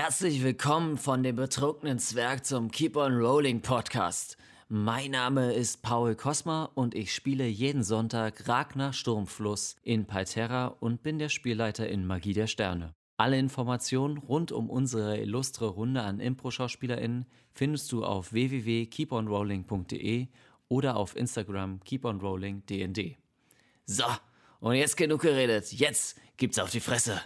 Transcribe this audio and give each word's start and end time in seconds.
Herzlich 0.00 0.44
willkommen 0.44 0.96
von 0.96 1.24
dem 1.24 1.34
betrunkenen 1.34 1.98
Zwerg 1.98 2.46
zum 2.46 2.70
Keep 2.70 2.94
on 2.96 3.16
Rolling 3.16 3.62
Podcast. 3.62 4.36
Mein 4.68 5.10
Name 5.10 5.52
ist 5.52 5.82
Paul 5.82 6.14
Kosma 6.14 6.70
und 6.76 6.94
ich 6.94 7.12
spiele 7.12 7.48
jeden 7.48 7.82
Sonntag 7.82 8.46
Ragnar 8.46 8.92
Sturmfluss 8.92 9.74
in 9.82 10.04
Palterra 10.04 10.68
und 10.78 11.02
bin 11.02 11.18
der 11.18 11.28
Spielleiter 11.28 11.88
in 11.88 12.06
Magie 12.06 12.32
der 12.32 12.46
Sterne. 12.46 12.94
Alle 13.16 13.40
Informationen 13.40 14.18
rund 14.18 14.52
um 14.52 14.70
unsere 14.70 15.18
illustre 15.18 15.66
Runde 15.66 16.02
an 16.02 16.20
Impro-SchauspielerInnen 16.20 17.26
findest 17.52 17.90
du 17.90 18.04
auf 18.04 18.32
www.keeponrolling.de 18.32 20.28
oder 20.68 20.96
auf 20.96 21.16
Instagram 21.16 21.80
keeponrollingdnd. 21.82 23.16
So, 23.84 24.04
und 24.60 24.76
jetzt 24.76 24.96
genug 24.96 25.22
geredet. 25.22 25.72
Jetzt 25.72 26.20
gibt's 26.36 26.60
auf 26.60 26.70
die 26.70 26.78
Fresse. 26.78 27.20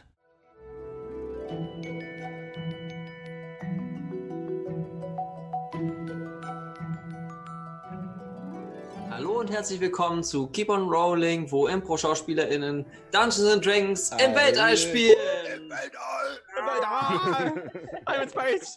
Und 9.43 9.51
herzlich 9.51 9.81
willkommen 9.81 10.23
zu 10.23 10.47
Keep 10.47 10.69
on 10.69 10.89
Rolling, 10.89 11.51
wo 11.51 11.67
Impro-SchauspielerInnen 11.67 12.87
Dungeons 13.11 13.45
and 13.53 13.67
Dragons 13.67 14.11
im 14.13 14.37
Weltall 14.37 14.77
spielen. 14.77 15.17
Im 15.57 15.69
Weltall! 15.69 16.41
I'm 18.07 18.23
in 18.23 18.29
space! 18.29 18.77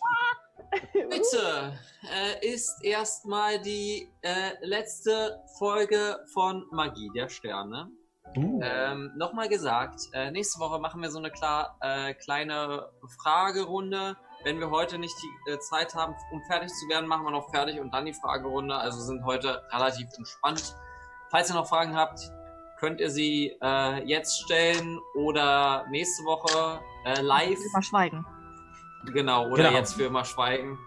Bitte 0.92 1.78
äh, 2.12 2.52
ist 2.52 2.84
erstmal 2.84 3.62
die 3.62 4.10
äh, 4.24 4.54
letzte 4.62 5.40
Folge 5.60 6.18
von 6.34 6.66
Magie 6.72 7.12
der 7.16 7.30
Sterne. 7.30 7.92
Uh. 8.36 8.60
Ähm, 8.64 9.12
Nochmal 9.16 9.48
gesagt, 9.48 10.00
äh, 10.14 10.32
nächste 10.32 10.60
Woche 10.60 10.80
machen 10.80 11.00
wir 11.00 11.12
so 11.12 11.20
eine 11.20 11.30
klar, 11.30 11.78
äh, 11.82 12.16
kleine 12.16 12.90
Fragerunde. 13.22 14.18
Wenn 14.46 14.60
wir 14.60 14.70
heute 14.70 15.00
nicht 15.00 15.16
die 15.24 15.52
äh, 15.52 15.58
Zeit 15.58 15.96
haben, 15.96 16.16
um 16.32 16.40
fertig 16.44 16.70
zu 16.72 16.88
werden, 16.88 17.08
machen 17.08 17.24
wir 17.24 17.32
noch 17.32 17.50
fertig 17.50 17.80
und 17.80 17.92
dann 17.92 18.06
die 18.06 18.14
Fragerunde. 18.14 18.76
Also 18.76 19.02
sind 19.02 19.26
heute 19.26 19.64
relativ 19.72 20.08
entspannt. 20.16 20.76
Falls 21.32 21.50
ihr 21.50 21.56
noch 21.56 21.68
Fragen 21.68 21.96
habt, 21.96 22.20
könnt 22.80 23.02
ihr 23.02 23.10
sie 23.10 23.58
äh, 23.60 24.04
jetzt 24.08 24.40
stellen 24.44 25.00
oder 25.16 25.88
nächste 25.90 26.24
Woche 26.26 26.80
äh, 27.06 27.22
live. 27.22 27.58
Mal 27.74 27.82
schweigen. 27.82 28.24
Genau, 29.14 29.48
oder 29.48 29.64
Genau. 29.64 29.78
jetzt 29.80 29.96
für 29.96 30.04
immer 30.04 30.24
schweigen. 30.24 30.78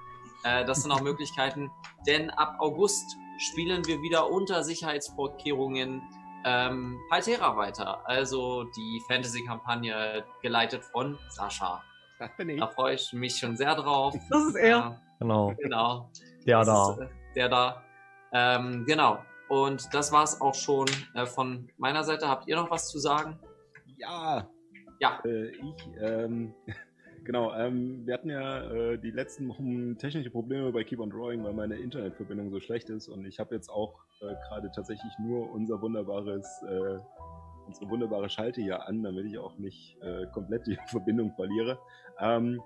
Äh, 0.45 0.65
das 0.65 0.83
sind 0.83 0.93
auch 0.93 1.01
Möglichkeiten. 1.01 1.69
Denn 2.07 2.31
ab 2.31 2.59
August 2.61 3.17
spielen 3.39 3.85
wir 3.87 4.01
wieder 4.03 4.31
unter 4.31 4.63
Sicherheitsvorkehrungen 4.63 6.01
ähm, 6.45 7.01
Paltera 7.11 7.57
weiter. 7.57 8.07
Also 8.07 8.63
die 8.77 9.03
Fantasy-Kampagne 9.09 10.25
geleitet 10.43 10.85
von 10.85 11.19
Sascha. 11.29 11.83
Das 12.19 12.31
bin 12.37 12.49
ich. 12.51 12.61
Da 12.61 12.67
freue 12.69 12.95
ich 12.95 13.13
mich 13.13 13.37
schon 13.37 13.57
sehr 13.57 13.75
drauf. 13.75 14.15
Das 14.31 14.45
ist 14.47 14.57
er. 14.57 14.69
Ja, 14.69 15.01
Genau, 15.21 15.53
genau. 15.59 16.11
der 16.47 16.59
Das 16.59 16.67
da. 16.67 16.93
ist, 16.93 16.99
äh, 17.01 17.07
der 17.35 17.49
da. 17.49 17.83
Ähm, 18.33 18.85
genau. 18.87 19.19
Und 19.49 19.93
das 19.95 20.13
war 20.13 20.25
es 20.25 20.41
auch 20.41 20.55
schon 20.55 20.87
äh, 21.15 21.27
von 21.27 21.69
meiner 21.79 22.05
Seite. 22.05 22.29
Habt 22.29 22.47
ihr 22.49 22.57
noch 22.57 22.71
was 22.71 22.89
zu 22.89 22.99
sagen? 22.99 23.39
Ja. 23.97 24.49
Ja. 25.01 25.21
Äh, 25.25 25.49
ich, 25.49 25.89
ähm, 26.01 26.55
genau, 27.25 27.55
ähm, 27.55 28.07
wir 28.07 28.15
hatten 28.15 28.31
ja 28.31 28.63
äh, 28.71 28.99
die 28.99 29.11
letzten 29.11 29.49
Wochen 29.49 29.97
technische 29.99 30.31
Probleme 30.31 30.71
bei 30.73 30.85
Keep 30.85 31.01
on 31.01 31.11
Drawing, 31.11 31.43
weil 31.45 31.53
meine 31.55 31.77
Internetverbindung 31.77 32.51
so 32.51 32.61
schlecht 32.61 32.91
ist 32.91 33.09
und 33.09 33.25
ich 33.25 33.39
habe 33.41 33.55
jetzt 33.55 33.71
auch 33.71 33.95
äh, 34.21 34.35
gerade 34.49 34.71
tatsächlich 34.75 35.13
nur 35.19 35.51
unser 35.51 35.81
wunderbares, 35.81 36.63
äh, 36.69 36.99
unsere 37.67 37.91
wunderbare 37.91 38.29
Schalte 38.29 38.61
hier 38.61 38.87
an, 38.87 39.03
damit 39.03 39.27
ich 39.27 39.39
auch 39.39 39.57
nicht 39.57 39.97
äh, 40.03 40.27
komplett 40.33 40.67
die 40.67 40.77
Verbindung 40.87 41.33
verliere. 41.35 41.79
Ähm, 42.21 42.61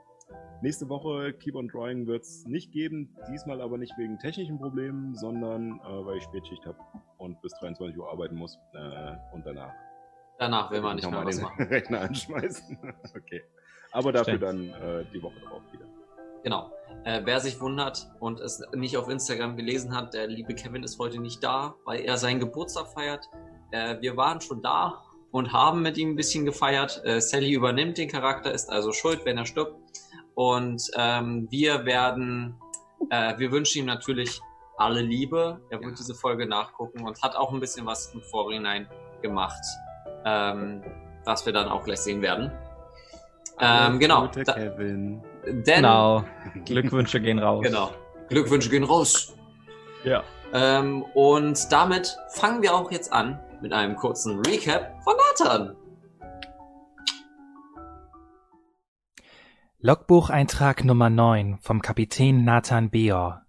nächste 0.62 0.88
Woche 0.88 1.32
Keep 1.34 1.56
on 1.56 1.68
Drawing 1.68 2.06
wird 2.06 2.22
es 2.22 2.46
nicht 2.46 2.72
geben, 2.72 3.16
diesmal 3.30 3.60
aber 3.60 3.78
nicht 3.78 3.96
wegen 3.98 4.18
technischen 4.18 4.58
Problemen, 4.58 5.14
sondern 5.14 5.80
äh, 5.80 6.06
weil 6.06 6.18
ich 6.18 6.24
Spätschicht 6.24 6.64
habe 6.66 6.78
und 7.18 7.40
bis 7.42 7.52
23 7.60 7.98
Uhr 7.98 8.10
arbeiten 8.10 8.36
muss 8.36 8.58
äh, 8.74 9.14
und 9.32 9.44
danach 9.46 9.72
Danach 10.38 10.72
will 10.72 10.80
man 10.80 10.98
ich 10.98 11.04
nicht 11.04 11.10
mehr 11.12 11.20
nochmal 11.20 11.26
was 11.26 11.36
den 11.36 11.44
machen. 11.44 11.62
Rechner 11.68 12.00
anschmeißen. 12.00 12.78
okay. 13.16 13.42
Aber 13.92 14.10
dafür 14.10 14.38
Stimmt. 14.38 14.42
dann 14.42 14.68
äh, 14.70 15.04
die 15.12 15.22
Woche 15.22 15.38
darauf 15.40 15.62
wieder. 15.70 15.84
Genau. 16.42 16.72
Äh, 17.04 17.20
wer 17.24 17.38
sich 17.38 17.60
wundert 17.60 18.10
und 18.18 18.40
es 18.40 18.60
nicht 18.74 18.96
auf 18.96 19.08
Instagram 19.08 19.56
gelesen 19.56 19.94
hat, 19.94 20.14
der 20.14 20.26
liebe 20.26 20.54
Kevin 20.54 20.82
ist 20.82 20.98
heute 20.98 21.20
nicht 21.20 21.44
da, 21.44 21.74
weil 21.84 22.00
er 22.00 22.16
seinen 22.16 22.40
Geburtstag 22.40 22.88
feiert. 22.88 23.28
Äh, 23.70 24.00
wir 24.00 24.16
waren 24.16 24.40
schon 24.40 24.62
da 24.62 25.04
und 25.32 25.52
haben 25.52 25.82
mit 25.82 25.98
ihm 25.98 26.10
ein 26.10 26.16
bisschen 26.16 26.44
gefeiert. 26.44 27.02
Äh, 27.04 27.20
Sally 27.20 27.52
übernimmt 27.52 27.98
den 27.98 28.08
Charakter, 28.08 28.52
ist 28.52 28.70
also 28.70 28.92
schuld, 28.92 29.24
wenn 29.24 29.38
er 29.38 29.46
stirbt. 29.46 29.74
Und 30.34 30.90
ähm, 30.96 31.48
wir 31.50 31.84
werden, 31.84 32.54
äh, 33.10 33.36
wir 33.38 33.50
wünschen 33.50 33.80
ihm 33.80 33.86
natürlich 33.86 34.40
alle 34.78 35.00
Liebe. 35.02 35.60
Er 35.70 35.80
wird 35.80 35.90
Ja. 35.90 35.96
diese 35.98 36.14
Folge 36.14 36.46
nachgucken 36.46 37.04
und 37.06 37.20
hat 37.22 37.34
auch 37.36 37.52
ein 37.52 37.60
bisschen 37.60 37.84
was 37.86 38.12
im 38.14 38.22
Vorhinein 38.22 38.86
gemacht, 39.22 39.60
ähm, 40.24 40.82
was 41.24 41.44
wir 41.46 41.52
dann 41.52 41.68
auch 41.68 41.84
gleich 41.84 42.00
sehen 42.00 42.22
werden. 42.22 42.50
Ähm, 43.60 43.98
genau. 43.98 44.22
Gute 44.22 44.44
Da, 44.44 44.54
Kevin. 44.54 45.22
denn, 45.46 45.62
Genau, 45.64 46.24
Glückwünsche 46.64 47.20
gehen 47.20 47.38
raus. 47.38 47.62
Genau. 47.62 47.90
Glückwünsche 48.28 48.70
gehen 48.70 48.84
raus. 48.84 49.34
Ja. 50.04 50.22
Ähm, 50.54 51.02
und 51.14 51.70
damit 51.70 52.16
fangen 52.34 52.62
wir 52.62 52.74
auch 52.74 52.90
jetzt 52.90 53.12
an 53.12 53.38
mit 53.62 53.72
einem 53.72 53.96
kurzen 53.96 54.40
Recap 54.40 55.02
von 55.04 55.14
Nathan. 55.16 55.76
Logbucheintrag 59.78 60.84
Nummer 60.84 61.10
9 61.10 61.58
vom 61.60 61.80
Kapitän 61.80 62.44
Nathan 62.44 62.90
Beor. 62.90 63.42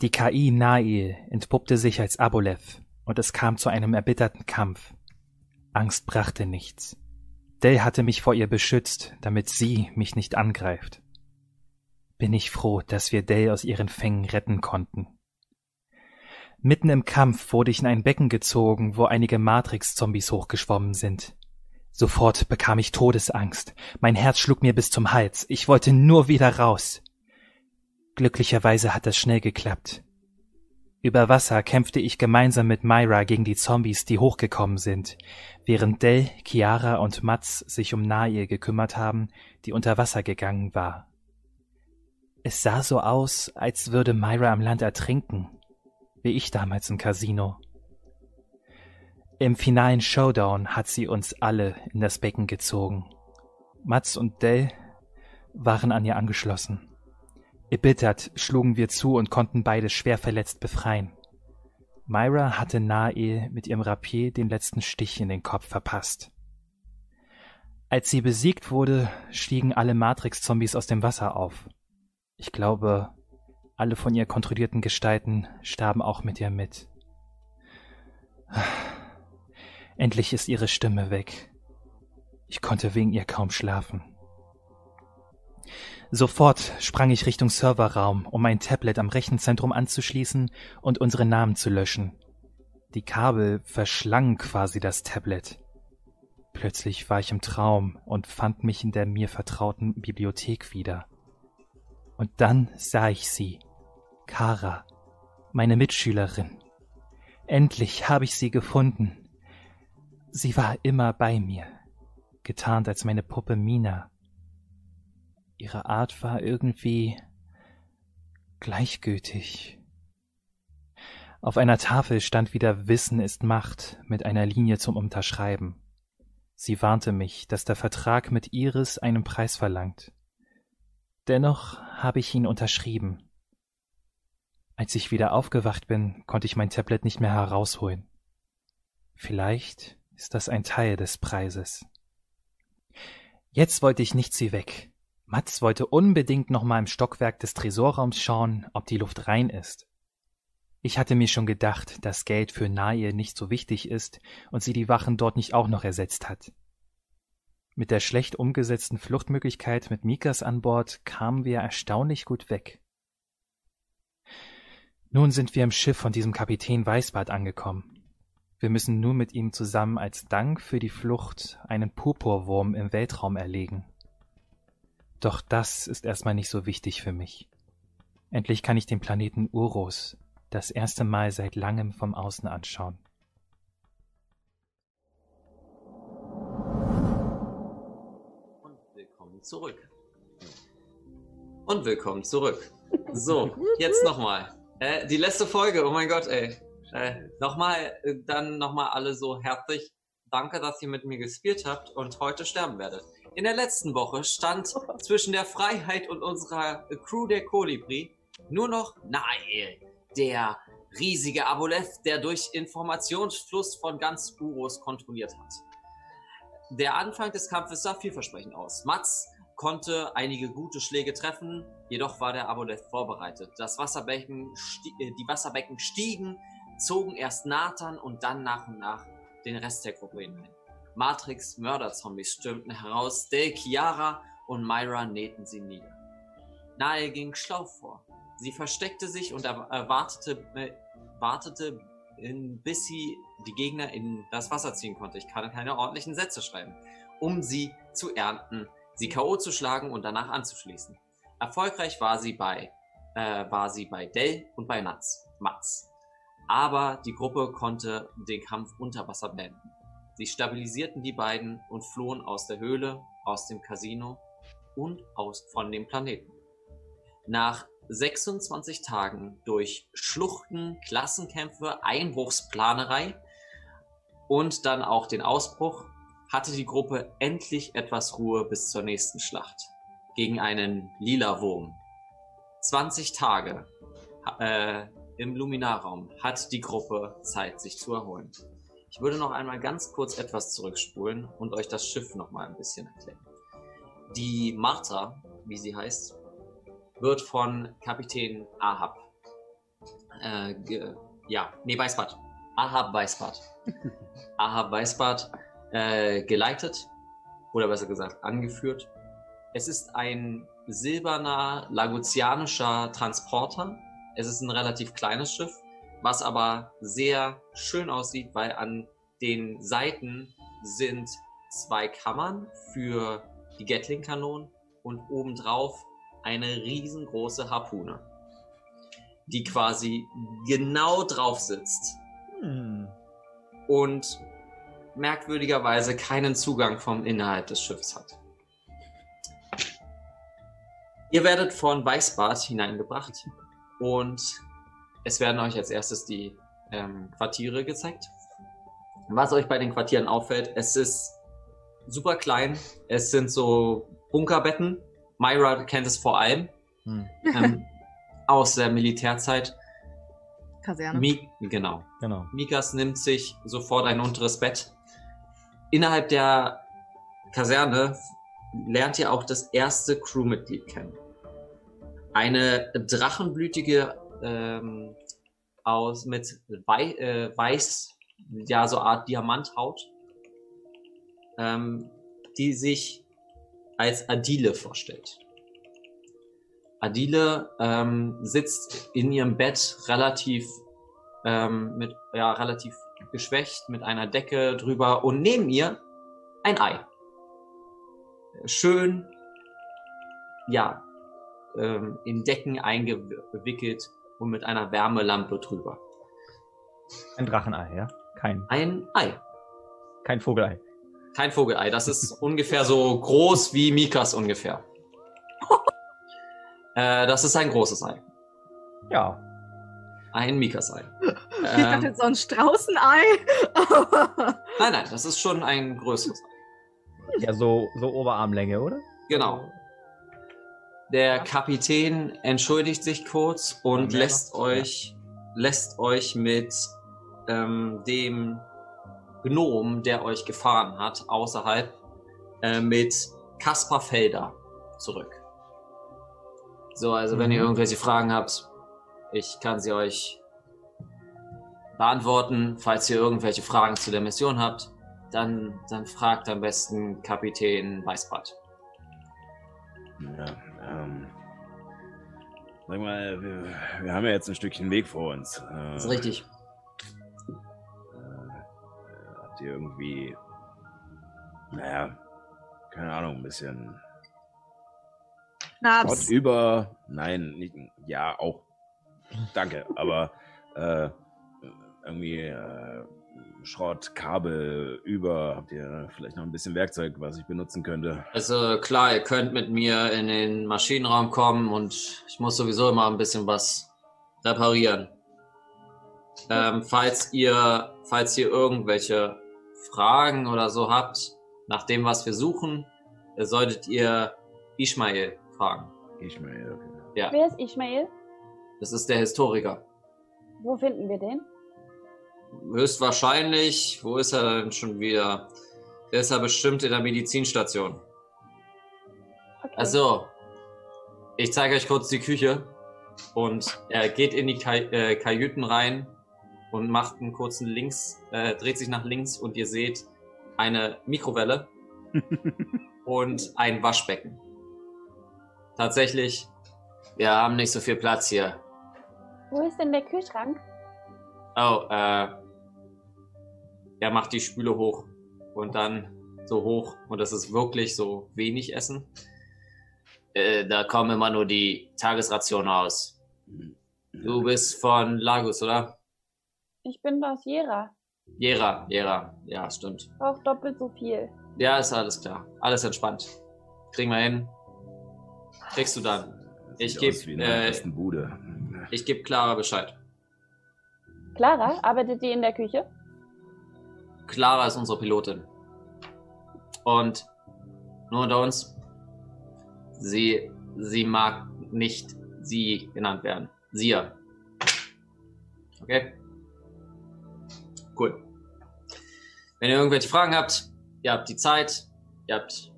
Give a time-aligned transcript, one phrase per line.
[0.00, 4.94] Die KI Nail entpuppte sich als Abolev und es kam zu einem erbitterten Kampf.
[5.72, 6.96] Angst brachte nichts.
[7.62, 11.02] Dell hatte mich vor ihr beschützt, damit sie mich nicht angreift.
[12.18, 15.17] Bin ich froh, dass wir Dell aus ihren Fängen retten konnten.
[16.60, 21.36] Mitten im Kampf wurde ich in ein Becken gezogen, wo einige Matrix-Zombies hochgeschwommen sind.
[21.92, 23.74] Sofort bekam ich Todesangst.
[24.00, 25.46] Mein Herz schlug mir bis zum Hals.
[25.48, 27.02] Ich wollte nur wieder raus.
[28.16, 30.02] Glücklicherweise hat das schnell geklappt.
[31.00, 35.16] Über Wasser kämpfte ich gemeinsam mit Myra gegen die Zombies, die hochgekommen sind,
[35.64, 39.28] während Dell, Chiara und Mats sich um Nail gekümmert haben,
[39.64, 41.08] die unter Wasser gegangen war.
[42.42, 45.48] Es sah so aus, als würde Myra am Land ertrinken,
[46.22, 47.56] wie ich damals im Casino.
[49.38, 53.04] Im finalen Showdown hat sie uns alle in das Becken gezogen.
[53.84, 54.72] Mats und Dell
[55.54, 56.88] waren an ihr angeschlossen.
[57.70, 61.12] Erbittert schlugen wir zu und konnten beide schwer verletzt befreien.
[62.06, 66.32] Myra hatte Nael mit ihrem Rapier den letzten Stich in den Kopf verpasst.
[67.90, 71.68] Als sie besiegt wurde, stiegen alle Matrix-Zombies aus dem Wasser auf.
[72.36, 73.10] Ich glaube,
[73.78, 76.88] alle von ihr kontrollierten Gestalten starben auch mit ihr mit.
[79.96, 81.50] Endlich ist ihre Stimme weg.
[82.48, 84.02] Ich konnte wegen ihr kaum schlafen.
[86.10, 91.70] Sofort sprang ich Richtung Serverraum, um mein Tablet am Rechenzentrum anzuschließen und unsere Namen zu
[91.70, 92.16] löschen.
[92.94, 95.60] Die Kabel verschlangen quasi das Tablet.
[96.52, 101.06] Plötzlich war ich im Traum und fand mich in der mir vertrauten Bibliothek wieder.
[102.16, 103.60] Und dann sah ich sie,
[104.28, 104.84] Kara,
[105.52, 106.58] meine Mitschülerin.
[107.48, 109.28] Endlich habe ich sie gefunden.
[110.30, 111.66] Sie war immer bei mir,
[112.44, 114.12] getarnt als meine Puppe Mina.
[115.56, 117.16] Ihre Art war irgendwie
[118.60, 119.80] gleichgültig.
[121.40, 125.82] Auf einer Tafel stand wieder Wissen ist Macht mit einer Linie zum Unterschreiben.
[126.54, 130.12] Sie warnte mich, dass der Vertrag mit Iris einen Preis verlangt.
[131.26, 133.27] Dennoch habe ich ihn unterschrieben.
[134.78, 138.06] Als ich wieder aufgewacht bin, konnte ich mein Tablet nicht mehr herausholen.
[139.16, 141.84] Vielleicht ist das ein Teil des Preises.
[143.50, 144.92] Jetzt wollte ich nicht sie weg.
[145.26, 149.88] Mats wollte unbedingt noch mal im Stockwerk des Tresorraums schauen, ob die Luft rein ist.
[150.80, 154.20] Ich hatte mir schon gedacht, dass Geld für Nahe nicht so wichtig ist
[154.52, 156.52] und sie die Wachen dort nicht auch noch ersetzt hat.
[157.74, 162.80] Mit der schlecht umgesetzten Fluchtmöglichkeit mit Mikas an Bord kamen wir erstaunlich gut weg.
[165.10, 168.02] Nun sind wir im Schiff von diesem Kapitän Weißbart angekommen.
[168.58, 173.36] Wir müssen nun mit ihm zusammen als Dank für die Flucht einen Purpurwurm im Weltraum
[173.36, 173.86] erlegen.
[175.20, 177.48] Doch das ist erstmal nicht so wichtig für mich.
[178.30, 180.18] Endlich kann ich den Planeten Uros
[180.50, 182.98] das erste Mal seit langem vom Außen anschauen.
[188.60, 189.88] Und willkommen zurück.
[191.64, 192.70] Und willkommen zurück.
[193.12, 194.57] So, jetzt nochmal.
[194.80, 196.56] Äh, die letzte Folge, oh mein Gott, ey.
[196.92, 199.90] Äh, nochmal, äh, dann nochmal alle so herzlich.
[200.30, 203.02] Danke, dass ihr mit mir gespielt habt und heute sterben werdet.
[203.34, 204.68] In der letzten Woche stand
[205.02, 208.16] zwischen der Freiheit und unserer Crew der Kolibri
[208.50, 209.80] nur noch Nael,
[210.16, 210.58] der
[210.98, 215.54] riesige Aboleth, der durch Informationsfluss von ganz Uros kontrolliert hat.
[216.70, 218.84] Der Anfang des Kampfes sah vielversprechend aus.
[218.84, 219.28] Mats
[219.58, 223.50] konnte einige gute Schläge treffen, jedoch war der Aboleth vorbereitet.
[223.58, 224.54] Das Wasserbecken,
[225.00, 226.38] äh, die Wasserbecken stiegen,
[226.78, 229.04] zogen erst Nathan und dann nach und nach
[229.44, 230.48] den Rest der Gruppe hinein.
[230.94, 235.92] Matrix Mörderzombies stürmten heraus, Dale, Chiara und Myra nähten sie nieder.
[236.76, 238.04] Nahe ging schlau vor.
[238.36, 240.70] Sie versteckte sich und erwartete, äh,
[241.18, 241.80] wartete,
[242.16, 245.18] in, bis sie die Gegner in das Wasser ziehen konnte.
[245.18, 246.76] Ich kann keine ordentlichen Sätze schreiben,
[247.18, 248.68] um sie zu ernten,
[248.98, 249.36] sie K.O.
[249.36, 250.98] zu schlagen und danach anzuschließen.
[251.38, 252.72] Erfolgreich war sie bei,
[253.14, 255.24] äh, war sie bei Dell und bei Mats.
[255.38, 255.88] Mats.
[256.48, 259.70] Aber die Gruppe konnte den Kampf unter Wasser beenden.
[260.14, 264.18] Sie stabilisierten die beiden und flohen aus der Höhle, aus dem Casino
[264.74, 266.32] und aus von dem Planeten.
[267.26, 273.14] Nach 26 Tagen durch Schluchten, Klassenkämpfe, Einbruchsplanerei
[274.26, 275.84] und dann auch den Ausbruch
[276.30, 279.68] hatte die Gruppe endlich etwas Ruhe bis zur nächsten Schlacht
[280.14, 281.74] gegen einen lila Wurm.
[282.60, 283.66] 20 Tage
[284.40, 284.86] äh,
[285.16, 288.30] im Luminarraum hat die Gruppe Zeit, sich zu erholen.
[288.90, 292.56] Ich würde noch einmal ganz kurz etwas zurückspulen und euch das Schiff noch mal ein
[292.56, 293.18] bisschen erklären.
[294.16, 296.18] Die Martha, wie sie heißt,
[297.00, 298.98] wird von Kapitän Ahab.
[300.22, 300.54] Äh,
[301.28, 302.18] ja, nee, Weißbart.
[302.56, 303.40] Ahab Weißbart.
[304.36, 305.30] Ahab Weißbart
[305.72, 306.88] äh, geleitet,
[307.52, 308.88] oder besser gesagt angeführt.
[309.54, 313.78] Es ist ein silberner, lagutianischer Transporter.
[314.16, 315.52] Es ist ein relativ kleines Schiff,
[316.02, 318.86] was aber sehr schön aussieht, weil an
[319.22, 320.32] den Seiten
[320.62, 321.08] sind
[321.50, 323.22] zwei Kammern für
[323.58, 324.50] die Gatling-Kanonen
[324.82, 325.84] und obendrauf
[326.22, 328.00] eine riesengroße Harpune,
[329.26, 330.04] die quasi
[330.46, 331.96] genau drauf sitzt
[332.40, 332.88] hm.
[333.66, 334.20] und
[334.98, 338.18] merkwürdigerweise keinen Zugang vom Inhalt des Schiffs hat.
[341.10, 343.24] Ihr werdet von Weißbart hineingebracht
[343.80, 344.20] und
[345.04, 346.36] es werden euch als erstes die
[346.70, 348.10] ähm, Quartiere gezeigt.
[349.08, 351.14] Was euch bei den Quartieren auffällt, es ist
[351.86, 352.58] super klein.
[352.88, 354.78] Es sind so Bunkerbetten,
[355.18, 356.48] Myra kennt es vor allem
[356.84, 357.08] hm.
[357.34, 357.64] ähm,
[358.26, 359.56] aus der Militärzeit.
[360.62, 360.98] Kaserne.
[360.98, 361.82] Mi genau.
[362.00, 362.26] genau.
[362.32, 364.74] Mikas nimmt sich sofort ein unteres Bett.
[365.70, 366.60] Innerhalb der
[367.32, 367.96] Kaserne
[368.66, 370.96] lernt ihr auch das erste Crewmitglied kennen.
[372.14, 374.96] Eine drachenblütige ähm,
[375.64, 377.94] aus mit Wei äh, weiß,
[378.46, 379.90] ja so Art Diamanthaut,
[381.36, 381.90] ähm,
[382.38, 383.04] die sich
[383.76, 385.18] als Adile vorstellt.
[386.80, 390.46] Adile ähm, sitzt in ihrem Bett relativ
[391.24, 392.74] ähm, mit ja relativ
[393.12, 395.80] geschwächt mit einer Decke drüber und neben ihr
[396.42, 396.80] ein Ei.
[398.44, 399.06] Schön,
[400.48, 400.82] ja,
[401.56, 405.78] ähm, in Decken eingewickelt und mit einer Wärmelampe drüber.
[407.16, 407.88] Ein Drachenei, ja?
[408.16, 408.44] Kein.
[408.48, 409.20] Ein Ei.
[410.04, 410.60] Kein Vogelei.
[411.14, 411.70] Kein Vogelei.
[411.70, 414.64] Das ist ungefähr so groß wie Mikas ungefähr.
[416.74, 418.00] Äh, das ist ein großes Ei.
[418.88, 419.20] Ja.
[420.18, 420.82] Ein Mikas-Ei.
[421.00, 423.02] Ich dachte Ähm, jetzt so ein Straußenei.
[424.58, 427.18] nein, nein, das ist schon ein größeres Ei.
[427.24, 428.78] Ja, so, so Oberarmlänge, oder?
[429.08, 429.44] Genau.
[430.92, 434.40] Der Kapitän entschuldigt sich kurz und lässt noch?
[434.40, 434.96] euch,
[435.36, 436.52] lässt euch mit
[437.28, 438.40] ähm, dem
[439.22, 441.72] Gnom, der euch gefahren hat, außerhalb,
[442.42, 442.92] äh, mit
[443.38, 444.34] Kaspar Felder
[444.78, 445.12] zurück.
[446.74, 447.44] So, also wenn ihr Mhm.
[447.44, 448.47] irgendwelche Fragen habt,
[449.12, 450.20] ich kann sie euch
[451.78, 452.58] beantworten.
[452.58, 454.70] Falls ihr irgendwelche Fragen zu der Mission habt,
[455.10, 458.34] dann, dann fragt am besten Kapitän Weißbart.
[460.00, 460.26] Ja,
[460.62, 461.06] ähm.
[462.66, 463.44] Sag mal, wir,
[463.82, 465.38] wir haben ja jetzt ein Stückchen Weg vor uns.
[465.38, 466.24] Äh, Das ist richtig.
[467.28, 467.32] Äh,
[469.22, 470.14] habt ihr irgendwie.
[471.50, 471.96] Naja,
[472.70, 473.74] keine Ahnung, ein bisschen.
[475.58, 476.10] Schnaps.
[476.10, 476.76] über.
[476.88, 477.54] Nein, nicht.
[477.86, 478.42] Ja, auch.
[479.34, 480.12] Danke, aber.
[480.54, 480.88] Äh,
[481.84, 482.20] irgendwie.
[482.20, 482.84] Äh,
[483.42, 485.36] Schrott, Kabel über.
[485.36, 488.04] Habt ihr vielleicht noch ein bisschen Werkzeug, was ich benutzen könnte?
[488.12, 492.86] Also klar, ihr könnt mit mir in den Maschinenraum kommen und ich muss sowieso immer
[492.88, 493.70] ein bisschen was
[494.24, 494.88] reparieren.
[496.30, 499.16] Ähm, falls ihr, falls ihr irgendwelche
[499.72, 501.12] Fragen oder so habt,
[501.46, 502.66] nach dem, was wir suchen,
[503.16, 504.14] solltet ihr
[504.58, 505.70] Ishmael fragen.
[506.20, 506.64] Meine, okay.
[506.94, 507.88] Ja, Wer ist Ishmael?
[508.60, 509.64] Das ist der Historiker.
[510.40, 511.20] Wo finden wir den?
[512.52, 515.28] Höchstwahrscheinlich, wo ist er denn schon wieder?
[515.92, 517.80] Der ist ja bestimmt in der Medizinstation.
[519.42, 519.54] Okay.
[519.56, 520.06] Also,
[521.16, 522.46] ich zeige euch kurz die Küche.
[523.14, 525.86] Und er geht in die Kaj äh, Kajüten rein
[526.50, 529.84] und macht einen kurzen Links, äh, dreht sich nach links und ihr seht
[530.36, 531.48] eine Mikrowelle
[532.84, 534.18] und ein Waschbecken.
[535.56, 536.26] Tatsächlich,
[536.96, 538.40] wir haben nicht so viel Platz hier.
[539.30, 540.40] Wo ist denn der Kühlschrank?
[541.36, 542.08] Oh, äh,
[543.80, 544.86] er macht die Spüle hoch
[545.34, 545.94] und dann
[546.26, 548.86] so hoch und das ist wirklich so wenig Essen.
[550.14, 553.00] Äh, da kommen immer nur die Tagesrationen aus.
[553.92, 555.78] Du bist von Lagos, oder?
[556.62, 557.70] Ich bin aus Jera.
[558.18, 559.90] Jera, Jera, ja, stimmt.
[560.00, 561.08] Auch doppelt so viel.
[561.36, 562.26] Ja, ist alles klar.
[562.40, 563.08] Alles entspannt.
[563.72, 564.28] Kriegen wir hin.
[565.54, 566.14] Kriegst du dann.
[566.58, 568.18] Ich Sieht geb, aus wie in einer äh, Bude.
[568.70, 569.74] Ich gebe Clara Bescheid.
[571.14, 572.66] Clara, arbeitet die in der Küche?
[574.06, 575.24] Clara ist unsere Pilotin.
[576.64, 577.06] Und
[577.90, 578.56] nur unter uns,
[579.72, 583.28] sie, sie mag nicht sie genannt werden.
[583.52, 583.92] Sia.
[585.62, 585.94] Okay?
[587.78, 588.02] Cool.
[589.40, 590.50] Wenn ihr irgendwelche Fragen habt,
[590.82, 591.66] ihr habt die Zeit,
[592.06, 592.52] ihr habt,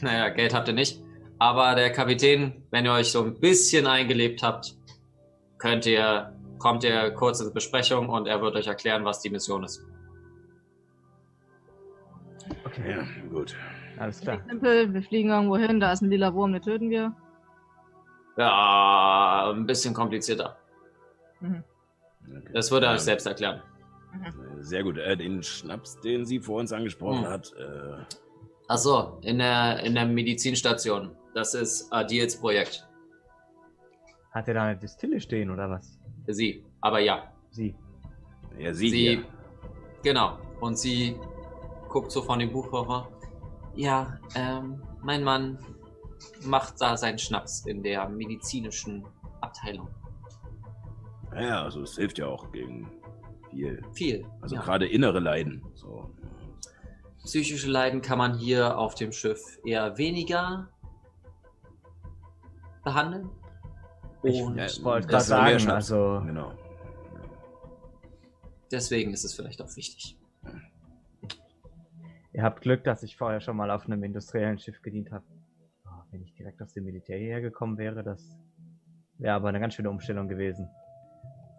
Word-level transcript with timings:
naja, 0.00 0.28
Geld 0.30 0.54
habt 0.54 0.68
ihr 0.68 0.74
nicht, 0.74 1.02
aber 1.38 1.74
der 1.74 1.92
Kapitän, 1.92 2.64
wenn 2.70 2.84
ihr 2.84 2.92
euch 2.92 3.10
so 3.10 3.24
ein 3.24 3.38
bisschen 3.40 3.86
eingelebt 3.86 4.42
habt, 4.42 4.76
könnt 5.58 5.86
ihr, 5.86 6.32
kommt 6.58 6.84
ihr 6.84 7.10
kurz 7.12 7.40
in 7.40 7.52
Besprechung 7.52 8.08
und 8.08 8.26
er 8.26 8.40
wird 8.40 8.54
euch 8.56 8.66
erklären, 8.66 9.04
was 9.04 9.20
die 9.20 9.30
Mission 9.30 9.64
ist. 9.64 9.84
Okay, 12.66 12.90
Ja, 12.90 13.04
gut. 13.30 13.56
alles 13.98 14.20
klar. 14.20 14.40
Simpel, 14.48 14.92
wir 14.92 15.02
fliegen 15.02 15.30
irgendwo 15.30 15.56
hin, 15.56 15.80
da 15.80 15.92
ist 15.92 16.02
ein 16.02 16.10
lila 16.10 16.32
Wurm, 16.34 16.52
den 16.52 16.62
töten 16.62 16.90
wir. 16.90 17.14
Ja, 18.36 19.50
ein 19.54 19.64
bisschen 19.66 19.94
komplizierter. 19.94 20.56
Mhm. 21.40 21.62
Okay. 22.26 22.50
Das 22.52 22.70
würde 22.70 22.86
er 22.86 22.92
euch 22.92 22.98
Ähm, 23.00 23.04
selbst 23.04 23.26
erklären. 23.26 23.62
Sehr 24.60 24.82
gut. 24.82 24.96
Äh, 24.98 25.16
den 25.16 25.42
Schnaps, 25.42 26.00
den 26.00 26.24
sie 26.24 26.40
vor 26.40 26.60
uns 26.60 26.72
angesprochen 26.72 27.24
Hm. 27.24 27.28
hat, 27.30 27.52
äh, 27.58 28.02
Achso, 28.66 29.18
in 29.22 29.38
der, 29.38 29.80
in 29.80 29.94
der 29.94 30.06
Medizinstation. 30.06 31.14
Das 31.34 31.54
ist 31.54 31.92
Adils 31.92 32.40
Projekt. 32.40 32.86
Hat 34.34 34.48
er 34.48 34.54
da 34.54 34.64
eine 34.64 34.76
Distille 34.76 35.20
stehen 35.20 35.48
oder 35.48 35.70
was? 35.70 35.96
Sie. 36.26 36.64
Aber 36.80 36.98
ja. 36.98 37.32
Sie. 37.50 37.76
ja, 38.58 38.74
sie, 38.74 38.90
Sie. 38.90 38.98
hier. 38.98 39.24
Genau. 40.02 40.38
Und 40.60 40.76
sie 40.76 41.16
guckt 41.88 42.10
so 42.10 42.20
von 42.20 42.40
dem 42.40 42.50
Buchkoffer. 42.50 43.08
Ja, 43.76 44.18
ähm, 44.34 44.82
mein 45.02 45.22
Mann 45.22 45.58
macht 46.42 46.80
da 46.80 46.96
seinen 46.96 47.18
Schnaps 47.18 47.64
in 47.66 47.84
der 47.84 48.08
medizinischen 48.08 49.06
Abteilung. 49.40 49.88
Ja, 51.32 51.62
also 51.62 51.82
es 51.82 51.94
hilft 51.94 52.18
ja 52.18 52.26
auch 52.26 52.50
gegen 52.50 52.90
viel. 53.50 53.82
Viel. 53.92 54.26
Also 54.40 54.56
ja. 54.56 54.62
gerade 54.62 54.86
innere 54.86 55.20
Leiden. 55.20 55.62
So. 55.74 56.10
Psychische 57.22 57.70
Leiden 57.70 58.02
kann 58.02 58.18
man 58.18 58.36
hier 58.36 58.78
auf 58.78 58.96
dem 58.96 59.12
Schiff 59.12 59.58
eher 59.64 59.96
weniger 59.96 60.68
behandeln. 62.82 63.30
Ich 64.24 64.42
Und 64.42 64.56
Ja, 64.56 64.66
wollte 64.82 65.06
das 65.08 65.28
gerade 65.28 65.58
sagen, 65.58 65.70
also 65.70 66.22
Genau. 66.24 66.52
deswegen 68.70 69.12
ist 69.12 69.24
es 69.24 69.34
vielleicht 69.34 69.60
auch 69.62 69.76
wichtig. 69.76 70.18
ihr 72.32 72.42
habt 72.42 72.62
Glück, 72.62 72.82
dass 72.84 73.02
ich 73.02 73.16
vorher 73.16 73.40
schon 73.40 73.56
mal 73.56 73.70
auf 73.70 73.84
einem 73.86 74.02
industriellen 74.02 74.58
Schiff 74.58 74.80
gedient 74.82 75.12
habe. 75.12 75.24
Oh, 75.86 75.90
wenn 76.10 76.22
ich 76.22 76.34
direkt 76.34 76.60
aus 76.62 76.72
dem 76.72 76.84
Militär 76.84 77.18
hierher 77.18 77.40
gekommen 77.40 77.78
wäre, 77.78 78.02
das 78.02 78.38
wäre 79.18 79.34
aber 79.34 79.48
eine 79.50 79.60
ganz 79.60 79.74
schöne 79.74 79.90
Umstellung 79.90 80.26
gewesen. 80.28 80.68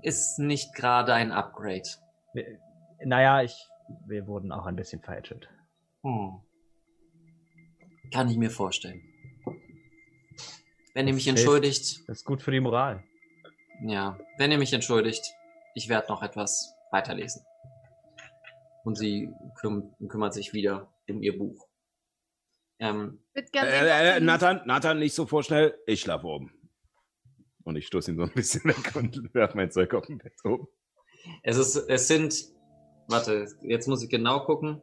Ist 0.01 0.39
nicht 0.39 0.73
gerade 0.75 1.13
ein 1.13 1.31
Upgrade. 1.31 1.87
Wir, 2.33 2.59
naja, 3.05 3.41
ich, 3.41 3.55
wir 4.07 4.27
wurden 4.27 4.51
auch 4.51 4.65
ein 4.65 4.75
bisschen 4.75 5.01
verätschelt. 5.01 5.49
Hm. 6.03 6.41
Kann 8.11 8.29
ich 8.29 8.37
mir 8.37 8.51
vorstellen. 8.51 9.01
Wenn 10.95 11.05
ihr 11.07 11.13
Das 11.13 11.15
mich 11.17 11.25
hilft. 11.25 11.39
entschuldigt, 11.39 11.99
Das 12.07 12.17
ist 12.19 12.25
gut 12.25 12.41
für 12.41 12.49
die 12.51 12.59
Moral. 12.59 13.03
ja, 13.85 14.17
wenn 14.39 14.51
ihr 14.51 14.57
mich 14.57 14.73
entschuldigt, 14.73 15.23
ich 15.75 15.87
werde 15.89 16.07
noch 16.07 16.23
etwas 16.23 16.73
weiterlesen. 16.91 17.43
Und 18.83 18.97
sie 18.97 19.29
küm 19.59 19.93
kümmert 20.09 20.33
sich 20.33 20.53
wieder 20.53 20.91
um 21.09 21.21
ihr 21.21 21.37
Buch. 21.37 21.67
Ähm, 22.79 23.23
Äh, 23.33 23.41
äh, 23.53 24.19
die- 24.19 24.25
Nathan, 24.25 24.61
Nathan, 24.65 24.99
nicht 24.99 25.13
so 25.15 25.25
vorschnell. 25.25 25.77
Ich 25.87 26.01
schlafe 26.01 26.27
oben. 26.27 26.51
Und 27.63 27.75
ich 27.77 27.87
stoße 27.87 28.11
ihn 28.11 28.17
so 28.17 28.23
ein 28.23 28.33
bisschen 28.33 28.63
weg 28.65 28.95
und 28.95 29.17
werfe 29.33 29.57
mein 29.57 29.71
Zeug 29.71 29.93
auf 29.93 30.05
den 30.05 30.17
Bett 30.19 30.33
oben. 30.43 30.67
es 31.43 31.57
ist, 31.57 31.75
es 31.75 32.07
sind, 32.07 32.35
warte, 33.07 33.47
jetzt 33.63 33.87
muss 33.87 34.03
ich 34.03 34.09
genau 34.09 34.45
gucken. 34.45 34.81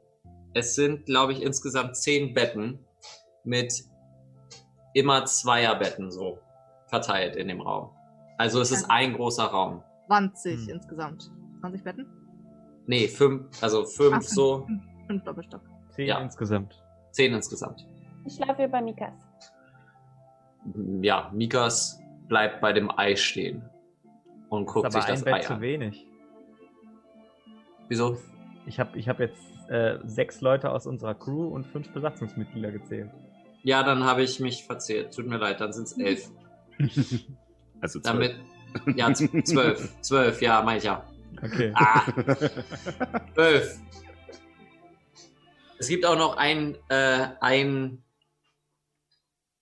Es 0.54 0.75
sind, 0.75 1.07
glaube 1.07 1.33
ich, 1.33 1.40
insgesamt 1.42 1.97
zehn 1.97 2.35
Betten 2.35 2.85
mit 3.45 3.73
immer 4.95 5.25
Zweierbetten 5.25 6.11
so 6.11 6.39
verteilt 6.87 7.37
in 7.37 7.49
dem 7.49 7.61
Raum. 7.61 7.91
Also 8.39 8.61
es 8.61 8.71
ist 8.71 8.91
ein 8.91 9.15
großer 9.15 9.45
Raum. 9.45 9.83
20 10.07 10.61
Hm. 10.67 10.69
insgesamt. 10.71 11.31
20 11.61 11.85
Betten? 11.85 12.07
Nee, 12.87 13.07
fünf, 13.09 13.47
also 13.63 13.85
fünf 13.85 14.17
Ah, 14.17 14.21
so, 14.21 14.65
Fünf, 14.67 14.83
fünf 15.07 15.25
Doppelstock. 15.25 15.61
Zehn 15.91 16.07
Ja. 16.09 16.21
insgesamt. 16.21 16.83
zehn 17.13 17.33
insgesamt. 17.33 17.87
Ich 18.25 18.35
schlafe 18.35 18.57
hier 18.57 18.69
bei 18.69 18.81
Mikas. 18.83 19.13
Ja, 21.01 21.31
Mikas 21.35 22.01
bleibt 22.29 22.61
bei 22.61 22.73
dem 22.73 22.91
Ei 22.97 23.15
stehen 23.17 23.63
und 24.49 24.67
guckt 24.67 24.87
aber 24.87 24.93
sich 24.93 25.05
das 25.05 25.21
ein 25.21 25.25
Bett 25.25 25.35
Ei 25.35 25.41
zu 25.41 25.55
an. 25.55 25.61
wenig. 25.61 26.07
Wieso? 27.89 28.17
Ich 28.67 28.79
habe 28.81 28.97
ich 28.99 29.09
hab 29.09 29.19
jetzt 29.21 29.41
äh, 29.69 29.99
sechs 30.05 30.41
Leute 30.41 30.71
aus 30.71 30.87
unserer 30.87 31.15
Crew 31.15 31.49
und 31.49 31.67
fünf 31.67 31.93
Besatzungsmitglieder 31.93 32.71
gezählt. 32.73 33.11
Ja, 33.62 33.83
dann 33.83 34.04
habe 34.04 34.23
ich 34.23 34.40
mich 34.40 34.64
verzählt. 34.64 35.14
Tut 35.14 35.26
mir 35.26 35.38
leid, 35.38 35.61
dann 35.61 35.73
sind 35.73 35.85
es 35.85 35.99
elf. 35.99 36.31
Also 37.81 37.99
zwölf. 37.99 38.37
Damit, 38.85 38.97
ja, 38.97 39.12
zwölf. 39.12 39.92
zwölf, 40.02 40.40
ja, 40.40 40.62
meine 40.62 40.78
ich 40.78 40.85
ja. 40.85 41.04
Okay. 41.42 41.73
Ah, 41.75 42.07
zwölf. 43.35 43.81
Es 45.81 45.88
gibt 45.88 46.07
auch 46.07 46.16
noch 46.16 46.37
ein, 46.37 46.76
äh, 46.88 47.26
ein, 47.40 48.04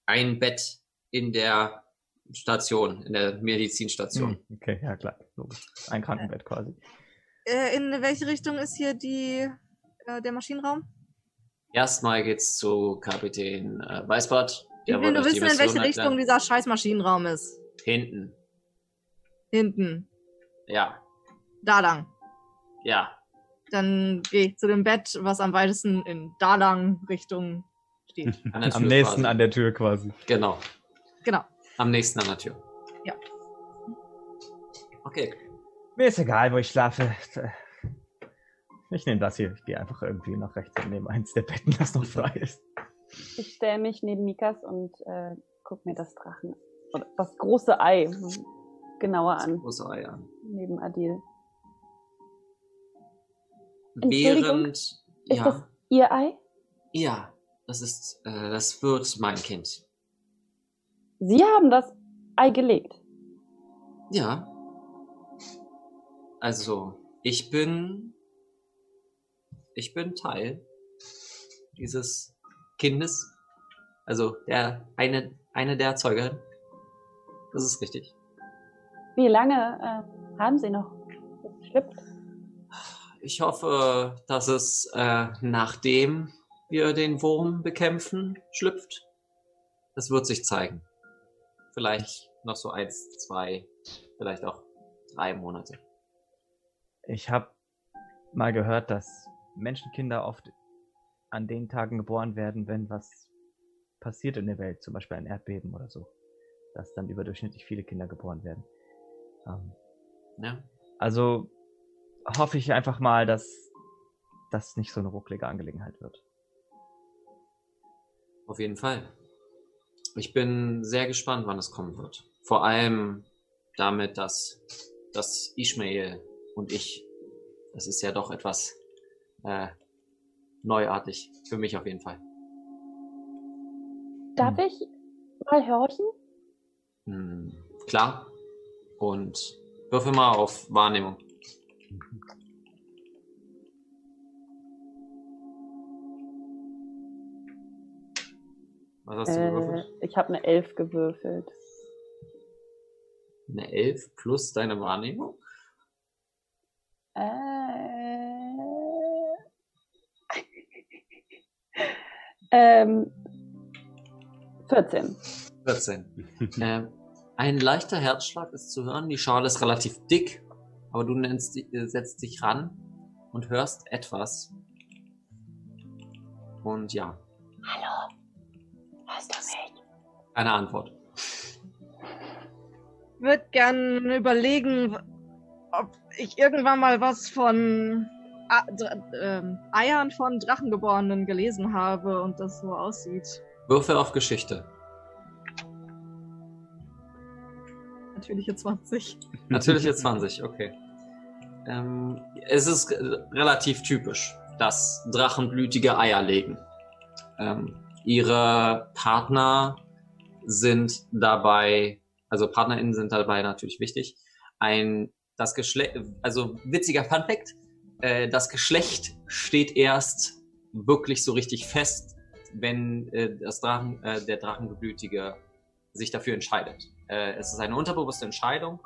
ein 0.04 0.38
Bett 0.38 0.61
in 1.11 1.33
der 1.33 1.83
Station, 2.30 3.02
in 3.04 3.14
der 3.14 3.38
Medizinstation. 3.40 4.33
Hm, 4.33 4.57
okay, 4.57 4.80
ja 4.83 4.97
klar. 4.97 5.16
Logisch. 5.37 5.66
Ein 5.88 6.02
Krankenbett 6.02 6.45
quasi. 6.45 6.76
Äh, 7.47 7.75
in 7.75 8.02
welche 8.02 8.26
Richtung 8.26 8.59
ist 8.59 8.76
hier 8.76 8.92
die, 8.92 9.49
äh, 10.04 10.21
der 10.21 10.33
Maschinenraum? 10.33 10.87
Erstmal 11.73 12.23
geht's 12.25 12.57
zu 12.57 12.97
Kapitän 13.00 13.81
äh, 13.81 14.03
Weißbart. 14.09 14.67
Ich 14.87 14.93
Der 14.95 15.00
will 15.00 15.12
nur 15.12 15.25
wissen, 15.25 15.37
in 15.45 15.59
welche 15.59 15.81
Richtung 15.81 15.85
erklären. 16.05 16.17
dieser 16.17 16.41
scheiß 16.41 16.67
Maschinenraum 16.67 17.27
ist. 17.27 17.59
Hinten. 17.85 18.33
Hinten. 19.50 20.09
Ja, 20.67 21.00
Da 21.62 21.81
lang. 21.81 22.07
ja. 22.85 23.11
Dann 23.73 24.23
gehe 24.31 24.47
ich 24.49 24.59
zu 24.59 24.67
dem 24.67 24.83
Bett, 24.83 25.17
was 25.21 25.39
am 25.39 25.53
weitesten 25.53 26.03
in 26.07 26.33
da 26.41 26.57
lang 26.57 27.00
Richtung 27.09 27.62
steht. 28.11 28.37
Am 28.53 28.83
nächsten 28.83 29.15
quasi. 29.23 29.27
an 29.27 29.39
der 29.39 29.50
Tür 29.50 29.73
quasi. 29.73 30.11
Genau. 30.27 30.59
Genau. 31.23 31.45
Am 31.79 31.93
nächsten 31.93 32.19
an 32.19 32.27
der 32.27 32.39
Tür. 32.39 32.61
Ja. 33.05 33.15
Okay. 35.05 35.33
Mir 35.95 36.09
ist 36.09 36.19
egal, 36.19 36.53
wo 36.53 36.57
ich 36.57 36.69
schlafe. 36.69 37.15
Ich 38.90 39.06
nehme 39.06 39.20
das 39.20 39.37
hier. 39.37 39.52
Ich 39.52 39.64
gehe 39.64 39.78
einfach 39.78 40.02
irgendwie 40.02 40.37
nach 40.37 40.54
rechts 40.56 40.75
und 40.85 40.90
nehme 40.90 41.09
eins 41.11 41.32
der 41.32 41.42
Betten, 41.42 41.75
das 41.78 41.94
noch 41.94 42.04
frei 42.04 42.32
ist. 42.40 42.61
Ich 43.37 43.54
stelle 43.54 43.78
mich 43.78 44.02
neben 44.02 44.25
Mikas 44.25 44.62
und 44.64 44.92
äh, 45.06 45.35
guck 45.64 45.85
mir 45.87 45.94
das 45.94 46.14
Drachen 46.14 46.54
oder 46.92 47.06
das 47.16 47.37
große 47.38 47.80
Ei 47.80 48.09
genauer 48.99 49.35
Das 49.35 49.44
an, 49.44 49.59
große 49.59 49.88
Ei 49.88 50.06
an. 50.09 50.28
neben 50.44 50.78
Adil. 50.80 51.18
Während. 53.94 54.68
Ist 54.76 55.00
Ja. 55.28 55.44
das 55.44 55.62
ihr 55.88 56.11
Ei? 56.12 56.37
Ja. 56.92 57.32
Das 57.66 57.82
ist. 57.82 58.20
Äh, 58.25 58.50
das 58.50 58.82
wird 58.82 59.16
mein 59.20 59.37
Kind. 59.37 59.87
Sie 61.20 61.44
haben 61.44 61.70
das 61.70 61.92
Ei 62.37 62.50
gelegt. 62.50 63.00
Ja. 64.11 64.47
Also, 66.40 66.94
ich 67.23 67.50
bin. 67.50 68.14
Ich 69.81 69.95
bin 69.95 70.15
Teil 70.15 70.61
dieses 71.79 72.37
Kindes. 72.77 73.35
Also, 74.05 74.37
der 74.47 74.87
eine, 74.97 75.35
eine 75.55 75.79
der 75.79 75.89
Erzeugerin. 75.89 76.39
Das 77.55 77.65
ist 77.65 77.81
richtig. 77.81 78.15
Wie 79.17 79.29
lange 79.29 79.55
äh, 79.55 80.39
haben 80.39 80.59
Sie 80.59 80.69
noch? 80.69 80.93
Es 81.62 81.69
schlüpft. 81.69 81.99
Ich 83.23 83.40
hoffe, 83.40 84.16
dass 84.27 84.49
es 84.49 84.85
äh, 84.93 85.29
nachdem 85.40 86.31
wir 86.69 86.93
den 86.93 87.23
Wurm 87.23 87.62
bekämpfen, 87.62 88.38
schlüpft. 88.53 89.09
Das 89.95 90.11
wird 90.11 90.27
sich 90.27 90.45
zeigen. 90.45 90.83
Vielleicht 91.73 92.31
noch 92.45 92.57
so 92.57 92.69
eins, 92.69 93.09
zwei, 93.16 93.66
vielleicht 94.19 94.45
auch 94.45 94.62
drei 95.14 95.33
Monate. 95.33 95.79
Ich 97.05 97.31
habe 97.31 97.49
mal 98.35 98.53
gehört, 98.53 98.90
dass 98.90 99.30
Menschenkinder 99.57 100.25
oft 100.27 100.51
an 101.31 101.47
den 101.47 101.69
Tagen 101.69 101.99
geboren 101.99 102.37
werden, 102.37 102.67
wenn 102.67 102.89
was 102.91 103.31
passiert 104.01 104.37
in 104.37 104.47
der 104.47 104.59
Welt, 104.59 104.83
zum 104.83 104.95
Beispiel 104.95 105.17
ein 105.17 105.27
Erdbeben 105.27 105.75
oder 105.75 105.89
so, 105.89 106.07
dass 106.75 106.93
dann 106.95 107.09
überdurchschnittlich 107.09 107.65
viele 107.65 107.85
Kinder 107.85 108.07
geboren 108.07 108.43
werden. 108.45 108.65
Ähm, 109.47 109.73
Ja? 110.39 110.63
also 110.99 111.51
hoffe 112.37 112.59
ich 112.59 112.73
einfach 112.73 113.01
mal, 113.01 113.27
dass 113.27 113.71
das 114.51 114.77
nicht 114.77 114.93
so 114.93 115.01
eine 115.01 115.09
rucklige 115.09 115.47
Angelegenheit 115.47 116.01
wird. 116.01 116.23
Auf 118.47 118.59
jeden 118.59 118.77
Fall. 118.77 119.09
Ich 120.17 120.33
bin 120.33 120.83
sehr 120.85 121.07
gespannt, 121.07 121.47
wann 121.47 121.59
es 121.59 121.71
kommen 121.71 121.97
wird. 121.97 122.25
Vor 122.43 122.65
allem 122.65 123.25
damit, 123.77 124.19
dass, 124.19 124.61
dass 125.13 125.53
Ishmael 125.57 126.21
und 126.57 126.73
ich, 126.73 127.07
das 127.75 127.87
ist 127.87 128.03
ja 128.03 128.11
doch 128.11 128.31
etwas 128.33 128.80
äh, 129.44 129.68
neuartig. 130.62 131.31
Für 131.48 131.57
mich 131.59 131.76
auf 131.76 131.87
jeden 131.87 132.00
Fall. 132.00 132.18
Darf 134.37 134.57
Hm. 134.57 134.66
ich 134.66 134.88
mal 135.50 135.66
horchen? 135.66 136.07
Hm, 137.07 137.64
klar. 137.87 138.26
Und 138.98 139.38
würfel 139.90 140.12
mal 140.12 140.37
auf 140.37 140.66
Wahrnehmung. 140.70 141.16
Was 149.05 149.18
hast 149.18 149.37
du 149.37 149.40
Äh, 149.40 149.48
gewürfelt? 149.48 149.94
ich 150.03 150.16
habe 150.16 150.29
eine 150.29 150.44
Elf 150.44 150.74
gewürfelt. 150.74 151.50
Eine 153.48 153.72
11 153.72 154.14
plus 154.14 154.53
deine 154.53 154.79
Wahrnehmung? 154.81 155.37
Äh, 157.14 157.50
ähm, 162.51 163.11
14. 164.69 165.17
14. 165.67 166.05
äh, 166.61 166.83
ein 167.37 167.59
leichter 167.59 167.99
Herzschlag 167.99 168.53
ist 168.53 168.73
zu 168.73 168.85
hören. 168.85 169.09
Die 169.09 169.19
Schale 169.19 169.47
ist 169.47 169.61
relativ 169.61 169.99
dick, 170.07 170.43
aber 170.93 171.05
du 171.05 171.15
nennst, 171.15 171.57
äh, 171.57 171.87
setzt 171.87 172.23
dich 172.23 172.43
ran 172.43 172.71
und 173.33 173.49
hörst 173.49 173.91
etwas. 173.91 174.53
Und 176.63 176.93
ja, 176.93 177.19
Hallo. 177.67 178.15
Hörst 179.07 179.35
du 179.35 179.39
mich? 179.39 179.85
eine 180.35 180.53
Antwort. 180.53 180.93
Ich 181.15 181.61
würde 183.21 183.45
gern 183.51 184.11
überlegen, 184.11 184.97
ob 185.73 185.97
ich 186.17 186.39
irgendwann 186.39 186.81
mal 186.81 187.01
was 187.01 187.29
von 187.29 188.07
Eiern 189.73 190.11
von 190.11 190.39
Drachengeborenen 190.39 191.27
gelesen 191.27 191.73
habe 191.73 192.23
und 192.23 192.41
das 192.41 192.61
so 192.61 192.75
aussieht. 192.75 193.43
Würfel 193.69 193.97
auf 193.97 194.13
Geschichte. 194.13 194.65
Natürliche 198.15 198.55
20. 198.55 199.19
Natürlich 199.49 199.85
jetzt 199.85 200.01
20, 200.01 200.43
okay. 200.43 200.73
Ähm, 201.67 202.21
es 202.49 202.67
ist 202.67 202.91
relativ 203.33 203.83
typisch, 203.83 204.35
dass 204.59 205.09
Drachenblütige 205.13 205.99
Eier 205.99 206.23
legen. 206.23 206.59
Ähm, 207.39 207.77
ihre 208.05 208.91
Partner 208.95 209.77
sind 210.45 211.07
dabei, 211.13 212.01
also 212.29 212.51
PartnerInnen 212.51 212.95
sind 212.95 213.13
dabei 213.13 213.43
natürlich 213.43 213.81
wichtig. 213.81 214.17
Ein, 214.59 215.13
das 215.37 215.55
Geschlecht, 215.55 215.99
also 216.23 216.59
witziger 216.65 217.05
Funfact, 217.05 217.55
äh, 218.03 218.29
das 218.29 218.49
Geschlecht 218.49 219.17
steht 219.27 219.77
erst 219.77 220.41
wirklich 220.73 221.25
so 221.25 221.33
richtig 221.33 221.67
fest, 221.67 222.17
wenn 222.53 223.13
äh, 223.13 223.37
das 223.37 223.61
Drachen, 223.61 224.03
äh, 224.03 224.25
der 224.25 224.37
Drachenblütige 224.37 225.37
sich 225.93 226.11
dafür 226.11 226.35
entscheidet. 226.35 226.89
Äh, 227.09 227.35
es 227.35 227.53
ist 227.53 227.61
eine 227.61 227.77
unterbewusste 227.77 228.25
Entscheidung. 228.25 228.81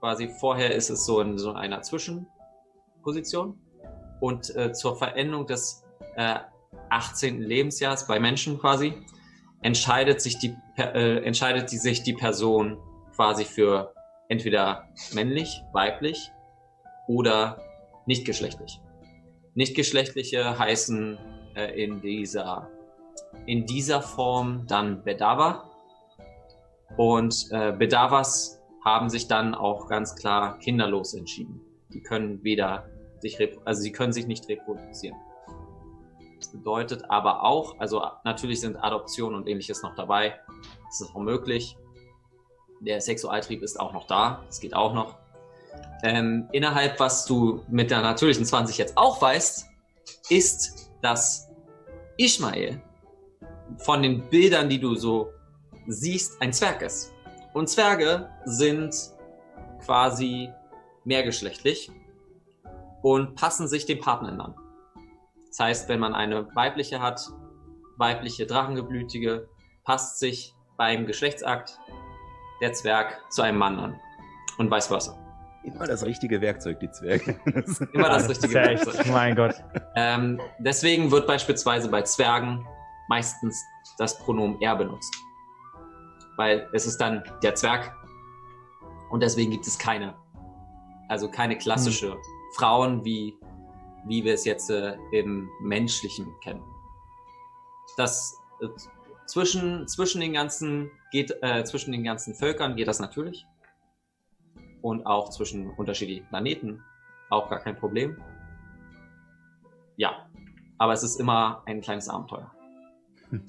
Quasi 0.00 0.28
vorher 0.28 0.74
ist 0.74 0.90
es 0.90 1.06
so 1.06 1.20
in 1.20 1.38
so 1.38 1.52
einer 1.52 1.82
Zwischenposition. 1.82 3.58
Und 4.20 4.54
äh, 4.56 4.72
zur 4.72 4.96
Verendung 4.96 5.46
des 5.46 5.84
äh, 6.16 6.38
18. 6.90 7.40
Lebensjahres 7.40 8.06
bei 8.06 8.18
Menschen 8.18 8.58
quasi 8.58 8.94
entscheidet 9.62 10.20
sich 10.20 10.38
die 10.38 10.54
äh, 10.76 11.24
entscheidet 11.24 11.72
die, 11.72 11.78
sich 11.78 12.02
die 12.02 12.12
Person 12.12 12.78
quasi 13.14 13.44
für 13.44 13.94
entweder 14.28 14.88
männlich, 15.12 15.62
weiblich 15.72 16.30
oder 17.08 17.58
nicht 18.06 18.24
geschlechtlich. 18.24 18.80
Nicht 19.54 19.74
geschlechtliche 19.74 20.58
heißen 20.58 21.18
äh, 21.54 21.82
in 21.82 22.00
dieser 22.00 22.70
in 23.46 23.66
dieser 23.66 24.02
Form 24.02 24.66
dann 24.66 25.02
Bedawa 25.04 25.70
Und 26.96 27.48
äh, 27.50 27.72
Bedavas 27.72 28.62
haben 28.84 29.10
sich 29.10 29.28
dann 29.28 29.54
auch 29.54 29.88
ganz 29.88 30.14
klar 30.14 30.58
kinderlos 30.58 31.14
entschieden. 31.14 31.60
Die 31.92 32.02
können 32.02 32.42
weder 32.44 32.88
sich, 33.20 33.38
also 33.64 33.82
sie 33.82 33.92
können 33.92 34.12
sich 34.12 34.26
nicht 34.26 34.48
reproduzieren. 34.48 35.16
Das 36.38 36.52
bedeutet 36.52 37.10
aber 37.10 37.42
auch, 37.42 37.78
also 37.80 38.02
natürlich 38.24 38.60
sind 38.60 38.76
Adoption 38.76 39.34
und 39.34 39.48
ähnliches 39.48 39.82
noch 39.82 39.94
dabei. 39.96 40.38
Das 40.86 41.00
ist 41.00 41.14
auch 41.14 41.20
möglich. 41.20 41.76
Der 42.80 43.00
Sexualtrieb 43.00 43.62
ist 43.62 43.80
auch 43.80 43.92
noch 43.92 44.06
da. 44.06 44.42
Das 44.46 44.60
geht 44.60 44.74
auch 44.74 44.94
noch. 44.94 45.16
Ähm, 46.06 46.48
innerhalb, 46.52 47.00
was 47.00 47.24
du 47.24 47.64
mit 47.68 47.90
der 47.90 48.00
natürlichen 48.00 48.44
20 48.44 48.78
jetzt 48.78 48.96
auch 48.96 49.20
weißt, 49.20 49.66
ist, 50.28 50.92
dass 51.02 51.48
Ishmael 52.16 52.80
von 53.78 54.02
den 54.04 54.30
Bildern, 54.30 54.68
die 54.68 54.78
du 54.78 54.94
so 54.94 55.32
siehst, 55.88 56.40
ein 56.40 56.52
Zwerg 56.52 56.82
ist. 56.82 57.12
Und 57.54 57.68
Zwerge 57.68 58.30
sind 58.44 58.94
quasi 59.84 60.48
mehrgeschlechtlich 61.04 61.90
und 63.02 63.34
passen 63.34 63.66
sich 63.66 63.84
den 63.84 63.98
Partnern 63.98 64.40
an. 64.40 64.54
Das 65.48 65.58
heißt, 65.58 65.88
wenn 65.88 65.98
man 65.98 66.14
eine 66.14 66.54
weibliche 66.54 67.02
hat, 67.02 67.20
weibliche 67.96 68.46
Drachengeblütige, 68.46 69.48
passt 69.82 70.20
sich 70.20 70.54
beim 70.76 71.04
Geschlechtsakt 71.04 71.80
der 72.60 72.74
Zwerg 72.74 73.20
zu 73.28 73.42
einem 73.42 73.58
Mann 73.58 73.80
an. 73.80 74.00
Und 74.56 74.70
vice 74.70 74.86
versa. 74.86 75.25
Immer 75.66 75.86
das 75.86 76.04
richtige 76.04 76.40
Werkzeug, 76.40 76.78
die 76.78 76.90
Zwerge. 76.92 77.40
Immer 77.92 78.08
das 78.08 78.28
richtige 78.28 78.54
ja 78.54 78.66
echt, 78.66 78.86
Werkzeug. 78.86 79.06
Mein 79.08 79.34
Gott. 79.34 79.54
Ähm, 79.96 80.40
deswegen 80.60 81.10
wird 81.10 81.26
beispielsweise 81.26 81.88
bei 81.88 82.02
Zwergen 82.02 82.64
meistens 83.08 83.60
das 83.98 84.16
Pronomen 84.16 84.60
er 84.60 84.76
benutzt. 84.76 85.12
Weil 86.36 86.68
es 86.72 86.86
ist 86.86 86.98
dann 86.98 87.24
der 87.42 87.56
Zwerg 87.56 87.92
und 89.10 89.22
deswegen 89.22 89.50
gibt 89.50 89.66
es 89.66 89.76
keine, 89.76 90.14
also 91.08 91.28
keine 91.28 91.58
klassische 91.58 92.16
Frauen, 92.56 93.04
wie, 93.04 93.36
wie 94.06 94.22
wir 94.22 94.34
es 94.34 94.44
jetzt 94.44 94.70
äh, 94.70 94.96
im 95.10 95.48
Menschlichen 95.60 96.32
kennen. 96.44 96.62
Das 97.96 98.38
äh, 98.60 98.68
zwischen, 99.26 99.88
zwischen, 99.88 100.20
den 100.20 100.32
ganzen, 100.32 100.92
geht, 101.10 101.32
äh, 101.42 101.64
zwischen 101.64 101.90
den 101.90 102.04
ganzen 102.04 102.36
Völkern 102.36 102.76
geht 102.76 102.86
das 102.86 103.00
natürlich. 103.00 103.44
Und 104.86 105.04
auch 105.04 105.30
zwischen 105.30 105.68
unterschiedlichen 105.70 106.28
Planeten 106.28 106.80
auch 107.28 107.50
gar 107.50 107.58
kein 107.58 107.76
Problem. 107.76 108.16
Ja, 109.96 110.28
aber 110.78 110.92
es 110.92 111.02
ist 111.02 111.18
immer 111.18 111.64
ein 111.66 111.80
kleines 111.80 112.08
Abenteuer. 112.08 112.52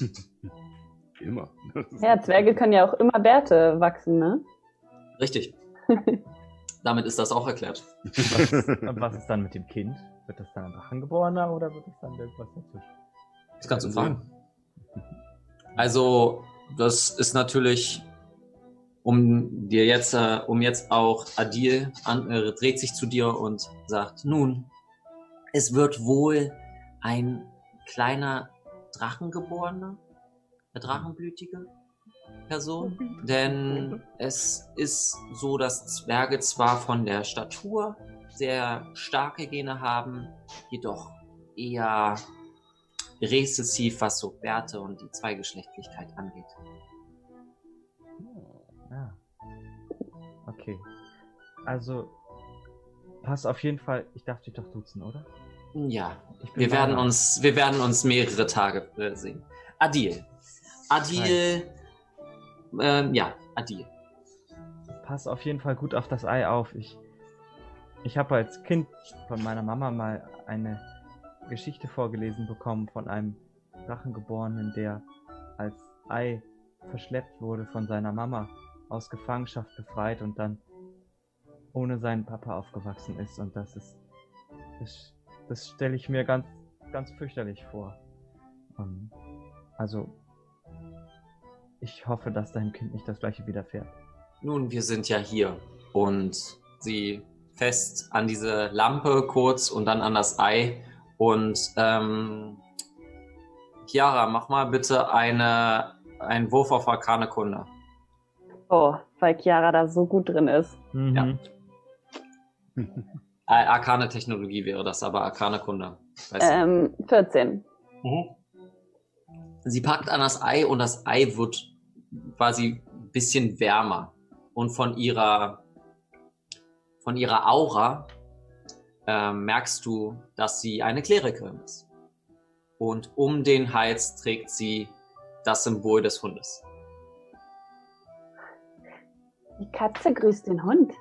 Immer. 1.19 1.47
Ja, 2.01 2.19
Zwerge 2.19 2.55
können 2.55 2.73
ja 2.73 2.87
auch 2.87 2.93
immer 2.95 3.19
Bärte 3.19 3.79
wachsen, 3.79 4.17
ne? 4.17 4.41
Richtig. 5.19 5.53
Damit 6.83 7.05
ist 7.05 7.19
das 7.19 7.31
auch 7.31 7.47
erklärt. 7.47 7.83
Was 8.03 8.51
ist, 8.51 8.69
und 8.69 8.99
was 8.99 9.15
ist 9.15 9.27
dann 9.27 9.43
mit 9.43 9.53
dem 9.53 9.67
Kind? 9.67 9.95
Wird 10.25 10.39
das 10.39 10.47
dann 10.55 10.65
ein 10.65 10.71
Drachengeborener 10.73 11.51
oder 11.51 11.71
wird 11.71 11.85
das 11.85 11.99
dann 12.01 12.13
irgendwas 12.15 12.47
dazwischen? 12.55 12.87
Das 13.57 13.67
kannst 13.67 13.85
du 13.85 13.91
fragen. 13.91 14.21
Also, 15.75 16.43
das 16.77 17.11
ist 17.11 17.35
natürlich, 17.35 18.01
um 19.07 19.69
dir 19.69 19.85
jetzt, 19.85 20.13
äh, 20.13 20.41
um 20.47 20.61
jetzt 20.61 20.91
auch 20.91 21.27
Adil 21.37 21.93
an, 22.03 22.29
äh, 22.29 22.51
dreht 22.51 22.77
sich 22.77 22.93
zu 22.93 23.05
dir 23.05 23.39
und 23.39 23.65
sagt, 23.85 24.25
nun, 24.25 24.69
es 25.53 25.73
wird 25.73 26.03
wohl 26.03 26.51
ein 26.99 27.49
kleiner 27.85 28.49
Drachengeborener, 28.97 29.97
eine 30.73 30.83
drachenblütige 30.83 31.67
Person, 32.49 33.23
denn 33.23 34.03
es 34.17 34.67
ist 34.75 35.15
so, 35.35 35.57
dass 35.57 35.85
Zwerge 35.87 36.39
zwar 36.39 36.77
von 36.77 37.05
der 37.05 37.23
Statur 37.23 37.95
sehr 38.27 38.89
starke 38.93 39.47
Gene 39.47 39.79
haben, 39.79 40.27
jedoch 40.69 41.11
eher 41.55 42.15
rezessiv, 43.21 44.01
was 44.01 44.19
so 44.19 44.35
Werte 44.41 44.81
und 44.81 44.99
die 44.99 45.11
Zweigeschlechtlichkeit 45.11 46.09
angeht. 46.17 46.43
Okay. 50.67 50.79
Also, 51.65 52.09
pass 53.23 53.45
auf 53.45 53.63
jeden 53.63 53.79
Fall, 53.79 54.05
ich 54.15 54.23
darf 54.23 54.41
dich 54.41 54.53
doch 54.53 54.69
duzen, 54.71 55.01
oder? 55.01 55.25
Ja, 55.73 56.17
wir 56.55 56.71
werden 56.71 56.97
uns, 56.97 57.41
wir 57.41 57.55
werden 57.55 57.79
uns 57.81 58.03
mehrere 58.03 58.47
Tage 58.47 58.89
äh, 58.97 59.15
sehen. 59.15 59.43
Adil. 59.79 60.25
Adil. 60.89 61.69
Ähm, 62.79 63.13
ja, 63.13 63.33
Adil. 63.55 63.85
Pass 65.05 65.27
auf 65.27 65.41
jeden 65.43 65.61
Fall 65.61 65.75
gut 65.75 65.93
auf 65.93 66.07
das 66.07 66.25
Ei 66.25 66.47
auf. 66.47 66.73
Ich, 66.75 66.97
ich 68.03 68.17
habe 68.17 68.35
als 68.35 68.61
Kind 68.63 68.87
von 69.27 69.41
meiner 69.43 69.63
Mama 69.63 69.91
mal 69.91 70.27
eine 70.47 70.81
Geschichte 71.49 71.87
vorgelesen 71.87 72.47
bekommen 72.47 72.89
von 72.91 73.07
einem 73.07 73.35
Drachengeborenen, 73.85 74.73
der 74.75 75.01
als 75.57 75.75
Ei 76.09 76.41
verschleppt 76.89 77.41
wurde 77.41 77.65
von 77.67 77.87
seiner 77.87 78.11
Mama, 78.11 78.49
aus 78.89 79.09
Gefangenschaft 79.09 79.75
befreit 79.75 80.21
und 80.21 80.37
dann 80.39 80.59
ohne 81.73 81.99
seinen 81.99 82.25
Papa 82.25 82.57
aufgewachsen 82.57 83.19
ist. 83.19 83.39
Und 83.39 83.55
das 83.55 83.75
ist, 83.75 83.97
das, 84.79 85.13
das 85.47 85.67
stelle 85.69 85.95
ich 85.95 86.09
mir 86.09 86.23
ganz, 86.23 86.45
ganz 86.91 87.11
fürchterlich 87.13 87.63
vor. 87.71 87.97
Ähm, 88.79 89.11
also, 89.77 90.09
ich 91.79 92.07
hoffe, 92.07 92.31
dass 92.31 92.51
deinem 92.51 92.71
Kind 92.71 92.93
nicht 92.93 93.07
das 93.07 93.19
gleiche 93.19 93.45
widerfährt. 93.45 93.87
Nun, 94.41 94.71
wir 94.71 94.81
sind 94.81 95.07
ja 95.09 95.17
hier 95.17 95.57
und 95.93 96.59
sie 96.79 97.21
fest 97.53 98.09
an 98.11 98.27
diese 98.27 98.67
Lampe 98.67 99.25
kurz 99.27 99.69
und 99.69 99.85
dann 99.85 100.01
an 100.01 100.13
das 100.13 100.39
Ei 100.39 100.83
und 101.17 101.59
ähm, 101.75 102.57
Chiara, 103.87 104.27
mach 104.27 104.49
mal 104.49 104.65
bitte 104.65 105.11
eine, 105.11 105.95
einen 106.19 106.51
Wurf 106.51 106.71
auf 106.71 106.87
Arkane 106.87 107.27
Kunde. 107.27 107.65
Oh, 108.69 108.95
weil 109.19 109.37
Chiara 109.39 109.71
da 109.71 109.87
so 109.87 110.05
gut 110.05 110.29
drin 110.29 110.47
ist. 110.47 110.77
Mhm. 110.93 111.39
Äh, 112.75 112.85
Arkane 113.47 114.09
Technologie 114.09 114.65
wäre 114.65 114.83
das, 114.83 115.03
aber 115.03 115.21
Arkane 115.21 115.59
Kunde. 115.59 115.97
Ähm, 116.39 116.93
14. 117.07 117.63
Mhm. 118.03 118.25
Sie 119.63 119.81
packt 119.81 120.09
an 120.09 120.19
das 120.19 120.41
Ei 120.41 120.65
und 120.65 120.79
das 120.79 121.05
Ei 121.05 121.35
wird 121.35 121.71
quasi 122.37 122.81
ein 122.91 123.11
bisschen 123.11 123.59
wärmer. 123.59 124.13
Und 124.53 124.69
von 124.69 124.97
ihrer, 124.97 125.63
von 126.99 127.15
ihrer 127.15 127.47
Aura 127.47 128.07
ähm, 129.05 129.45
merkst 129.45 129.85
du, 129.85 130.15
dass 130.35 130.61
sie 130.61 130.83
eine 130.83 131.01
Klerikerin 131.01 131.59
ist. 131.63 131.87
Und 132.79 133.11
um 133.15 133.43
den 133.43 133.73
Hals 133.73 134.15
trägt 134.15 134.49
sie 134.49 134.87
das 135.43 135.63
Symbol 135.63 136.01
des 136.01 136.21
Hundes. 136.21 136.63
Die 139.59 139.71
Katze 139.71 140.13
grüßt 140.13 140.47
den 140.47 140.63
Hund. 140.63 140.93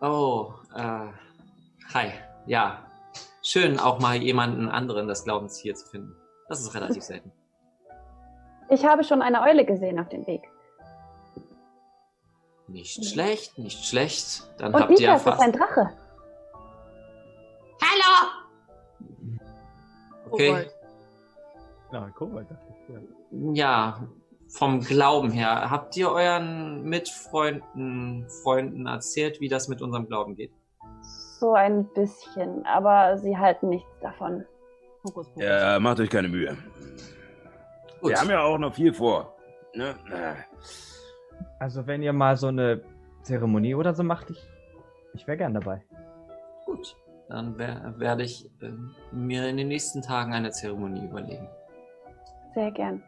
Oh, 0.00 0.52
äh, 0.74 1.06
hi. 1.92 2.12
Ja, 2.46 2.78
schön 3.42 3.78
auch 3.78 3.98
mal 4.00 4.16
jemanden 4.16 4.68
anderen 4.68 5.06
des 5.08 5.24
Glaubens 5.24 5.58
hier 5.58 5.74
zu 5.74 5.86
finden. 5.86 6.16
Das 6.48 6.60
ist 6.60 6.74
relativ 6.74 7.02
selten. 7.12 7.30
Ich 8.70 8.84
habe 8.84 9.04
schon 9.04 9.20
eine 9.20 9.42
Eule 9.42 9.64
gesehen 9.66 9.98
auf 9.98 10.08
dem 10.08 10.26
Weg. 10.26 10.42
Nicht 12.68 13.04
schlecht, 13.04 13.58
nicht 13.58 13.84
schlecht. 13.84 14.48
Dann 14.58 14.72
Und 14.72 14.80
habt 14.80 14.90
ihr 14.92 15.00
ja 15.00 15.14
Nikas 15.14 15.20
ist 15.22 15.28
fast. 15.28 15.42
ein 15.42 15.52
Drache. 15.52 15.90
Okay. 20.30 20.48
Kobold. 20.48 20.74
Ja, 21.92 22.10
Kobold 22.10 22.50
dachte 22.50 22.66
ich. 22.70 22.94
Ja. 22.94 23.00
Ja, 23.52 24.00
vom 24.50 24.80
Glauben 24.80 25.30
her. 25.30 25.70
Habt 25.70 25.96
ihr 25.96 26.10
euren 26.10 26.82
Mitfreunden, 26.82 28.26
Freunden 28.42 28.86
erzählt, 28.86 29.40
wie 29.40 29.48
das 29.48 29.68
mit 29.68 29.80
unserem 29.80 30.06
Glauben 30.06 30.34
geht? 30.34 30.52
So 31.38 31.54
ein 31.54 31.84
bisschen, 31.94 32.66
aber 32.66 33.16
sie 33.18 33.36
halten 33.36 33.68
nichts 33.68 33.90
davon. 34.00 34.44
Ja, 35.36 35.80
macht 35.80 36.00
euch 36.00 36.10
keine 36.10 36.28
Mühe. 36.28 36.56
Gut. 38.00 38.10
Wir 38.10 38.20
haben 38.20 38.30
ja 38.30 38.42
auch 38.42 38.58
noch 38.58 38.74
viel 38.74 38.92
vor. 38.92 39.34
Ne? 39.74 39.94
Also 41.58 41.86
wenn 41.86 42.02
ihr 42.02 42.12
mal 42.12 42.36
so 42.36 42.48
eine 42.48 42.82
Zeremonie 43.22 43.74
oder 43.74 43.94
so 43.94 44.02
macht, 44.02 44.30
ich, 44.30 44.46
ich 45.14 45.26
wäre 45.26 45.38
gern 45.38 45.54
dabei. 45.54 45.82
Gut. 46.66 46.96
Dann 47.28 47.56
wer 47.56 47.94
werde 47.98 48.24
ich 48.24 48.50
ähm, 48.60 48.94
mir 49.12 49.48
in 49.48 49.56
den 49.56 49.68
nächsten 49.68 50.02
Tagen 50.02 50.34
eine 50.34 50.50
Zeremonie 50.50 51.04
überlegen. 51.04 51.48
Sehr 52.54 52.72
gern. 52.72 53.02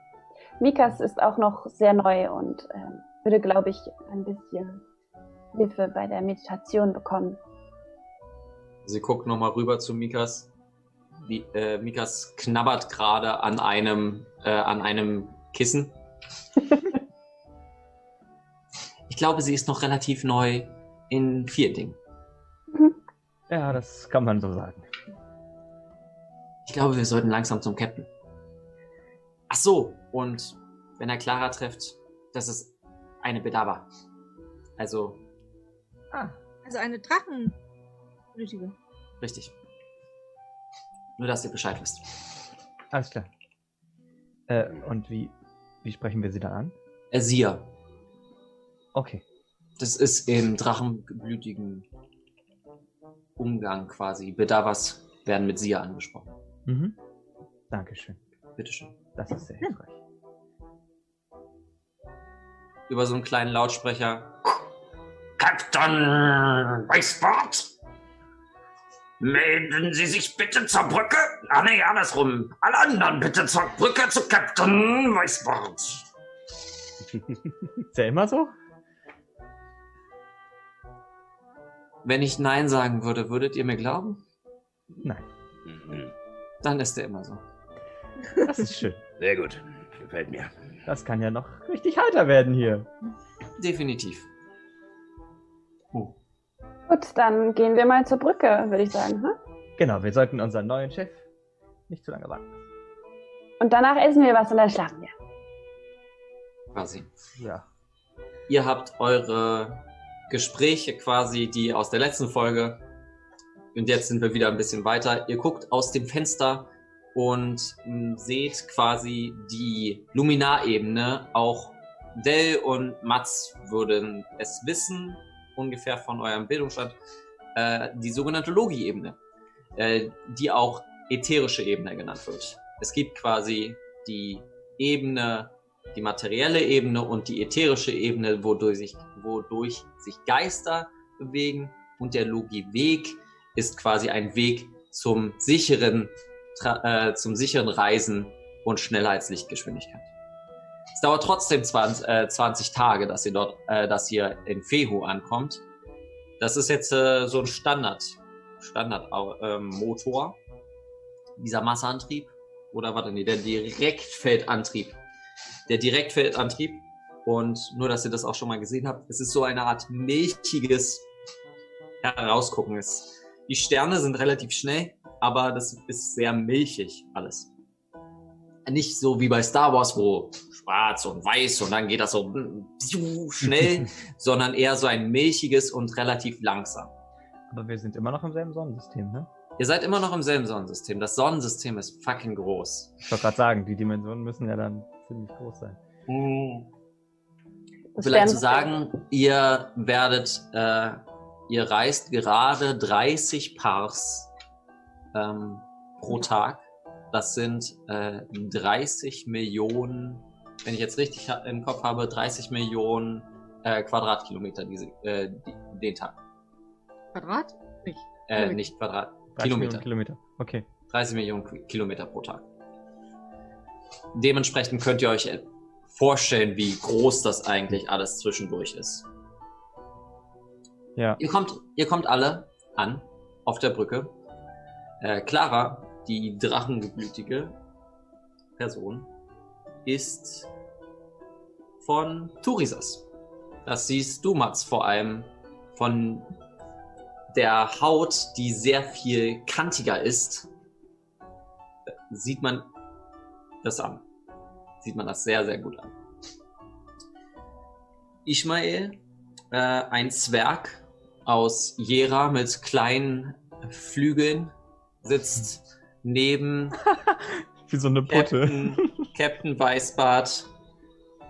Mikas 0.61 1.01
ist 1.01 1.23
auch 1.23 1.39
noch 1.39 1.67
sehr 1.67 1.93
neu 1.93 2.31
und 2.31 2.69
ähm, 2.75 3.01
würde, 3.25 3.41
glaube 3.41 3.71
ich, 3.71 3.79
ein 4.11 4.25
bisschen 4.25 4.81
Hilfe 5.57 5.89
bei 5.89 6.07
der 6.07 6.21
Meditation 6.21 6.93
bekommen. 6.93 7.37
Sie 8.87 9.01
guckt 9.01 9.27
nochmal 9.27 9.51
rüber 9.51 9.79
zu 9.79 9.95
Mikas. 9.95 10.51
Die, 11.29 11.45
äh, 11.55 11.79
Mikas 11.79 12.35
knabbert 12.37 12.89
gerade 12.91 13.43
an 13.43 13.61
einem, 13.61 14.27
äh, 14.45 14.51
an 14.51 14.83
einem 14.83 15.29
Kissen. 15.53 15.93
glaube, 19.23 19.41
sie 19.41 19.55
ist 19.55 19.69
noch 19.69 19.83
relativ 19.83 20.25
neu 20.25 20.67
in 21.09 21.47
vielen 21.47 21.75
Dingen. 21.75 21.95
Ja, 23.51 23.73
das 23.73 24.11
kann 24.11 24.25
man 24.25 24.41
so 24.41 24.53
sagen. 24.53 24.83
Ich 26.67 26.73
glaube, 26.73 26.97
wir 26.97 27.05
sollten 27.05 27.29
langsam 27.29 27.63
zum 27.63 27.77
Captain. 27.77 28.05
Ach 29.49 29.55
so, 29.55 29.95
und 30.13 30.57
wenn 30.99 31.09
er 31.09 31.17
Clara 31.19 31.49
trifft, 31.49 31.97
das 32.33 32.49
ist 32.49 32.75
eine 33.23 33.41
Bedawa. 33.41 33.89
Also, 34.77 35.19
Also 36.65 36.79
eine 36.79 36.99
Drachenblütige. 36.99 38.73
richtig. 39.21 39.53
Nur, 41.19 41.29
dass 41.29 41.45
ihr 41.45 41.51
Bescheid 41.51 41.81
wisst. 41.81 42.01
Alles 42.91 43.11
klar. 43.11 43.25
Äh, 44.47 44.71
und 44.89 45.09
wie, 45.11 45.31
wie 45.83 45.93
sprechen 45.93 46.23
wir 46.23 46.31
sie 46.33 46.41
dann 46.41 46.53
an? 46.53 46.73
Äh, 47.11 47.21
Sia. 47.21 47.59
Okay. 48.95 49.23
Das 49.79 49.97
ist 49.97 50.29
im 50.29 50.57
drachenblütigen 50.57 51.85
Umgang 53.37 53.89
quasi. 53.89 54.33
Bedawas 54.33 55.09
werden 55.25 55.47
mit 55.47 55.59
Sia 55.59 55.81
angesprochen. 55.81 56.33
Mhm. 56.67 56.97
Dankeschön. 57.71 58.17
Bitteschön. 58.57 58.95
Das 59.17 59.31
ist 59.31 59.47
sehr 59.47 59.57
hilfreich. 59.57 59.89
Über 62.89 63.07
so 63.07 63.15
einen 63.15 63.25
kleinen 63.25 63.53
Lautsprecher. 63.53 64.41
Captain 65.39 66.89
Weißbart? 66.89 67.71
Melden 69.21 69.95
Sie 69.95 70.07
sich 70.07 70.37
bitte 70.37 70.67
zur 70.67 70.85
Brücke? 70.85 71.17
Ah, 71.49 71.63
nee, 71.63 71.81
andersrum. 71.83 72.53
Alle 72.61 72.79
anderen 72.79 73.21
bitte 73.21 73.47
zur 73.47 73.63
Brücke 73.79 74.09
zu 74.09 74.29
Captain 74.29 75.15
Weißbart. 75.15 75.81
Ist 77.13 77.99
ja 77.99 78.05
immer 78.05 78.27
so? 78.27 78.49
Wenn 82.05 82.23
ich 82.23 82.39
Nein 82.39 82.69
sagen 82.69 83.05
würde, 83.05 83.31
würdet 83.31 83.55
ihr 83.55 83.65
mir 83.65 83.77
glauben? 83.77 84.25
Nein. 84.89 85.23
Mhm. 85.65 86.11
Dann 86.63 86.81
ist 86.81 86.99
er 86.99 87.05
immer 87.05 87.25
so. 87.25 87.39
Das 88.47 88.59
ist 88.59 88.79
schön. 88.79 88.95
Sehr 89.19 89.37
gut. 89.37 89.63
Gefällt 90.01 90.31
mir. 90.31 90.51
Das 90.87 91.05
kann 91.05 91.23
ja 91.23 91.31
noch 91.31 91.47
richtig 91.69 91.97
heiter 91.97 92.27
werden 92.27 92.55
hier. 92.55 92.87
Definitiv. 93.59 94.21
Oh. 95.93 96.15
Gut, 96.89 97.07
dann 97.15 97.55
gehen 97.55 97.77
wir 97.77 97.87
mal 97.87 98.07
zur 98.07 98.19
Brücke, 98.19 98.67
würde 98.69 98.83
ich 98.83 98.91
sagen. 98.91 99.23
Hm? 99.23 99.31
Genau, 99.79 100.03
wir 100.03 100.13
sollten 100.13 100.41
unseren 100.41 100.67
neuen 100.67 100.91
Chef 100.91 101.11
nicht 101.89 102.05
zu 102.05 102.11
lange 102.11 102.29
warten 102.29 102.45
lassen. 102.45 102.63
Und 103.61 103.73
danach 103.73 103.97
essen 103.97 104.25
wir 104.25 104.35
was 104.35 104.51
und 104.51 104.57
dann 104.57 104.71
schlafen 104.71 105.01
wir. 105.01 105.09
Quasi. 106.73 107.05
Ja. 107.39 107.65
Ihr 108.49 108.65
habt 108.65 108.95
eure 108.99 109.85
Gespräche 110.31 110.97
quasi, 110.97 111.49
die 111.49 111.73
aus 111.73 111.91
der 111.91 112.01
letzten 112.01 112.29
Folge. 112.29 112.81
Und 113.77 113.89
jetzt 113.89 114.09
sind 114.09 114.21
wir 114.21 114.35
wieder 114.35 114.49
ein 114.49 114.57
bisschen 114.57 114.85
weiter. 114.85 115.29
Ihr 115.29 115.37
guckt 115.37 115.71
aus 115.71 115.93
dem 115.93 116.07
Fenster 116.07 116.67
und 117.15 117.77
mh, 117.85 118.19
seht 118.19 118.69
quasi 118.69 119.35
die 119.51 120.07
Luminarebene. 120.13 121.29
Auch 121.33 121.73
Dell 122.25 122.57
und 122.59 123.03
Mats 123.03 123.55
würden 123.69 124.25
es 124.39 124.61
wissen, 124.67 125.17
ungefähr 125.57 125.99
von 125.99 126.21
eurem 126.21 126.47
Bildungsstand. 126.47 126.95
Äh, 127.57 127.91
die 127.97 128.11
sogenannte 128.11 128.51
Logi-Ebene, 128.51 129.17
äh, 129.77 130.09
die 130.39 130.51
auch 130.51 130.83
ätherische 131.11 131.63
Ebene 131.63 131.97
genannt 131.97 132.27
wird. 132.27 132.57
Es 132.81 132.93
gibt 132.93 133.17
quasi 133.19 133.75
die 134.07 134.41
Ebene, 134.79 135.51
die 135.95 136.01
materielle 136.01 136.61
Ebene 136.61 137.03
und 137.03 137.29
die 137.29 137.43
ätherische 137.43 137.93
Ebene, 137.93 138.43
wodurch 138.43 138.79
sich, 138.79 138.95
wodurch 139.23 139.85
sich 139.99 140.15
Geister 140.27 140.89
bewegen. 141.19 141.71
Und 141.99 142.15
der 142.15 142.25
Logi-Weg 142.25 143.09
ist 143.55 143.77
quasi 143.77 144.09
ein 144.09 144.35
Weg 144.35 144.67
zum 144.91 145.33
sicheren, 145.39 146.09
äh, 146.65 147.15
zum 147.15 147.37
sicheren 147.37 147.69
Reisen 147.69 148.27
und 148.65 148.81
Schnellheitslichtgeschwindigkeit. 148.81 150.01
Es 150.95 151.01
dauert 151.01 151.23
trotzdem 151.23 151.65
20, 151.65 152.09
äh, 152.09 152.29
20 152.29 152.73
Tage, 152.73 153.07
dass 153.07 153.27
ihr 153.27 153.33
dort, 153.33 153.57
äh, 153.69 153.89
dass 153.89 154.11
ihr 154.11 154.37
in 154.47 154.63
Fehu 154.63 155.05
ankommt. 155.05 155.61
Das 156.41 156.57
ist 156.57 156.69
jetzt 156.69 156.93
äh, 156.93 157.27
so 157.29 157.41
ein 157.41 157.47
Standard, 157.47 158.03
Standard 158.61 159.09
ähm. 159.43 159.71
Dieser 161.39 161.63
Masseantrieb. 161.63 162.29
Oder 162.73 162.95
warte, 162.95 163.13
nee, 163.13 163.25
der 163.25 163.37
Direktfeldantrieb. 163.37 164.95
Der 165.69 165.79
Direktfeldantrieb. 165.79 166.71
Und 167.27 167.59
nur, 167.77 167.89
dass 167.89 168.05
ihr 168.05 168.11
das 168.11 168.25
auch 168.25 168.35
schon 168.35 168.49
mal 168.49 168.59
gesehen 168.59 168.89
habt, 168.89 169.09
es 169.09 169.21
ist 169.21 169.31
so 169.31 169.45
eine 169.45 169.63
Art 169.63 169.89
milchiges 169.89 171.01
Herausgucken. 172.03 172.77
Es, 172.77 173.21
die 173.49 173.55
Sterne 173.55 174.01
sind 174.01 174.17
relativ 174.19 174.51
schnell, 174.53 174.95
aber 175.23 175.53
das 175.53 175.77
ist 175.87 176.17
sehr 176.17 176.33
milchig 176.33 177.07
alles. 177.15 177.53
Nicht 178.69 178.99
so 178.99 179.21
wie 179.21 179.29
bei 179.29 179.41
Star 179.43 179.73
Wars, 179.73 179.97
wo 179.97 180.31
schwarz 180.53 181.07
und 181.07 181.25
weiß 181.25 181.63
und 181.63 181.71
dann 181.71 181.87
geht 181.87 182.01
das 182.01 182.11
so 182.11 182.33
schnell, 183.31 183.87
sondern 184.19 184.55
eher 184.55 184.75
so 184.75 184.89
ein 184.89 185.11
milchiges 185.11 185.71
und 185.71 185.97
relativ 185.97 186.41
langsam. 186.43 186.89
Aber 187.53 187.69
wir 187.69 187.79
sind 187.79 187.95
immer 187.95 188.11
noch 188.11 188.25
im 188.25 188.33
selben 188.33 188.53
Sonnensystem, 188.53 189.13
ne? 189.13 189.27
Ihr 189.59 189.67
seid 189.67 189.85
immer 189.85 190.01
noch 190.01 190.13
im 190.13 190.23
selben 190.23 190.47
Sonnensystem. 190.47 190.99
Das 190.99 191.15
Sonnensystem 191.15 191.79
ist 191.79 192.03
fucking 192.03 192.35
groß. 192.35 192.95
Ich 192.99 193.13
wollte 193.13 193.23
gerade 193.23 193.37
sagen, 193.37 193.67
die 193.67 193.77
Dimensionen 193.77 194.25
müssen 194.25 194.49
ja 194.49 194.57
dann 194.57 194.83
ziemlich 195.07 195.31
groß 195.37 195.61
sein. 195.61 195.77
Das 197.95 198.07
Vielleicht 198.07 198.31
zu 198.31 198.39
sagen, 198.39 198.91
ihr 199.11 199.71
werdet, 199.77 200.43
äh, 200.53 200.93
ihr 201.51 201.71
reist 201.71 202.11
gerade 202.11 202.77
30 202.79 203.57
Pars 203.57 204.32
ähm, 205.15 205.59
pro 206.01 206.19
Tag. 206.19 206.59
Das 207.13 207.35
sind 207.35 207.77
äh, 207.89 208.23
30 208.33 209.27
Millionen, 209.27 210.23
wenn 210.65 210.75
ich 210.75 210.81
jetzt 210.81 210.99
richtig 210.99 211.31
im 211.47 211.65
Kopf 211.65 211.83
habe, 211.83 212.09
30 212.09 212.51
Millionen 212.51 213.23
äh, 213.65 213.83
Quadratkilometer 213.83 214.65
diese, 214.65 214.87
äh, 215.03 215.29
die, 215.31 215.55
den 215.81 215.95
Tag. 215.95 216.15
Quadrat? 217.13 217.55
Nicht. 217.85 217.99
Äh, 218.29 218.35
Kilometer. 218.37 218.55
nicht 218.57 218.79
Quadrat, 218.79 219.09
30 219.37 219.43
Kilometer. 219.43 219.57
Millionen 219.79 219.83
Kilometer. 219.83 220.19
Okay. 220.39 220.65
30 220.91 221.15
Millionen 221.15 221.45
Ki- 221.45 221.63
Kilometer 221.69 222.07
pro 222.07 222.21
Tag. 222.23 222.43
Dementsprechend 224.15 224.81
könnt 224.83 225.03
ihr 225.03 225.11
euch 225.11 225.27
äh, 225.27 225.43
vorstellen, 225.89 226.57
wie 226.57 226.75
groß 226.77 227.23
das 227.23 227.47
eigentlich 227.47 227.91
alles 227.91 228.19
zwischendurch 228.19 228.75
ist. 228.75 229.05
Ja. 230.97 231.17
Ihr 231.19 231.29
kommt, 231.29 231.53
ihr 231.77 231.87
kommt 231.87 232.07
alle 232.07 232.49
an 232.77 233.01
auf 233.45 233.59
der 233.59 233.71
Brücke. 233.71 234.09
Äh, 235.03 235.21
Clara, 235.23 235.85
die 236.07 236.39
drachengeblütige 236.39 237.53
Person, 238.57 239.05
ist 239.85 240.49
von 241.81 242.31
Turisas. 242.43 243.05
Das 243.67 243.89
siehst 243.89 244.25
du, 244.25 244.35
Mats, 244.35 244.63
vor 244.63 244.87
allem 244.87 245.25
von 245.75 246.23
der 247.35 247.81
Haut, 247.81 248.15
die 248.37 248.53
sehr 248.53 248.85
viel 248.85 249.45
kantiger 249.47 250.01
ist, 250.01 250.49
sieht 252.11 252.41
man 252.41 252.63
das 253.65 253.81
an. 253.81 254.01
Sieht 254.81 254.95
man 254.95 255.07
das 255.07 255.25
sehr, 255.25 255.45
sehr 255.45 255.59
gut 255.59 255.81
an. 255.81 255.91
Ishmael, 258.25 258.99
äh, 259.51 259.57
ein 259.57 260.13
Zwerg 260.13 260.85
aus 261.25 261.75
Jera 261.79 262.31
mit 262.31 262.63
kleinen 262.63 263.35
Flügeln, 263.71 264.51
sitzt 265.03 265.79
neben 266.03 266.73
Wie 267.69 267.77
so 267.77 267.89
eine 267.89 268.03
Putte. 268.03 268.41
Captain, 268.41 268.77
Captain 269.17 269.59
Weißbart, 269.59 270.47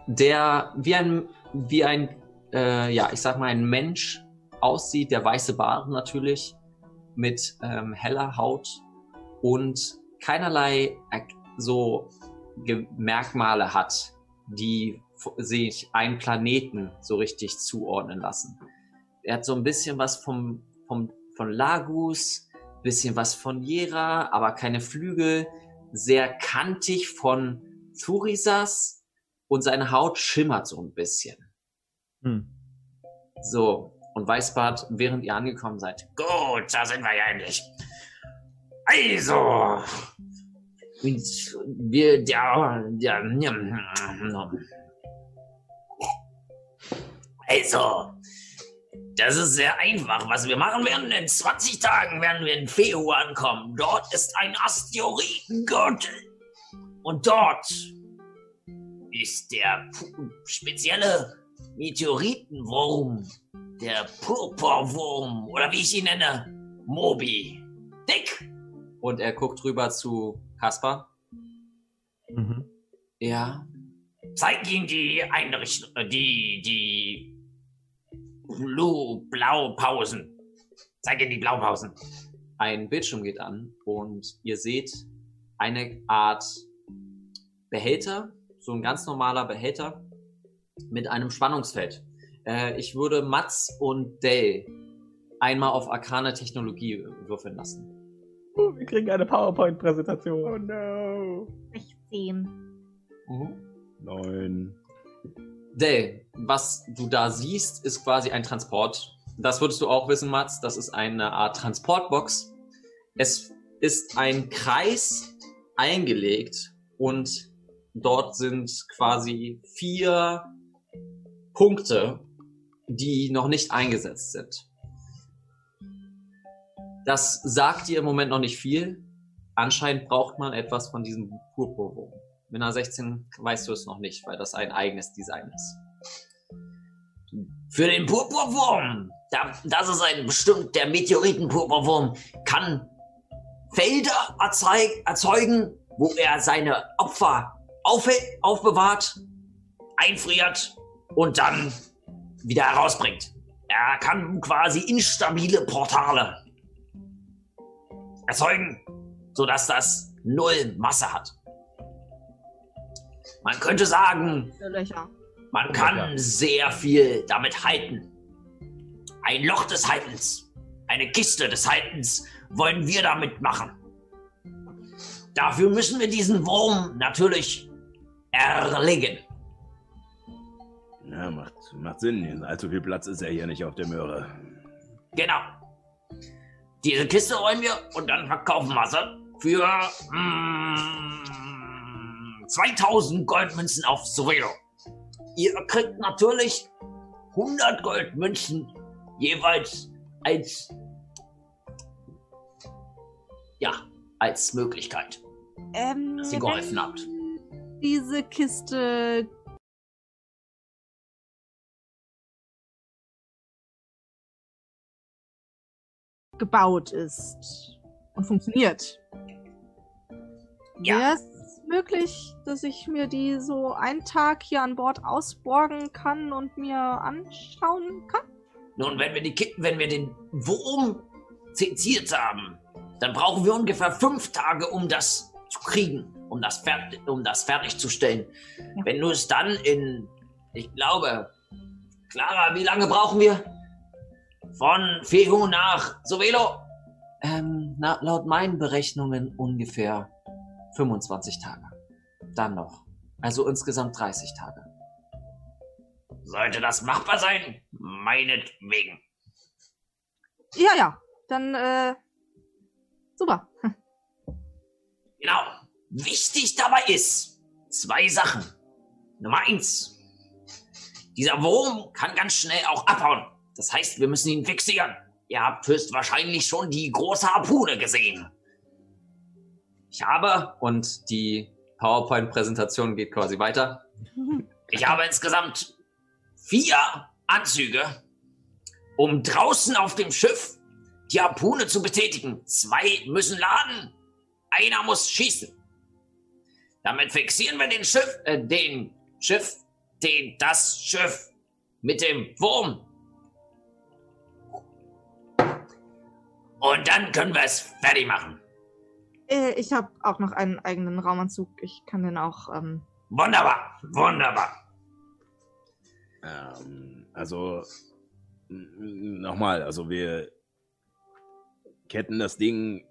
der 0.07 0.73
wie 0.77 0.95
ein, 0.95 1.29
wie 1.53 1.85
ein, 1.85 2.17
äh, 2.53 2.93
ja, 2.93 3.11
ich 3.13 3.21
sag 3.21 3.39
mal, 3.39 3.47
ein 3.47 3.65
Mensch 3.65 4.25
aussieht, 4.61 5.11
der 5.13 5.25
weiße 5.25 5.57
Bart 5.57 5.89
natürlich, 5.89 6.55
mit 7.15 7.57
ähm, 7.63 7.93
heller 7.93 8.37
Haut 8.37 8.69
und 9.43 9.99
keinerlei 10.21 10.97
so 11.59 12.09
Ge- 12.65 12.87
Merkmale 12.97 13.73
hat, 13.75 14.13
die 14.49 15.01
sich 15.37 15.89
einen 15.93 16.19
Planeten 16.19 16.91
so 17.01 17.17
richtig 17.17 17.59
zuordnen 17.59 18.19
lassen. 18.21 18.59
Er 19.23 19.35
hat 19.35 19.45
so 19.45 19.55
ein 19.55 19.63
bisschen 19.63 19.99
was 19.99 20.17
vom, 20.17 20.63
vom, 20.89 21.11
von 21.37 21.53
Lagus, 21.53 22.49
bisschen 22.83 23.17
was 23.17 23.35
von 23.35 23.63
Jera, 23.63 24.33
aber 24.33 24.53
keine 24.53 24.81
Flügel, 24.81 25.47
sehr 25.93 26.33
kantig 26.35 27.09
von 27.09 27.63
Thurisas. 28.01 29.05
Und 29.49 29.63
seine 29.63 29.91
Haut 29.91 30.17
schimmert 30.17 30.67
so 30.67 30.81
ein 30.81 30.95
bisschen. 30.95 31.37
Hm. 32.23 32.49
So, 33.43 33.99
und 34.15 34.27
Weißbart, 34.27 34.87
während 34.91 35.25
ihr 35.25 35.35
angekommen 35.35 35.79
seid, 35.79 36.09
Gut, 36.17 36.73
da 36.73 36.87
sind 36.87 37.03
wir 37.03 37.15
ja 37.15 37.31
endlich. 37.31 37.63
Also, 38.85 39.83
wir, 41.03 42.25
der, 42.25 42.85
der, 42.91 43.23
Also, 47.49 48.15
das 49.17 49.37
ist 49.37 49.55
sehr 49.55 49.79
einfach. 49.79 50.29
Was 50.29 50.49
wir 50.49 50.57
machen 50.57 50.85
werden, 50.85 51.11
in 51.11 51.29
20 51.29 51.79
Tagen 51.81 52.21
werden 52.21 52.47
wir 52.47 52.55
in 52.55 52.69
Feu 52.69 53.11
ankommen. 53.11 53.77
Dort 53.77 54.13
ist 54.15 54.35
ein 54.39 54.57
Asteroidengürtel. 54.65 56.11
Und 57.03 57.27
dort 57.27 57.67
ist 59.11 59.53
der 59.53 59.91
spezielle 60.47 61.37
Meteoritenwurm, 61.77 63.29
der 63.81 64.07
Purpurwurm, 64.23 65.49
oder 65.49 65.71
wie 65.73 65.81
ich 65.81 65.97
ihn 65.97 66.05
nenne, 66.05 66.47
Moby. 66.87 67.63
Dick! 68.09 68.49
Und 69.01 69.21
er 69.21 69.33
guckt 69.33 69.63
rüber 69.65 69.91
zu 69.91 70.41
Kaspar. 70.59 71.09
Mhm. 72.31 72.65
Ja. 73.19 73.67
Zeig 74.35 74.71
ihm 74.71 74.87
die 74.87 75.23
Einrichtung, 75.23 75.91
äh, 75.97 76.09
die, 76.09 76.63
die 76.65 77.32
Blue, 78.57 79.27
Blaupausen. 79.31 80.39
Zeig 81.03 81.21
ihm 81.21 81.31
die 81.31 81.39
Blaupausen. 81.39 81.93
Ein 82.59 82.89
Bildschirm 82.89 83.23
geht 83.23 83.41
an 83.41 83.73
und 83.85 84.27
ihr 84.43 84.57
seht 84.57 84.93
eine 85.59 86.03
Art 86.07 86.45
Behälter, 87.71 88.33
so 88.61 88.73
ein 88.73 88.83
ganz 88.83 89.07
normaler 89.07 89.47
Behälter 89.47 90.05
mit 90.91 91.09
einem 91.09 91.31
Spannungsfeld. 91.31 92.05
Äh, 92.47 92.79
ich 92.79 92.95
würde 92.95 93.23
Mats 93.23 93.77
und 93.81 94.23
Dell 94.23 94.67
einmal 95.41 95.71
auf 95.71 95.91
arkane 95.91 96.35
Technologie 96.35 97.05
würfeln 97.27 97.57
lassen. 97.57 97.89
Uh, 98.57 98.77
wir 98.77 98.85
kriegen 98.85 99.11
eine 99.11 99.25
PowerPoint-Präsentation. 99.25 100.45
Oh 100.45 100.59
no. 100.59 101.49
16. 101.73 102.49
Neun. 104.01 104.75
Dell, 105.75 106.22
was 106.35 106.85
du 106.97 107.09
da 107.09 107.31
siehst, 107.31 107.85
ist 107.85 108.05
quasi 108.05 108.31
ein 108.31 108.43
Transport. 108.43 109.17
Das 109.39 109.61
würdest 109.61 109.81
du 109.81 109.89
auch 109.89 110.09
wissen, 110.09 110.29
Mats. 110.29 110.61
Das 110.61 110.77
ist 110.77 110.91
eine 110.91 111.33
Art 111.33 111.57
Transportbox. 111.57 112.53
Es 113.15 113.53
ist 113.81 114.17
ein 114.17 114.49
Kreis 114.49 115.35
eingelegt 115.77 116.75
und 116.99 117.51
dort 117.95 118.37
sind 118.37 118.71
quasi 118.97 119.61
vier 119.75 120.45
Punkte, 121.55 122.21
die 122.89 123.31
noch 123.31 123.49
nicht 123.49 123.71
eingesetzt 123.71 124.33
sind. 124.33 124.69
Das 127.05 127.43
sagt 127.43 127.89
dir 127.89 127.99
im 127.99 128.05
Moment 128.05 128.31
noch 128.31 128.39
nicht 128.39 128.57
viel. 128.57 129.05
Anscheinend 129.55 130.09
braucht 130.09 130.39
man 130.39 130.53
etwas 130.53 130.89
von 130.89 131.03
diesem 131.03 131.33
Purpurwurm. 131.55 132.13
Mit 132.49 132.63
einer 132.63 132.73
16 132.73 133.27
weißt 133.39 133.69
du 133.69 133.73
es 133.73 133.87
noch 133.87 133.99
nicht, 133.99 134.27
weil 134.27 134.39
das 134.39 134.55
ein 134.55 134.71
eigenes 134.73 135.13
Design 135.13 135.51
ist. 135.55 135.77
Für 137.73 137.87
den 137.87 138.05
Purpurwurm. 138.05 139.11
Da, 139.31 139.51
das 139.65 139.89
ist 139.89 140.03
ein 140.03 140.27
bestimmt, 140.27 140.75
der 140.75 140.87
Meteoritenpurpurwurm 140.89 142.15
kann 142.45 142.87
Felder 143.73 144.37
erzeug, 144.39 144.91
erzeugen, 145.07 145.73
wo 145.97 146.13
er 146.19 146.39
seine 146.39 146.85
Opfer 146.99 147.51
aufhält, 147.83 148.21
aufbewahrt, 148.43 149.19
einfriert 149.97 150.77
und 151.15 151.39
dann 151.39 151.73
wieder 152.45 152.65
herausbringt. 152.65 153.33
Er 153.69 153.99
kann 154.01 154.39
quasi 154.43 154.81
instabile 154.81 155.65
Portale 155.65 156.45
erzeugen, 158.27 158.85
sodass 159.33 159.67
das 159.67 160.13
null 160.25 160.75
Masse 160.77 161.11
hat. 161.11 161.33
Man 163.45 163.59
könnte 163.61 163.87
sagen, 163.87 164.53
Löcher. 164.61 165.09
Man 165.53 165.71
kann 165.73 166.19
sehr 166.19 166.73
viel 166.73 167.25
damit 167.29 167.65
halten. 167.65 168.11
Ein 169.23 169.45
Loch 169.45 169.67
des 169.67 169.89
Haltens, 169.89 170.53
eine 170.89 171.11
Kiste 171.13 171.49
des 171.49 171.71
Haltens 171.71 172.27
wollen 172.51 172.87
wir 172.87 173.03
damit 173.03 173.41
machen. 173.41 173.71
Dafür 175.35 175.71
müssen 175.71 176.01
wir 176.01 176.09
diesen 176.09 176.45
Wurm 176.47 176.97
natürlich 176.99 177.71
erlegen. 178.33 179.19
Ja, 181.05 181.31
macht, 181.31 181.55
macht 181.75 182.01
Sinn. 182.01 182.43
Allzu 182.45 182.69
viel 182.71 182.81
Platz 182.81 183.07
ist 183.07 183.21
ja 183.21 183.29
hier 183.29 183.47
nicht 183.47 183.65
auf 183.65 183.75
der 183.75 183.87
Möhre. 183.87 184.27
Genau. 185.13 185.39
Diese 186.85 187.07
Kiste 187.07 187.35
wollen 187.35 187.61
wir 187.61 187.73
und 187.95 188.09
dann 188.09 188.27
verkaufen 188.27 188.71
wir 188.71 188.87
sie 188.87 188.97
für 189.41 189.67
mm, 190.11 191.53
2000 192.49 193.27
Goldmünzen 193.27 193.85
auf 193.85 194.05
Sovelo. 194.07 194.49
Ihr 195.37 195.55
kriegt 195.67 195.99
natürlich 195.99 196.69
100 197.31 197.83
Goldmünzen 197.83 198.71
jeweils 199.19 199.91
als 200.25 200.73
ja, 203.59 203.73
als 204.19 204.55
Möglichkeit. 204.55 205.21
Ähm, 205.73 206.19
Dass 206.19 206.33
ihr 206.33 206.41
geholfen 206.41 206.81
habt. 206.81 207.01
Diese 207.81 208.23
Kiste. 208.25 209.29
gebaut 216.39 216.91
ist 216.91 217.79
und 218.17 218.25
funktioniert. 218.25 219.01
Ja. 220.83 220.99
Wäre 220.99 221.15
es 221.15 221.32
möglich, 221.73 222.35
dass 222.45 222.63
ich 222.63 222.87
mir 222.87 223.07
die 223.07 223.41
so 223.41 223.73
einen 223.73 224.05
Tag 224.05 224.43
hier 224.43 224.63
an 224.63 224.77
Bord 224.77 225.03
ausborgen 225.05 225.93
kann 225.93 226.33
und 226.33 226.57
mir 226.59 226.79
anschauen 226.79 228.07
kann? 228.09 228.27
Nun, 228.77 228.99
wenn 228.99 229.15
wir, 229.15 229.23
die, 229.23 229.35
Ki- 229.35 229.55
wenn 229.57 229.79
wir 229.79 229.89
den 229.89 230.15
Wurm 230.33 231.03
seziert 231.53 232.17
haben, 232.17 232.59
dann 233.01 233.13
brauchen 233.15 233.45
wir 233.45 233.55
ungefähr 233.55 233.91
fünf 233.91 234.33
Tage, 234.33 234.69
um 234.69 234.87
das 234.87 235.33
zu 235.49 235.61
kriegen, 235.61 236.15
um 236.29 236.41
das, 236.41 236.59
fertig, 236.59 237.01
um 237.09 237.25
das 237.25 237.45
fertigzustellen. 237.45 238.27
Ja. 238.59 238.85
Wenn 238.85 239.01
du 239.01 239.11
es 239.11 239.27
dann 239.27 239.49
in, 239.65 240.07
ich 240.53 240.73
glaube, 240.75 241.31
Clara, 242.11 242.55
wie 242.55 242.65
lange 242.65 242.87
brauchen 242.87 243.19
wir? 243.19 243.43
Von 244.59 245.01
Fehu 245.05 245.47
nach 245.47 245.97
Sovelo? 246.05 246.61
Ähm, 247.23 247.77
na, 247.79 247.99
laut 248.03 248.27
meinen 248.27 248.59
Berechnungen 248.59 249.35
ungefähr 249.37 250.11
25 250.77 251.41
Tage. 251.43 251.65
Dann 252.35 252.55
noch. 252.55 252.85
Also 253.21 253.49
insgesamt 253.49 253.99
30 253.99 254.35
Tage. 254.39 254.65
Sollte 256.25 256.61
das 256.61 256.83
machbar 256.83 257.19
sein? 257.19 257.63
Meinetwegen. 257.73 259.01
Ja, 260.55 260.71
ja. 260.77 261.01
Dann, 261.29 261.55
äh. 261.55 261.95
Super. 263.17 263.49
Genau. 265.21 265.41
Wichtig 265.91 266.57
dabei 266.57 266.83
ist 266.89 267.41
zwei 267.71 268.09
Sachen. 268.09 268.45
Nummer 269.21 269.41
eins. 269.47 270.01
Dieser 271.17 271.41
Wurm 271.43 271.93
kann 271.93 272.15
ganz 272.15 272.35
schnell 272.35 272.65
auch 272.67 272.87
abhauen. 272.87 273.27
Das 273.57 273.73
heißt, 273.73 274.01
wir 274.01 274.09
müssen 274.09 274.31
ihn 274.31 274.45
fixieren. 274.45 274.97
Ihr 275.29 275.41
habt 275.41 275.67
höchstwahrscheinlich 275.67 276.47
schon 276.47 276.71
die 276.71 276.91
große 276.91 277.33
Harpune 277.33 277.79
gesehen. 277.79 278.31
Ich 279.93 280.03
habe, 280.03 280.57
und 280.61 281.11
die 281.11 281.51
PowerPoint-Präsentation 281.79 282.97
geht 282.97 283.13
quasi 283.13 283.39
weiter. 283.39 283.85
Ich 284.71 284.89
habe 284.89 285.05
insgesamt 285.05 285.77
vier 286.35 286.77
Anzüge, 287.27 288.03
um 288.97 289.23
draußen 289.23 289.77
auf 289.77 289.95
dem 289.95 290.11
Schiff 290.11 290.57
die 291.13 291.21
Harpune 291.21 291.67
zu 291.67 291.83
betätigen. 291.83 292.45
Zwei 292.47 293.03
müssen 293.07 293.39
laden, 293.39 293.93
einer 294.51 294.83
muss 294.83 295.11
schießen. 295.11 295.55
Damit 296.83 297.13
fixieren 297.13 297.59
wir 297.59 297.69
den 297.69 297.85
Schiff, 297.85 298.19
äh, 298.25 298.43
den 298.43 298.95
Schiff, 299.21 299.57
den, 300.03 300.37
das 300.39 300.83
Schiff 300.83 301.29
mit 301.83 302.01
dem 302.01 302.35
Wurm. 302.39 302.89
Und 306.61 306.89
dann 306.89 307.13
können 307.13 307.35
wir 307.35 307.45
es 307.45 307.61
fertig 307.83 308.07
machen. 308.07 308.42
Äh, 309.33 309.53
ich 309.53 309.73
habe 309.73 309.89
auch 310.03 310.19
noch 310.19 310.33
einen 310.33 310.59
eigenen 310.59 310.99
Raumanzug. 310.99 311.49
Ich 311.63 311.83
kann 311.87 312.03
den 312.03 312.19
auch, 312.19 312.55
ähm. 312.55 312.83
Wunderbar, 313.09 313.81
wunderbar. 313.93 314.53
Ähm, 316.23 317.07
also, 317.15 317.63
nochmal, 318.49 319.63
also 319.63 319.89
wir 319.89 320.31
ketten 321.89 322.19
das 322.19 322.37
Ding 322.37 322.87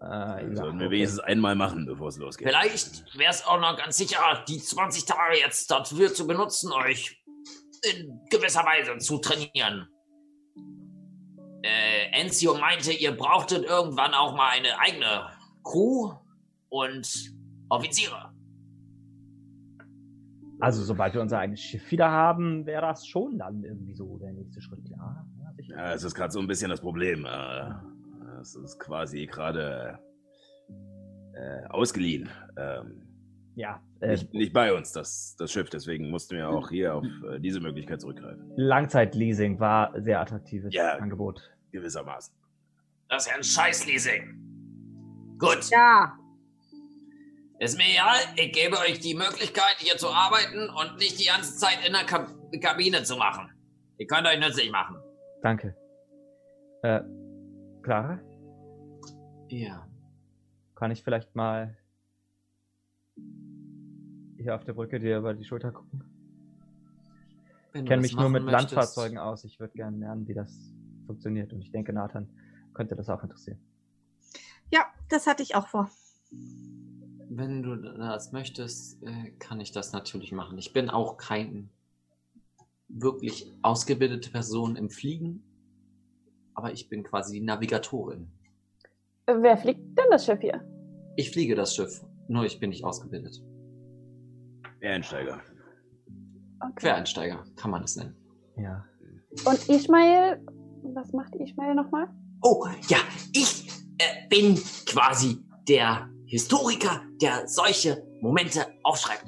Äh, 0.00 0.06
Dann 0.06 0.50
ja, 0.50 0.56
sollten 0.56 0.78
wir 0.78 0.86
okay. 0.86 0.96
wenigstens 0.96 1.20
einmal 1.20 1.54
machen, 1.54 1.86
bevor 1.86 2.08
es 2.08 2.16
losgeht. 2.16 2.48
Vielleicht 2.48 3.16
wäre 3.16 3.30
es 3.30 3.44
auch 3.44 3.60
noch 3.60 3.76
ganz 3.76 3.96
sicher, 3.96 4.44
die 4.48 4.58
20 4.58 5.04
Tage 5.04 5.38
jetzt 5.38 5.70
dafür 5.70 6.12
zu 6.12 6.26
benutzen, 6.26 6.72
euch 6.72 7.22
in 7.82 8.20
gewisser 8.30 8.64
Weise 8.64 8.96
zu 8.98 9.18
trainieren. 9.18 9.88
Äh, 11.62 12.20
Enzio 12.20 12.54
meinte, 12.54 12.92
ihr 12.92 13.16
brauchtet 13.16 13.64
irgendwann 13.64 14.12
auch 14.14 14.34
mal 14.34 14.50
eine 14.50 14.78
eigene 14.78 15.30
Crew 15.64 16.12
und 16.68 17.34
Offiziere. 17.68 18.30
Also 20.60 20.82
sobald 20.82 21.14
wir 21.14 21.20
unser 21.20 21.38
eigenes 21.38 21.60
Schiff 21.60 21.90
wieder 21.90 22.10
haben, 22.10 22.64
wäre 22.66 22.82
das 22.82 23.06
schon 23.06 23.38
dann 23.38 23.64
irgendwie 23.64 23.94
so 23.94 24.18
der 24.18 24.32
nächste 24.32 24.60
Schritt. 24.60 24.88
Ja, 24.88 25.26
ja 25.58 25.92
es 25.92 26.04
ist 26.04 26.14
gerade 26.14 26.32
so 26.32 26.38
ein 26.38 26.46
bisschen 26.46 26.70
das 26.70 26.80
Problem. 26.80 27.26
Äh, 27.26 27.70
es 28.40 28.54
ist 28.54 28.78
quasi 28.78 29.26
gerade 29.26 29.98
äh, 31.34 31.66
ausgeliehen. 31.68 32.28
Ähm, 32.56 33.02
ja 33.56 33.80
äh, 34.00 34.12
nicht, 34.12 34.34
nicht 34.34 34.52
bei 34.52 34.72
uns, 34.74 34.92
das, 34.92 35.34
das 35.38 35.52
Schiff. 35.52 35.70
Deswegen 35.70 36.10
mussten 36.10 36.36
wir 36.36 36.48
auch 36.48 36.70
hier 36.70 36.94
auf 36.94 37.04
äh, 37.30 37.40
diese 37.40 37.60
Möglichkeit 37.60 38.00
zurückgreifen. 38.00 38.52
Langzeitleasing 38.56 39.58
war 39.58 39.92
sehr 40.00 40.20
attraktives 40.20 40.72
Ja. 40.74 40.96
Angebot. 40.96 41.50
Gewissermaßen. 41.72 42.34
Das 43.08 43.24
ist 43.24 43.30
ja 43.30 43.36
ein 43.36 43.44
Scheißleasing. 43.44 44.53
Gut. 45.44 45.70
Ja. 45.70 46.18
Ist 47.60 47.76
mir 47.78 47.84
egal, 47.88 48.16
ich 48.36 48.52
gebe 48.52 48.76
euch 48.78 48.98
die 49.00 49.14
Möglichkeit, 49.14 49.76
hier 49.78 49.96
zu 49.96 50.08
arbeiten 50.08 50.68
und 50.70 50.98
nicht 50.98 51.20
die 51.20 51.26
ganze 51.26 51.56
Zeit 51.56 51.78
in 51.86 51.92
der 51.92 52.04
Kab 52.04 52.28
Kabine 52.60 53.02
zu 53.04 53.16
machen. 53.16 53.50
Ihr 53.98 54.06
könnt 54.06 54.26
euch 54.26 54.38
nützlich 54.38 54.70
machen. 54.70 54.96
Danke. 55.42 55.76
Äh, 56.82 57.00
Clara, 57.82 58.20
Ja. 59.48 59.86
kann 60.74 60.90
ich 60.90 61.02
vielleicht 61.02 61.34
mal 61.34 61.76
hier 64.36 64.54
auf 64.54 64.64
der 64.64 64.74
Brücke 64.74 64.98
dir 65.00 65.18
über 65.18 65.32
die 65.34 65.44
Schulter 65.44 65.72
gucken? 65.72 66.04
Wenn 67.72 67.84
Ich 67.84 67.88
kenne 67.88 68.02
mich 68.02 68.14
nur 68.16 68.28
mit 68.28 68.44
möchtest. 68.44 68.72
Landfahrzeugen 68.74 69.18
aus. 69.18 69.44
Ich 69.44 69.58
würde 69.58 69.74
gerne 69.74 69.96
lernen, 69.98 70.28
wie 70.28 70.34
das 70.34 70.72
funktioniert. 71.06 71.52
Und 71.52 71.60
ich 71.62 71.72
denke, 71.72 71.92
Nathan 71.92 72.28
könnte 72.72 72.94
das 72.94 73.08
auch 73.08 73.22
interessieren. 73.22 73.58
Ja, 74.74 74.86
das 75.08 75.28
hatte 75.28 75.44
ich 75.44 75.54
auch 75.54 75.68
vor. 75.68 75.88
Wenn 77.30 77.62
du 77.62 77.76
das 77.76 78.32
möchtest, 78.32 79.00
äh, 79.04 79.30
kann 79.38 79.60
ich 79.60 79.70
das 79.70 79.92
natürlich 79.92 80.32
machen. 80.32 80.58
Ich 80.58 80.72
bin 80.72 80.90
auch 80.90 81.16
kein 81.16 81.70
wirklich 82.88 83.52
ausgebildete 83.62 84.32
Person 84.32 84.74
im 84.74 84.90
Fliegen, 84.90 85.44
aber 86.54 86.72
ich 86.72 86.88
bin 86.88 87.04
quasi 87.04 87.34
die 87.34 87.40
Navigatorin. 87.40 88.32
Wer 89.26 89.56
fliegt 89.56 89.96
denn 89.96 90.06
das 90.10 90.26
Schiff 90.26 90.40
hier? 90.40 90.60
Ich 91.16 91.30
fliege 91.30 91.54
das 91.54 91.76
Schiff, 91.76 92.04
nur 92.26 92.44
ich 92.44 92.58
bin 92.58 92.70
nicht 92.70 92.84
ausgebildet. 92.84 93.40
Einsteiger. 94.82 95.40
Okay. 96.58 96.72
Quereinsteiger, 96.74 97.44
kann 97.54 97.70
man 97.70 97.84
es 97.84 97.94
nennen. 97.94 98.16
Ja. 98.56 98.84
Und 99.44 99.68
Ismail, 99.68 100.44
was 100.82 101.12
macht 101.12 101.36
Ismail 101.36 101.76
nochmal? 101.76 102.08
Oh, 102.42 102.66
ja, 102.88 102.98
ich 103.32 103.63
äh, 103.98 104.28
bin 104.28 104.56
quasi 104.86 105.38
der 105.68 106.08
Historiker, 106.26 107.02
der 107.20 107.46
solche 107.46 108.02
Momente 108.20 108.66
aufschreibt. 108.82 109.24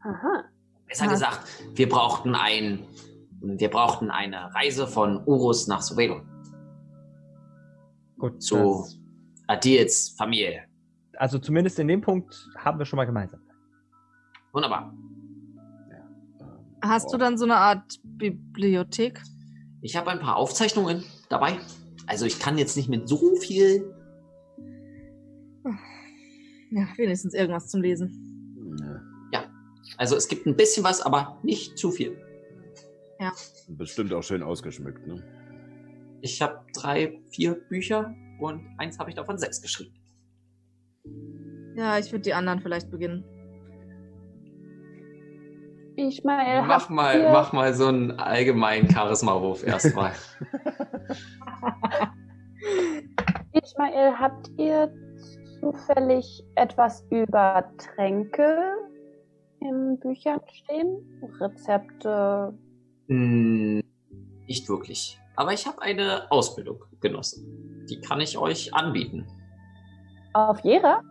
Aha. 0.00 0.44
Besser 0.86 1.04
Ja. 1.06 1.10
gesagt, 1.10 1.40
wir 1.74 1.88
brauchten 1.88 2.34
ein, 2.34 2.84
wir 3.40 3.70
brauchten 3.70 4.10
eine 4.10 4.54
Reise 4.54 4.86
von 4.86 5.22
Urus 5.26 5.66
nach 5.66 5.82
Sovelo 5.82 6.22
Gut. 8.18 8.42
zu 8.42 8.86
Adils 9.46 10.10
Familie. 10.16 10.64
also 11.18 11.38
zumindest 11.38 11.78
in 11.78 11.88
dem 11.88 12.00
Punkt 12.00 12.48
haben 12.58 12.78
wir 12.78 12.84
schon 12.86 12.96
mal 12.96 13.04
gemeinsam. 13.04 13.40
Wunderbar. 14.52 14.92
Hast 16.82 17.12
du 17.12 17.16
dann 17.16 17.36
so 17.36 17.44
eine 17.44 17.56
Art 17.56 17.98
Bibliothek? 18.04 19.20
Ich 19.80 19.96
habe 19.96 20.10
ein 20.10 20.20
paar 20.20 20.36
Aufzeichnungen 20.36 21.04
dabei. 21.28 21.58
Also 22.06 22.24
ich 22.26 22.38
kann 22.38 22.58
jetzt 22.58 22.76
nicht 22.76 22.88
mit 22.88 23.08
so 23.08 23.36
viel. 23.36 23.92
Ja, 26.70 26.86
wenigstens 26.96 27.34
irgendwas 27.34 27.68
zum 27.68 27.82
Lesen. 27.82 28.22
Ja, 29.32 29.44
Also 29.98 30.16
es 30.16 30.28
gibt 30.28 30.46
ein 30.46 30.56
bisschen 30.56 30.84
was, 30.84 31.00
aber 31.00 31.38
nicht 31.42 31.78
zu 31.78 31.90
viel. 31.90 32.16
bestimmt 33.68 34.12
auch 34.12 34.22
schön 34.22 34.42
ausgeschmückt, 34.42 35.06
ne? 35.06 35.22
Ich 36.22 36.40
habe 36.42 36.64
drei, 36.74 37.20
vier 37.30 37.54
Bücher 37.54 38.14
und 38.40 38.66
eins 38.78 38.98
habe 38.98 39.10
ich 39.10 39.16
davon 39.16 39.38
sechs 39.38 39.60
geschrieben. 39.60 39.94
Ja, 41.76 41.98
ich 41.98 42.10
würde 42.10 42.22
die 42.22 42.34
anderen 42.34 42.60
vielleicht 42.60 42.90
beginnen. 42.90 43.24
Ishmael, 45.96 46.62
Mach 46.62 46.88
mal, 46.90 47.20
ihr, 47.20 47.30
mach 47.30 47.52
mal 47.52 47.72
so 47.74 47.86
einen 47.88 48.12
allgemeinen 48.18 48.88
Charisma-Wurf 48.90 49.64
erstmal. 49.66 50.12
Ishmael, 53.52 54.12
habt 54.18 54.50
ihr 54.58 54.92
zufällig 55.60 56.44
etwas 56.54 57.04
über 57.10 57.64
Tränke 57.78 58.74
in 59.60 59.98
Büchern 59.98 60.40
stehen? 60.52 61.20
Rezepte? 61.40 62.52
Hm, 63.08 63.82
Nicht 64.46 64.68
wirklich. 64.68 65.18
Aber 65.36 65.52
ich 65.52 65.66
habe 65.66 65.80
eine 65.82 66.30
Ausbildung 66.30 66.82
genossen. 67.00 67.84
Die 67.88 68.00
kann 68.00 68.20
ich 68.20 68.36
euch 68.38 68.72
anbieten. 68.74 69.26
Auf 70.34 70.60
Jera? 70.60 71.02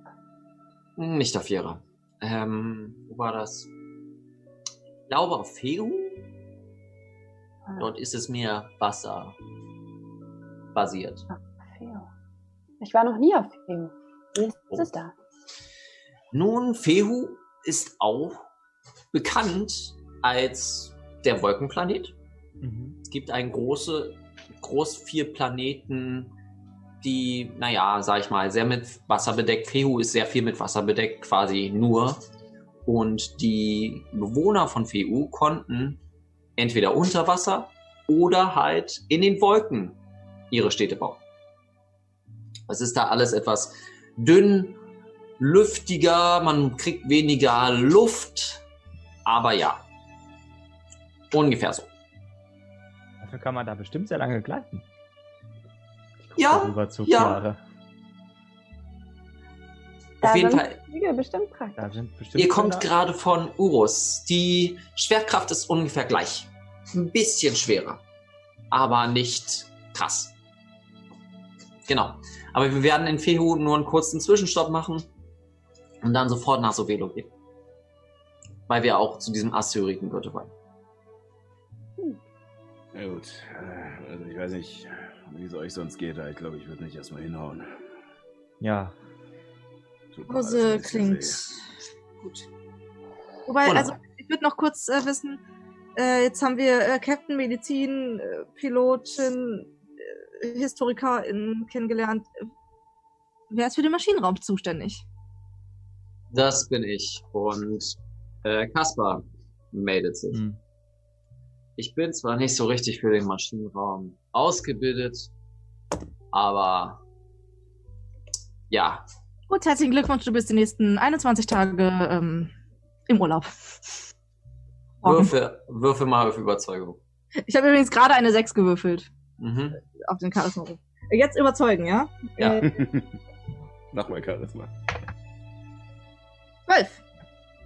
Hm, 0.96 1.18
Nicht 1.18 1.36
auf 1.38 1.50
Jera. 1.50 1.82
Ähm, 2.22 2.96
wo 3.10 3.18
war 3.18 3.34
das? 3.34 3.68
Ich 5.06 5.10
glaube 5.10 5.36
auf. 5.36 5.56
Ah, 7.68 7.78
Dort 7.80 8.00
ist 8.00 8.16
es 8.16 8.28
mehr 8.28 8.68
Wasser 8.80 9.36
basiert. 10.74 11.26
Ich 12.80 12.92
war 12.94 13.04
noch 13.04 13.18
nie 13.18 13.34
auf. 13.36 13.46
Wie 13.68 14.46
ist 14.46 14.58
Oh. 14.70 14.84
da? 14.92 15.14
Nun, 16.32 16.74
Fehu 16.74 17.28
ist 17.66 17.96
auch 18.00 18.32
bekannt 19.12 19.96
als 20.24 20.94
der 21.24 21.40
Wolkenplanet. 21.44 22.14
Mhm. 22.56 22.98
Es 23.04 23.10
gibt 23.12 23.30
einen 23.30 23.52
große, 23.52 24.16
groß 24.62 24.98
vier 24.98 25.32
Planeten, 25.32 26.32
die, 27.04 27.52
naja, 27.60 28.02
sag 28.02 28.22
ich 28.22 28.32
mal, 28.32 28.50
sehr 28.52 28.66
mit 28.66 29.00
Wasser 29.08 29.34
bedeckt. 29.34 29.68
Fehu 29.68 30.00
ist 30.00 30.12
sehr 30.14 30.26
viel 30.26 30.42
mit 30.42 30.60
Wasser 30.60 30.82
bedeckt, 30.82 31.22
quasi 31.22 31.70
nur. 31.74 32.18
Und 32.86 33.42
die 33.42 34.06
Bewohner 34.12 34.68
von 34.68 34.86
Fehu 34.86 35.28
konnten 35.30 36.00
entweder 36.56 36.96
unter 36.96 37.28
Wasser 37.28 37.70
oder 38.08 38.56
halt 38.56 39.02
in 39.10 39.22
den 39.22 39.42
Wolken 39.42 39.92
ihre 40.52 40.72
Städte 40.72 40.96
bauen. 40.96 41.18
Es 42.68 42.82
ist 42.82 42.96
da 42.96 43.06
alles 43.06 43.34
etwas 43.34 43.74
dünn, 44.18 44.76
lüftiger, 45.40 46.42
man 46.42 46.78
kriegt 46.78 47.08
weniger 47.10 47.72
Luft, 47.72 48.62
aber 49.24 49.54
ja. 49.54 49.80
Ungefähr 51.34 51.74
so. 51.74 51.84
Dafür 53.22 53.40
kann 53.40 53.56
man 53.56 53.66
da 53.66 53.74
bestimmt 53.74 54.08
sehr 54.08 54.18
lange 54.18 54.42
gleiten. 54.42 54.82
Ja, 56.38 56.74
ja. 57.06 57.56
Da 60.22 60.30
Auf 60.30 60.36
jeden 60.36 60.52
sind 60.52 60.60
Fall. 60.60 60.82
Bestimmt 61.16 61.52
praktisch. 61.52 61.76
Da 61.76 61.92
sind 61.92 62.18
bestimmt 62.18 62.44
Ihr 62.44 62.48
kommt 62.48 62.80
gerade 62.82 63.14
von 63.14 63.50
Urus. 63.58 64.24
Die 64.28 64.80
Schwerkraft 64.96 65.52
ist 65.52 65.70
ungefähr 65.70 66.06
gleich. 66.06 66.48
Ein 66.94 67.12
bisschen 67.12 67.56
schwerer. 67.56 68.00
Aber 68.70 69.08
nicht 69.08 69.66
krass. 69.94 70.34
Genau. 71.88 72.16
Aber 72.54 72.74
wir 72.74 72.82
werden 72.84 73.06
in 73.08 73.20
Fehu 73.20 73.56
nur 73.56 73.76
einen 73.76 73.86
kurzen 73.86 74.20
Zwischenstopp 74.20 74.70
machen 74.70 75.04
und 76.02 76.14
dann 76.14 76.30
sofort 76.30 76.62
nach 76.62 76.74
Sovelo 76.74 77.10
gehen. 77.10 77.28
Weil 78.68 78.82
wir 78.82 78.98
auch 78.98 79.20
zu 79.20 79.32
diesem 79.32 79.54
Assyriken-Gürtel 79.54 80.34
wollen. 80.34 80.50
Na 82.94 83.06
gut, 83.08 83.30
äh, 83.52 84.12
also 84.12 84.26
ich 84.26 84.38
weiß 84.38 84.52
nicht, 84.54 84.88
wie 85.32 85.44
es 85.44 85.54
euch 85.54 85.74
sonst 85.74 85.98
geht, 85.98 86.18
aber 86.18 86.30
ich 86.30 86.38
glaube, 86.38 86.58
ich 86.58 86.68
würde 86.68 86.84
nicht 86.84 86.96
erstmal 86.96 87.22
hinhauen. 87.22 87.62
Ja, 88.62 88.94
Hose 90.32 90.80
klingt 90.80 91.26
gut. 92.22 92.50
Wobei, 93.48 93.68
Wunderbar. 93.68 93.78
also 93.78 93.94
ich 94.18 94.30
würde 94.30 94.44
noch 94.44 94.58
kurz 94.58 94.88
äh, 94.88 95.06
wissen, 95.06 95.40
äh, 95.98 96.24
jetzt 96.24 96.42
haben 96.42 96.58
wir 96.58 96.82
äh, 96.82 97.00
Captain, 97.00 97.38
Medizin, 97.38 98.20
äh, 98.20 98.46
Pilotin, 98.56 99.66
äh, 100.42 100.48
Historikerin 100.58 101.66
kennengelernt. 101.72 102.26
Wer 103.50 103.68
ist 103.68 103.76
für 103.76 103.82
den 103.82 103.92
Maschinenraum 103.92 104.42
zuständig? 104.42 105.06
Das 106.32 106.68
bin 106.68 106.84
ich. 106.84 107.24
Und 107.32 107.96
äh, 108.44 108.68
Kaspar 108.70 109.24
meldet 109.72 110.18
sich. 110.18 110.36
hm. 110.36 110.58
Ich 111.78 111.94
bin 111.94 112.14
zwar 112.14 112.38
nicht 112.38 112.56
so 112.56 112.66
richtig 112.66 113.02
für 113.02 113.12
den 113.12 113.26
Maschinenraum 113.26 114.18
ausgebildet, 114.32 115.30
aber 116.32 117.02
ja, 118.70 119.06
Gut, 119.48 119.66
herzlichen 119.66 119.92
Glückwunsch, 119.92 120.26
du 120.26 120.32
bist 120.34 120.50
die 120.50 120.54
nächsten 120.54 120.98
21 120.98 121.46
Tage 121.46 121.84
ähm, 122.10 122.50
im 123.08 123.22
Urlaub. 123.22 123.46
Morgen. 125.02 125.18
würfe, 125.18 125.62
würfe 125.68 126.06
mal 126.06 126.28
auf 126.28 126.38
Überzeugung. 126.38 126.96
Ich 127.46 127.56
habe 127.56 127.68
übrigens 127.68 127.92
gerade 127.92 128.14
eine 128.16 128.32
6 128.32 128.54
gewürfelt 128.54 129.12
Mhm. 129.38 129.76
auf 130.08 130.18
den 130.20 130.32
Charisma. 130.32 130.64
Jetzt 131.12 131.38
überzeugen, 131.38 131.86
ja? 131.86 132.08
Ja. 132.38 132.56
Äh, 132.56 132.72
Mach 133.92 134.08
mal 134.10 134.24
Charisma. 134.24 134.68
12. 136.66 137.02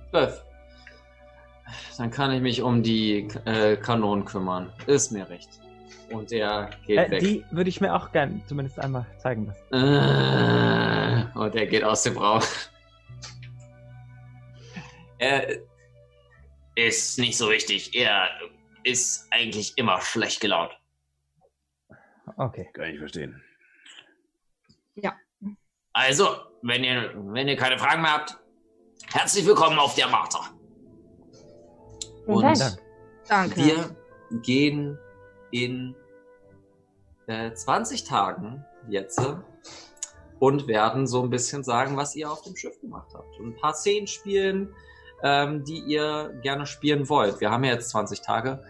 Zwölf. 0.10 0.44
Dann 2.00 2.10
kann 2.10 2.32
ich 2.32 2.42
mich 2.42 2.62
um 2.64 2.82
die 2.82 3.28
äh, 3.46 3.78
Kanonen 3.78 4.26
kümmern. 4.26 4.74
Ist 4.88 5.12
mir 5.12 5.30
recht. 5.30 5.60
Und 6.12 6.32
er 6.32 6.70
geht 6.86 6.98
äh, 6.98 7.12
weg. 7.12 7.20
die 7.20 7.46
würde 7.52 7.70
ich 7.70 7.82
mir 7.82 7.96
auch 7.96 8.12
gern 8.12 8.42
zumindest 8.48 8.80
einmal 8.80 9.06
zeigen 9.20 9.46
lassen. 9.46 9.74
Äh, 9.74 11.38
und 11.38 11.56
er 11.56 11.68
geht 11.68 11.84
aus 11.84 12.04
dem 12.04 12.18
Raum. 12.18 12.42
Er 15.22 15.60
ist 16.76 17.20
nicht 17.20 17.38
so 17.38 17.50
wichtig. 17.50 17.94
Er 17.94 18.30
ist 18.86 19.28
eigentlich 19.32 19.78
immer 19.78 20.00
schlecht 20.00 20.40
gelaunt. 20.40 20.72
Okay. 22.38 22.70
Kann 22.72 22.86
ich 22.86 23.00
verstehen. 23.00 23.44
Also, 25.94 26.38
wenn 26.62 26.84
ihr, 26.84 27.14
wenn 27.16 27.48
ihr 27.48 27.58
keine 27.58 27.78
Fragen 27.78 28.04
mehr 28.04 28.14
habt, 28.14 28.38
herzlich 29.12 29.46
willkommen 29.46 29.80
auf 29.80 29.96
der 29.96 30.08
Martha. 30.08 30.40
Vielen 32.26 32.38
Und 32.38 32.44
Dank. 32.44 32.78
Dank. 33.28 33.56
Danke. 33.56 33.56
wir 33.58 34.40
gehen 34.42 34.98
in 35.52 35.96
äh, 37.30 37.54
20 37.54 38.06
Tagen 38.06 38.66
jetzt 38.88 39.20
äh, 39.20 39.36
und 40.40 40.68
werden 40.68 41.06
so 41.06 41.22
ein 41.22 41.30
bisschen 41.30 41.64
sagen, 41.64 41.96
was 41.96 42.16
ihr 42.16 42.32
auf 42.32 42.42
dem 42.42 42.56
Schiff 42.56 42.82
gemacht 42.82 43.10
habt. 43.14 43.40
Und 43.40 43.50
ein 43.50 43.56
paar 43.56 43.74
Szenen 43.74 44.08
spielen, 44.08 44.74
ähm, 45.22 45.64
die 45.64 45.80
ihr 45.80 46.34
gerne 46.42 46.66
spielen 46.66 47.08
wollt. 47.08 47.40
Wir 47.40 47.52
haben 47.52 47.64
ja 47.64 47.74
jetzt 47.74 47.92
20 47.92 48.22
Tage. 48.22 48.64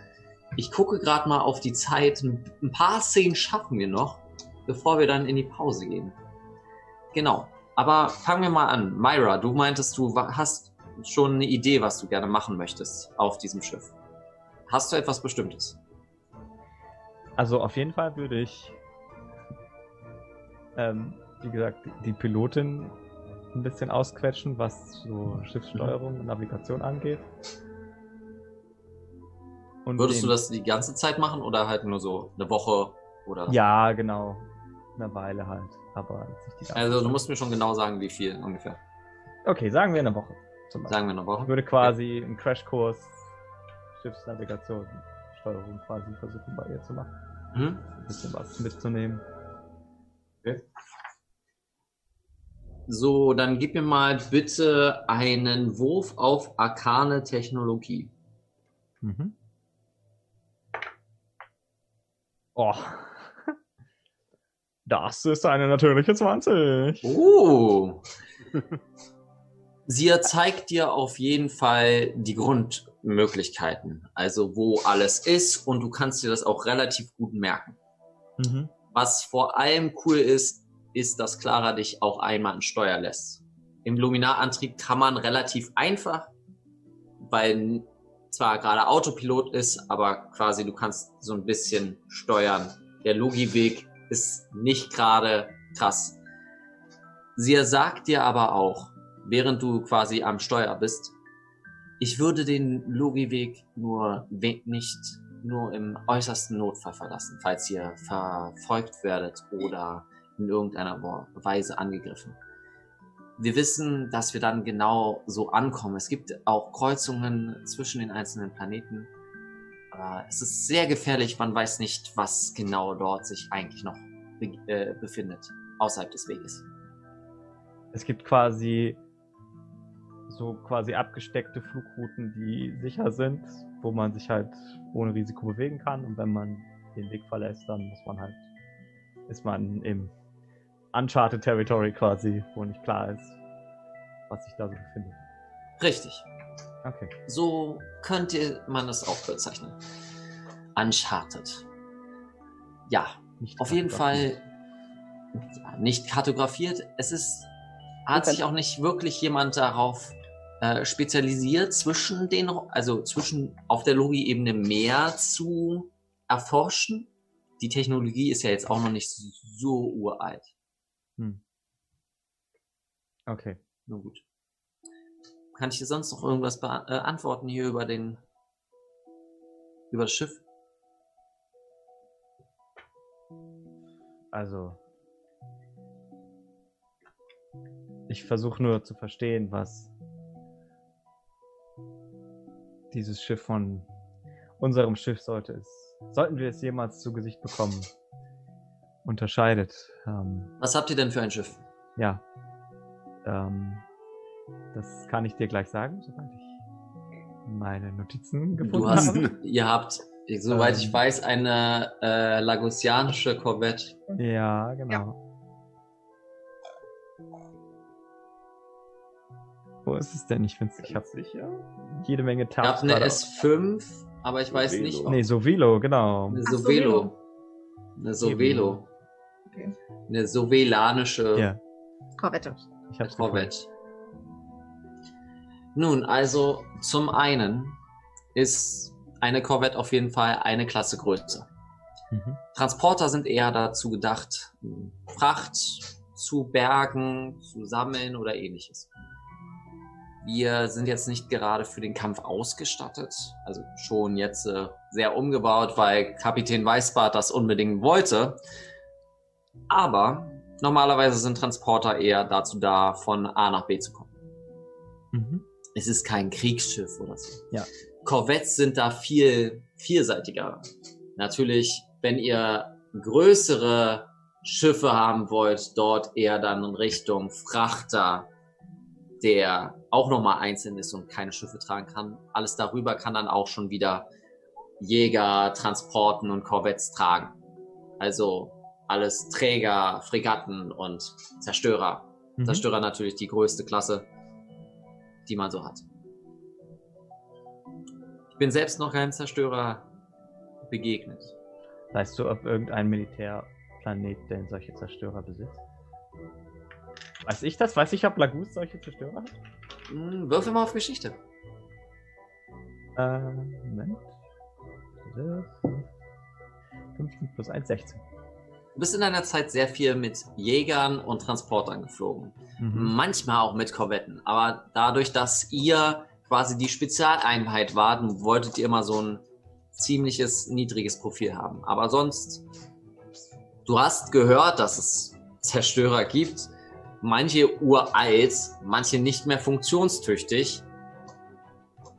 Ich 0.57 0.71
gucke 0.71 0.99
gerade 0.99 1.29
mal 1.29 1.39
auf 1.39 1.61
die 1.61 1.71
Zeit. 1.71 2.21
Ein 2.21 2.71
paar 2.71 2.99
Szenen 3.01 3.35
schaffen 3.35 3.79
wir 3.79 3.87
noch, 3.87 4.19
bevor 4.67 4.99
wir 4.99 5.07
dann 5.07 5.25
in 5.25 5.37
die 5.37 5.43
Pause 5.43 5.87
gehen. 5.87 6.11
Genau. 7.13 7.47
Aber 7.75 8.09
fangen 8.09 8.41
wir 8.41 8.49
mal 8.49 8.67
an. 8.67 8.93
Myra, 8.97 9.37
du 9.37 9.53
meintest, 9.53 9.97
du 9.97 10.13
hast 10.17 10.73
schon 11.03 11.35
eine 11.35 11.45
Idee, 11.45 11.81
was 11.81 11.99
du 11.99 12.07
gerne 12.07 12.27
machen 12.27 12.57
möchtest 12.57 13.17
auf 13.17 13.37
diesem 13.37 13.61
Schiff. 13.61 13.93
Hast 14.67 14.91
du 14.91 14.97
etwas 14.97 15.21
Bestimmtes? 15.21 15.77
Also 17.39 17.61
auf 17.61 17.77
jeden 17.77 17.93
Fall 17.93 18.17
würde 18.17 18.41
ich, 18.41 18.69
ähm, 20.75 21.13
wie 21.41 21.49
gesagt, 21.49 21.77
die 22.03 22.11
Pilotin 22.11 22.91
ein 23.55 23.63
bisschen 23.63 23.89
ausquetschen, 23.89 24.57
was 24.57 25.03
so 25.03 25.39
Schiffssteuerung 25.45 26.19
und 26.19 26.25
Navigation 26.25 26.81
angeht. 26.81 27.19
Und 29.85 29.97
Würdest 29.97 30.21
du 30.21 30.27
das 30.27 30.49
die 30.49 30.61
ganze 30.61 30.93
Zeit 30.95 31.17
machen 31.17 31.41
oder 31.41 31.65
halt 31.65 31.85
nur 31.85 32.01
so 32.01 32.29
eine 32.37 32.49
Woche 32.49 32.91
oder? 33.25 33.49
Ja, 33.51 33.93
genau. 33.93 34.35
Eine 34.97 35.15
Weile 35.15 35.47
halt. 35.47 35.71
Aber 35.95 36.27
jetzt 36.29 36.45
nicht 36.45 36.59
die 36.59 36.65
ganze 36.65 36.75
Also 36.75 37.01
du 37.01 37.07
musst 37.07 37.29
mir 37.29 37.37
schon 37.37 37.51
genau 37.51 37.73
sagen, 37.73 38.01
wie 38.01 38.09
viel 38.09 38.35
ungefähr. 38.43 38.75
Okay, 39.45 39.69
sagen 39.69 39.93
wir 39.93 40.01
eine 40.01 40.13
Woche. 40.13 40.35
Sagen 40.89 41.07
wir 41.07 41.11
eine 41.11 41.25
Woche. 41.25 41.43
Ich 41.43 41.47
würde 41.47 41.63
quasi 41.63 42.21
einen 42.21 42.35
Crashkurs 42.35 42.99
Schiffsnavigation, 44.01 44.85
Steuerung 45.39 45.79
quasi 45.87 46.13
versuchen 46.15 46.55
bei 46.57 46.65
ihr 46.67 46.81
zu 46.81 46.91
machen. 46.91 47.28
Mhm. 47.55 47.79
Ein 47.79 48.07
bisschen 48.07 48.33
was 48.33 48.59
mitzunehmen. 48.59 49.19
So, 52.87 53.33
dann 53.33 53.59
gib 53.59 53.75
mir 53.75 53.83
mal 53.83 54.17
bitte 54.31 55.07
einen 55.07 55.77
Wurf 55.77 56.17
auf 56.17 56.57
arkane 56.57 57.23
Technologie. 57.23 58.09
Mhm. 59.01 59.35
Oh. 62.55 62.73
Das 64.85 65.23
ist 65.25 65.45
eine 65.45 65.67
natürliche 65.67 66.15
20. 66.15 67.03
Oh. 67.03 68.01
Sie 69.85 70.11
zeigt 70.21 70.71
dir 70.71 70.91
auf 70.91 71.19
jeden 71.19 71.49
Fall 71.49 72.11
die 72.15 72.33
Grundmöglichkeiten, 73.09 74.07
also 74.13 74.55
wo 74.55 74.79
alles 74.83 75.25
ist 75.25 75.65
und 75.67 75.81
du 75.81 75.89
kannst 75.89 76.23
dir 76.23 76.29
das 76.29 76.43
auch 76.43 76.65
relativ 76.65 77.15
gut 77.17 77.33
merken. 77.33 77.75
Mhm. 78.37 78.69
Was 78.93 79.23
vor 79.23 79.57
allem 79.57 79.93
cool 80.05 80.17
ist, 80.17 80.63
ist, 80.93 81.19
dass 81.19 81.39
Clara 81.39 81.73
dich 81.73 82.01
auch 82.01 82.19
einmal 82.19 82.53
an 82.53 82.61
Steuer 82.61 82.99
lässt. 82.99 83.41
Im 83.83 83.97
Luminarantrieb 83.97 84.77
kann 84.77 84.99
man 84.99 85.17
relativ 85.17 85.71
einfach, 85.75 86.27
weil 87.31 87.83
zwar 88.29 88.59
gerade 88.59 88.87
Autopilot 88.87 89.55
ist, 89.55 89.89
aber 89.89 90.29
quasi 90.35 90.63
du 90.63 90.73
kannst 90.73 91.11
so 91.19 91.33
ein 91.33 91.45
bisschen 91.45 91.97
steuern. 92.09 92.69
Der 93.03 93.15
Logiweg 93.15 93.87
ist 94.11 94.53
nicht 94.53 94.93
gerade 94.93 95.49
krass. 95.77 96.15
Sie 97.37 97.55
sagt 97.65 98.07
dir 98.07 98.23
aber 98.23 98.53
auch, 98.53 98.91
während 99.25 99.63
du 99.63 99.81
quasi 99.81 100.21
am 100.21 100.37
Steuer 100.39 100.75
bist, 100.75 101.11
ich 101.99 102.19
würde 102.19 102.45
den 102.45 102.83
Logiweg 102.89 103.63
nur 103.75 104.27
nicht 104.29 104.99
nur 105.43 105.73
im 105.73 105.97
äußersten 106.07 106.57
Notfall 106.57 106.93
verlassen, 106.93 107.39
falls 107.41 107.69
ihr 107.69 107.93
verfolgt 108.07 109.03
werdet 109.03 109.41
oder 109.51 110.05
in 110.37 110.49
irgendeiner 110.49 111.01
Weise 111.35 111.77
angegriffen. 111.77 112.35
Wir 113.37 113.55
wissen, 113.55 114.09
dass 114.11 114.33
wir 114.33 114.41
dann 114.41 114.65
genau 114.65 115.23
so 115.27 115.49
ankommen. 115.51 115.95
Es 115.95 116.09
gibt 116.09 116.33
auch 116.45 116.73
Kreuzungen 116.73 117.55
zwischen 117.65 117.99
den 117.99 118.11
einzelnen 118.11 118.53
Planeten. 118.53 119.07
Es 120.27 120.41
ist 120.41 120.67
sehr 120.67 120.87
gefährlich. 120.87 121.39
Man 121.39 121.55
weiß 121.55 121.79
nicht, 121.79 122.11
was 122.15 122.53
genau 122.53 122.95
dort 122.95 123.25
sich 123.25 123.47
eigentlich 123.51 123.83
noch 123.83 123.97
äh, 124.67 124.93
befindet, 124.99 125.49
außerhalb 125.79 126.11
des 126.11 126.27
Weges. 126.27 126.63
Es 127.93 128.03
gibt 128.03 128.25
quasi 128.25 128.97
so 130.39 130.53
quasi 130.65 130.95
abgesteckte 130.95 131.61
Flugrouten, 131.61 132.33
die 132.35 132.73
sicher 132.81 133.11
sind, 133.11 133.43
wo 133.81 133.91
man 133.91 134.11
sich 134.13 134.27
halt 134.29 134.49
ohne 134.93 135.13
Risiko 135.13 135.47
bewegen 135.47 135.77
kann. 135.79 136.03
Und 136.05 136.17
wenn 136.17 136.31
man 136.33 136.57
den 136.95 137.11
Weg 137.11 137.21
verlässt, 137.27 137.61
dann 137.67 137.81
muss 137.89 137.99
man 138.07 138.19
halt, 138.19 138.33
ist 139.27 139.45
man 139.45 139.81
im 139.83 140.09
Uncharted 140.93 141.43
Territory 141.43 141.91
quasi, 141.91 142.43
wo 142.55 142.63
nicht 142.65 142.81
klar 142.83 143.11
ist, 143.11 143.31
was 144.29 144.43
sich 144.45 144.53
da 144.57 144.67
so 144.67 144.73
befindet. 144.75 145.13
Richtig. 145.83 146.23
Okay. 146.85 147.09
So 147.27 147.79
könnte 148.01 148.63
man 148.67 148.87
es 148.89 149.07
auch 149.07 149.17
bezeichnen. 149.27 149.71
Uncharted. 150.75 151.65
Ja, 152.89 153.05
Nicht 153.39 153.59
auf 153.59 153.71
jeden 153.71 153.89
Fall 153.89 154.41
kartografiert. 155.33 155.57
ja, 155.63 155.77
nicht 155.77 156.09
kartografiert. 156.09 156.87
Es 156.97 157.11
ist, 157.11 157.45
hat 158.07 158.23
Okay. 158.23 158.31
sich 158.31 158.43
auch 158.43 158.51
nicht 158.51 158.81
wirklich 158.81 159.21
jemand 159.21 159.57
darauf 159.57 160.11
äh, 160.61 160.85
spezialisiert, 160.85 161.73
zwischen 161.73 162.29
den, 162.29 162.49
also 162.49 163.03
zwischen 163.03 163.57
auf 163.67 163.83
der 163.83 163.95
Logi-Ebene 163.95 164.53
mehr 164.53 165.15
zu 165.17 165.91
erforschen. 166.27 167.07
Die 167.61 167.69
Technologie 167.69 168.31
ist 168.31 168.43
ja 168.43 168.49
jetzt 168.49 168.69
auch 168.69 168.81
noch 168.81 168.91
nicht 168.91 169.09
so 169.09 169.91
uralt. 169.91 170.43
Hm. 171.17 171.41
Okay. 173.25 173.57
Nun 173.85 174.03
gut. 174.03 174.23
Kann 175.55 175.71
ich 175.71 175.79
dir 175.79 175.85
sonst 175.85 176.11
noch 176.11 176.23
irgendwas 176.23 176.59
beantworten 176.59 177.47
hier 177.47 177.67
über 177.67 177.85
den, 177.85 178.17
über 179.91 180.03
das 180.03 180.11
Schiff? 180.11 180.31
Also. 184.31 184.77
Ich 188.07 188.23
versuche 188.23 188.63
nur 188.63 188.83
zu 188.83 188.95
verstehen, 188.95 189.51
was 189.51 189.88
dieses 192.93 193.21
Schiff 193.21 193.41
von 193.41 193.81
unserem 194.59 194.95
Schiff 194.95 195.19
sollte 195.21 195.53
es, 195.53 195.95
sollten 196.11 196.37
wir 196.37 196.49
es 196.49 196.61
jemals 196.61 196.99
zu 196.99 197.13
Gesicht 197.13 197.41
bekommen, 197.41 197.79
unterscheidet. 199.05 199.73
Ähm, 200.07 200.45
Was 200.59 200.75
habt 200.75 200.89
ihr 200.89 200.95
denn 200.95 201.11
für 201.11 201.21
ein 201.21 201.31
Schiff? 201.31 201.57
ja. 201.97 202.21
Ähm, 203.25 203.73
das 204.73 205.07
kann 205.09 205.25
ich 205.25 205.35
dir 205.35 205.47
gleich 205.47 205.67
sagen, 205.69 206.01
sobald 206.01 206.29
ich 206.33 206.41
meine 207.47 207.91
Notizen 207.91 208.55
gefunden 208.57 208.71
Du 208.79 208.89
hast, 208.89 209.07
habe. 209.09 209.37
ihr 209.43 209.67
habt, 209.67 209.99
soweit 210.39 210.77
ich 210.77 210.87
Ähm. 210.87 210.93
weiß, 210.93 211.23
eine 211.23 211.91
äh, 212.01 212.39
Lagosianische 212.39 213.37
Corvette. 213.37 213.95
Ja, 214.17 214.73
genau. 214.73 215.28
Wo 219.89 219.95
ist 219.95 220.13
es 220.13 220.25
denn? 220.27 220.43
Ich 220.43 220.55
finde 220.57 220.73
ich 220.83 220.95
habe 220.95 221.05
sicher. 221.07 221.49
jede 222.05 222.21
Menge 222.23 222.43
Ich 222.43 222.49
Tabs. 222.49 222.67
habe 222.67 222.81
eine 222.81 222.93
gerade 222.93 223.05
S5, 223.05 223.83
aber 224.23 224.41
ich 224.41 224.53
weiß 224.53 224.71
Sovelo. 224.71 224.83
nicht, 224.85 225.05
ob 225.05 225.11
Nee, 225.11 225.21
Sovilo, 225.23 225.79
genau. 225.79 226.27
eine 226.27 226.43
Sovelo. 226.43 227.17
Eine 227.97 228.13
Sovelo. 228.13 228.87
Okay. 229.47 229.73
Eine 230.07 230.27
sovelanische 230.27 231.39
Ja, 231.39 231.59
Korvette. 232.19 232.55
ich 232.91 232.99
hab's 232.99 233.11
gefunden. 233.17 233.31
Corvette. 233.31 233.57
Nun, 235.75 236.03
also 236.03 236.63
zum 236.81 237.09
einen 237.09 237.65
ist 238.35 238.93
eine 239.21 239.41
Corvette 239.41 239.77
auf 239.77 239.91
jeden 239.91 240.11
Fall 240.11 240.39
eine 240.43 240.65
Klasse 240.65 240.97
größer. 240.97 241.47
Mhm. 242.11 242.37
Transporter 242.55 243.09
sind 243.09 243.27
eher 243.27 243.51
dazu 243.51 243.89
gedacht, 243.89 244.53
Fracht 245.07 245.55
zu 246.15 246.43
bergen, 246.45 247.39
zu 247.41 247.65
sammeln 247.65 248.15
oder 248.15 248.35
ähnliches. 248.35 248.89
Wir 250.25 250.67
sind 250.67 250.87
jetzt 250.87 251.07
nicht 251.07 251.29
gerade 251.29 251.65
für 251.65 251.81
den 251.81 251.93
Kampf 251.93 252.19
ausgestattet, 252.19 253.13
also 253.45 253.63
schon 253.77 254.17
jetzt 254.17 254.45
äh, 254.45 254.67
sehr 254.91 255.15
umgebaut, 255.15 255.77
weil 255.77 256.15
Kapitän 256.15 256.65
Weißbart 256.65 257.15
das 257.15 257.31
unbedingt 257.31 257.81
wollte. 257.81 258.35
Aber 259.69 260.29
normalerweise 260.61 261.17
sind 261.17 261.37
Transporter 261.37 261.97
eher 261.97 262.25
dazu 262.25 262.59
da, 262.59 262.93
von 262.93 263.25
A 263.25 263.49
nach 263.49 263.65
B 263.67 263.79
zu 263.79 263.93
kommen. 263.93 264.09
Mhm. 265.11 265.45
Es 265.75 265.87
ist 265.87 266.03
kein 266.03 266.29
Kriegsschiff 266.29 266.99
oder 266.99 267.17
so. 267.17 267.43
Ja. 267.51 267.65
Corvettes 268.03 268.55
sind 268.55 268.77
da 268.77 268.91
viel 268.91 269.63
vielseitiger. 269.75 270.61
Natürlich, 271.15 271.81
wenn 272.01 272.17
ihr 272.17 272.75
größere 272.99 274.07
Schiffe 274.43 274.93
haben 274.93 275.29
wollt, 275.29 275.77
dort 275.77 276.11
eher 276.15 276.39
dann 276.39 276.63
in 276.63 276.75
Richtung 276.75 277.29
Frachter, 277.29 278.27
der 279.21 279.78
auch 279.91 280.09
nochmal 280.09 280.39
einzeln 280.39 280.77
ist 280.77 280.93
und 280.93 281.09
keine 281.09 281.31
Schiffe 281.31 281.59
tragen 281.59 281.87
kann. 281.87 282.17
Alles 282.33 282.55
darüber 282.55 282.95
kann 282.95 283.13
dann 283.13 283.27
auch 283.27 283.47
schon 283.47 283.69
wieder 283.69 284.07
Jäger, 284.81 285.53
Transporten 285.53 286.31
und 286.31 286.43
Corvettes 286.43 286.91
tragen. 286.91 287.33
Also 287.99 288.51
alles 288.87 289.29
Träger, 289.29 290.01
Fregatten 290.01 290.71
und 290.71 291.01
Zerstörer. 291.41 292.05
Mhm. 292.37 292.45
Zerstörer 292.45 292.79
natürlich 292.79 293.15
die 293.15 293.27
größte 293.27 293.65
Klasse, 293.65 294.05
die 295.27 295.35
man 295.35 295.51
so 295.51 295.63
hat. 295.63 295.79
Ich 298.31 298.37
bin 298.37 298.51
selbst 298.51 298.79
noch 298.79 298.93
keinem 298.93 299.11
Zerstörer 299.11 299.83
begegnet. 300.69 301.21
Weißt 301.91 302.17
du, 302.17 302.29
ob 302.29 302.45
irgendein 302.45 302.87
Militärplanet 302.87 304.17
denn 304.29 304.47
solche 304.47 304.73
Zerstörer 304.75 305.21
besitzt? 305.21 305.59
Weiß 307.25 307.43
ich 307.43 307.57
das? 307.57 307.75
Weiß 307.75 307.91
ich, 307.93 308.05
ob 308.05 308.17
Lagus 308.17 308.53
solche 308.53 308.79
Zerstörer 308.79 309.15
hat? 309.15 309.31
Hm, 309.89 310.29
würfel 310.29 310.53
mal 310.53 310.63
auf 310.63 310.73
Geschichte. 310.73 311.13
Äh, 312.97 313.19
Moment. 313.19 313.97
15 316.97 317.29
plus 317.35 317.49
1, 317.49 317.67
16. 317.67 317.99
Du 318.73 318.79
bist 318.79 318.93
in 318.93 319.01
deiner 319.01 319.23
Zeit 319.23 319.51
sehr 319.51 319.67
viel 319.67 319.95
mit 319.95 320.23
Jägern 320.37 320.99
und 320.99 321.21
Transportern 321.21 321.81
geflogen. 321.81 322.31
Mhm. 322.59 322.95
Manchmal 322.95 323.41
auch 323.41 323.53
mit 323.53 323.73
Korvetten. 323.73 324.21
Aber 324.25 324.69
dadurch, 324.73 325.11
dass 325.11 325.51
ihr 325.51 326.05
quasi 326.27 326.57
die 326.57 326.69
Spezialeinheit 326.69 327.75
wart, 327.75 328.03
wolltet 328.21 328.57
ihr 328.57 328.65
immer 328.65 328.83
so 328.83 329.01
ein 329.01 329.19
ziemliches 329.71 330.47
niedriges 330.47 330.99
Profil 330.99 331.35
haben. 331.35 331.63
Aber 331.65 331.89
sonst, 331.89 332.43
du 333.65 333.79
hast 333.79 334.11
gehört, 334.11 334.59
dass 334.59 334.77
es 334.77 335.15
Zerstörer 335.41 336.05
gibt. 336.05 336.49
Manche 337.01 337.61
uralt, 337.61 338.33
manche 338.63 338.99
nicht 338.99 339.25
mehr 339.25 339.39
funktionstüchtig. 339.39 340.63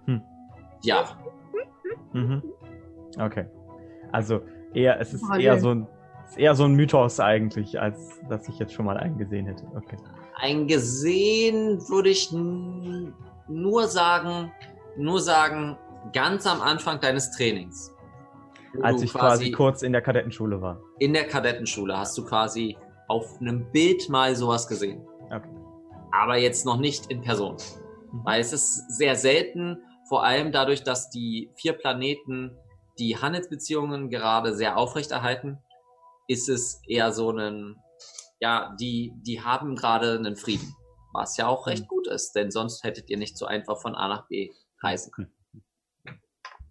Hm. 0.07 0.23
Ja, 0.83 1.05
Mhm. 2.13 2.43
Okay. 3.21 3.47
Also 4.13 4.41
eher, 4.75 5.01
es 5.01 5.15
ist 5.15 5.23
Parallel. 5.23 5.47
eher 5.47 5.59
so 5.61 5.71
ein 5.71 5.87
ist 6.29 6.39
eher 6.39 6.55
so 6.55 6.65
ein 6.65 6.75
Mythos 6.75 7.19
eigentlich, 7.21 7.81
als 7.81 8.21
dass 8.29 8.49
ich 8.49 8.59
jetzt 8.59 8.73
schon 8.73 8.85
mal 8.87 8.97
einen 8.97 9.17
gesehen 9.19 9.47
hätte. 9.47 9.65
Okay. 9.77 9.97
eingesehen 10.37 11.81
würde 11.89 12.09
ich 12.09 12.33
n- 12.33 13.13
nur 13.49 13.87
sagen, 13.89 14.53
nur 14.97 15.21
sagen, 15.21 15.77
ganz 16.13 16.47
am 16.47 16.61
Anfang 16.61 17.01
deines 17.01 17.31
Trainings. 17.33 17.95
Als 18.83 19.03
ich 19.03 19.13
quasi 19.13 19.51
kurz 19.51 19.83
in 19.83 19.93
der 19.93 20.03
Kadettenschule 20.03 20.61
war. 20.63 20.79
in 20.99 21.13
der 21.13 21.27
Kadettenschule 21.27 21.97
hast 21.99 22.17
du 22.17 22.25
quasi 22.25 22.77
auf 23.11 23.41
einem 23.41 23.71
Bild 23.73 24.09
mal 24.09 24.37
sowas 24.37 24.69
gesehen. 24.69 25.07
Okay. 25.27 25.51
Aber 26.13 26.37
jetzt 26.37 26.65
noch 26.65 26.79
nicht 26.79 27.11
in 27.11 27.21
Person. 27.21 27.57
Mhm. 28.13 28.25
Weil 28.25 28.41
es 28.41 28.53
ist 28.53 28.97
sehr 28.97 29.17
selten, 29.17 29.79
vor 30.09 30.25
allem 30.25 30.53
dadurch, 30.53 30.83
dass 30.83 31.11
die 31.11 31.51
vier 31.57 31.73
Planeten 31.73 32.57
die 32.99 33.17
Handelsbeziehungen 33.17 34.11
gerade 34.11 34.55
sehr 34.55 34.77
aufrechterhalten, 34.77 35.59
ist 36.29 36.49
es 36.49 36.81
eher 36.87 37.13
so 37.13 37.31
ein 37.31 37.77
ja, 38.41 38.75
die, 38.81 39.13
die 39.17 39.43
haben 39.43 39.77
gerade 39.77 40.19
einen 40.19 40.37
Frieden. 40.37 40.75
Was 41.13 41.37
ja 41.37 41.47
auch 41.47 41.67
Mhm. 41.67 41.71
recht 41.73 41.89
gut 41.89 42.07
ist, 42.07 42.33
denn 42.33 42.51
sonst 42.51 42.85
hättet 42.85 43.11
ihr 43.11 43.19
nicht 43.19 43.37
so 43.37 43.47
einfach 43.47 43.81
von 43.81 43.95
A 43.95 44.09
nach 44.09 44.29
B 44.29 44.51
reisen 44.83 45.11
können. 45.13 45.33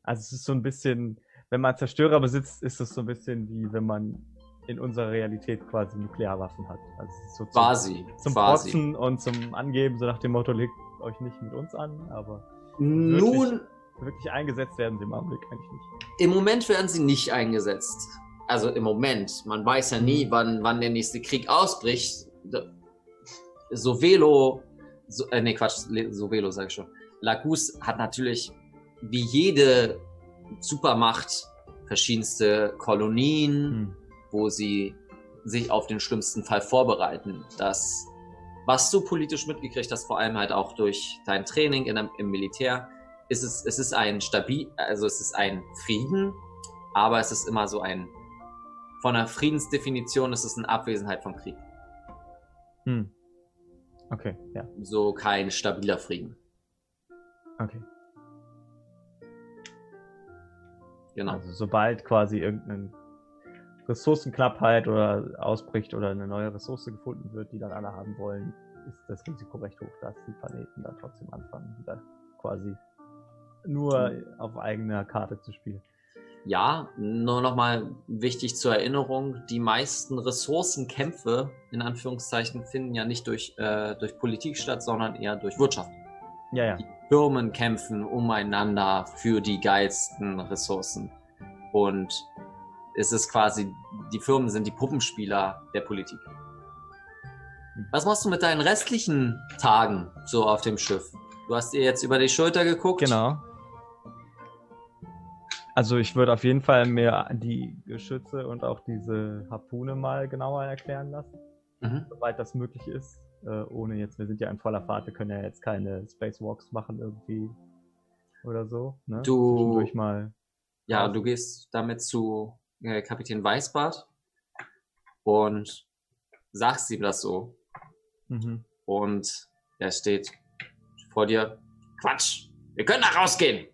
Also 0.03 0.21
es 0.21 0.31
ist 0.31 0.45
so 0.45 0.53
ein 0.53 0.63
bisschen, 0.63 1.19
wenn 1.49 1.61
man 1.61 1.77
Zerstörer 1.77 2.19
besitzt, 2.19 2.63
ist 2.63 2.79
es 2.79 2.89
so 2.89 3.01
ein 3.01 3.07
bisschen 3.07 3.47
wie 3.49 3.71
wenn 3.71 3.85
man 3.85 4.25
in 4.70 4.80
unserer 4.80 5.09
Realität 5.11 5.67
quasi 5.67 5.97
Nuklearwaffen 5.97 6.67
hat. 6.70 6.78
Also 6.99 7.11
so 7.38 7.43
zum, 7.45 7.51
Quasi. 7.53 8.05
zum 8.17 8.34
quasi. 8.34 8.70
Protzen 8.72 8.95
und 8.95 9.20
zum 9.22 9.53
Angeben, 9.55 9.97
so 9.97 10.05
nach 10.05 10.20
dem 10.20 10.32
Motto, 10.34 10.51
legt 10.51 10.72
euch 11.01 11.20
nicht 11.22 11.41
mit 11.41 11.53
uns 11.53 11.74
an, 11.74 11.91
aber 12.11 12.43
Nun, 12.78 13.61
wirklich 13.99 14.32
eingesetzt 14.32 14.78
werden 14.78 14.99
sie 14.99 15.05
im 15.05 15.13
Augenblick 15.13 15.39
eigentlich 15.51 15.72
nicht. 15.72 16.05
im 16.20 16.30
Moment 16.30 16.70
werden 16.70 16.88
sie 16.88 17.01
nicht 17.01 17.34
eingesetzt. 17.34 18.09
Also 18.47 18.70
im 18.70 18.84
Moment. 18.84 19.43
Man 19.45 19.65
weiß 19.65 19.89
ja 19.91 19.99
nie, 20.01 20.28
wann, 20.30 20.59
wann 20.61 20.80
der 20.82 20.91
nächste 20.91 21.20
Krieg 21.22 21.49
ausbricht. 21.49 22.28
Sovelo, 23.72 24.63
so, 25.07 25.28
äh, 25.30 25.41
nee, 25.41 25.53
Quatsch, 25.53 25.86
Sovelo 26.11 26.51
sage 26.51 26.67
ich 26.67 26.74
schon. 26.74 26.88
Lagus 27.22 27.78
hat 27.82 27.97
natürlich 27.97 28.51
wie 29.01 29.22
jede 29.22 29.99
Supermacht 30.59 31.47
verschiedenste 31.86 32.74
Kolonien, 32.78 33.53
Hm. 33.72 33.95
Wo 34.32 34.49
sie 34.49 34.95
sich 35.45 35.71
auf 35.71 35.88
den 35.88 35.99
schlimmsten 35.99 36.43
Fall 36.43 36.61
vorbereiten. 36.61 37.45
Das, 37.57 38.05
was 38.65 38.91
du 38.91 39.01
politisch 39.01 39.47
mitgekriegt 39.47 39.91
hast, 39.91 40.05
vor 40.05 40.19
allem 40.19 40.38
halt 40.38 40.51
auch 40.51 40.73
durch 40.73 41.19
dein 41.25 41.45
Training 41.45 41.86
in, 41.86 42.09
im 42.17 42.30
Militär, 42.30 42.89
ist 43.30 43.43
es, 43.43 43.65
es 43.65 43.80
ist 43.80 43.93
ein 43.93 44.21
stabil, 44.21 44.69
also 44.77 45.05
es 45.05 45.21
ist 45.21 45.36
ein 45.36 45.63
Frieden, 45.86 46.34
aber 46.93 47.19
es 47.19 47.32
ist 47.32 47.47
immer 47.47 47.67
so 47.67 47.82
ein, 47.82 48.07
von 49.01 49.13
der 49.13 49.27
Friedensdefinition 49.27 50.34
ist 50.34 50.43
es 50.43 50.57
eine 50.57 50.67
Abwesenheit 50.67 51.23
vom 51.23 51.36
Krieg. 51.36 51.55
Hm. 52.86 53.11
Okay, 54.11 54.36
ja, 54.55 54.67
So 54.82 55.13
kein 55.13 55.51
stabiler 55.51 55.99
Frieden. 55.99 56.36
okay. 57.59 57.82
Genau. 61.15 61.34
Also 61.34 61.51
sobald 61.51 62.05
quasi 62.05 62.39
irgendeine 62.39 62.91
Ressourcenknappheit 63.89 64.87
oder 64.87 65.25
ausbricht 65.39 65.93
oder 65.93 66.09
eine 66.09 66.27
neue 66.27 66.53
Ressource 66.53 66.85
gefunden 66.85 67.33
wird, 67.33 67.51
die 67.51 67.59
dann 67.59 67.71
alle 67.71 67.91
haben 67.91 68.17
wollen, 68.17 68.53
ist 68.87 69.01
das 69.07 69.25
Risiko 69.27 69.57
recht 69.57 69.79
hoch, 69.81 69.91
dass 70.01 70.15
die 70.27 70.31
Planeten 70.33 70.83
dann 70.83 70.95
trotzdem 70.99 71.27
anfangen, 71.33 71.75
wieder 71.79 72.01
quasi 72.39 72.75
nur 73.65 74.13
auf 74.37 74.57
eigener 74.57 75.03
Karte 75.03 75.39
zu 75.41 75.51
spielen. 75.51 75.81
Ja, 76.45 76.89
nur 76.97 77.41
nochmal 77.41 77.91
wichtig 78.07 78.55
zur 78.55 78.73
Erinnerung, 78.73 79.41
die 79.49 79.59
meisten 79.59 80.17
Ressourcenkämpfe, 80.17 81.51
in 81.71 81.81
Anführungszeichen, 81.81 82.63
finden 82.65 82.95
ja 82.95 83.03
nicht 83.03 83.27
durch, 83.27 83.53
äh, 83.57 83.95
durch 83.95 84.17
Politik 84.17 84.57
statt, 84.57 84.81
sondern 84.81 85.15
eher 85.15 85.35
durch 85.35 85.59
Wirtschaft. 85.59 85.91
Ja, 86.53 86.65
ja. 86.65 86.77
Firmen 87.09 87.51
kämpfen 87.51 88.05
umeinander 88.05 89.05
für 89.17 89.41
die 89.41 89.59
geilsten 89.59 90.39
Ressourcen. 90.39 91.11
Und 91.73 92.13
es 93.00 93.14
ist 93.14 93.30
quasi, 93.32 93.74
die 94.12 94.20
Firmen 94.20 94.50
sind 94.50 94.68
die 94.68 94.72
Puppenspieler 94.72 95.64
der 95.74 95.82
Politik. 95.82 96.20
Was 97.91 98.06
machst 98.06 98.26
du 98.26 98.30
mit 98.30 98.43
deinen 98.43 98.60
restlichen 98.60 99.39
Tagen 99.58 100.12
so 100.26 100.45
auf 100.45 100.60
dem 100.62 100.78
Schiff? 100.78 101.10
Du 101.47 101.56
hast 101.56 101.72
dir 101.72 101.82
jetzt 101.82 102.04
über 102.04 102.20
die 102.20 102.28
Schulter 102.28 102.66
geguckt. 102.66 103.00
Genau. 103.00 103.38
Also 105.76 105.95
ich 105.97 106.14
würde 106.16 106.34
auf 106.34 106.43
jeden 106.43 106.62
Fall 106.62 106.86
mir 106.86 107.30
die 107.32 107.74
Geschütze 107.86 108.45
und 108.47 108.66
auch 108.66 108.82
diese 108.82 109.47
Harpune 109.50 109.95
mal 109.95 110.28
genauer 110.28 110.66
erklären 110.66 111.10
lassen, 111.12 111.38
Mhm. 111.80 112.06
soweit 112.10 112.38
das 112.38 112.54
möglich 112.54 112.86
ist. 112.88 113.18
Äh, 113.45 113.62
ohne 113.70 113.95
jetzt, 113.95 114.20
wir 114.20 114.28
sind 114.28 114.41
ja 114.41 114.50
in 114.50 114.60
voller 114.60 114.82
Fahrt, 114.82 115.06
wir 115.06 115.14
können 115.14 115.32
ja 115.32 115.41
jetzt 115.41 115.62
keine 115.62 116.06
Spacewalks 116.10 116.74
machen 116.74 117.00
irgendwie 117.00 117.50
oder 118.43 118.68
so. 118.68 119.00
Ne? 119.06 119.22
Du- 119.22 119.82
mal. 119.93 120.34
Ja, 120.88 121.08
du 121.08 121.22
gehst 121.22 121.70
damit 121.72 122.02
zu 122.02 122.59
äh, 122.84 123.01
Kapitän 123.01 123.43
Weißbart 123.43 124.07
und 125.23 125.86
sagst 126.51 126.89
ihm 126.91 127.01
das 127.01 127.21
so. 127.21 127.55
Mhm. 128.27 128.63
Und 128.86 129.47
er 129.77 129.91
steht 129.91 130.32
vor 131.13 131.25
dir. 131.25 131.59
Quatsch, 132.01 132.49
wir 132.75 132.86
können 132.86 133.01
da 133.03 133.19
rausgehen. 133.19 133.67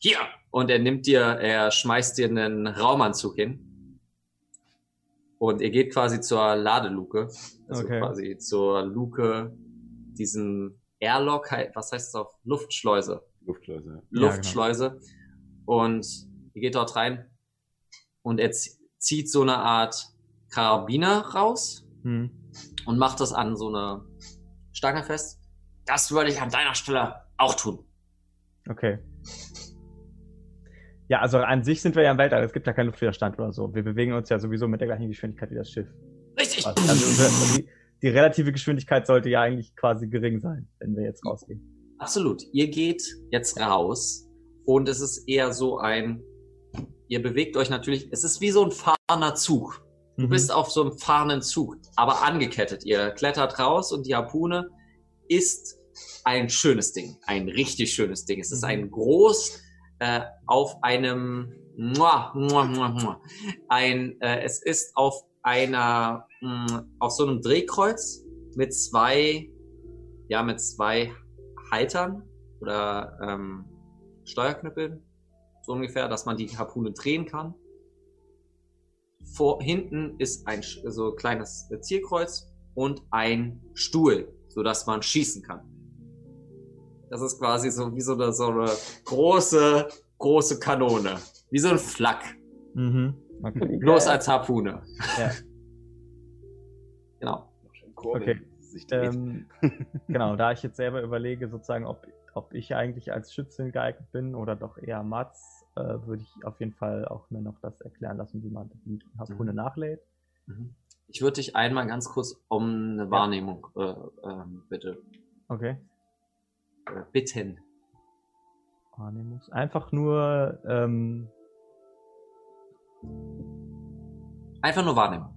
Hier. 0.00 0.18
Und 0.50 0.70
er 0.70 0.78
nimmt 0.78 1.06
dir, 1.06 1.20
er 1.20 1.70
schmeißt 1.70 2.18
dir 2.18 2.28
einen 2.28 2.66
Raumanzug 2.66 3.36
hin. 3.36 3.98
Und 5.38 5.62
ihr 5.62 5.70
geht 5.70 5.92
quasi 5.92 6.20
zur 6.20 6.56
Ladeluke. 6.56 7.28
Also 7.68 7.84
Okay. 7.84 8.00
quasi 8.00 8.36
zur 8.38 8.82
Luke, 8.82 9.56
diesen 9.56 10.80
Airlock, 10.98 11.52
was 11.74 11.92
heißt 11.92 12.08
das 12.08 12.14
auf 12.20 12.34
Luftschleuse? 12.44 13.22
Luftschleuse. 13.46 13.88
ja. 13.88 14.00
genau. 14.10 14.26
Luftschleuse. 14.26 15.00
Und 15.64 16.06
ihr 16.52 16.60
geht 16.60 16.74
dort 16.74 16.94
rein 16.96 17.29
und 18.22 18.38
er 18.40 18.50
zie- 18.50 18.76
zieht 18.98 19.30
so 19.30 19.42
eine 19.42 19.56
Art 19.58 19.94
Karabiner 20.50 21.20
raus 21.34 21.86
Hm. 22.02 22.30
und 22.86 22.98
macht 22.98 23.20
das 23.20 23.32
an 23.32 23.56
so 23.56 23.68
eine 23.68 24.04
Stange 24.72 25.02
fest. 25.04 25.38
Das 25.86 26.10
würde 26.12 26.30
ich 26.30 26.40
an 26.40 26.50
deiner 26.50 26.74
Stelle 26.74 27.14
auch 27.36 27.54
tun. 27.54 27.84
Okay. 28.68 28.98
Ja, 31.08 31.20
also 31.20 31.38
an 31.38 31.64
sich 31.64 31.82
sind 31.82 31.96
wir 31.96 32.04
ja 32.04 32.12
im 32.12 32.18
Weltall. 32.18 32.44
Es 32.44 32.52
gibt 32.52 32.66
ja 32.66 32.72
keinen 32.72 32.86
Luftwiderstand 32.86 33.38
oder 33.38 33.52
so. 33.52 33.74
Wir 33.74 33.82
bewegen 33.82 34.12
uns 34.12 34.28
ja 34.28 34.38
sowieso 34.38 34.68
mit 34.68 34.80
der 34.80 34.86
gleichen 34.88 35.08
Geschwindigkeit 35.08 35.50
wie 35.50 35.56
das 35.56 35.70
Schiff. 35.70 35.88
Richtig. 36.38 36.64
Also 36.66 36.80
unsere, 37.06 37.28
die, 37.56 37.68
die 38.02 38.08
relative 38.08 38.52
Geschwindigkeit 38.52 39.06
sollte 39.06 39.28
ja 39.28 39.40
eigentlich 39.42 39.74
quasi 39.74 40.06
gering 40.06 40.38
sein, 40.40 40.68
wenn 40.78 40.94
wir 40.96 41.02
jetzt 41.04 41.24
rausgehen. 41.26 41.96
Absolut. 41.98 42.42
Ihr 42.52 42.68
geht 42.68 43.02
jetzt 43.30 43.58
raus 43.60 44.28
und 44.64 44.88
es 44.88 45.00
ist 45.00 45.28
eher 45.28 45.52
so 45.52 45.78
ein, 45.78 46.22
ihr 47.10 47.20
bewegt 47.20 47.56
euch 47.56 47.68
natürlich, 47.68 48.08
es 48.12 48.22
ist 48.24 48.40
wie 48.40 48.50
so 48.52 48.64
ein 48.64 48.70
fahrender 48.70 49.34
Zug. 49.34 49.84
Du 50.16 50.26
Mhm. 50.26 50.30
bist 50.30 50.52
auf 50.52 50.70
so 50.70 50.82
einem 50.82 50.96
fahrenden 50.98 51.42
Zug, 51.42 51.76
aber 51.96 52.22
angekettet. 52.22 52.84
Ihr 52.84 53.10
klettert 53.10 53.58
raus 53.58 53.92
und 53.92 54.06
die 54.06 54.14
Harpune 54.14 54.68
ist 55.28 55.76
ein 56.24 56.48
schönes 56.48 56.92
Ding, 56.92 57.16
ein 57.26 57.48
richtig 57.48 57.92
schönes 57.92 58.24
Ding. 58.24 58.40
Es 58.40 58.52
ist 58.52 58.62
Mhm. 58.62 58.68
ein 58.70 58.90
groß 58.90 59.60
äh, 59.98 60.22
auf 60.46 60.82
einem, 60.82 61.52
muah, 61.76 62.32
muah, 62.34 62.64
muah, 62.64 62.88
muah, 62.88 63.20
ein, 63.68 64.18
äh, 64.20 64.42
es 64.44 64.62
ist 64.62 64.96
auf 64.96 65.14
einer, 65.42 66.26
mh, 66.40 66.86
auf 67.00 67.12
so 67.12 67.26
einem 67.26 67.42
Drehkreuz 67.42 68.24
mit 68.54 68.72
zwei, 68.74 69.50
ja, 70.28 70.42
mit 70.42 70.58
zwei 70.60 71.12
Haltern 71.70 72.22
oder 72.60 73.18
ähm, 73.22 73.64
Steuerknüppeln, 74.24 75.02
so 75.62 75.72
ungefähr, 75.72 76.08
dass 76.08 76.26
man 76.26 76.36
die 76.36 76.48
Harpune 76.48 76.92
drehen 76.92 77.26
kann. 77.26 77.54
Vor, 79.34 79.62
hinten 79.62 80.18
ist 80.18 80.46
ein 80.46 80.62
so 80.62 81.12
kleines 81.12 81.70
Zielkreuz 81.80 82.50
und 82.74 83.02
ein 83.10 83.60
Stuhl, 83.74 84.32
so 84.48 84.62
dass 84.62 84.86
man 84.86 85.02
schießen 85.02 85.42
kann. 85.42 85.60
Das 87.10 87.20
ist 87.20 87.38
quasi 87.38 87.70
so 87.70 87.94
wie 87.94 88.00
so 88.00 88.14
eine, 88.14 88.32
so 88.32 88.48
eine 88.48 88.70
große, 89.04 89.88
große 90.18 90.60
Kanone. 90.60 91.18
Wie 91.50 91.58
so 91.58 91.68
ein 91.68 91.78
Flak. 91.78 92.22
Mhm. 92.74 93.14
Okay. 93.42 93.78
Bloß 93.78 94.06
als 94.06 94.28
Harpune. 94.28 94.82
Ja. 95.18 95.30
Genau. 97.18 97.48
Okay. 97.96 98.40
Ähm, 98.92 99.46
genau, 100.06 100.36
da 100.36 100.52
ich 100.52 100.62
jetzt 100.62 100.76
selber 100.76 101.02
überlege, 101.02 101.48
sozusagen, 101.48 101.84
ob, 101.84 102.06
ob 102.34 102.54
ich 102.54 102.74
eigentlich 102.74 103.12
als 103.12 103.32
Schützin 103.32 103.72
geeignet 103.72 104.10
bin 104.12 104.34
oder 104.34 104.56
doch 104.56 104.78
eher 104.78 105.02
Mats, 105.02 105.66
äh, 105.76 105.80
würde 105.80 106.22
ich 106.22 106.44
auf 106.44 106.58
jeden 106.60 106.72
Fall 106.72 107.06
auch 107.06 107.28
mir 107.30 107.40
noch 107.40 107.58
das 107.60 107.80
erklären 107.80 108.16
lassen, 108.16 108.42
wie 108.42 108.50
man 108.50 108.70
die 108.84 108.98
Harpune 109.18 109.52
Mhm. 109.52 109.56
nachlädt. 109.56 110.00
Mhm. 110.46 110.74
Ich 111.08 111.22
würde 111.22 111.34
dich 111.34 111.56
einmal 111.56 111.86
ganz 111.86 112.08
kurz 112.08 112.36
um 112.48 112.64
eine 112.92 113.10
Wahrnehmung 113.10 113.66
äh, 113.76 113.94
ähm, 114.24 114.62
bitte 114.68 114.98
Okay. 115.48 115.76
äh, 116.86 117.02
bitten. 117.12 117.58
Wahrnehmungs. 118.96 119.50
Einfach 119.50 119.92
nur, 119.92 120.58
ähm, 120.66 121.28
Einfach 124.62 124.84
nur 124.84 124.94
Wahrnehmung. 124.94 125.34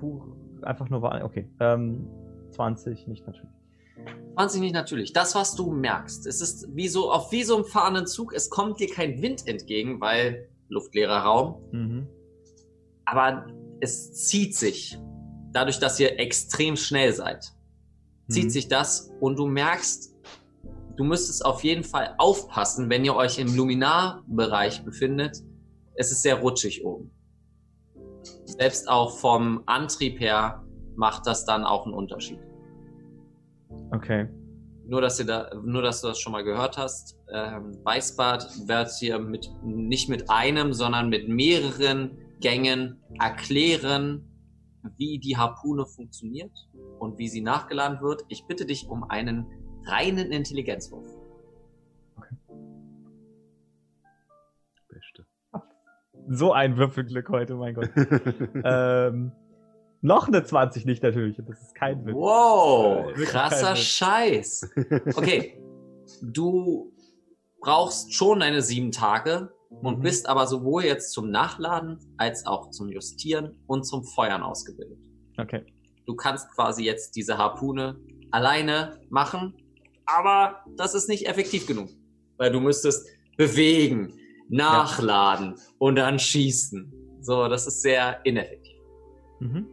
puh, 0.00 0.22
einfach 0.62 0.88
nur 0.90 1.02
Wahrnehmung. 1.02 1.30
Okay. 1.30 1.48
Ähm, 1.60 2.08
20, 2.50 3.06
nicht 3.06 3.24
natürlich. 3.26 3.48
20 4.34 4.60
nicht 4.60 4.72
natürlich. 4.74 5.12
Das, 5.12 5.34
was 5.34 5.54
du 5.54 5.70
merkst, 5.72 6.26
es 6.26 6.40
ist 6.40 6.66
wie 6.74 6.88
so, 6.88 7.10
auf 7.10 7.30
wie 7.32 7.42
so 7.42 7.56
einem 7.56 7.64
fahrenden 7.64 8.06
Zug, 8.06 8.32
es 8.32 8.48
kommt 8.50 8.80
dir 8.80 8.88
kein 8.88 9.20
Wind 9.22 9.46
entgegen, 9.46 10.00
weil 10.00 10.48
luftleerer 10.68 11.18
Raum, 11.24 11.62
Mhm. 11.72 12.08
aber 13.04 13.46
es 13.80 14.12
zieht 14.26 14.56
sich. 14.56 14.98
Dadurch, 15.52 15.78
dass 15.80 15.98
ihr 15.98 16.18
extrem 16.18 16.76
schnell 16.76 17.12
seid, 17.12 17.52
zieht 18.28 18.44
Mhm. 18.44 18.50
sich 18.50 18.68
das 18.68 19.10
und 19.20 19.36
du 19.36 19.46
merkst, 19.46 20.14
du 20.96 21.04
müsstest 21.04 21.44
auf 21.44 21.64
jeden 21.64 21.82
Fall 21.82 22.14
aufpassen, 22.18 22.88
wenn 22.88 23.04
ihr 23.04 23.16
euch 23.16 23.38
im 23.38 23.54
Luminarbereich 23.56 24.84
befindet. 24.84 25.38
Es 25.94 26.12
ist 26.12 26.22
sehr 26.22 26.36
rutschig 26.40 26.84
oben. 26.84 27.10
selbst 28.44 28.88
auch 28.88 29.16
vom 29.18 29.62
Antrieb 29.66 30.20
her 30.20 30.62
macht 30.96 31.26
das 31.26 31.44
dann 31.46 31.64
auch 31.64 31.86
einen 31.86 31.94
Unterschied. 31.94 32.38
Okay. 33.92 34.28
Nur, 34.86 35.00
dass, 35.00 35.20
ihr 35.20 35.26
da, 35.26 35.50
nur, 35.62 35.82
dass 35.82 36.00
du 36.00 36.08
das 36.08 36.18
schon 36.18 36.32
mal 36.32 36.42
gehört 36.42 36.76
hast. 36.76 37.16
Ähm, 37.32 37.78
Weißbart 37.84 38.68
wird 38.68 38.90
hier 38.98 39.18
mit, 39.18 39.48
nicht 39.62 40.08
mit 40.08 40.28
einem, 40.28 40.72
sondern 40.72 41.08
mit 41.08 41.28
mehreren 41.28 42.18
Gängen 42.40 43.00
erklären, 43.20 44.26
wie 44.96 45.18
die 45.18 45.36
Harpune 45.36 45.86
funktioniert 45.86 46.52
und 46.98 47.18
wie 47.18 47.28
sie 47.28 47.40
nachgeladen 47.40 48.00
wird. 48.00 48.24
Ich 48.28 48.46
bitte 48.46 48.66
dich 48.66 48.88
um 48.88 49.04
einen 49.04 49.46
reinen 49.86 50.32
Intelligenzwurf. 50.32 51.06
Beste. 54.88 55.26
So 56.28 56.52
ein 56.52 56.76
Würfelglück 56.76 57.28
heute, 57.28 57.54
mein 57.54 57.74
Gott. 57.74 57.90
ähm, 58.64 59.32
noch 60.02 60.28
eine 60.28 60.44
20 60.44 60.84
nicht 60.86 61.02
natürlich. 61.02 61.36
Das 61.36 61.60
ist 61.60 61.74
kein 61.74 62.04
Witz. 62.06 62.14
Wow, 62.14 63.06
Wirklich 63.08 63.28
krasser. 63.28 63.76
Scheiß. 63.76 64.70
Okay, 65.14 65.60
du 66.22 66.92
brauchst 67.60 68.14
schon 68.14 68.40
deine 68.40 68.62
sieben 68.62 68.90
Tage 68.92 69.50
und 69.68 69.98
Mhm. 69.98 70.02
bist 70.02 70.28
aber 70.28 70.46
sowohl 70.46 70.84
jetzt 70.84 71.12
zum 71.12 71.30
Nachladen 71.30 71.98
als 72.16 72.46
auch 72.46 72.70
zum 72.70 72.88
Justieren 72.88 73.56
und 73.66 73.84
zum 73.84 74.04
Feuern 74.04 74.42
ausgebildet. 74.42 74.98
Okay. 75.38 75.64
Du 76.06 76.14
kannst 76.16 76.50
quasi 76.54 76.84
jetzt 76.84 77.14
diese 77.16 77.38
Harpune 77.38 78.00
alleine 78.30 78.98
machen, 79.10 79.54
aber 80.06 80.64
das 80.76 80.94
ist 80.94 81.08
nicht 81.08 81.28
effektiv 81.28 81.66
genug, 81.66 81.88
weil 82.36 82.50
du 82.50 82.58
müsstest 82.60 83.06
bewegen, 83.36 84.12
nachladen 84.48 85.54
und 85.78 85.96
dann 85.96 86.18
schießen. 86.18 86.92
So, 87.20 87.46
das 87.48 87.66
ist 87.66 87.82
sehr 87.82 88.18
ineffektiv. 88.24 88.76
Mhm. 89.40 89.66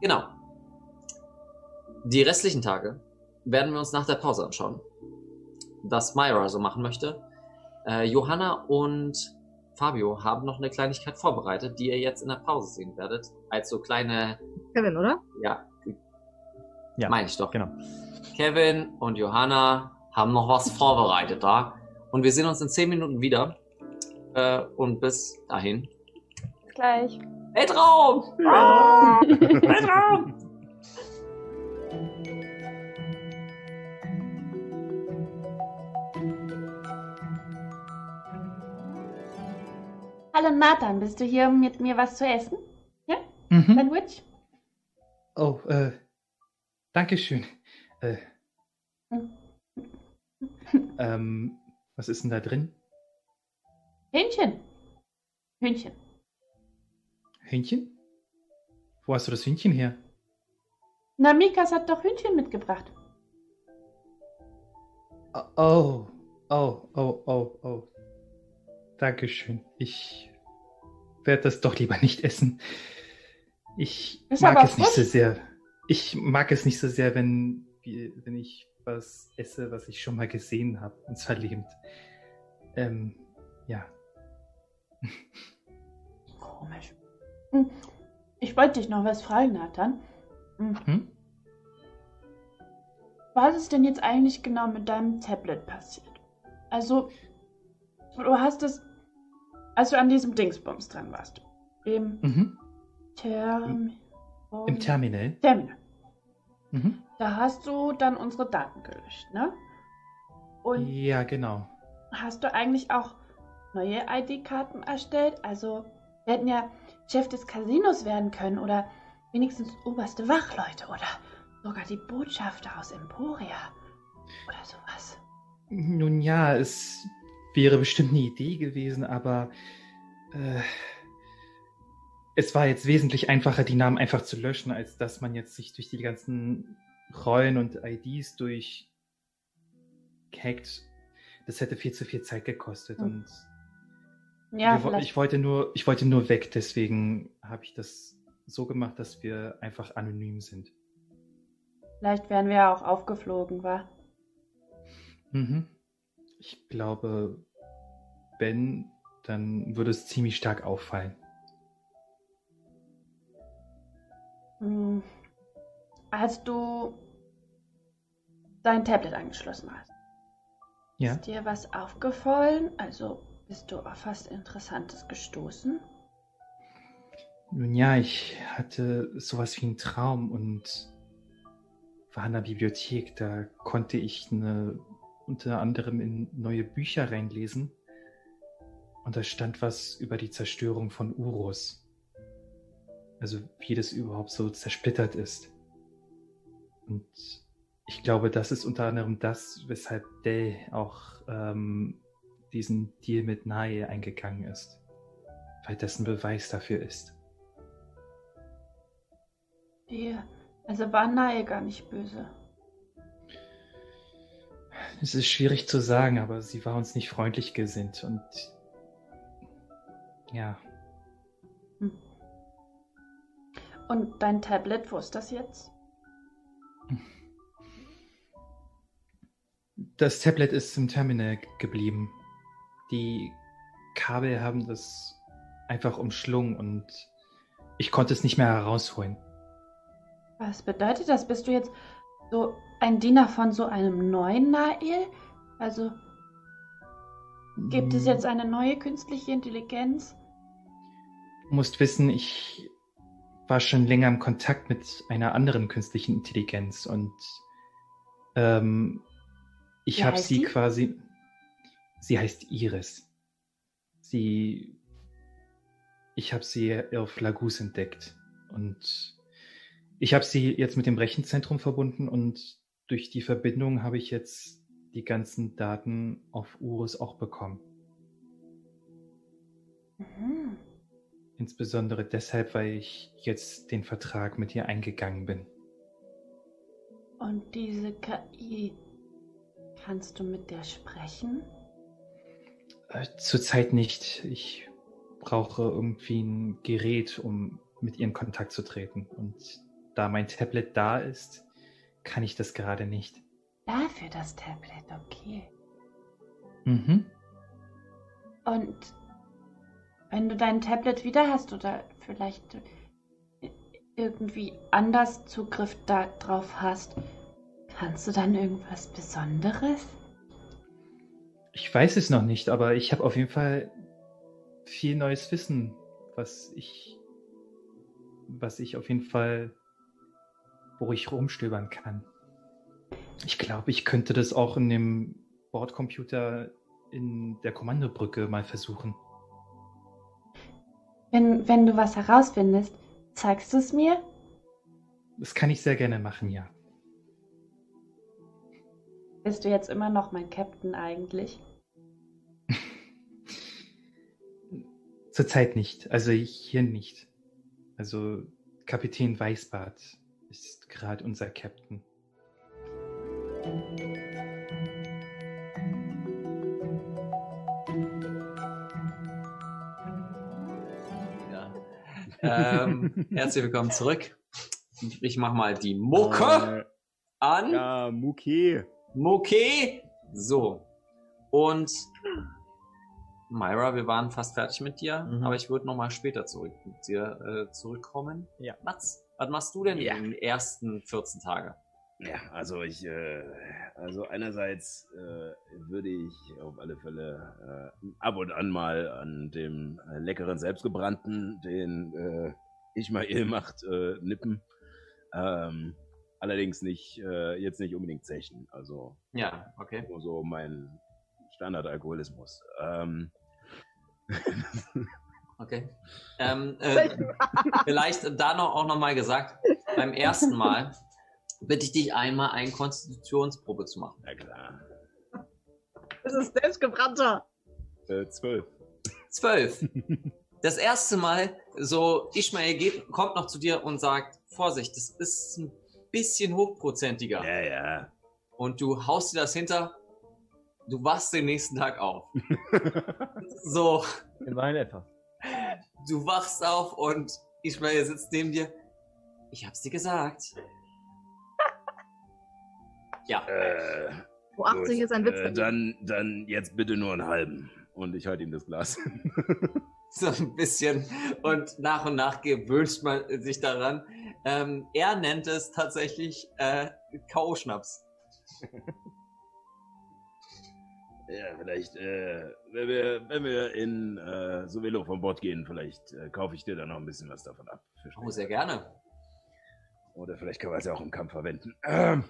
Genau. 0.00 0.22
Die 2.04 2.22
restlichen 2.22 2.62
Tage 2.62 3.00
werden 3.44 3.72
wir 3.72 3.78
uns 3.78 3.92
nach 3.92 4.06
der 4.06 4.14
Pause 4.14 4.44
anschauen. 4.44 4.80
Was 5.82 6.14
Myra 6.14 6.48
so 6.48 6.58
machen 6.58 6.82
möchte. 6.82 7.20
Äh, 7.86 8.04
Johanna 8.04 8.64
und 8.68 9.34
Fabio 9.74 10.22
haben 10.22 10.44
noch 10.44 10.58
eine 10.58 10.70
Kleinigkeit 10.70 11.16
vorbereitet, 11.16 11.78
die 11.78 11.88
ihr 11.88 11.98
jetzt 11.98 12.22
in 12.22 12.28
der 12.28 12.36
Pause 12.36 12.74
sehen 12.74 12.96
werdet. 12.96 13.28
Als 13.48 13.70
so 13.70 13.78
kleine, 13.78 14.38
Kevin, 14.74 14.96
oder? 14.96 15.20
ja, 15.42 15.64
Ja, 16.96 17.08
meine 17.08 17.26
ich 17.26 17.36
doch. 17.36 17.50
Genau. 17.50 17.68
Kevin 18.36 18.90
und 18.98 19.16
Johanna 19.16 19.96
haben 20.12 20.32
noch 20.32 20.48
was 20.48 20.70
vorbereitet 20.70 21.42
da. 21.42 21.74
Und 22.10 22.22
wir 22.22 22.32
sehen 22.32 22.46
uns 22.46 22.60
in 22.60 22.68
10 22.68 22.88
Minuten 22.88 23.20
wieder. 23.20 23.56
Äh, 24.34 24.60
und 24.76 25.00
bis 25.00 25.40
dahin. 25.48 25.88
Bis 26.66 26.74
gleich. 26.74 27.18
Weltraum! 27.52 28.24
Ah! 28.46 29.20
Weltraum! 29.22 30.34
Hallo 40.32 40.50
Nathan, 40.50 41.00
bist 41.00 41.20
du 41.20 41.24
hier, 41.24 41.48
um 41.48 41.60
mit 41.60 41.80
mir 41.80 41.96
was 41.96 42.16
zu 42.16 42.26
essen? 42.26 42.56
Mhm. 43.50 43.74
Sandwich? 43.74 44.22
Oh, 45.34 45.60
äh, 45.68 45.90
Dankeschön. 46.92 47.44
Äh, 48.00 48.16
ähm, 50.98 51.58
was 51.96 52.08
ist 52.08 52.22
denn 52.22 52.30
da 52.30 52.38
drin? 52.40 52.72
Hähnchen. 54.12 54.60
Hühnchen. 55.60 55.92
Hühnchen? 57.50 57.98
Wo 59.06 59.14
hast 59.14 59.26
du 59.26 59.32
das 59.32 59.44
Hühnchen 59.44 59.72
her? 59.72 59.96
Na, 61.16 61.34
Mikas 61.34 61.72
hat 61.72 61.90
doch 61.90 62.02
Hühnchen 62.04 62.36
mitgebracht. 62.36 62.92
Oh, 65.56 66.06
oh, 66.48 66.88
oh, 66.94 67.22
oh, 67.26 67.58
oh. 67.62 67.88
Dankeschön. 68.98 69.64
Ich 69.78 70.30
werde 71.24 71.42
das 71.42 71.60
doch 71.60 71.76
lieber 71.78 71.98
nicht 71.98 72.22
essen. 72.22 72.60
Ich 73.76 74.30
Ist 74.30 74.42
mag 74.42 74.62
es 74.62 74.78
nicht 74.78 74.88
so 74.88 75.02
frisch. 75.02 75.08
sehr. 75.08 75.36
Ich 75.88 76.14
mag 76.14 76.52
es 76.52 76.64
nicht 76.64 76.78
so 76.78 76.88
sehr, 76.88 77.14
wenn, 77.14 77.66
wenn 77.84 78.36
ich 78.36 78.68
was 78.84 79.30
esse, 79.36 79.70
was 79.70 79.88
ich 79.88 80.02
schon 80.02 80.16
mal 80.16 80.28
gesehen 80.28 80.80
habe, 80.80 80.96
und 81.06 81.16
zwar 81.18 81.36
lebend. 81.36 81.66
Ähm, 82.76 83.16
ja. 83.66 83.84
Komisch. 86.38 86.94
Hm, 87.50 87.66
Ich 88.40 88.56
wollte 88.56 88.80
dich 88.80 88.88
noch 88.88 89.04
was 89.04 89.22
fragen, 89.22 89.52
Nathan. 89.52 89.94
Hm, 90.58 90.76
Hm? 90.86 91.02
Was 93.34 93.54
ist 93.54 93.72
denn 93.72 93.84
jetzt 93.84 94.02
eigentlich 94.02 94.42
genau 94.42 94.66
mit 94.66 94.88
deinem 94.88 95.20
Tablet 95.20 95.64
passiert? 95.66 96.06
Also, 96.70 97.08
du 98.16 98.38
hast 98.38 98.62
es, 98.62 98.80
als 99.76 99.90
du 99.90 99.98
an 99.98 100.08
diesem 100.08 100.34
Dingsbums 100.34 100.88
dran 100.88 101.12
warst. 101.12 101.40
Im 101.84 102.18
Mhm. 102.22 102.58
Term 103.16 103.90
Im 104.66 104.78
Terminal. 104.80 105.32
Terminal. 105.42 105.76
Mhm. 106.72 106.98
Da 107.18 107.36
hast 107.36 107.66
du 107.66 107.92
dann 107.92 108.16
unsere 108.16 108.46
Daten 108.46 108.82
gelöscht, 108.82 109.26
ne? 109.32 109.52
Und 110.62 110.86
Ja, 110.88 111.22
genau. 111.22 111.68
hast 112.12 112.42
du 112.42 112.52
eigentlich 112.52 112.90
auch 112.90 113.14
neue 113.74 114.04
ID-Karten 114.08 114.82
erstellt? 114.82 115.44
Also, 115.44 115.84
wir 116.24 116.34
hätten 116.34 116.48
ja 116.48 116.68
Chef 117.10 117.28
des 117.28 117.46
Casinos 117.46 118.04
werden 118.04 118.30
können 118.30 118.58
oder 118.58 118.88
wenigstens 119.32 119.68
oberste 119.84 120.28
Wachleute 120.28 120.86
oder 120.86 121.06
sogar 121.62 121.84
die 121.84 121.96
Botschafter 121.96 122.78
aus 122.78 122.92
Emporia 122.92 123.56
oder 124.46 124.64
sowas. 124.64 125.18
Nun 125.70 126.20
ja, 126.20 126.54
es 126.56 127.04
wäre 127.54 127.78
bestimmt 127.78 128.10
eine 128.10 128.20
Idee 128.20 128.56
gewesen, 128.56 129.04
aber 129.04 129.50
äh, 130.32 130.60
es 132.36 132.54
war 132.54 132.66
jetzt 132.66 132.86
wesentlich 132.86 133.28
einfacher, 133.28 133.64
die 133.64 133.74
Namen 133.74 133.98
einfach 133.98 134.22
zu 134.22 134.36
löschen, 134.40 134.70
als 134.72 134.96
dass 134.96 135.20
man 135.20 135.34
jetzt 135.34 135.56
sich 135.56 135.72
durch 135.72 135.88
die 135.90 135.98
ganzen 135.98 136.76
Rollen 137.24 137.56
und 137.56 137.76
IDs 137.84 138.36
durchhackt. 138.36 138.86
Das 141.46 141.60
hätte 141.60 141.74
viel 141.76 141.92
zu 141.92 142.04
viel 142.04 142.22
Zeit 142.22 142.44
gekostet 142.44 142.98
Hm. 142.98 143.04
und 143.04 143.26
Ja, 144.52 144.82
wir, 144.82 144.98
ich 144.98 145.16
wollte 145.16 145.38
nur, 145.38 145.70
ich 145.74 145.86
wollte 145.86 146.06
nur 146.06 146.28
weg, 146.28 146.50
deswegen 146.50 147.30
habe 147.42 147.64
ich 147.64 147.74
das 147.74 148.16
so 148.46 148.66
gemacht, 148.66 148.98
dass 148.98 149.22
wir 149.22 149.58
einfach 149.60 149.94
anonym 149.96 150.40
sind. 150.40 150.72
Vielleicht 151.98 152.30
wären 152.30 152.48
wir 152.48 152.56
ja 152.56 152.74
auch 152.74 152.82
aufgeflogen, 152.82 153.62
war. 153.62 153.88
Mhm. 155.30 155.66
Ich 156.40 156.68
glaube, 156.68 157.44
wenn, 158.38 158.90
dann 159.24 159.76
würde 159.76 159.90
es 159.90 160.06
ziemlich 160.06 160.36
stark 160.36 160.64
auffallen. 160.64 161.14
Hm. 164.58 165.02
Als 166.10 166.42
du 166.42 166.98
dein 168.62 168.84
Tablet 168.84 169.14
angeschlossen 169.14 169.70
hast, 169.72 169.92
Ja. 170.98 171.12
ist 171.12 171.26
dir 171.26 171.44
was 171.44 171.72
aufgefallen? 171.72 172.72
Also 172.78 173.22
bist 173.50 173.72
du 173.72 173.80
auf 173.80 174.06
was 174.06 174.28
Interessantes 174.28 175.08
gestoßen? 175.08 175.80
Nun 177.50 177.74
ja, 177.74 177.96
ich 177.96 178.36
hatte 178.46 179.10
sowas 179.18 179.60
wie 179.60 179.66
einen 179.66 179.76
Traum 179.76 180.30
und 180.30 180.88
war 182.14 182.26
in 182.26 182.32
der 182.32 182.42
Bibliothek. 182.42 183.16
Da 183.16 183.42
konnte 183.58 183.96
ich 183.98 184.28
eine, 184.30 184.78
unter 185.26 185.60
anderem 185.60 186.00
in 186.00 186.30
neue 186.32 186.62
Bücher 186.62 187.10
reinlesen. 187.10 187.72
Und 189.04 189.16
da 189.16 189.24
stand 189.24 189.60
was 189.62 189.96
über 189.96 190.16
die 190.16 190.30
Zerstörung 190.30 190.90
von 190.90 191.12
Urus. 191.16 191.84
Also 193.18 193.40
wie 193.58 193.74
das 193.74 193.90
überhaupt 193.90 194.30
so 194.30 194.48
zersplittert 194.48 195.16
ist. 195.16 195.52
Und 196.86 197.08
ich 197.88 198.04
glaube, 198.04 198.30
das 198.30 198.52
ist 198.52 198.64
unter 198.64 198.84
anderem 198.86 199.18
das, 199.18 199.64
weshalb 199.66 200.04
Dell 200.22 200.54
auch 200.70 201.22
ähm, 201.26 202.00
diesen 202.52 202.92
Deal 203.00 203.24
mit 203.24 203.46
Nae 203.46 203.88
eingegangen 203.88 204.44
ist. 204.44 204.78
Weil 205.66 205.76
das 205.76 205.98
ein 205.98 206.04
Beweis 206.04 206.48
dafür 206.48 206.82
ist. 206.82 207.14
Wir, 209.86 210.24
also 210.64 210.92
war 210.92 211.08
Nae 211.08 211.44
gar 211.44 211.60
nicht 211.60 211.90
böse. 211.90 212.28
Es 215.02 215.14
ist 215.14 215.26
schwierig 215.26 215.68
zu 215.68 215.80
sagen, 215.80 216.18
aber 216.18 216.42
sie 216.42 216.64
war 216.64 216.76
uns 216.76 216.94
nicht 216.94 217.08
freundlich 217.08 217.54
gesinnt 217.54 218.04
und 218.04 218.22
ja, 220.32 220.58
Hm. 221.80 221.92
Und 223.88 224.22
dein 224.22 224.40
Tablet, 224.40 224.92
wo 224.92 224.98
ist 224.98 225.14
das 225.14 225.30
jetzt? 225.30 225.70
das 229.96 230.20
Tablet 230.20 230.52
ist 230.52 230.76
im 230.76 230.88
Terminal 230.88 231.38
geblieben. 231.58 232.10
Die 232.90 233.32
Kabel 233.94 234.40
haben 234.40 234.66
das 234.66 235.20
einfach 235.68 235.98
umschlungen 235.98 236.56
und 236.56 236.84
ich 237.78 237.90
konnte 237.90 238.12
es 238.12 238.24
nicht 238.24 238.38
mehr 238.38 238.48
herausholen. 238.48 239.16
Was 240.38 240.62
bedeutet 240.62 241.08
das? 241.08 241.26
Bist 241.26 241.46
du 241.46 241.52
jetzt 241.52 241.70
so 242.30 242.54
ein 242.80 242.98
Diener 242.98 243.28
von 243.28 243.52
so 243.52 243.66
einem 243.66 244.10
neuen 244.10 244.50
Nael? 244.50 245.06
Also 245.58 245.92
gibt 247.68 247.94
es 247.94 248.06
jetzt 248.06 248.24
eine 248.24 248.44
neue 248.44 248.78
künstliche 248.78 249.32
Intelligenz? 249.32 250.16
Du 251.48 251.54
musst 251.54 251.78
wissen, 251.78 252.08
ich 252.08 252.68
war 253.48 253.60
schon 253.60 253.86
länger 253.86 254.08
im 254.08 254.18
Kontakt 254.18 254.68
mit 254.68 255.04
einer 255.08 255.34
anderen 255.34 255.68
künstlichen 255.68 256.14
Intelligenz 256.14 256.86
und 256.86 257.12
ähm, 258.36 259.02
ich 259.84 260.04
habe 260.04 260.18
sie 260.18 260.38
die? 260.38 260.44
quasi. 260.44 260.94
Sie 262.00 262.18
heißt 262.18 262.50
Iris. 262.50 263.08
Sie. 264.00 264.76
Ich 266.16 266.32
habe 266.32 266.44
sie 266.44 266.82
auf 266.96 267.20
Lagus 267.20 267.60
entdeckt 267.60 268.16
und 268.52 269.16
ich 270.00 270.14
habe 270.14 270.24
sie 270.24 270.52
jetzt 270.52 270.76
mit 270.76 270.86
dem 270.86 270.98
Rechenzentrum 270.98 271.58
verbunden 271.58 272.08
und 272.08 272.58
durch 272.88 273.10
die 273.10 273.22
Verbindung 273.22 273.82
habe 273.82 273.96
ich 273.96 274.10
jetzt 274.10 274.60
die 274.92 275.04
ganzen 275.04 275.56
Daten 275.56 276.22
auf 276.32 276.56
Urus 276.60 276.98
auch 277.00 277.16
bekommen. 277.16 277.60
Mhm. 279.98 280.56
Insbesondere 281.38 282.04
deshalb, 282.04 282.54
weil 282.54 282.74
ich 282.74 283.12
jetzt 283.22 283.70
den 283.70 283.84
Vertrag 283.84 284.38
mit 284.38 284.54
ihr 284.54 284.66
eingegangen 284.66 285.26
bin. 285.26 285.46
Und 287.18 287.54
diese 287.54 287.92
KI, 287.92 288.72
kannst 289.84 290.18
du 290.18 290.24
mit 290.24 290.50
der 290.50 290.64
sprechen? 290.64 291.42
Äh, 292.90 293.06
Zurzeit 293.16 293.72
nicht. 293.72 294.24
Ich 294.24 294.68
brauche 295.20 295.62
irgendwie 295.62 296.22
ein 296.22 296.58
Gerät, 296.62 297.18
um 297.18 297.60
mit 297.80 297.98
ihr 297.98 298.06
in 298.06 298.12
Kontakt 298.12 298.52
zu 298.52 298.62
treten. 298.62 299.06
Und 299.06 299.60
da 299.94 300.08
mein 300.08 300.28
Tablet 300.28 300.76
da 300.76 300.98
ist, 300.98 301.44
kann 302.04 302.22
ich 302.22 302.34
das 302.34 302.54
gerade 302.54 302.86
nicht. 302.86 303.16
Dafür 303.66 304.08
das 304.10 304.34
Tablet, 304.36 304.84
okay. 305.06 305.48
Mhm. 306.64 307.06
Und 308.44 308.94
wenn 310.10 310.28
du 310.28 310.36
dein 310.36 310.60
Tablet 310.60 311.04
wieder 311.04 311.28
hast 311.28 311.52
oder 311.52 311.84
vielleicht 312.00 312.42
irgendwie 313.94 314.52
anders 314.70 315.24
Zugriff 315.26 315.76
darauf 315.86 316.60
hast, 316.60 316.96
kannst 317.78 318.08
du 318.08 318.12
dann 318.12 318.34
irgendwas 318.34 318.88
Besonderes? 318.88 319.86
Ich 321.52 321.74
weiß 321.74 321.96
es 321.96 322.10
noch 322.10 322.22
nicht, 322.22 322.48
aber 322.48 322.74
ich 322.74 322.92
habe 322.92 323.02
auf 323.02 323.16
jeden 323.16 323.28
Fall 323.28 323.70
viel 324.64 324.96
neues 324.96 325.30
Wissen, 325.32 325.74
was 326.14 326.52
ich, 326.54 326.98
was 328.28 328.60
ich 328.60 328.76
auf 328.76 328.88
jeden 328.88 329.02
Fall, 329.02 329.52
wo 330.78 330.92
ich 330.92 331.10
rumstöbern 331.10 331.70
kann. 331.70 332.04
Ich 333.26 333.38
glaube, 333.38 333.70
ich 333.70 333.84
könnte 333.84 334.12
das 334.12 334.32
auch 334.32 334.56
in 334.56 334.68
dem 334.68 335.14
Bordcomputer 335.50 336.50
in 336.92 337.40
der 337.42 337.52
Kommandobrücke 337.52 338.28
mal 338.28 338.44
versuchen. 338.44 338.94
Wenn, 341.10 341.46
wenn 341.48 341.66
du 341.66 341.76
was 341.76 341.96
herausfindest, 341.96 342.72
zeigst 343.14 343.52
du 343.52 343.58
es 343.58 343.72
mir? 343.72 344.00
Das 345.18 345.34
kann 345.34 345.50
ich 345.50 345.60
sehr 345.60 345.76
gerne 345.76 345.98
machen, 345.98 346.30
ja. 346.30 346.48
Bist 349.22 349.44
du 349.44 349.48
jetzt 349.50 349.68
immer 349.68 349.90
noch 349.90 350.12
mein 350.12 350.30
Captain 350.30 350.74
eigentlich? 350.74 351.38
Zurzeit 355.12 355.56
nicht. 355.56 355.90
Also 355.90 356.12
hier 356.12 356.62
nicht. 356.62 357.08
Also 357.76 358.22
Kapitän 358.66 359.18
Weißbart 359.18 359.80
ist 360.30 360.68
gerade 360.68 361.04
unser 361.04 361.28
Captain. 361.30 361.82
Ja. 371.32 371.50
Ähm, 372.22 373.06
herzlich 373.10 373.44
willkommen 373.44 373.70
zurück. 373.70 374.16
Ich 375.00 375.16
mach 375.16 375.32
mal 375.34 375.54
die 375.54 375.74
Mucke 375.74 376.60
Äh, 376.60 376.64
an. 377.20 377.52
ja, 377.52 377.90
Muki. 377.90 378.62
Mucke. 378.94 379.82
So. 380.12 380.66
Und 381.30 381.70
Myra, 383.30 383.74
wir 383.76 383.86
waren 383.86 384.10
fast 384.10 384.34
fertig 384.34 384.60
mit 384.60 384.80
dir, 384.80 385.04
Mhm. 385.04 385.22
aber 385.22 385.36
ich 385.36 385.48
würde 385.48 385.64
noch 385.66 385.76
mal 385.76 385.90
später 385.90 386.26
zurück 386.26 386.52
mit 386.64 386.74
dir 386.88 387.18
äh, 387.48 387.52
zurückkommen. 387.52 388.26
Ja. 388.40 388.54
Mats, 388.64 389.04
was 389.18 389.28
machst 389.28 389.54
du 389.54 389.62
denn 389.62 389.78
Ja. 389.78 389.94
in 389.94 390.02
den 390.04 390.12
ersten 390.14 390.82
14 390.82 391.20
Tage? 391.20 391.54
Ja, 392.00 392.16
also 392.32 392.62
ich, 392.62 392.84
äh, 392.84 393.22
also 393.76 394.08
einerseits 394.08 394.88
äh, 394.96 395.32
würde 395.68 395.90
ich 395.90 396.14
auf 396.42 396.58
alle 396.58 396.76
Fälle 396.78 397.72
äh, 397.82 397.86
ab 398.00 398.16
und 398.16 398.32
an 398.32 398.48
mal 398.50 398.88
an 398.88 399.30
dem 399.30 399.78
äh, 399.92 399.98
leckeren 399.98 400.38
Selbstgebrannten, 400.38 401.40
den 401.44 401.94
äh, 401.94 402.32
Ishmael 402.74 403.26
macht, 403.26 403.62
äh, 403.64 403.96
nippen. 404.00 404.40
Ähm, 405.14 405.76
allerdings 406.20 406.62
nicht, 406.62 406.98
äh, 406.98 407.34
jetzt 407.36 407.58
nicht 407.60 407.74
unbedingt 407.74 408.04
zechen, 408.04 408.46
also 408.50 408.96
Ja, 409.12 409.52
okay. 409.58 409.84
nur 409.88 410.00
so 410.00 410.22
mein 410.22 410.70
Standardalkoholismus. 411.36 412.42
Ähm, 412.60 413.10
Okay. 415.38 415.70
Ähm, 416.18 416.58
äh, 416.60 416.98
vielleicht 417.64 418.20
da 418.20 418.34
noch 418.34 418.54
auch 418.54 418.66
noch 418.66 418.78
mal 418.78 418.94
gesagt, 418.94 419.42
beim 419.74 419.94
ersten 419.94 420.36
Mal 420.36 420.76
bitte 421.40 421.64
ich 421.64 421.72
dich 421.72 421.94
einmal 421.94 422.32
eine 422.32 422.50
Konstitutionsprobe 422.50 423.64
zu 423.64 423.80
machen. 423.80 424.02
na 424.04 424.14
klar. 424.14 424.60
Das 426.04 426.12
ist 426.12 426.34
selbstgebrannter. 426.34 427.26
Äh, 427.88 428.06
zwölf. 428.08 428.44
Zwölf. 429.08 429.64
Das 430.42 430.56
erste 430.56 430.96
Mal, 430.96 431.36
so 431.58 432.10
Ishmael 432.14 432.54
geht, 432.54 432.88
kommt 432.90 433.14
noch 433.14 433.26
zu 433.26 433.38
dir 433.38 433.62
und 433.62 433.78
sagt, 433.78 434.18
Vorsicht, 434.34 434.74
das 434.74 434.88
ist 434.88 435.36
ein 435.36 435.52
bisschen 435.90 436.34
hochprozentiger. 436.36 437.24
Ja, 437.24 437.40
ja. 437.40 437.92
Und 438.36 438.60
du 438.60 438.86
haust 438.86 439.14
dir 439.14 439.20
das 439.20 439.32
hinter, 439.34 439.74
du 440.68 440.82
wachst 440.82 441.12
den 441.12 441.26
nächsten 441.26 441.56
Tag 441.56 441.78
auf. 441.78 442.04
so, 443.42 443.84
Immerhin 444.26 444.56
etwas. 444.56 444.84
du 445.88 446.04
wachst 446.06 446.44
auf 446.46 446.72
und 446.74 447.12
Ishmael 447.42 447.84
sitzt 447.84 448.10
neben 448.12 448.32
dir. 448.32 448.52
Ich 449.30 449.46
hab's 449.46 449.60
dir 449.62 449.70
gesagt. 449.70 450.22
Ja, 453.06 453.26
Äh, 453.26 453.90
Wo 454.36 454.44
80 454.44 454.74
gut. 454.76 454.84
ist 454.84 454.92
ein 454.92 455.04
Witz. 455.04 455.18
Äh, 455.18 455.32
dann, 455.32 455.74
dann 455.82 456.26
jetzt 456.28 456.56
bitte 456.56 456.76
nur 456.76 456.92
einen 456.92 457.06
halben. 457.06 457.50
Und 457.74 457.94
ich 457.96 458.06
halte 458.06 458.22
ihm 458.22 458.30
das 458.30 458.46
Glas. 458.46 458.78
so 459.92 460.08
ein 460.08 460.36
bisschen. 460.36 460.84
Und 461.22 461.58
nach 461.58 461.86
und 461.86 461.96
nach 461.96 462.22
gewöhnt 462.22 462.82
man 462.82 463.20
sich 463.20 463.40
daran. 463.40 463.84
Ähm, 464.24 464.66
er 464.74 464.96
nennt 464.96 465.26
es 465.26 465.50
tatsächlich 465.50 466.28
äh, 466.38 466.70
K.O.-Schnaps. 467.12 467.80
Ja, 471.12 471.36
vielleicht, 471.36 471.74
äh, 471.74 472.30
wenn 472.52 472.68
wir, 472.68 473.08
wenn 473.08 473.24
wir 473.24 473.52
in 473.56 473.98
äh, 473.98 474.46
Sovelo 474.46 474.84
von 474.84 475.00
Bord 475.00 475.20
gehen, 475.20 475.44
vielleicht 475.44 475.92
äh, 475.92 476.08
kaufe 476.08 476.36
ich 476.36 476.44
dir 476.44 476.54
dann 476.54 476.68
noch 476.68 476.76
ein 476.76 476.86
bisschen 476.86 477.08
was 477.08 477.24
davon 477.24 477.48
ab. 477.48 477.60
für 477.82 477.90
Oh, 478.00 478.10
sehr 478.10 478.28
gerne. 478.28 478.64
Oder 479.94 480.16
vielleicht 480.16 480.40
können 480.40 480.52
wir 480.52 480.58
es 480.58 480.66
ja 480.66 480.72
auch 480.72 480.80
im 480.80 480.92
Kampf 480.92 481.10
verwenden. 481.10 481.56
Ähm, 481.64 482.04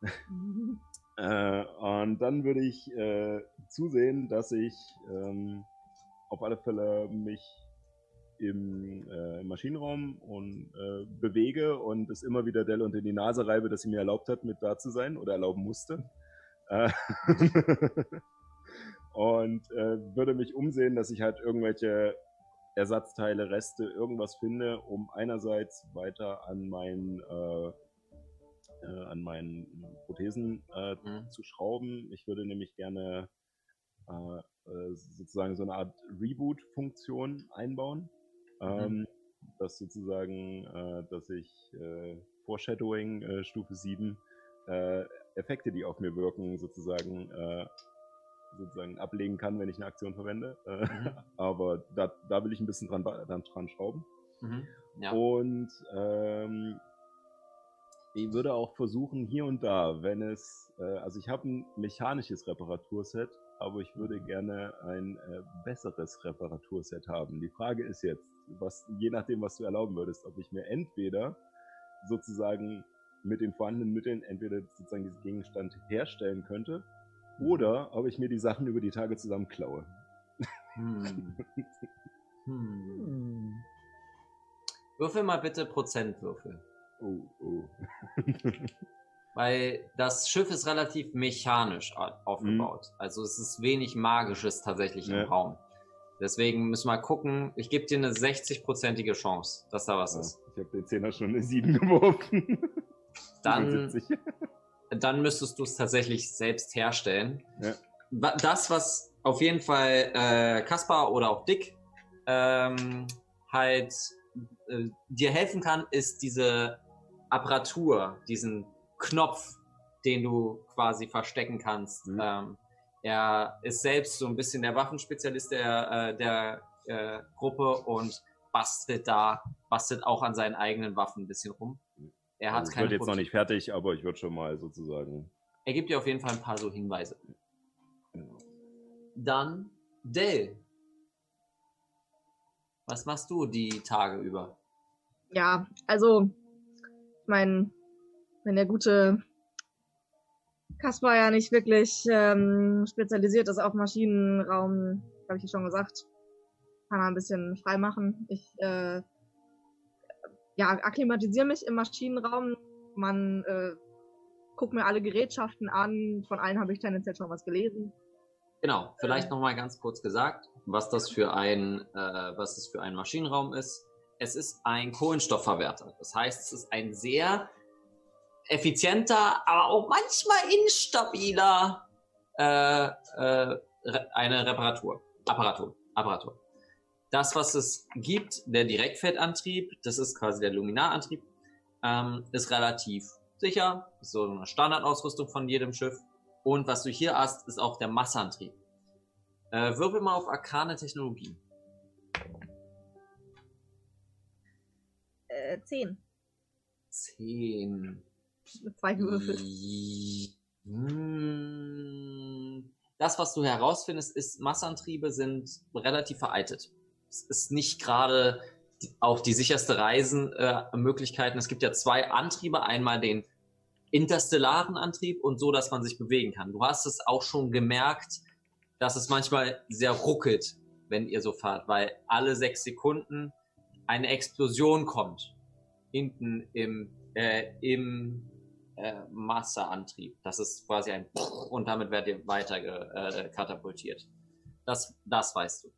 äh, 1.18 1.62
und 1.62 2.18
dann 2.20 2.44
würde 2.44 2.64
ich 2.64 2.90
äh, 2.96 3.42
zusehen, 3.68 4.30
dass 4.30 4.50
ich 4.50 4.74
ähm, 5.10 5.64
auf 6.32 6.42
alle 6.42 6.56
Fälle 6.56 7.08
mich 7.10 7.42
im, 8.38 9.06
äh, 9.10 9.40
im 9.40 9.48
Maschinenraum 9.48 10.16
und 10.16 10.72
äh, 10.74 11.04
bewege 11.20 11.78
und 11.78 12.08
es 12.08 12.22
immer 12.22 12.46
wieder 12.46 12.64
Dell 12.64 12.80
unter 12.80 13.02
die 13.02 13.12
Nase 13.12 13.46
reibe, 13.46 13.68
dass 13.68 13.82
sie 13.82 13.90
mir 13.90 13.98
erlaubt 13.98 14.30
hat, 14.30 14.42
mit 14.42 14.56
da 14.62 14.78
zu 14.78 14.90
sein 14.90 15.18
oder 15.18 15.34
erlauben 15.34 15.62
musste. 15.62 16.10
Äh, 16.70 16.90
und 19.12 19.70
äh, 19.72 20.16
würde 20.16 20.32
mich 20.32 20.54
umsehen, 20.54 20.96
dass 20.96 21.10
ich 21.10 21.20
halt 21.20 21.38
irgendwelche 21.38 22.16
Ersatzteile, 22.76 23.50
Reste, 23.50 23.84
irgendwas 23.84 24.36
finde, 24.36 24.80
um 24.80 25.10
einerseits 25.10 25.86
weiter 25.92 26.48
an 26.48 26.66
meinen 26.66 27.20
äh, 27.20 27.72
äh, 28.86 29.04
an 29.04 29.20
meinen 29.20 29.66
Prothesen 30.06 30.64
Mhm. 30.74 31.30
zu 31.30 31.42
schrauben. 31.42 32.10
Ich 32.10 32.26
würde 32.26 32.46
nämlich 32.46 32.74
gerne 32.74 33.28
äh, 34.66 34.94
sozusagen 34.94 35.56
so 35.56 35.62
eine 35.62 35.74
Art 35.74 35.94
Reboot-Funktion 36.20 37.44
einbauen. 37.52 38.08
Ähm, 38.60 39.06
dass 39.58 39.78
sozusagen, 39.78 40.64
äh, 40.64 41.02
dass 41.10 41.28
ich 41.30 41.72
äh, 41.74 42.16
Foreshadowing 42.46 43.22
äh, 43.22 43.44
Stufe 43.44 43.74
7 43.74 44.16
äh, 44.68 45.04
Effekte, 45.34 45.72
die 45.72 45.84
auf 45.84 45.98
mir 45.98 46.14
wirken, 46.14 46.58
sozusagen 46.58 47.30
sozusagen 48.58 48.98
ablegen 48.98 49.38
kann, 49.38 49.58
wenn 49.58 49.68
ich 49.68 49.76
eine 49.76 49.86
Aktion 49.86 50.14
verwende. 50.14 50.56
Mhm. 50.66 51.10
Aber 51.36 51.84
da, 51.94 52.12
da 52.28 52.44
will 52.44 52.52
ich 52.52 52.60
ein 52.60 52.66
bisschen 52.66 52.88
dran, 52.88 53.02
dran, 53.02 53.42
dran 53.42 53.68
schrauben. 53.68 54.04
Mhm. 54.40 54.66
Ja. 55.00 55.12
Und 55.12 55.70
ähm, 55.94 56.78
ich 58.14 58.32
würde 58.32 58.52
auch 58.52 58.74
versuchen, 58.74 59.26
hier 59.26 59.46
und 59.46 59.62
da, 59.62 60.02
wenn 60.02 60.20
es, 60.22 60.70
äh, 60.78 60.98
also 60.98 61.18
ich 61.18 61.28
habe 61.28 61.48
ein 61.48 61.66
mechanisches 61.76 62.46
Reparaturset, 62.46 63.30
aber 63.62 63.80
ich 63.80 63.96
würde 63.96 64.20
gerne 64.20 64.74
ein 64.82 65.16
äh, 65.16 65.42
besseres 65.64 66.24
Reparaturset 66.24 67.08
haben. 67.08 67.40
Die 67.40 67.48
Frage 67.48 67.84
ist 67.84 68.02
jetzt, 68.02 68.24
was, 68.58 68.84
je 68.98 69.10
nachdem, 69.10 69.40
was 69.40 69.56
du 69.56 69.64
erlauben 69.64 69.94
würdest, 69.96 70.24
ob 70.26 70.36
ich 70.38 70.50
mir 70.52 70.66
entweder 70.66 71.36
sozusagen 72.08 72.84
mit 73.22 73.40
den 73.40 73.52
vorhandenen 73.52 73.92
Mitteln 73.92 74.22
entweder 74.24 74.60
sozusagen 74.60 75.04
diesen 75.04 75.22
Gegenstand 75.22 75.78
herstellen 75.88 76.44
könnte 76.44 76.82
oder 77.40 77.94
ob 77.94 78.06
ich 78.06 78.18
mir 78.18 78.28
die 78.28 78.38
Sachen 78.38 78.66
über 78.66 78.80
die 78.80 78.90
Tage 78.90 79.16
zusammenklaue. 79.16 79.84
Hm. 80.74 81.36
Hm. 82.46 83.54
Würfel 84.98 85.22
mal 85.22 85.36
bitte 85.38 85.64
Prozentwürfel. 85.66 86.60
Oh, 87.00 87.20
oh. 87.40 87.64
Weil 89.34 89.80
das 89.96 90.28
Schiff 90.28 90.50
ist 90.50 90.66
relativ 90.66 91.14
mechanisch 91.14 91.96
au- 91.96 92.12
aufgebaut. 92.26 92.90
Also 92.98 93.22
es 93.22 93.38
ist 93.38 93.62
wenig 93.62 93.94
Magisches 93.94 94.62
tatsächlich 94.62 95.06
Ja. 95.06 95.22
im 95.22 95.28
Raum. 95.28 95.56
Deswegen 96.20 96.68
müssen 96.68 96.86
wir 96.88 96.96
mal 96.96 97.02
gucken. 97.02 97.52
Ich 97.56 97.70
gebe 97.70 97.86
dir 97.86 97.98
eine 97.98 98.10
60-prozentige 98.10 99.14
Chance, 99.14 99.64
dass 99.70 99.86
da 99.86 99.96
was 99.96 100.14
Ja, 100.14 100.20
ist. 100.20 100.38
ich 100.52 100.58
habe 100.58 100.68
den 100.76 100.86
Zehner 100.86 101.10
schon 101.12 101.30
eine 101.30 101.42
7 101.42 101.72
geworfen. 101.80 102.58
Dann, 103.42 103.88
77. 103.90 104.18
dann 105.00 105.22
müsstest 105.22 105.58
du 105.58 105.64
es 105.64 105.76
tatsächlich 105.76 106.30
selbst 106.30 106.74
herstellen. 106.76 107.42
Ja. 107.60 107.74
Das, 108.36 108.68
was 108.70 109.10
auf 109.22 109.40
jeden 109.40 109.60
Fall 109.60 110.10
äh, 110.14 110.62
Kaspar 110.62 111.10
oder 111.10 111.30
auch 111.30 111.44
Dick 111.46 111.74
ähm, 112.26 113.06
halt 113.50 113.94
äh, 114.68 114.84
dir 115.08 115.30
helfen 115.30 115.60
kann, 115.62 115.86
ist 115.90 116.22
diese 116.22 116.78
Apparatur, 117.30 118.18
diesen 118.28 118.66
Knopf, 119.02 119.58
den 120.04 120.22
du 120.22 120.64
quasi 120.74 121.06
verstecken 121.06 121.58
kannst. 121.58 122.06
Mhm. 122.06 122.20
Ähm, 122.22 122.58
er 123.02 123.58
ist 123.62 123.82
selbst 123.82 124.18
so 124.18 124.26
ein 124.26 124.36
bisschen 124.36 124.62
der 124.62 124.74
Waffenspezialist 124.74 125.52
der, 125.52 125.90
äh, 125.90 126.16
der 126.16 126.62
äh, 126.86 127.22
Gruppe 127.36 127.78
und 127.78 128.22
bastelt 128.52 129.08
da, 129.08 129.42
bastelt 129.68 130.04
auch 130.04 130.22
an 130.22 130.34
seinen 130.34 130.54
eigenen 130.54 130.94
Waffen 130.94 131.24
ein 131.24 131.26
bisschen 131.26 131.52
rum. 131.52 131.78
Er 132.38 132.52
hat 132.52 132.60
Also 132.60 132.70
ich 132.70 132.74
keine 132.74 132.90
wird 132.90 133.00
jetzt 133.00 133.08
noch 133.08 133.16
nicht 133.16 133.30
fertig, 133.30 133.72
aber 133.74 133.94
ich 133.94 134.04
würde 134.04 134.18
schon 134.18 134.34
mal 134.34 134.58
sozusagen. 134.58 135.30
er 135.64 135.72
gibt 135.72 135.88
dir 135.90 135.98
auf 135.98 136.06
jeden 136.06 136.20
Fall 136.20 136.32
ein 136.32 136.40
paar 136.40 136.58
so 136.58 136.70
Hinweise. 136.70 137.16
Genau. 138.12 138.36
Dann 139.14 139.70
Dell. 140.04 140.56
Was 142.86 143.06
machst 143.06 143.30
du 143.30 143.46
die 143.46 143.80
Tage 143.80 144.20
über? 144.20 144.56
Ja, 145.30 145.66
also, 145.86 146.28
ich 147.22 147.28
meine, 147.28 147.70
wenn 148.44 148.56
der 148.56 148.66
gute 148.66 149.22
Kaspar 150.78 151.16
ja 151.16 151.30
nicht 151.30 151.52
wirklich 151.52 152.04
ähm, 152.10 152.86
spezialisiert 152.86 153.48
ist 153.48 153.58
auf 153.58 153.74
Maschinenraum, 153.74 155.02
habe 155.28 155.36
ich 155.36 155.44
ja 155.44 155.48
schon 155.48 155.64
gesagt, 155.64 156.06
kann 156.88 157.00
er 157.00 157.06
ein 157.06 157.14
bisschen 157.14 157.56
frei 157.56 157.78
machen. 157.78 158.26
Ich 158.28 158.52
äh, 158.58 159.00
ja, 160.56 160.68
akklimatisiere 160.68 161.46
mich 161.46 161.66
im 161.66 161.74
Maschinenraum. 161.74 162.56
Man 162.94 163.44
äh, 163.44 163.72
guckt 164.56 164.74
mir 164.74 164.84
alle 164.84 165.00
Gerätschaften 165.00 165.68
an. 165.68 166.24
Von 166.28 166.38
allen 166.38 166.60
habe 166.60 166.72
ich 166.72 166.80
tendenziell 166.80 167.16
schon 167.16 167.30
was 167.30 167.44
gelesen. 167.44 167.92
Genau, 168.60 168.94
vielleicht 169.00 169.30
noch 169.30 169.40
mal 169.40 169.56
ganz 169.56 169.80
kurz 169.80 170.02
gesagt, 170.02 170.48
was 170.66 170.88
das 170.90 171.10
für 171.10 171.34
ein, 171.34 171.80
äh, 171.94 172.36
was 172.36 172.56
das 172.56 172.68
für 172.68 172.80
ein 172.80 172.94
Maschinenraum 172.94 173.54
ist. 173.54 173.86
Es 174.18 174.36
ist 174.36 174.60
ein 174.64 174.92
Kohlenstoffverwerter. 174.92 175.94
Das 175.98 176.14
heißt, 176.14 176.40
es 176.40 176.52
ist 176.52 176.72
ein 176.72 176.94
sehr 176.94 177.48
effizienter, 178.48 179.46
aber 179.46 179.66
auch 179.66 179.88
manchmal 179.88 180.38
instabiler 180.52 181.88
äh, 182.38 182.86
äh, 182.86 183.58
eine 184.14 184.46
Reparatur, 184.46 185.02
Apparatur, 185.26 185.74
Apparatur. 185.94 186.38
Das, 187.10 187.34
was 187.36 187.54
es 187.54 187.86
gibt, 187.94 188.42
der 188.46 188.64
Direktfeldantrieb, 188.64 189.72
das 189.82 189.98
ist 189.98 190.18
quasi 190.18 190.40
der 190.40 190.50
Luminarantrieb, 190.50 191.22
ähm, 191.82 192.24
ist 192.32 192.50
relativ 192.50 193.04
sicher, 193.36 193.92
ist 194.00 194.12
so 194.12 194.24
eine 194.24 194.46
Standardausrüstung 194.46 195.28
von 195.28 195.48
jedem 195.48 195.72
Schiff. 195.72 195.98
Und 196.44 196.66
was 196.66 196.82
du 196.82 196.90
hier 196.90 197.16
hast, 197.16 197.46
ist 197.48 197.58
auch 197.58 197.76
der 197.76 197.88
Masseantrieb. 197.88 198.52
Äh, 199.50 199.76
wirbel 199.76 200.00
mal 200.00 200.14
auf 200.14 200.28
arkane 200.28 200.76
Technologie. 200.76 201.36
Äh, 205.28 205.60
zehn. 205.62 205.98
Zehn. 206.88 208.02
Zwei 208.76 208.94
gewürfelt. 208.94 209.40
Hm. 210.64 212.12
Das, 212.98 213.18
was 213.18 213.34
du 213.34 213.44
herausfindest, 213.44 214.16
ist, 214.16 214.40
Masseantriebe 214.40 215.10
sind 215.10 215.50
relativ 215.74 216.18
veraltet. 216.18 216.70
Es 217.08 217.22
ist 217.22 217.50
nicht 217.50 217.82
gerade 217.82 218.40
auch 219.00 219.20
die 219.20 219.34
sicherste 219.34 219.76
Reisenmöglichkeiten. 219.76 221.36
Äh, 221.36 221.40
es 221.40 221.48
gibt 221.48 221.62
ja 221.62 221.72
zwei 221.72 222.10
Antriebe. 222.10 222.62
Einmal 222.62 223.00
den 223.00 223.24
interstellaren 223.90 224.76
Antrieb 224.76 225.22
und 225.22 225.38
so, 225.38 225.52
dass 225.52 225.70
man 225.70 225.82
sich 225.82 225.98
bewegen 225.98 226.32
kann. 226.32 226.52
Du 226.52 226.62
hast 226.62 226.86
es 226.86 227.06
auch 227.06 227.22
schon 227.22 227.52
gemerkt, 227.52 228.20
dass 228.78 228.96
es 228.96 229.08
manchmal 229.08 229.62
sehr 229.68 229.92
ruckelt, 229.92 230.56
wenn 230.88 231.06
ihr 231.08 231.20
so 231.20 231.32
fahrt, 231.32 231.68
weil 231.68 231.92
alle 232.08 232.34
sechs 232.34 232.64
Sekunden 232.64 233.32
eine 233.86 234.08
Explosion 234.08 234.86
kommt. 234.86 235.34
Hinten 235.92 236.48
im, 236.54 236.90
äh, 237.14 237.52
im 237.60 238.31
äh, 238.76 239.00
Masseantrieb. 239.10 240.18
Das 240.22 240.38
ist 240.38 240.66
quasi 240.66 240.92
ein 240.92 241.06
und 241.50 241.68
damit 241.68 241.90
werdet 241.90 242.08
ihr 242.08 242.26
weiter 242.26 242.56
äh, 242.56 243.28
katapultiert. 243.30 244.06
Das, 244.64 244.94
das 245.04 245.34
weißt 245.34 245.64
du. 245.64 245.68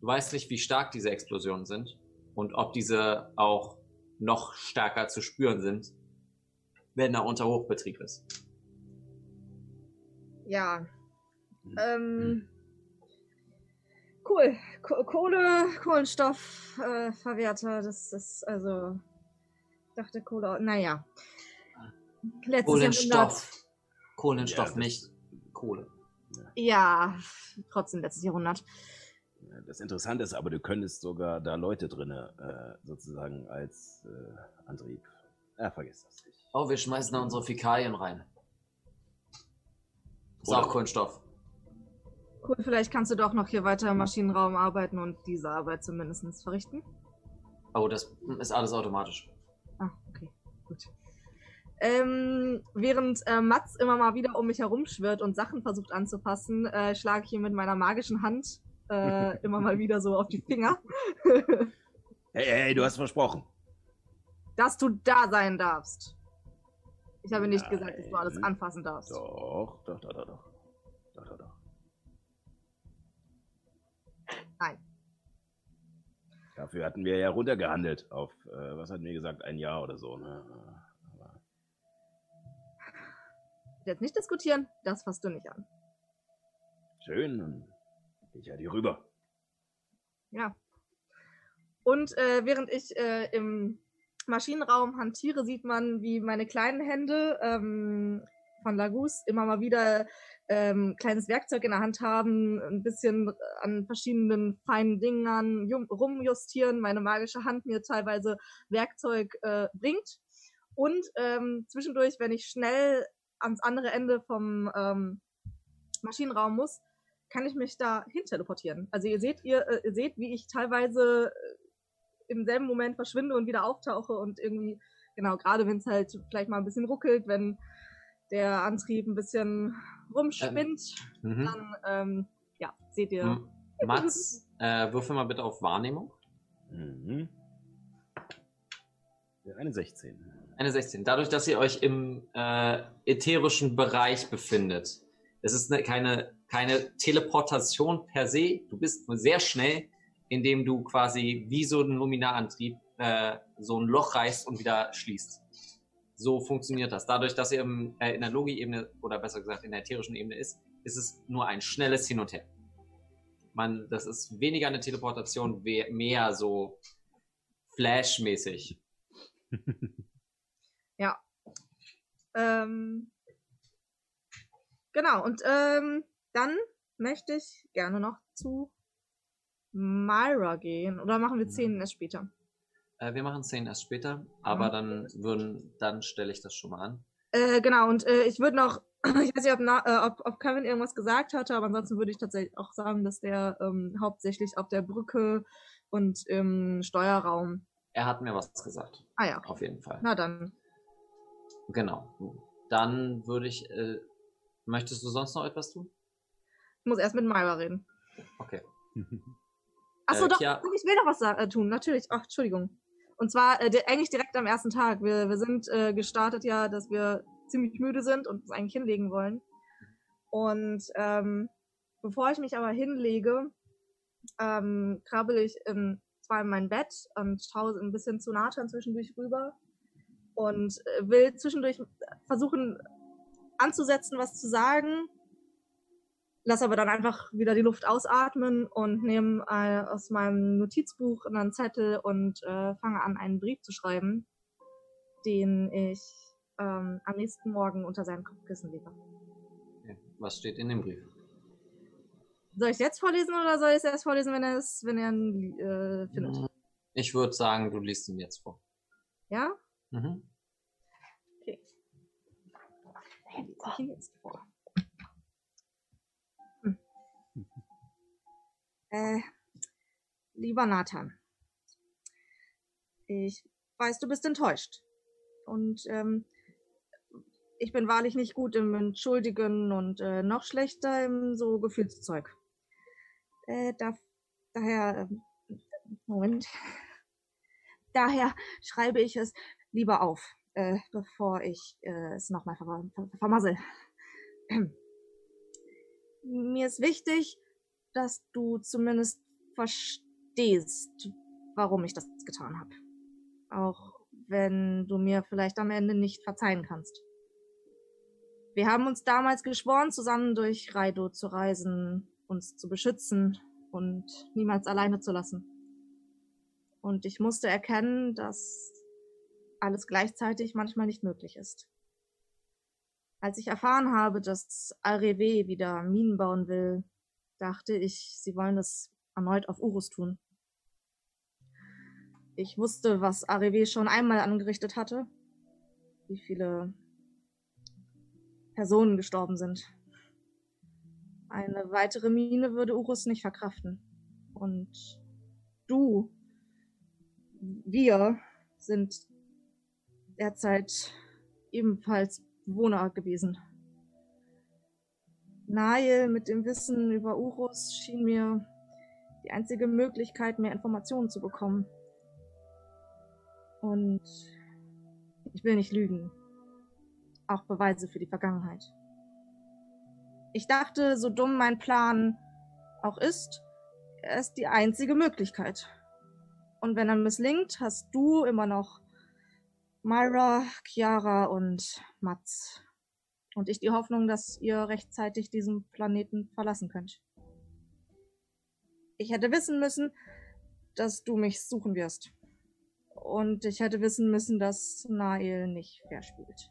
Du 0.00 0.06
weißt 0.06 0.32
nicht, 0.32 0.48
wie 0.50 0.58
stark 0.58 0.92
diese 0.92 1.10
Explosionen 1.10 1.66
sind 1.66 1.98
und 2.34 2.54
ob 2.54 2.72
diese 2.72 3.32
auch 3.36 3.76
noch 4.18 4.54
stärker 4.54 5.08
zu 5.08 5.20
spüren 5.20 5.60
sind, 5.60 5.92
wenn 6.94 7.14
er 7.14 7.24
unter 7.24 7.46
Hochbetrieb 7.46 8.00
ist. 8.00 8.24
Ja. 10.46 10.86
Ähm, 11.78 12.48
cool. 14.28 14.56
Ko 14.82 15.04
Kohle, 15.04 15.66
Kohlenstoffverwerter, 15.82 17.08
äh, 17.08 17.12
Verwerter, 17.12 17.82
das 17.82 18.12
ist 18.12 18.46
also. 18.48 18.98
Ich 19.88 19.94
dachte 19.94 20.22
Kohle. 20.22 20.58
Naja. 20.60 21.04
Letztes 22.46 22.66
Kohlenstoff. 22.66 23.50
Kohlenstoff, 24.16 24.70
Ja, 24.72 24.76
nicht 24.78 25.10
Kohle. 25.52 25.86
Jahrhundert. 26.30 26.52
Ja, 26.56 27.14
trotzdem 27.70 28.00
letztes 28.00 28.22
Jahrhundert. 28.22 28.64
Das 29.66 29.80
Interessante 29.80 30.22
ist 30.22 30.34
aber, 30.34 30.50
du 30.50 30.60
könntest 30.60 31.00
sogar 31.00 31.40
da 31.40 31.54
Leute 31.54 31.88
drinne 31.88 32.32
äh, 32.38 32.86
sozusagen 32.86 33.48
als 33.48 34.04
äh, 34.06 34.68
Antrieb. 34.68 35.02
Ja, 35.58 35.70
vergiss 35.70 36.02
das 36.04 36.24
nicht. 36.26 36.44
Oh, 36.52 36.68
wir 36.68 36.76
schmeißen 36.76 37.12
da 37.14 37.20
unsere 37.20 37.42
Fäkalien 37.42 37.94
rein. 37.94 38.24
Ist 40.42 40.48
Oder- 40.48 40.60
auch 40.60 40.68
Kohlenstoff. 40.68 41.20
Cool, 42.46 42.56
vielleicht 42.60 42.90
kannst 42.90 43.10
du 43.10 43.16
doch 43.16 43.34
noch 43.34 43.48
hier 43.48 43.64
weiter 43.64 43.90
im 43.90 43.98
Maschinenraum 43.98 44.56
arbeiten 44.56 44.98
und 44.98 45.18
diese 45.26 45.50
Arbeit 45.50 45.84
zumindest 45.84 46.42
verrichten. 46.42 46.82
Oh, 47.74 47.86
das 47.86 48.10
ist 48.38 48.50
alles 48.50 48.72
automatisch. 48.72 49.28
Ah, 49.78 49.90
okay, 50.08 50.28
gut. 50.64 50.82
Ähm, 51.80 52.62
während 52.74 53.20
äh, 53.26 53.40
Mats 53.40 53.76
immer 53.76 53.96
mal 53.96 54.14
wieder 54.14 54.36
um 54.38 54.46
mich 54.46 54.58
herumschwirrt 54.58 55.22
und 55.22 55.34
Sachen 55.34 55.62
versucht 55.62 55.92
anzupassen, 55.92 56.66
äh, 56.66 56.94
schlage 56.94 57.24
ich 57.24 57.32
ihm 57.32 57.42
mit 57.42 57.54
meiner 57.54 57.74
magischen 57.74 58.22
Hand 58.22 58.60
äh, 58.90 59.38
immer 59.42 59.60
mal 59.60 59.78
wieder 59.78 60.00
so 60.00 60.16
auf 60.18 60.28
die 60.28 60.42
Finger, 60.42 60.78
Hey, 62.32 62.44
hey, 62.44 62.62
hey, 62.62 62.74
du 62.74 62.84
hast 62.84 62.96
versprochen. 62.96 63.44
dass 64.56 64.76
du 64.76 64.90
da 64.90 65.28
sein 65.28 65.58
darfst. 65.58 66.16
Ich 67.22 67.32
habe 67.32 67.48
nicht 67.48 67.68
gesagt, 67.70 67.98
dass 67.98 68.08
du 68.08 68.16
alles 68.16 68.34
Nein. 68.34 68.44
anfassen 68.44 68.84
darfst. 68.84 69.10
Doch, 69.10 69.82
doch, 69.84 70.00
doch, 70.00 70.12
doch, 70.12 70.26
doch. 70.26 70.50
Doch, 71.14 71.24
doch, 71.26 71.38
doch. 71.38 71.54
Nein. 74.60 74.78
Dafür 76.56 76.84
hatten 76.84 77.04
wir 77.04 77.16
ja 77.16 77.30
runtergehandelt 77.30 78.10
auf, 78.12 78.30
äh, 78.46 78.76
was 78.76 78.90
hatten 78.90 79.04
wir 79.04 79.12
gesagt, 79.14 79.42
ein 79.44 79.58
Jahr 79.58 79.82
oder 79.82 79.96
so. 79.96 80.16
Ne? 80.18 80.42
Jetzt 83.90 84.02
nicht 84.02 84.16
diskutieren, 84.16 84.68
das 84.84 85.02
fasst 85.02 85.24
du 85.24 85.30
nicht 85.30 85.50
an. 85.50 85.66
schön, 87.04 87.38
dann 87.38 87.64
ich 88.34 88.46
ja 88.46 88.54
hier 88.54 88.72
rüber. 88.72 89.04
Ja. 90.30 90.54
Und 91.82 92.16
äh, 92.16 92.44
während 92.44 92.70
ich 92.70 92.96
äh, 92.96 93.28
im 93.36 93.80
Maschinenraum 94.28 94.96
hantiere, 94.96 95.44
sieht 95.44 95.64
man, 95.64 96.02
wie 96.02 96.20
meine 96.20 96.46
kleinen 96.46 96.80
Hände 96.80 97.36
ähm, 97.42 98.22
von 98.62 98.76
Lagus 98.76 99.24
immer 99.26 99.44
mal 99.44 99.58
wieder 99.58 100.06
ähm, 100.46 100.94
kleines 101.00 101.26
Werkzeug 101.26 101.64
in 101.64 101.72
der 101.72 101.80
Hand 101.80 102.00
haben, 102.00 102.62
ein 102.62 102.84
bisschen 102.84 103.32
an 103.62 103.86
verschiedenen 103.86 104.60
feinen 104.66 105.00
Dingen 105.00 105.72
rumjustieren, 105.90 106.78
meine 106.78 107.00
magische 107.00 107.42
Hand 107.42 107.66
mir 107.66 107.82
teilweise 107.82 108.36
Werkzeug 108.68 109.32
äh, 109.42 109.66
bringt. 109.74 110.20
Und 110.76 111.04
ähm, 111.16 111.66
zwischendurch, 111.68 112.20
wenn 112.20 112.30
ich 112.30 112.46
schnell 112.46 113.04
ans 113.40 113.60
andere 113.62 113.90
Ende 113.92 114.20
vom 114.20 114.70
ähm, 114.74 115.20
Maschinenraum 116.02 116.56
muss, 116.56 116.80
kann 117.28 117.46
ich 117.46 117.54
mich 117.54 117.76
da 117.76 118.04
hin 118.08 118.24
teleportieren. 118.24 118.88
Also 118.90 119.08
ihr 119.08 119.20
seht, 119.20 119.44
ihr, 119.44 119.66
äh, 119.68 119.80
ihr 119.84 119.92
seht, 119.94 120.16
wie 120.18 120.32
ich 120.34 120.46
teilweise 120.46 121.32
äh, 121.34 121.54
im 122.28 122.44
selben 122.44 122.66
Moment 122.66 122.96
verschwinde 122.96 123.34
und 123.36 123.46
wieder 123.46 123.64
auftauche 123.64 124.12
und 124.12 124.38
irgendwie, 124.38 124.78
genau, 125.16 125.36
gerade 125.36 125.66
wenn 125.66 125.78
es 125.78 125.86
halt 125.86 126.12
vielleicht 126.30 126.48
mal 126.48 126.58
ein 126.58 126.64
bisschen 126.64 126.84
ruckelt, 126.84 127.26
wenn 127.26 127.58
der 128.30 128.62
Antrieb 128.62 129.06
ein 129.06 129.14
bisschen 129.14 129.74
rumspinnt, 130.14 130.94
Mhm. 131.22 131.44
dann 131.44 131.76
ähm, 131.84 132.26
ja, 132.58 132.72
seht 132.92 133.12
ihr. 133.12 133.22
M- 133.22 133.48
Mats, 133.86 134.46
äh, 134.58 134.92
würfel 134.92 135.16
mal 135.16 135.24
bitte 135.24 135.42
auf 135.42 135.60
Wahrnehmung. 135.62 136.12
Mhm. 136.70 137.28
Ja, 139.44 139.56
eine 139.56 139.72
16. 139.72 140.18
Eine 140.60 140.72
16. 140.72 141.04
Dadurch, 141.04 141.30
dass 141.30 141.48
ihr 141.48 141.58
euch 141.58 141.78
im 141.80 142.28
äh, 142.34 142.82
ätherischen 143.06 143.76
Bereich 143.76 144.28
befindet. 144.28 145.00
Es 145.40 145.54
ist 145.54 145.70
ne, 145.70 145.82
keine, 145.82 146.34
keine 146.48 146.94
Teleportation 146.98 148.06
per 148.08 148.26
se. 148.26 148.60
Du 148.68 148.76
bist 148.76 149.08
nur 149.08 149.16
sehr 149.16 149.40
schnell, 149.40 149.88
indem 150.28 150.66
du 150.66 150.82
quasi 150.82 151.46
wie 151.48 151.64
so 151.64 151.80
ein 151.80 151.92
Luminarantrieb 151.92 152.76
äh, 152.98 153.38
so 153.58 153.80
ein 153.80 153.86
Loch 153.86 154.14
reißt 154.14 154.46
und 154.46 154.58
wieder 154.58 154.92
schließt. 154.92 155.40
So 156.16 156.40
funktioniert 156.42 156.92
das. 156.92 157.06
Dadurch, 157.06 157.34
dass 157.34 157.52
ihr 157.52 157.62
im, 157.62 157.96
äh, 157.98 158.14
in 158.14 158.20
der 158.20 158.28
Logi-Ebene 158.28 158.90
oder 159.00 159.18
besser 159.18 159.40
gesagt 159.40 159.64
in 159.64 159.70
der 159.70 159.80
ätherischen 159.80 160.14
Ebene 160.14 160.36
ist, 160.36 160.60
ist 160.84 160.98
es 160.98 161.22
nur 161.26 161.46
ein 161.46 161.62
schnelles 161.62 162.06
Hin 162.06 162.20
und 162.20 162.34
Her. 162.34 162.44
Man, 163.54 163.88
das 163.88 164.04
ist 164.04 164.38
weniger 164.38 164.66
eine 164.66 164.80
Teleportation, 164.80 165.62
mehr 165.62 166.34
so 166.34 166.78
Flash-mäßig. 167.76 168.78
Ähm, 172.34 173.10
genau, 174.92 175.24
und 175.24 175.42
ähm, 175.44 176.04
dann 176.32 176.56
möchte 176.96 177.34
ich 177.34 177.68
gerne 177.72 178.00
noch 178.00 178.18
zu 178.34 178.70
Myra 179.72 180.56
gehen. 180.56 181.00
Oder 181.00 181.18
machen 181.18 181.38
wir 181.38 181.48
10 181.48 181.80
erst 181.80 181.92
später? 181.92 182.28
Äh, 182.98 183.14
wir 183.14 183.22
machen 183.22 183.42
10 183.42 183.66
erst 183.66 183.82
später, 183.82 184.24
aber 184.42 184.64
Ja. 184.66 184.70
dann 184.70 185.06
würden, 185.14 185.72
dann 185.78 186.02
stelle 186.02 186.32
ich 186.32 186.40
das 186.40 186.54
schon 186.54 186.70
mal 186.70 186.80
an. 186.84 187.04
Äh, 187.32 187.60
genau, 187.60 187.88
und 187.88 188.06
äh, 188.06 188.24
ich 188.24 188.40
würde 188.40 188.56
noch, 188.56 188.82
ich 189.06 189.34
weiß 189.36 189.44
nicht, 189.44 189.52
ob, 189.52 189.60
na, 189.60 189.82
äh, 189.86 190.06
ob, 190.06 190.20
ob 190.24 190.40
Kevin 190.40 190.64
irgendwas 190.64 190.94
gesagt 190.94 191.32
hatte, 191.32 191.54
aber 191.56 191.66
ansonsten 191.66 191.96
würde 191.96 192.10
ich 192.10 192.18
tatsächlich 192.18 192.56
auch 192.58 192.72
sagen, 192.72 193.04
dass 193.04 193.20
der 193.20 193.56
ähm, 193.60 193.96
hauptsächlich 194.00 194.58
auf 194.58 194.68
der 194.68 194.82
Brücke 194.82 195.44
und 195.90 196.26
im 196.26 196.82
Steuerraum. 196.82 197.66
Er 197.92 198.06
hat 198.06 198.20
mir 198.20 198.34
was 198.34 198.52
gesagt, 198.52 199.04
Ah 199.16 199.26
ja, 199.26 199.42
auf 199.46 199.60
jeden 199.60 199.80
Fall. 199.80 200.00
na 200.02 200.14
dann. 200.14 200.52
Genau. 201.72 202.14
Dann 202.68 203.26
würde 203.26 203.46
ich, 203.48 203.68
äh, 203.70 203.98
möchtest 204.66 205.02
du 205.02 205.08
sonst 205.08 205.34
noch 205.34 205.44
etwas 205.44 205.72
tun? 205.72 205.90
Ich 206.80 206.86
muss 206.86 206.98
erst 206.98 207.14
mit 207.14 207.24
Myra 207.24 207.54
reden. 207.54 207.86
Okay. 208.38 208.62
Achso, 210.06 210.24
Äh, 210.24 210.28
doch, 210.28 210.38
Kia- 210.38 210.60
ich 210.74 210.84
will 210.84 210.94
noch 210.96 211.06
was 211.06 211.20
äh, 211.20 211.48
tun, 211.48 211.68
natürlich. 211.68 212.06
Ach, 212.10 212.22
Entschuldigung. 212.22 212.70
Und 213.16 213.30
zwar 213.30 213.60
äh, 213.60 213.70
eigentlich 213.86 214.08
direkt 214.10 214.34
am 214.36 214.46
ersten 214.46 214.70
Tag. 214.70 215.02
Wir, 215.02 215.28
wir 215.28 215.36
sind 215.36 215.68
äh, 215.68 215.92
gestartet 215.92 216.44
ja, 216.44 216.68
dass 216.68 216.88
wir 216.90 217.22
ziemlich 217.48 217.78
müde 217.78 218.02
sind 218.02 218.26
und 218.26 218.42
uns 218.42 218.50
eigentlich 218.50 218.72
hinlegen 218.72 219.10
wollen. 219.10 219.40
Und 220.30 220.82
ähm, 220.94 221.48
bevor 222.02 222.30
ich 222.30 222.38
mich 222.38 222.56
aber 222.56 222.68
hinlege, 222.70 223.50
ähm, 224.38 225.02
krabbel 225.04 225.38
ich 225.38 225.56
in, 225.66 226.00
zwar 226.22 226.40
in 226.42 226.48
mein 226.48 226.68
Bett 226.68 227.08
und 227.16 227.42
schaue 227.44 227.78
ein 227.80 227.92
bisschen 227.92 228.20
zu 228.20 228.32
Nathan 228.32 228.68
zwischendurch 228.68 229.12
rüber 229.16 229.52
und 230.34 230.78
äh, 230.84 231.08
will 231.08 231.34
zwischendurch 231.34 231.80
versuchen 232.26 232.78
anzusetzen, 233.58 234.18
was 234.18 234.40
zu 234.40 234.48
sagen, 234.48 235.06
lass 236.44 236.62
aber 236.62 236.76
dann 236.76 236.88
einfach 236.88 237.32
wieder 237.32 237.54
die 237.54 237.60
Luft 237.60 237.86
ausatmen 237.86 238.66
und 238.66 239.02
nehme 239.02 239.44
äh, 239.48 239.80
aus 239.80 240.10
meinem 240.10 240.58
Notizbuch 240.58 241.26
einen 241.26 241.52
Zettel 241.52 241.98
und 242.02 242.42
äh, 242.42 242.74
fange 242.76 243.02
an, 243.02 243.16
einen 243.16 243.40
Brief 243.40 243.60
zu 243.62 243.72
schreiben, 243.72 244.26
den 245.26 245.70
ich 245.72 246.00
ähm, 246.58 247.00
am 247.04 247.16
nächsten 247.16 247.52
Morgen 247.52 247.84
unter 247.84 248.04
seinem 248.04 248.24
Kopfkissen 248.24 248.70
lege. 248.70 248.90
Was 250.18 250.36
steht 250.36 250.58
in 250.58 250.68
dem 250.68 250.82
Brief? 250.82 251.02
Soll 252.56 252.68
ich 252.68 252.74
es 252.74 252.78
jetzt 252.78 253.00
vorlesen 253.00 253.34
oder 253.34 253.58
soll 253.58 253.70
ich 253.70 253.76
es 253.76 253.84
erst 253.84 254.04
vorlesen, 254.04 254.32
wenn 254.32 254.42
er 254.42 254.58
es, 254.58 254.82
wenn 254.84 254.98
er 254.98 255.10
ihn 255.10 255.58
äh, 255.58 256.08
findet? 256.08 256.50
Ich 256.92 257.14
würde 257.14 257.32
sagen, 257.32 257.70
du 257.70 257.78
liest 257.78 258.08
ihn 258.08 258.18
jetzt 258.18 258.42
vor. 258.42 258.60
Ja? 259.28 259.50
Mhm. 259.90 260.22
Okay. 261.40 261.60
Ich 263.36 263.78
ihn 263.78 263.88
jetzt 263.90 264.12
vor. 264.22 264.46
Hm. 266.62 266.78
Äh, 268.90 269.20
lieber 270.34 270.66
Nathan, 270.66 271.18
ich 273.06 273.44
weiß, 273.78 273.98
du 273.98 274.08
bist 274.08 274.24
enttäuscht. 274.24 274.82
Und 275.46 275.84
ähm, 275.86 276.24
ich 277.58 277.72
bin 277.72 277.88
wahrlich 277.88 278.14
nicht 278.14 278.34
gut 278.34 278.54
im 278.54 278.74
Entschuldigen 278.74 279.72
und 279.72 280.00
äh, 280.00 280.22
noch 280.22 280.44
schlechter 280.44 281.04
im 281.04 281.36
so 281.36 281.58
Gefühlszeug. 281.58 282.34
Äh, 283.46 283.74
da, 283.76 283.98
daher, 284.52 285.08
ähm, 285.10 285.22
Moment. 286.06 286.46
Daher 287.92 288.32
schreibe 288.62 289.00
ich 289.00 289.16
es 289.16 289.32
lieber 289.72 290.02
auf, 290.02 290.22
äh, 290.54 290.78
bevor 290.92 291.42
ich 291.42 291.76
äh, 291.82 292.14
es 292.14 292.30
nochmal 292.30 292.56
ver 292.56 292.84
ver 292.94 293.08
vermassel. 293.18 293.56
Mir 296.24 296.66
ist 296.66 296.80
wichtig, 296.80 297.38
dass 297.92 298.22
du 298.32 298.58
zumindest 298.58 299.20
verstehst, 299.54 301.10
warum 301.54 301.84
ich 301.84 301.94
das 301.94 302.08
getan 302.24 302.58
habe. 302.58 302.70
Auch 303.50 304.00
wenn 304.28 304.86
du 304.86 304.96
mir 304.98 305.24
vielleicht 305.24 305.58
am 305.58 305.70
Ende 305.70 305.94
nicht 305.94 306.22
verzeihen 306.22 306.62
kannst. 306.62 307.02
Wir 308.54 308.66
haben 308.66 308.86
uns 308.86 309.02
damals 309.02 309.42
geschworen, 309.42 309.90
zusammen 309.90 310.34
durch 310.34 310.74
Raido 310.74 311.08
zu 311.08 311.26
reisen, 311.26 312.08
uns 312.28 312.56
zu 312.56 312.68
beschützen 312.68 313.38
und 313.72 314.04
niemals 314.34 314.66
alleine 314.66 315.00
zu 315.00 315.12
lassen. 315.12 315.44
Und 316.80 317.04
ich 317.06 317.20
musste 317.20 317.48
erkennen, 317.48 318.14
dass 318.14 318.72
alles 319.60 319.86
gleichzeitig 319.86 320.54
manchmal 320.54 320.86
nicht 320.86 321.02
möglich 321.02 321.36
ist. 321.36 321.68
Als 323.20 323.38
ich 323.38 323.48
erfahren 323.48 323.92
habe, 323.92 324.20
dass 324.20 324.74
Arewe 324.82 325.46
wieder 325.46 325.82
Minen 325.82 326.16
bauen 326.16 326.48
will, 326.48 326.84
dachte 327.38 327.74
ich, 327.74 328.16
sie 328.18 328.34
wollen 328.34 328.56
das 328.56 328.90
erneut 329.14 329.48
auf 329.48 329.60
Urus 329.60 329.90
tun. 329.90 330.18
Ich 332.36 332.56
wusste, 332.56 333.02
was 333.02 333.28
Arewe 333.28 333.66
schon 333.66 333.88
einmal 333.88 334.20
angerichtet 334.20 334.76
hatte, 334.76 335.06
wie 336.08 336.18
viele 336.18 336.72
Personen 338.54 338.96
gestorben 338.96 339.36
sind. 339.36 339.70
Eine 341.28 341.70
weitere 341.70 342.08
Mine 342.08 342.54
würde 342.54 342.76
Urus 342.76 343.06
nicht 343.06 343.20
verkraften. 343.20 343.80
Und 344.32 344.98
du, 345.66 346.10
wir 347.40 348.18
sind 348.58 349.09
derzeit 350.20 350.92
ebenfalls 351.50 352.22
Bewohner 352.44 352.90
gewesen. 352.90 353.38
Nail 355.46 356.08
mit 356.08 356.28
dem 356.28 356.44
Wissen 356.44 356.92
über 356.92 357.16
Urus 357.16 357.74
schien 357.74 358.04
mir 358.04 358.46
die 359.24 359.32
einzige 359.32 359.66
Möglichkeit, 359.66 360.38
mehr 360.38 360.52
Informationen 360.52 361.08
zu 361.08 361.20
bekommen. 361.20 361.66
Und 363.60 364.02
ich 365.32 365.42
will 365.42 365.56
nicht 365.56 365.72
lügen. 365.72 366.12
Auch 367.26 367.44
Beweise 367.44 367.88
für 367.88 367.98
die 367.98 368.06
Vergangenheit. 368.06 368.64
Ich 370.32 370.46
dachte, 370.46 370.96
so 370.96 371.10
dumm 371.10 371.36
mein 371.36 371.58
Plan 371.58 372.16
auch 372.82 372.98
ist, 372.98 373.42
er 374.02 374.20
ist 374.20 374.34
die 374.34 374.46
einzige 374.46 374.94
Möglichkeit. 374.94 375.68
Und 376.60 376.76
wenn 376.76 376.88
er 376.88 376.96
misslingt, 376.96 377.58
hast 377.60 377.88
du 377.92 378.24
immer 378.24 378.46
noch 378.46 378.80
Myra, 379.82 380.44
Chiara 380.64 381.24
und 381.24 381.82
Mats. 382.00 382.62
Und 383.34 383.48
ich 383.48 383.60
die 383.60 383.70
Hoffnung, 383.70 384.08
dass 384.08 384.38
ihr 384.40 384.68
rechtzeitig 384.68 385.30
diesen 385.30 385.64
Planeten 385.72 386.28
verlassen 386.34 386.68
könnt. 386.68 387.00
Ich 388.98 389.10
hätte 389.10 389.32
wissen 389.32 389.58
müssen, 389.58 389.92
dass 390.74 391.02
du 391.02 391.16
mich 391.16 391.42
suchen 391.42 391.74
wirst. 391.74 392.12
Und 392.90 393.46
ich 393.46 393.60
hätte 393.60 393.80
wissen 393.80 394.10
müssen, 394.10 394.38
dass 394.38 394.86
Nael 394.90 395.48
nicht 395.48 395.82
fair 395.88 396.02
spielt. 396.02 396.50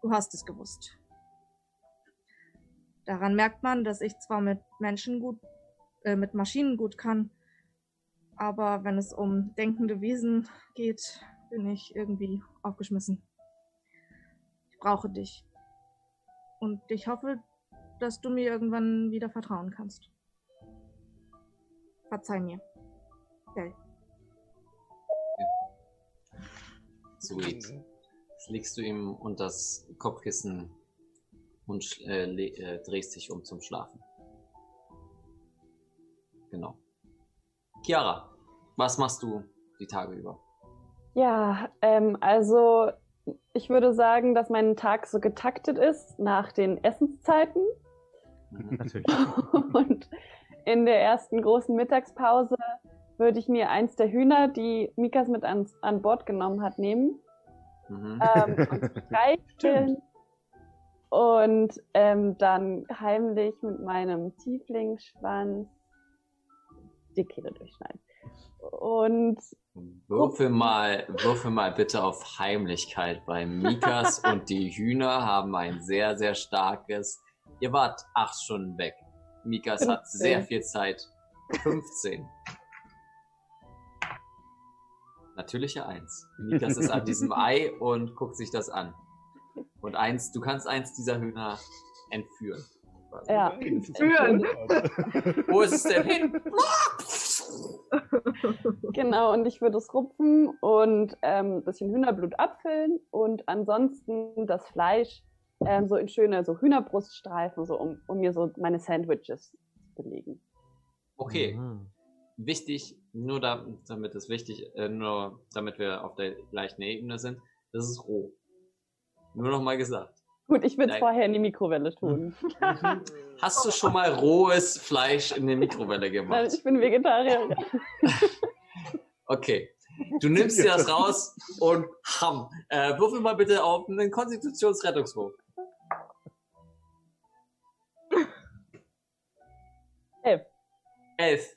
Du 0.00 0.10
hast 0.10 0.32
es 0.32 0.46
gewusst. 0.46 0.98
Daran 3.04 3.34
merkt 3.34 3.62
man, 3.62 3.84
dass 3.84 4.00
ich 4.00 4.18
zwar 4.18 4.40
mit 4.40 4.60
Menschen 4.78 5.20
gut, 5.20 5.38
äh, 6.04 6.16
mit 6.16 6.32
Maschinen 6.32 6.78
gut 6.78 6.96
kann, 6.96 7.30
aber 8.36 8.84
wenn 8.84 8.96
es 8.96 9.12
um 9.12 9.54
denkende 9.56 10.00
Wesen 10.00 10.48
geht, 10.74 11.20
bin 11.54 11.70
ich 11.70 11.94
irgendwie 11.94 12.42
aufgeschmissen. 12.62 13.22
Ich 14.72 14.78
brauche 14.80 15.08
dich. 15.08 15.44
Und 16.58 16.80
ich 16.88 17.06
hoffe, 17.06 17.38
dass 18.00 18.20
du 18.20 18.28
mir 18.28 18.50
irgendwann 18.50 19.12
wieder 19.12 19.30
vertrauen 19.30 19.70
kannst. 19.70 20.10
Verzeih 22.08 22.40
mir. 22.40 22.60
Bell. 23.54 23.72
Sweet. 27.20 27.64
Jetzt 28.32 28.50
legst 28.50 28.76
du 28.76 28.82
ihm 28.82 29.14
unter 29.14 29.44
das 29.44 29.88
Kopfkissen 29.98 30.70
und 31.66 32.00
äh, 32.00 32.24
äh, 32.24 32.82
drehst 32.82 33.14
dich 33.14 33.30
um 33.30 33.44
zum 33.44 33.60
Schlafen. 33.60 34.02
Genau. 36.50 36.76
Chiara, 37.86 38.36
was 38.76 38.98
machst 38.98 39.22
du 39.22 39.44
die 39.78 39.86
Tage 39.86 40.14
über? 40.14 40.43
Ja, 41.14 41.68
ähm, 41.80 42.18
also 42.20 42.90
ich 43.52 43.70
würde 43.70 43.94
sagen, 43.94 44.34
dass 44.34 44.50
mein 44.50 44.76
Tag 44.76 45.06
so 45.06 45.20
getaktet 45.20 45.78
ist 45.78 46.18
nach 46.18 46.52
den 46.52 46.82
Essenszeiten. 46.82 47.62
Mhm. 48.50 48.76
Natürlich. 48.76 49.06
Und 49.72 50.10
in 50.64 50.86
der 50.86 51.00
ersten 51.00 51.40
großen 51.40 51.74
Mittagspause 51.74 52.56
würde 53.16 53.38
ich 53.38 53.48
mir 53.48 53.70
eins 53.70 53.96
der 53.96 54.10
Hühner, 54.10 54.48
die 54.48 54.92
Mikas 54.96 55.28
mit 55.28 55.44
ans, 55.44 55.74
an 55.82 56.02
Bord 56.02 56.26
genommen 56.26 56.62
hat, 56.62 56.78
nehmen 56.78 57.20
Mhm. 57.88 58.20
ähm, 58.34 58.66
und 58.70 58.90
streicheln 59.06 60.02
und 61.10 61.82
ähm, 61.92 62.36
dann 62.38 62.86
heimlich 62.98 63.54
mit 63.62 63.80
meinem 63.80 64.36
Tieflingsschwanz 64.38 65.68
die 67.16 67.24
Kehle 67.24 67.52
durchschneiden. 67.52 68.00
Und 68.70 69.38
Würfel 70.06 70.50
mal, 70.50 71.04
würfel 71.08 71.50
mal 71.50 71.72
bitte 71.72 72.04
auf 72.04 72.38
Heimlichkeit, 72.38 73.22
weil 73.26 73.46
Mikas 73.46 74.18
und 74.24 74.48
die 74.48 74.70
Hühner 74.70 75.26
haben 75.26 75.54
ein 75.56 75.82
sehr, 75.82 76.16
sehr 76.16 76.34
starkes. 76.34 77.20
Ihr 77.60 77.72
wart 77.72 78.00
acht 78.14 78.40
Stunden 78.40 78.78
weg. 78.78 78.94
Mikas 79.44 79.88
hat 79.88 80.02
15. 80.02 80.20
sehr 80.20 80.42
viel 80.42 80.62
Zeit. 80.62 81.02
15. 81.62 82.26
Natürliche 85.36 85.86
Eins. 85.86 86.28
Mikas 86.38 86.76
ist 86.76 86.90
an 86.90 87.04
diesem 87.04 87.32
Ei 87.36 87.72
und 87.80 88.14
guckt 88.14 88.36
sich 88.36 88.50
das 88.52 88.70
an. 88.70 88.94
Und 89.80 89.96
eins, 89.96 90.30
du 90.32 90.40
kannst 90.40 90.68
eins 90.68 90.94
dieser 90.94 91.20
Hühner 91.20 91.58
entführen. 92.10 92.64
ja, 93.28 93.50
Führen. 93.96 94.42
Wo 95.48 95.62
ist 95.62 95.72
es 95.72 95.82
denn 95.82 96.04
hin? 96.04 96.40
Genau, 98.92 99.32
und 99.32 99.46
ich 99.46 99.60
würde 99.60 99.78
es 99.78 99.92
rupfen 99.92 100.50
und 100.60 101.16
ähm, 101.22 101.56
ein 101.56 101.64
bisschen 101.64 101.90
Hühnerblut 101.92 102.38
abfüllen 102.38 103.00
und 103.10 103.48
ansonsten 103.48 104.46
das 104.46 104.66
Fleisch 104.68 105.22
ähm, 105.66 105.88
so 105.88 105.96
in 105.96 106.08
schöne 106.08 106.44
so 106.44 106.58
Hühnerbruststreifen, 106.58 107.64
so 107.64 107.78
um, 107.78 108.00
um 108.06 108.18
mir 108.18 108.32
so 108.32 108.50
meine 108.56 108.78
Sandwiches 108.78 109.56
zu 109.96 110.02
belegen. 110.02 110.40
Okay. 111.16 111.54
Mhm. 111.54 111.86
wichtig, 112.36 112.96
nur 113.12 113.40
da, 113.40 113.64
damit 113.86 114.14
es 114.14 114.28
wichtig, 114.28 114.74
äh, 114.74 114.88
nur 114.88 115.40
damit 115.52 115.78
wir 115.78 116.04
auf 116.04 116.16
der 116.16 116.34
gleichen 116.50 116.82
Ebene 116.82 117.18
sind, 117.18 117.40
das 117.72 117.88
ist 117.88 118.06
roh. 118.06 118.32
Nur 119.34 119.50
noch 119.50 119.62
mal 119.62 119.76
gesagt. 119.76 120.13
Gut, 120.46 120.62
ich 120.64 120.76
würde 120.76 120.92
es 120.92 120.94
Nein. 120.94 121.00
vorher 121.00 121.24
in 121.24 121.32
die 121.32 121.38
Mikrowelle 121.38 121.94
tun. 121.94 122.34
Hast 123.40 123.64
du 123.64 123.70
schon 123.72 123.92
mal 123.94 124.12
rohes 124.12 124.76
Fleisch 124.78 125.32
in 125.32 125.46
die 125.46 125.56
Mikrowelle 125.56 126.10
gemacht? 126.10 126.52
ich 126.52 126.62
bin 126.62 126.80
Vegetarier. 126.80 127.48
Okay. 129.26 129.70
Du 130.20 130.28
nimmst 130.28 130.58
dir 130.58 130.64
das 130.64 130.86
raus 130.86 131.34
und 131.58 131.86
ham. 132.20 132.50
Äh, 132.68 132.98
würfel 132.98 133.20
mal 133.20 133.34
bitte 133.34 133.64
auf 133.64 133.88
einen 133.88 134.10
Konstitutionsrettungswurf. 134.10 135.32
Elf. 140.22 140.42
Elf. 141.16 141.56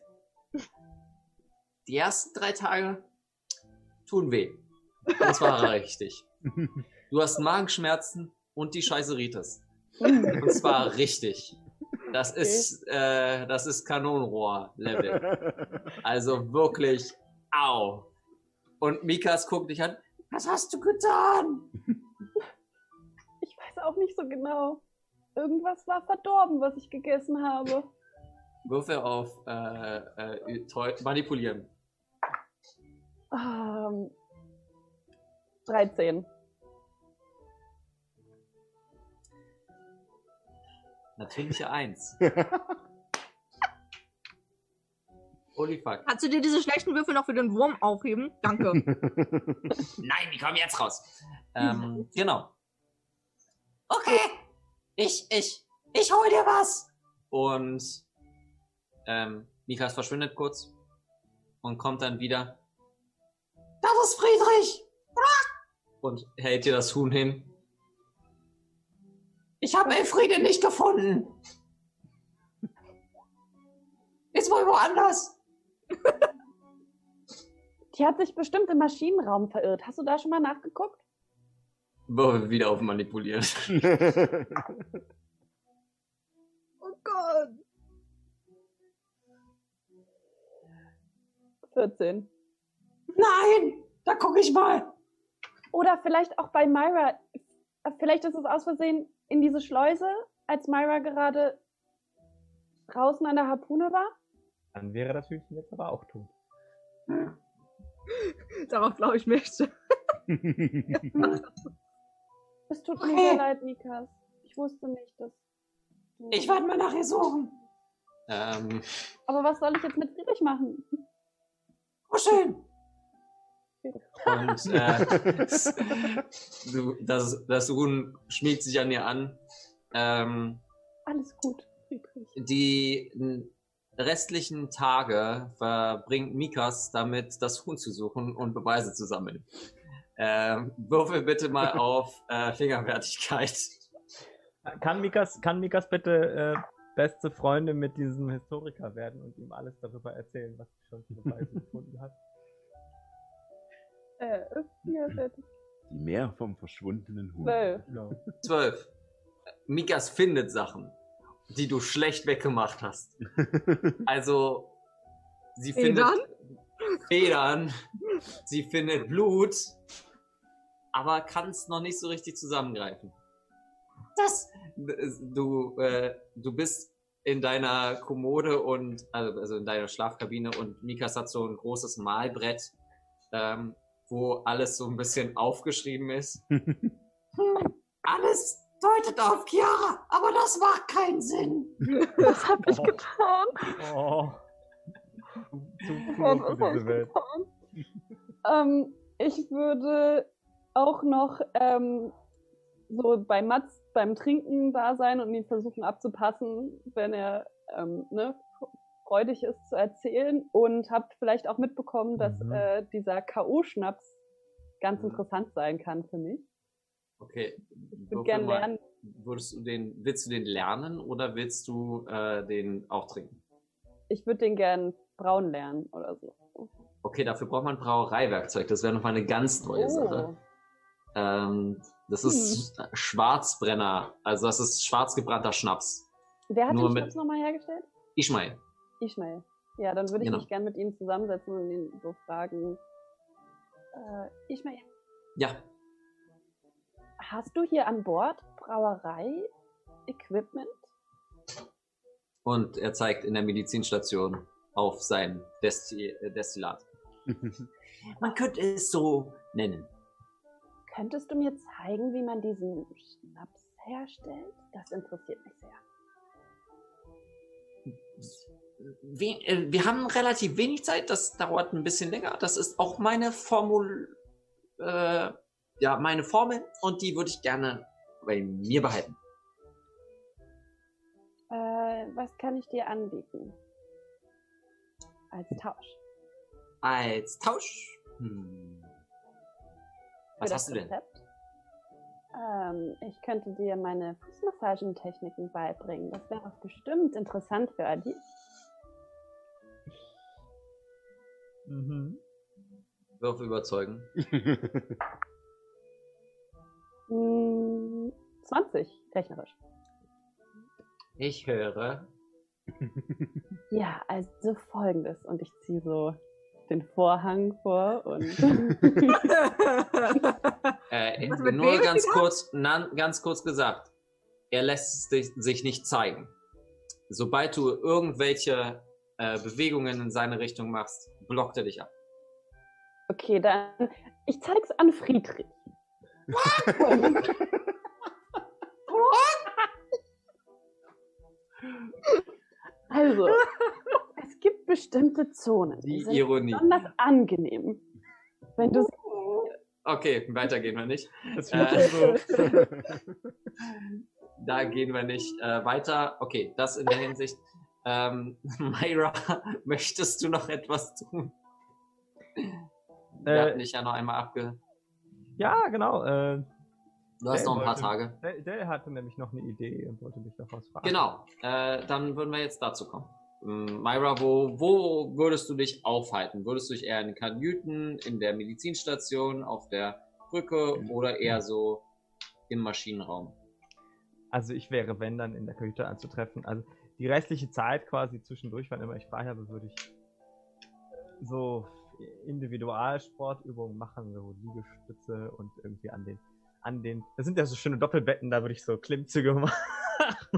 Die 1.87 1.97
ersten 1.97 2.39
drei 2.39 2.51
Tage 2.53 3.03
tun 4.07 4.31
weh. 4.31 4.51
Das 5.19 5.41
war 5.41 5.61
richtig. 5.69 6.23
Du 7.09 7.21
hast 7.21 7.39
Magenschmerzen 7.39 8.31
und 8.57 8.73
die 8.73 8.81
Scheißeritis. 8.81 9.61
Und 9.99 10.51
zwar 10.51 10.95
richtig. 10.95 11.55
Das 12.13 12.31
Okay. 12.31 12.41
ist, 12.41 12.83
äh, 12.87 13.47
das 13.47 13.65
ist 13.65 13.85
Kanonenrohr-Level. 13.85 15.91
Also 16.03 16.53
wirklich, 16.53 17.13
au. 17.51 18.03
Und 18.79 19.03
Mikas 19.03 19.47
guckt 19.47 19.71
dich 19.71 19.81
an. 19.81 19.97
Was 20.31 20.47
hast 20.47 20.71
du 20.73 20.79
getan? 20.79 21.61
Ich 23.41 23.57
weiß 23.57 23.83
auch 23.83 23.95
nicht 23.97 24.15
so 24.15 24.27
genau. 24.27 24.81
Irgendwas 25.35 25.85
war 25.87 26.03
verdorben, 26.05 26.61
was 26.61 26.77
ich 26.77 26.89
gegessen 26.89 27.43
habe. 27.43 27.83
Würfe 28.65 29.03
auf 29.03 29.35
äh, 29.47 29.97
äh, 29.97 31.03
manipulieren. 31.03 31.67
Ähm, 33.31 34.11
13. 35.65 36.25
Natürliche 41.17 41.69
Eins. 41.69 42.15
Holy 45.55 45.81
fuck. 45.81 46.05
Kannst 46.05 46.23
du 46.23 46.29
dir 46.29 46.39
diese 46.39 46.61
schlechten 46.61 46.93
Würfel 46.93 47.15
noch 47.15 47.25
für 47.25 47.33
den 47.33 47.51
Wurm 47.51 47.75
aufheben? 47.81 48.31
Danke. 48.43 48.71
Nein, 49.97 50.29
die 50.31 50.37
kommen 50.37 50.55
jetzt 50.55 50.79
raus. 50.79 51.01
Ähm, 51.55 52.07
genau. 52.13 52.51
Okay. 53.89 54.19
Ich, 54.95 55.25
ich, 55.31 55.65
ich 55.93 56.11
hol 56.13 56.29
dir 56.29 56.45
was. 56.45 56.91
Und 57.29 57.83
ähm, 59.07 59.47
Mikas 59.65 59.93
verschwindet 59.93 60.35
kurz 60.35 60.71
und 61.61 61.79
kommt 61.79 62.03
dann 62.03 62.19
wieder 62.19 62.59
Das 63.81 63.91
ist 64.03 64.19
Friedrich. 64.19 64.83
und 66.01 66.25
hält 66.37 66.65
dir 66.65 66.73
das 66.73 66.93
Huhn 66.95 67.11
hin. 67.11 67.43
Ich 69.59 69.75
habe 69.75 69.95
Elfriede 69.95 70.41
nicht 70.41 70.61
gefunden. 70.61 71.27
Ist 74.33 74.51
wohl 74.51 74.65
woanders. 74.67 75.35
Die 77.97 78.05
hat 78.05 78.17
sich 78.19 78.35
bestimmt 78.35 78.69
im 78.69 78.77
Maschinenraum 78.77 79.49
verirrt. 79.49 79.87
Hast 79.87 79.97
du 79.97 80.03
da 80.03 80.19
schon 80.19 80.29
mal 80.29 80.39
nachgeguckt? 80.39 81.01
Wieder 82.07 82.69
auf 82.69 82.81
manipulieren. 82.81 83.43
oh 86.79 86.93
Gott. 87.03 87.49
14. 91.73 92.29
Nein, 93.07 93.83
da 94.03 94.13
guck 94.15 94.37
ich 94.37 94.53
mal. 94.53 94.93
Oder 95.71 95.99
vielleicht 96.01 96.37
auch 96.37 96.49
bei 96.49 96.67
Myra. 96.67 97.19
Vielleicht 97.99 98.25
ist 98.25 98.35
es 98.35 98.45
aus 98.45 98.63
Versehen 98.63 99.07
in 99.29 99.41
diese 99.41 99.61
Schleuse, 99.61 100.09
als 100.47 100.67
Myra 100.67 100.99
gerade 100.99 101.59
draußen 102.87 103.25
an 103.25 103.35
der 103.35 103.47
Harpune 103.47 103.91
war. 103.91 104.07
Dann 104.73 104.93
wäre 104.93 105.13
das 105.13 105.29
Hühnchen 105.29 105.57
jetzt 105.57 105.73
aber 105.73 105.91
auch 105.91 106.05
tot. 106.05 106.27
Darauf 108.69 108.95
glaube 108.95 109.17
ich 109.17 109.27
nicht. 109.27 109.51
Es 112.69 112.83
tut 112.83 113.01
mir 113.01 113.15
sehr 113.17 113.35
leid, 113.37 113.63
Mikas. 113.63 114.09
Ich 114.43 114.57
wusste 114.57 114.89
nicht, 114.89 115.17
dass. 115.21 115.31
Ich 116.31 116.47
werde 116.49 116.67
mal 116.67 116.75
nachher 116.77 117.03
suchen. 117.03 117.49
ähm, 118.27 118.81
Aber 119.25 119.41
was 119.43 119.59
soll 119.59 119.71
ich 119.77 119.83
jetzt 119.83 119.95
mit 119.97 120.11
Friedrich 120.11 120.41
machen? 120.41 120.83
Oh, 122.09 122.17
schön. 122.17 122.61
Und 124.25 124.73
äh, 124.73 125.05
das, 127.01 127.45
das 127.47 127.69
Huhn 127.69 128.17
schmiegt 128.27 128.63
sich 128.63 128.79
an 128.79 128.89
dir 128.89 129.05
an. 129.05 129.37
Ähm, 129.93 130.59
Alles 131.05 131.35
gut, 131.37 131.67
Friedrich. 131.87 132.27
die 132.35 133.49
restlichen 133.97 134.69
Tage 134.69 135.51
verbringt 135.57 136.35
Mikas 136.35 136.91
damit, 136.91 137.41
das 137.41 137.65
Huhn 137.65 137.77
zu 137.77 137.91
suchen 137.91 138.35
und 138.35 138.53
Beweise 138.53 138.93
zu 138.93 139.05
sammeln. 139.05 139.43
Ähm, 140.17 140.71
würfel 140.77 141.21
bitte 141.21 141.49
mal 141.49 141.71
auf 141.77 142.23
äh, 142.29 142.51
Fingerwertigkeit. 142.53 143.55
Kann 144.81 145.01
Mikas, 145.01 145.39
kann 145.41 145.59
Mikas 145.59 145.87
bitte 145.89 146.55
äh, 146.55 146.55
beste 146.95 147.31
Freunde 147.31 147.73
mit 147.73 147.95
diesem 147.95 148.29
Historiker 148.29 148.95
werden 148.95 149.21
und 149.21 149.37
ihm 149.37 149.51
alles 149.51 149.79
darüber 149.79 150.13
erzählen, 150.13 150.57
was 150.57 150.67
sie 150.67 150.87
schon 150.89 151.03
für 151.05 151.13
Beweise 151.13 151.45
gefunden 151.53 152.01
hat? 152.01 152.11
Äh, 154.19 154.39
fertig. 155.13 155.45
Die 155.89 155.95
Meer 155.95 156.33
vom 156.37 156.55
verschwundenen 156.57 157.33
Huhn. 157.35 157.45
Zwölf. 157.45 157.81
Zwölf. 158.41 158.87
Mikas 159.67 160.09
findet 160.09 160.51
Sachen, 160.51 160.91
die 161.49 161.67
du 161.67 161.79
schlecht 161.79 162.25
weggemacht 162.25 162.81
hast. 162.81 163.17
Also, 164.05 164.69
sie 165.55 165.73
Federn? 165.73 166.15
findet 166.15 167.07
Federn, 167.07 167.73
sie 168.45 168.63
findet 168.63 169.09
Blut, 169.09 169.55
aber 170.91 171.21
kann 171.21 171.49
es 171.49 171.67
noch 171.67 171.81
nicht 171.81 171.99
so 171.99 172.07
richtig 172.07 172.37
zusammengreifen. 172.37 173.11
Das, 174.15 174.49
du, 174.75 175.77
äh, 175.79 176.15
du 176.35 176.51
bist 176.53 176.91
in 177.23 177.41
deiner 177.41 177.95
Kommode 177.95 178.61
und, 178.61 179.05
also 179.11 179.39
also 179.39 179.57
in 179.57 179.65
deiner 179.65 179.87
Schlafkabine 179.87 180.51
und 180.57 180.81
Mikas 180.83 181.15
hat 181.15 181.29
so 181.29 181.45
ein 181.45 181.57
großes 181.57 181.97
Malbrett, 181.97 182.71
ähm, 183.31 183.75
wo 184.09 184.41
alles 184.45 184.77
so 184.77 184.87
ein 184.87 184.97
bisschen 184.97 185.35
aufgeschrieben 185.35 186.09
ist. 186.09 186.43
Alles 188.03 188.57
deutet 188.81 189.19
auf 189.19 189.45
Chiara, 189.45 189.99
aber 190.09 190.31
das 190.31 190.57
macht 190.59 190.87
keinen 190.87 191.21
Sinn. 191.21 191.67
Was 192.17 192.47
hab 192.47 192.59
ich 192.69 192.81
getan? 192.81 193.45
Oh. 193.93 194.29
Zu 195.85 195.93
Was 196.17 196.37
für 196.37 196.49
hab 196.49 196.61
ich 196.61 196.73
diese 196.73 196.85
Welt. 196.87 197.09
getan? 197.13 197.45
ähm, 198.49 198.93
ich 199.17 199.51
würde 199.51 200.29
auch 200.73 201.03
noch 201.03 201.41
ähm, 201.55 202.13
so 202.89 203.23
bei 203.27 203.41
Mats 203.41 203.83
beim 203.93 204.15
Trinken 204.15 204.73
da 204.73 204.95
sein 204.95 205.19
und 205.19 205.33
ihn 205.33 205.45
versuchen 205.45 205.83
abzupassen, 205.83 206.79
wenn 206.93 207.13
er 207.13 207.45
ähm, 207.75 208.05
ne, 208.11 208.35
freudig 209.07 209.43
ist 209.43 209.57
zu 209.69 209.75
erzählen 209.75 210.43
und 210.51 210.89
habe 210.91 211.07
vielleicht 211.19 211.47
auch 211.47 211.57
mitbekommen, 211.57 212.17
dass 212.17 212.37
Mhm. 212.39 212.51
äh, 212.51 212.85
dieser 212.91 213.21
K.O.-Schnaps 213.21 214.15
ganz 214.81 215.01
Mhm. 215.01 215.09
interessant 215.09 215.53
sein 215.53 215.79
kann 215.79 216.03
für 216.05 216.17
mich. 216.17 216.39
Okay. 217.19 217.55
Ich 217.91 218.11
würde 218.11 218.23
gerne 218.23 218.45
lernen. 218.45 218.79
Würdest 219.01 219.53
du 219.55 219.61
den, 219.61 219.93
willst 220.03 220.25
du 220.25 220.29
den 220.29 220.43
lernen 220.45 220.99
oder 220.99 221.35
willst 221.35 221.67
du 221.67 222.05
äh, 222.07 222.45
den 222.45 222.85
auch 222.89 223.07
trinken? 223.07 223.41
Ich 224.09 224.25
würde 224.25 224.39
den 224.39 224.55
gern 224.55 224.93
braun 225.17 225.51
lernen 225.51 225.87
oder 225.91 226.15
so. 226.15 226.35
Okay, 227.03 227.23
dafür 227.23 227.47
braucht 227.47 227.63
man 227.63 227.77
Brauereiwerkzeug. 227.79 228.67
Das 228.67 228.83
wäre 228.83 228.93
nochmal 228.93 229.15
eine 229.15 229.25
ganz 229.25 229.65
neue 229.65 229.85
Oh. 229.85 229.89
Sache. 229.89 230.37
Ähm, 231.15 231.81
das 232.09 232.23
ist 232.23 232.79
Schwarzbrenner. 232.93 234.13
Also 234.23 234.47
das 234.47 234.59
ist 234.59 234.85
schwarz 234.85 235.15
gebrannter 235.15 235.51
Schnaps. 235.53 236.09
Wer 236.49 236.67
hat 236.67 236.73
Nur 236.75 236.89
den 236.89 236.97
Schnaps 236.97 237.15
nochmal 237.15 237.37
hergestellt? 237.37 237.83
Ismail. 238.15 238.57
Ismail. 238.99 239.43
Ja, 239.77 239.93
dann 239.93 240.09
würde 240.09 240.23
ich 240.23 240.29
Genau. 240.29 240.39
mich 240.39 240.47
gern 240.49 240.63
mit 240.63 240.75
ihm 240.75 240.95
zusammensetzen 240.97 241.53
und 241.53 241.69
ihn 241.69 241.99
so 242.01 242.13
fragen. 242.25 242.77
Äh, 243.93 244.29
Ismail, 244.53 244.79
Ja. 245.35 245.55
hast 247.19 247.55
du 247.55 247.61
hier 247.63 247.85
an 247.87 248.03
Bord 248.03 248.41
Brauerei-Equipment? 248.57 250.67
Und 252.43 252.77
er 252.77 252.93
zeigt 252.93 253.23
in 253.25 253.33
der 253.33 253.43
Medizinstation 253.43 254.47
auf 254.73 255.01
sein 255.03 255.41
Desti 255.61 256.09
äh, 256.09 256.31
Destillat. 256.31 256.83
Man 258.19 258.33
könnte 258.35 258.61
es 258.61 258.89
so 258.91 259.33
nennen. 259.53 259.85
Könntest 260.95 261.29
du 261.31 261.35
mir 261.35 261.53
zeigen, 261.55 262.13
wie 262.13 262.23
man 262.23 262.41
diesen 262.41 262.85
Schnaps 262.95 263.67
herstellt? 263.83 264.53
Das 264.73 264.91
interessiert 264.91 265.43
mich 265.45 265.53
sehr. 265.59 265.73
We 268.79 269.39
äh, 269.45 269.71
wir 269.71 269.85
haben 269.85 270.05
relativ 270.07 270.57
wenig 270.57 270.83
Zeit, 270.83 271.09
das 271.09 271.35
dauert 271.37 271.73
ein 271.73 271.83
bisschen 271.83 272.11
länger. 272.11 272.37
Das 272.39 272.57
ist 272.57 272.79
auch 272.79 272.99
meine 272.99 273.31
Formul, 273.31 274.15
äh, 274.79 275.31
ja, 275.79 275.97
meine 275.99 276.23
Formel 276.23 276.63
und 276.81 277.01
die 277.01 277.15
würde 277.15 277.29
ich 277.29 277.41
gerne 277.41 277.87
bei 278.25 278.41
mir 278.41 278.81
behalten. 278.81 279.15
Äh, 281.49 282.05
was 282.15 282.37
kann 282.37 282.57
ich 282.57 282.67
dir 282.67 282.87
anbieten? 282.87 283.53
Als 285.31 285.47
Tausch. 285.61 285.97
Als 286.81 287.39
Tausch. 287.39 287.99
Hm. 288.17 288.83
Was 290.39 290.53
hast 290.53 290.69
du 290.69 290.73
denn? 290.73 290.89
Ähm, 292.35 292.95
ich 293.01 293.19
könnte 293.21 293.51
dir 293.53 293.75
meine 293.75 294.15
Fußmassagentechniken 294.15 295.51
beibringen. 295.51 296.11
Das 296.11 296.29
wäre 296.29 296.41
doch 296.41 296.59
bestimmt 296.59 297.15
interessant 297.15 297.71
für 297.71 297.85
Adi. 297.85 298.15
Mhm. 301.67 302.17
Wirf 303.19 303.39
überzeugen. 303.41 304.01
Hm, 307.09 308.11
20, 308.43 309.01
technisch. 309.13 309.55
Ich 311.17 311.47
höre. 311.47 312.05
Ja, 313.71 314.01
also 314.07 314.55
folgendes. 314.71 315.23
Und 315.25 315.41
ich 315.41 315.51
ziehe 315.61 315.81
so 315.81 316.13
den 316.69 316.81
Vorhang 316.81 317.57
vor 317.63 318.05
und 318.05 318.23
Äh, 320.91 321.27
nur 321.27 321.79
ganz 321.79 322.07
kurz, 322.07 322.49
na, 322.53 322.87
ganz 322.95 323.21
kurz 323.21 323.43
gesagt. 323.43 323.91
Er 324.51 324.63
lässt 324.63 325.09
sich, 325.09 325.33
sich 325.35 325.63
nicht 325.65 325.85
zeigen. 325.85 326.29
Sobald 327.09 327.55
du 327.57 327.69
irgendwelche 327.69 328.81
äh, 329.17 329.37
Bewegungen 329.39 330.01
in 330.01 330.11
seine 330.11 330.39
Richtung 330.39 330.71
machst, 330.71 331.09
blockt 331.27 331.57
er 331.57 331.63
dich 331.63 331.81
ab. 331.81 331.89
okay, 333.09 333.39
dann 333.39 333.89
ich 334.25 334.39
zeig's 334.41 334.71
an 334.71 334.91
Friedrich. 334.91 335.45
Also, 342.89 343.27
es 344.23 344.39
gibt 344.39 344.65
bestimmte 344.65 345.29
Zonen, 345.31 345.79
die 345.81 345.87
Die 345.97 346.03
sind 346.03 346.13
Ironie. 346.13 346.53
besonders 346.53 346.83
angenehm. 346.97 347.81
Wenn 348.55 348.71
du 348.71 348.87
Okay, 349.83 350.27
weiter 350.33 350.59
gehen 350.59 350.75
wir 350.75 350.85
nicht. 350.85 351.09
Das 351.35 351.51
Äh, 351.51 351.87
so. 351.87 352.15
Da 354.45 354.63
gehen 354.65 354.93
wir 354.93 355.03
nicht 355.03 355.33
äh, 355.41 355.65
weiter. 355.65 356.17
Okay, 356.19 356.53
das 356.57 356.77
in 356.77 356.85
der 356.85 356.97
Hinsicht. 356.97 357.35
Ähm, 357.89 358.35
Myra, 358.59 359.13
möchtest 359.63 360.21
du 360.21 360.27
noch 360.29 360.49
etwas 360.49 360.93
tun? 360.95 361.31
Wir 362.35 363.33
Äh, 363.33 363.41
hatten 363.41 363.59
dich 363.59 363.71
ja 363.71 363.81
noch 363.81 363.93
einmal 363.93 364.15
abge... 364.15 364.59
ja, 365.37 365.67
genau. 365.69 366.03
Äh, 366.03 366.43
Du 367.19 367.29
hast 367.31 367.45
Dale 367.47 367.55
noch 367.55 367.61
ein 367.61 367.65
paar 367.65 367.81
wollte- 367.81 367.81
Tage. 367.81 368.17
Dale, 368.21 368.43
Dale 368.43 368.67
hatte 368.67 368.91
nämlich 368.91 369.17
noch 369.17 369.31
eine 369.31 369.41
Idee 369.41 369.87
und 369.87 369.99
wollte 370.03 370.19
mich 370.19 370.37
noch 370.37 370.51
was 370.51 370.67
fragen. 370.67 370.85
Genau, 370.87 371.25
äh, 371.41 371.83
dann 371.87 372.15
würden 372.15 372.29
wir 372.31 372.39
jetzt 372.41 372.61
dazu 372.61 372.87
kommen. 372.87 373.05
Ähm, 373.43 373.81
Myra, 373.81 374.19
wo, 374.19 374.59
wo 374.59 375.17
würdest 375.17 375.49
du 375.49 375.55
dich 375.55 375.83
aufhalten? 375.83 376.45
Würdest 376.45 376.69
du 376.69 376.75
dich 376.75 376.83
eher 376.83 377.01
in 377.01 377.15
Kanüten, 377.15 377.97
in 378.05 378.19
der 378.19 378.35
Medizinstation, 378.35 379.43
auf 379.43 379.67
der 379.69 379.99
Brücke 380.29 380.79
oder 380.91 381.19
eher 381.19 381.41
so 381.41 381.81
im 382.49 382.59
Maschinenraum? 382.59 383.33
Also 384.29 384.53
ich 384.53 384.69
wäre, 384.69 384.99
wenn 384.99 385.17
dann 385.17 385.33
in 385.35 385.47
der 385.47 385.55
Kajüte 385.55 385.87
anzutreffen. 385.87 386.45
Also 386.45 386.61
die 386.99 387.07
restliche 387.07 387.49
Zeit 387.49 387.85
quasi 387.87 388.21
zwischendurch, 388.21 388.69
wann 388.71 388.81
immer 388.81 388.95
ich 388.95 389.05
frei 389.07 389.25
habe, 389.25 389.47
würde 389.49 389.67
ich 389.67 389.75
so 391.21 391.67
Individualsportübungen 392.25 393.77
machen, 393.77 394.13
so 394.13 394.35
Liegestütze 394.41 395.31
und 395.31 395.51
irgendwie 395.63 395.89
an 395.89 396.05
den, 396.05 396.19
an 396.61 396.83
den, 396.83 397.03
das 397.17 397.25
sind 397.25 397.37
ja 397.37 397.45
so 397.45 397.55
schöne 397.55 397.77
Doppelbetten, 397.77 398.29
da 398.29 398.41
würde 398.41 398.53
ich 398.53 398.63
so 398.63 398.77
Klimmzüge 398.77 399.33
machen 399.35 399.53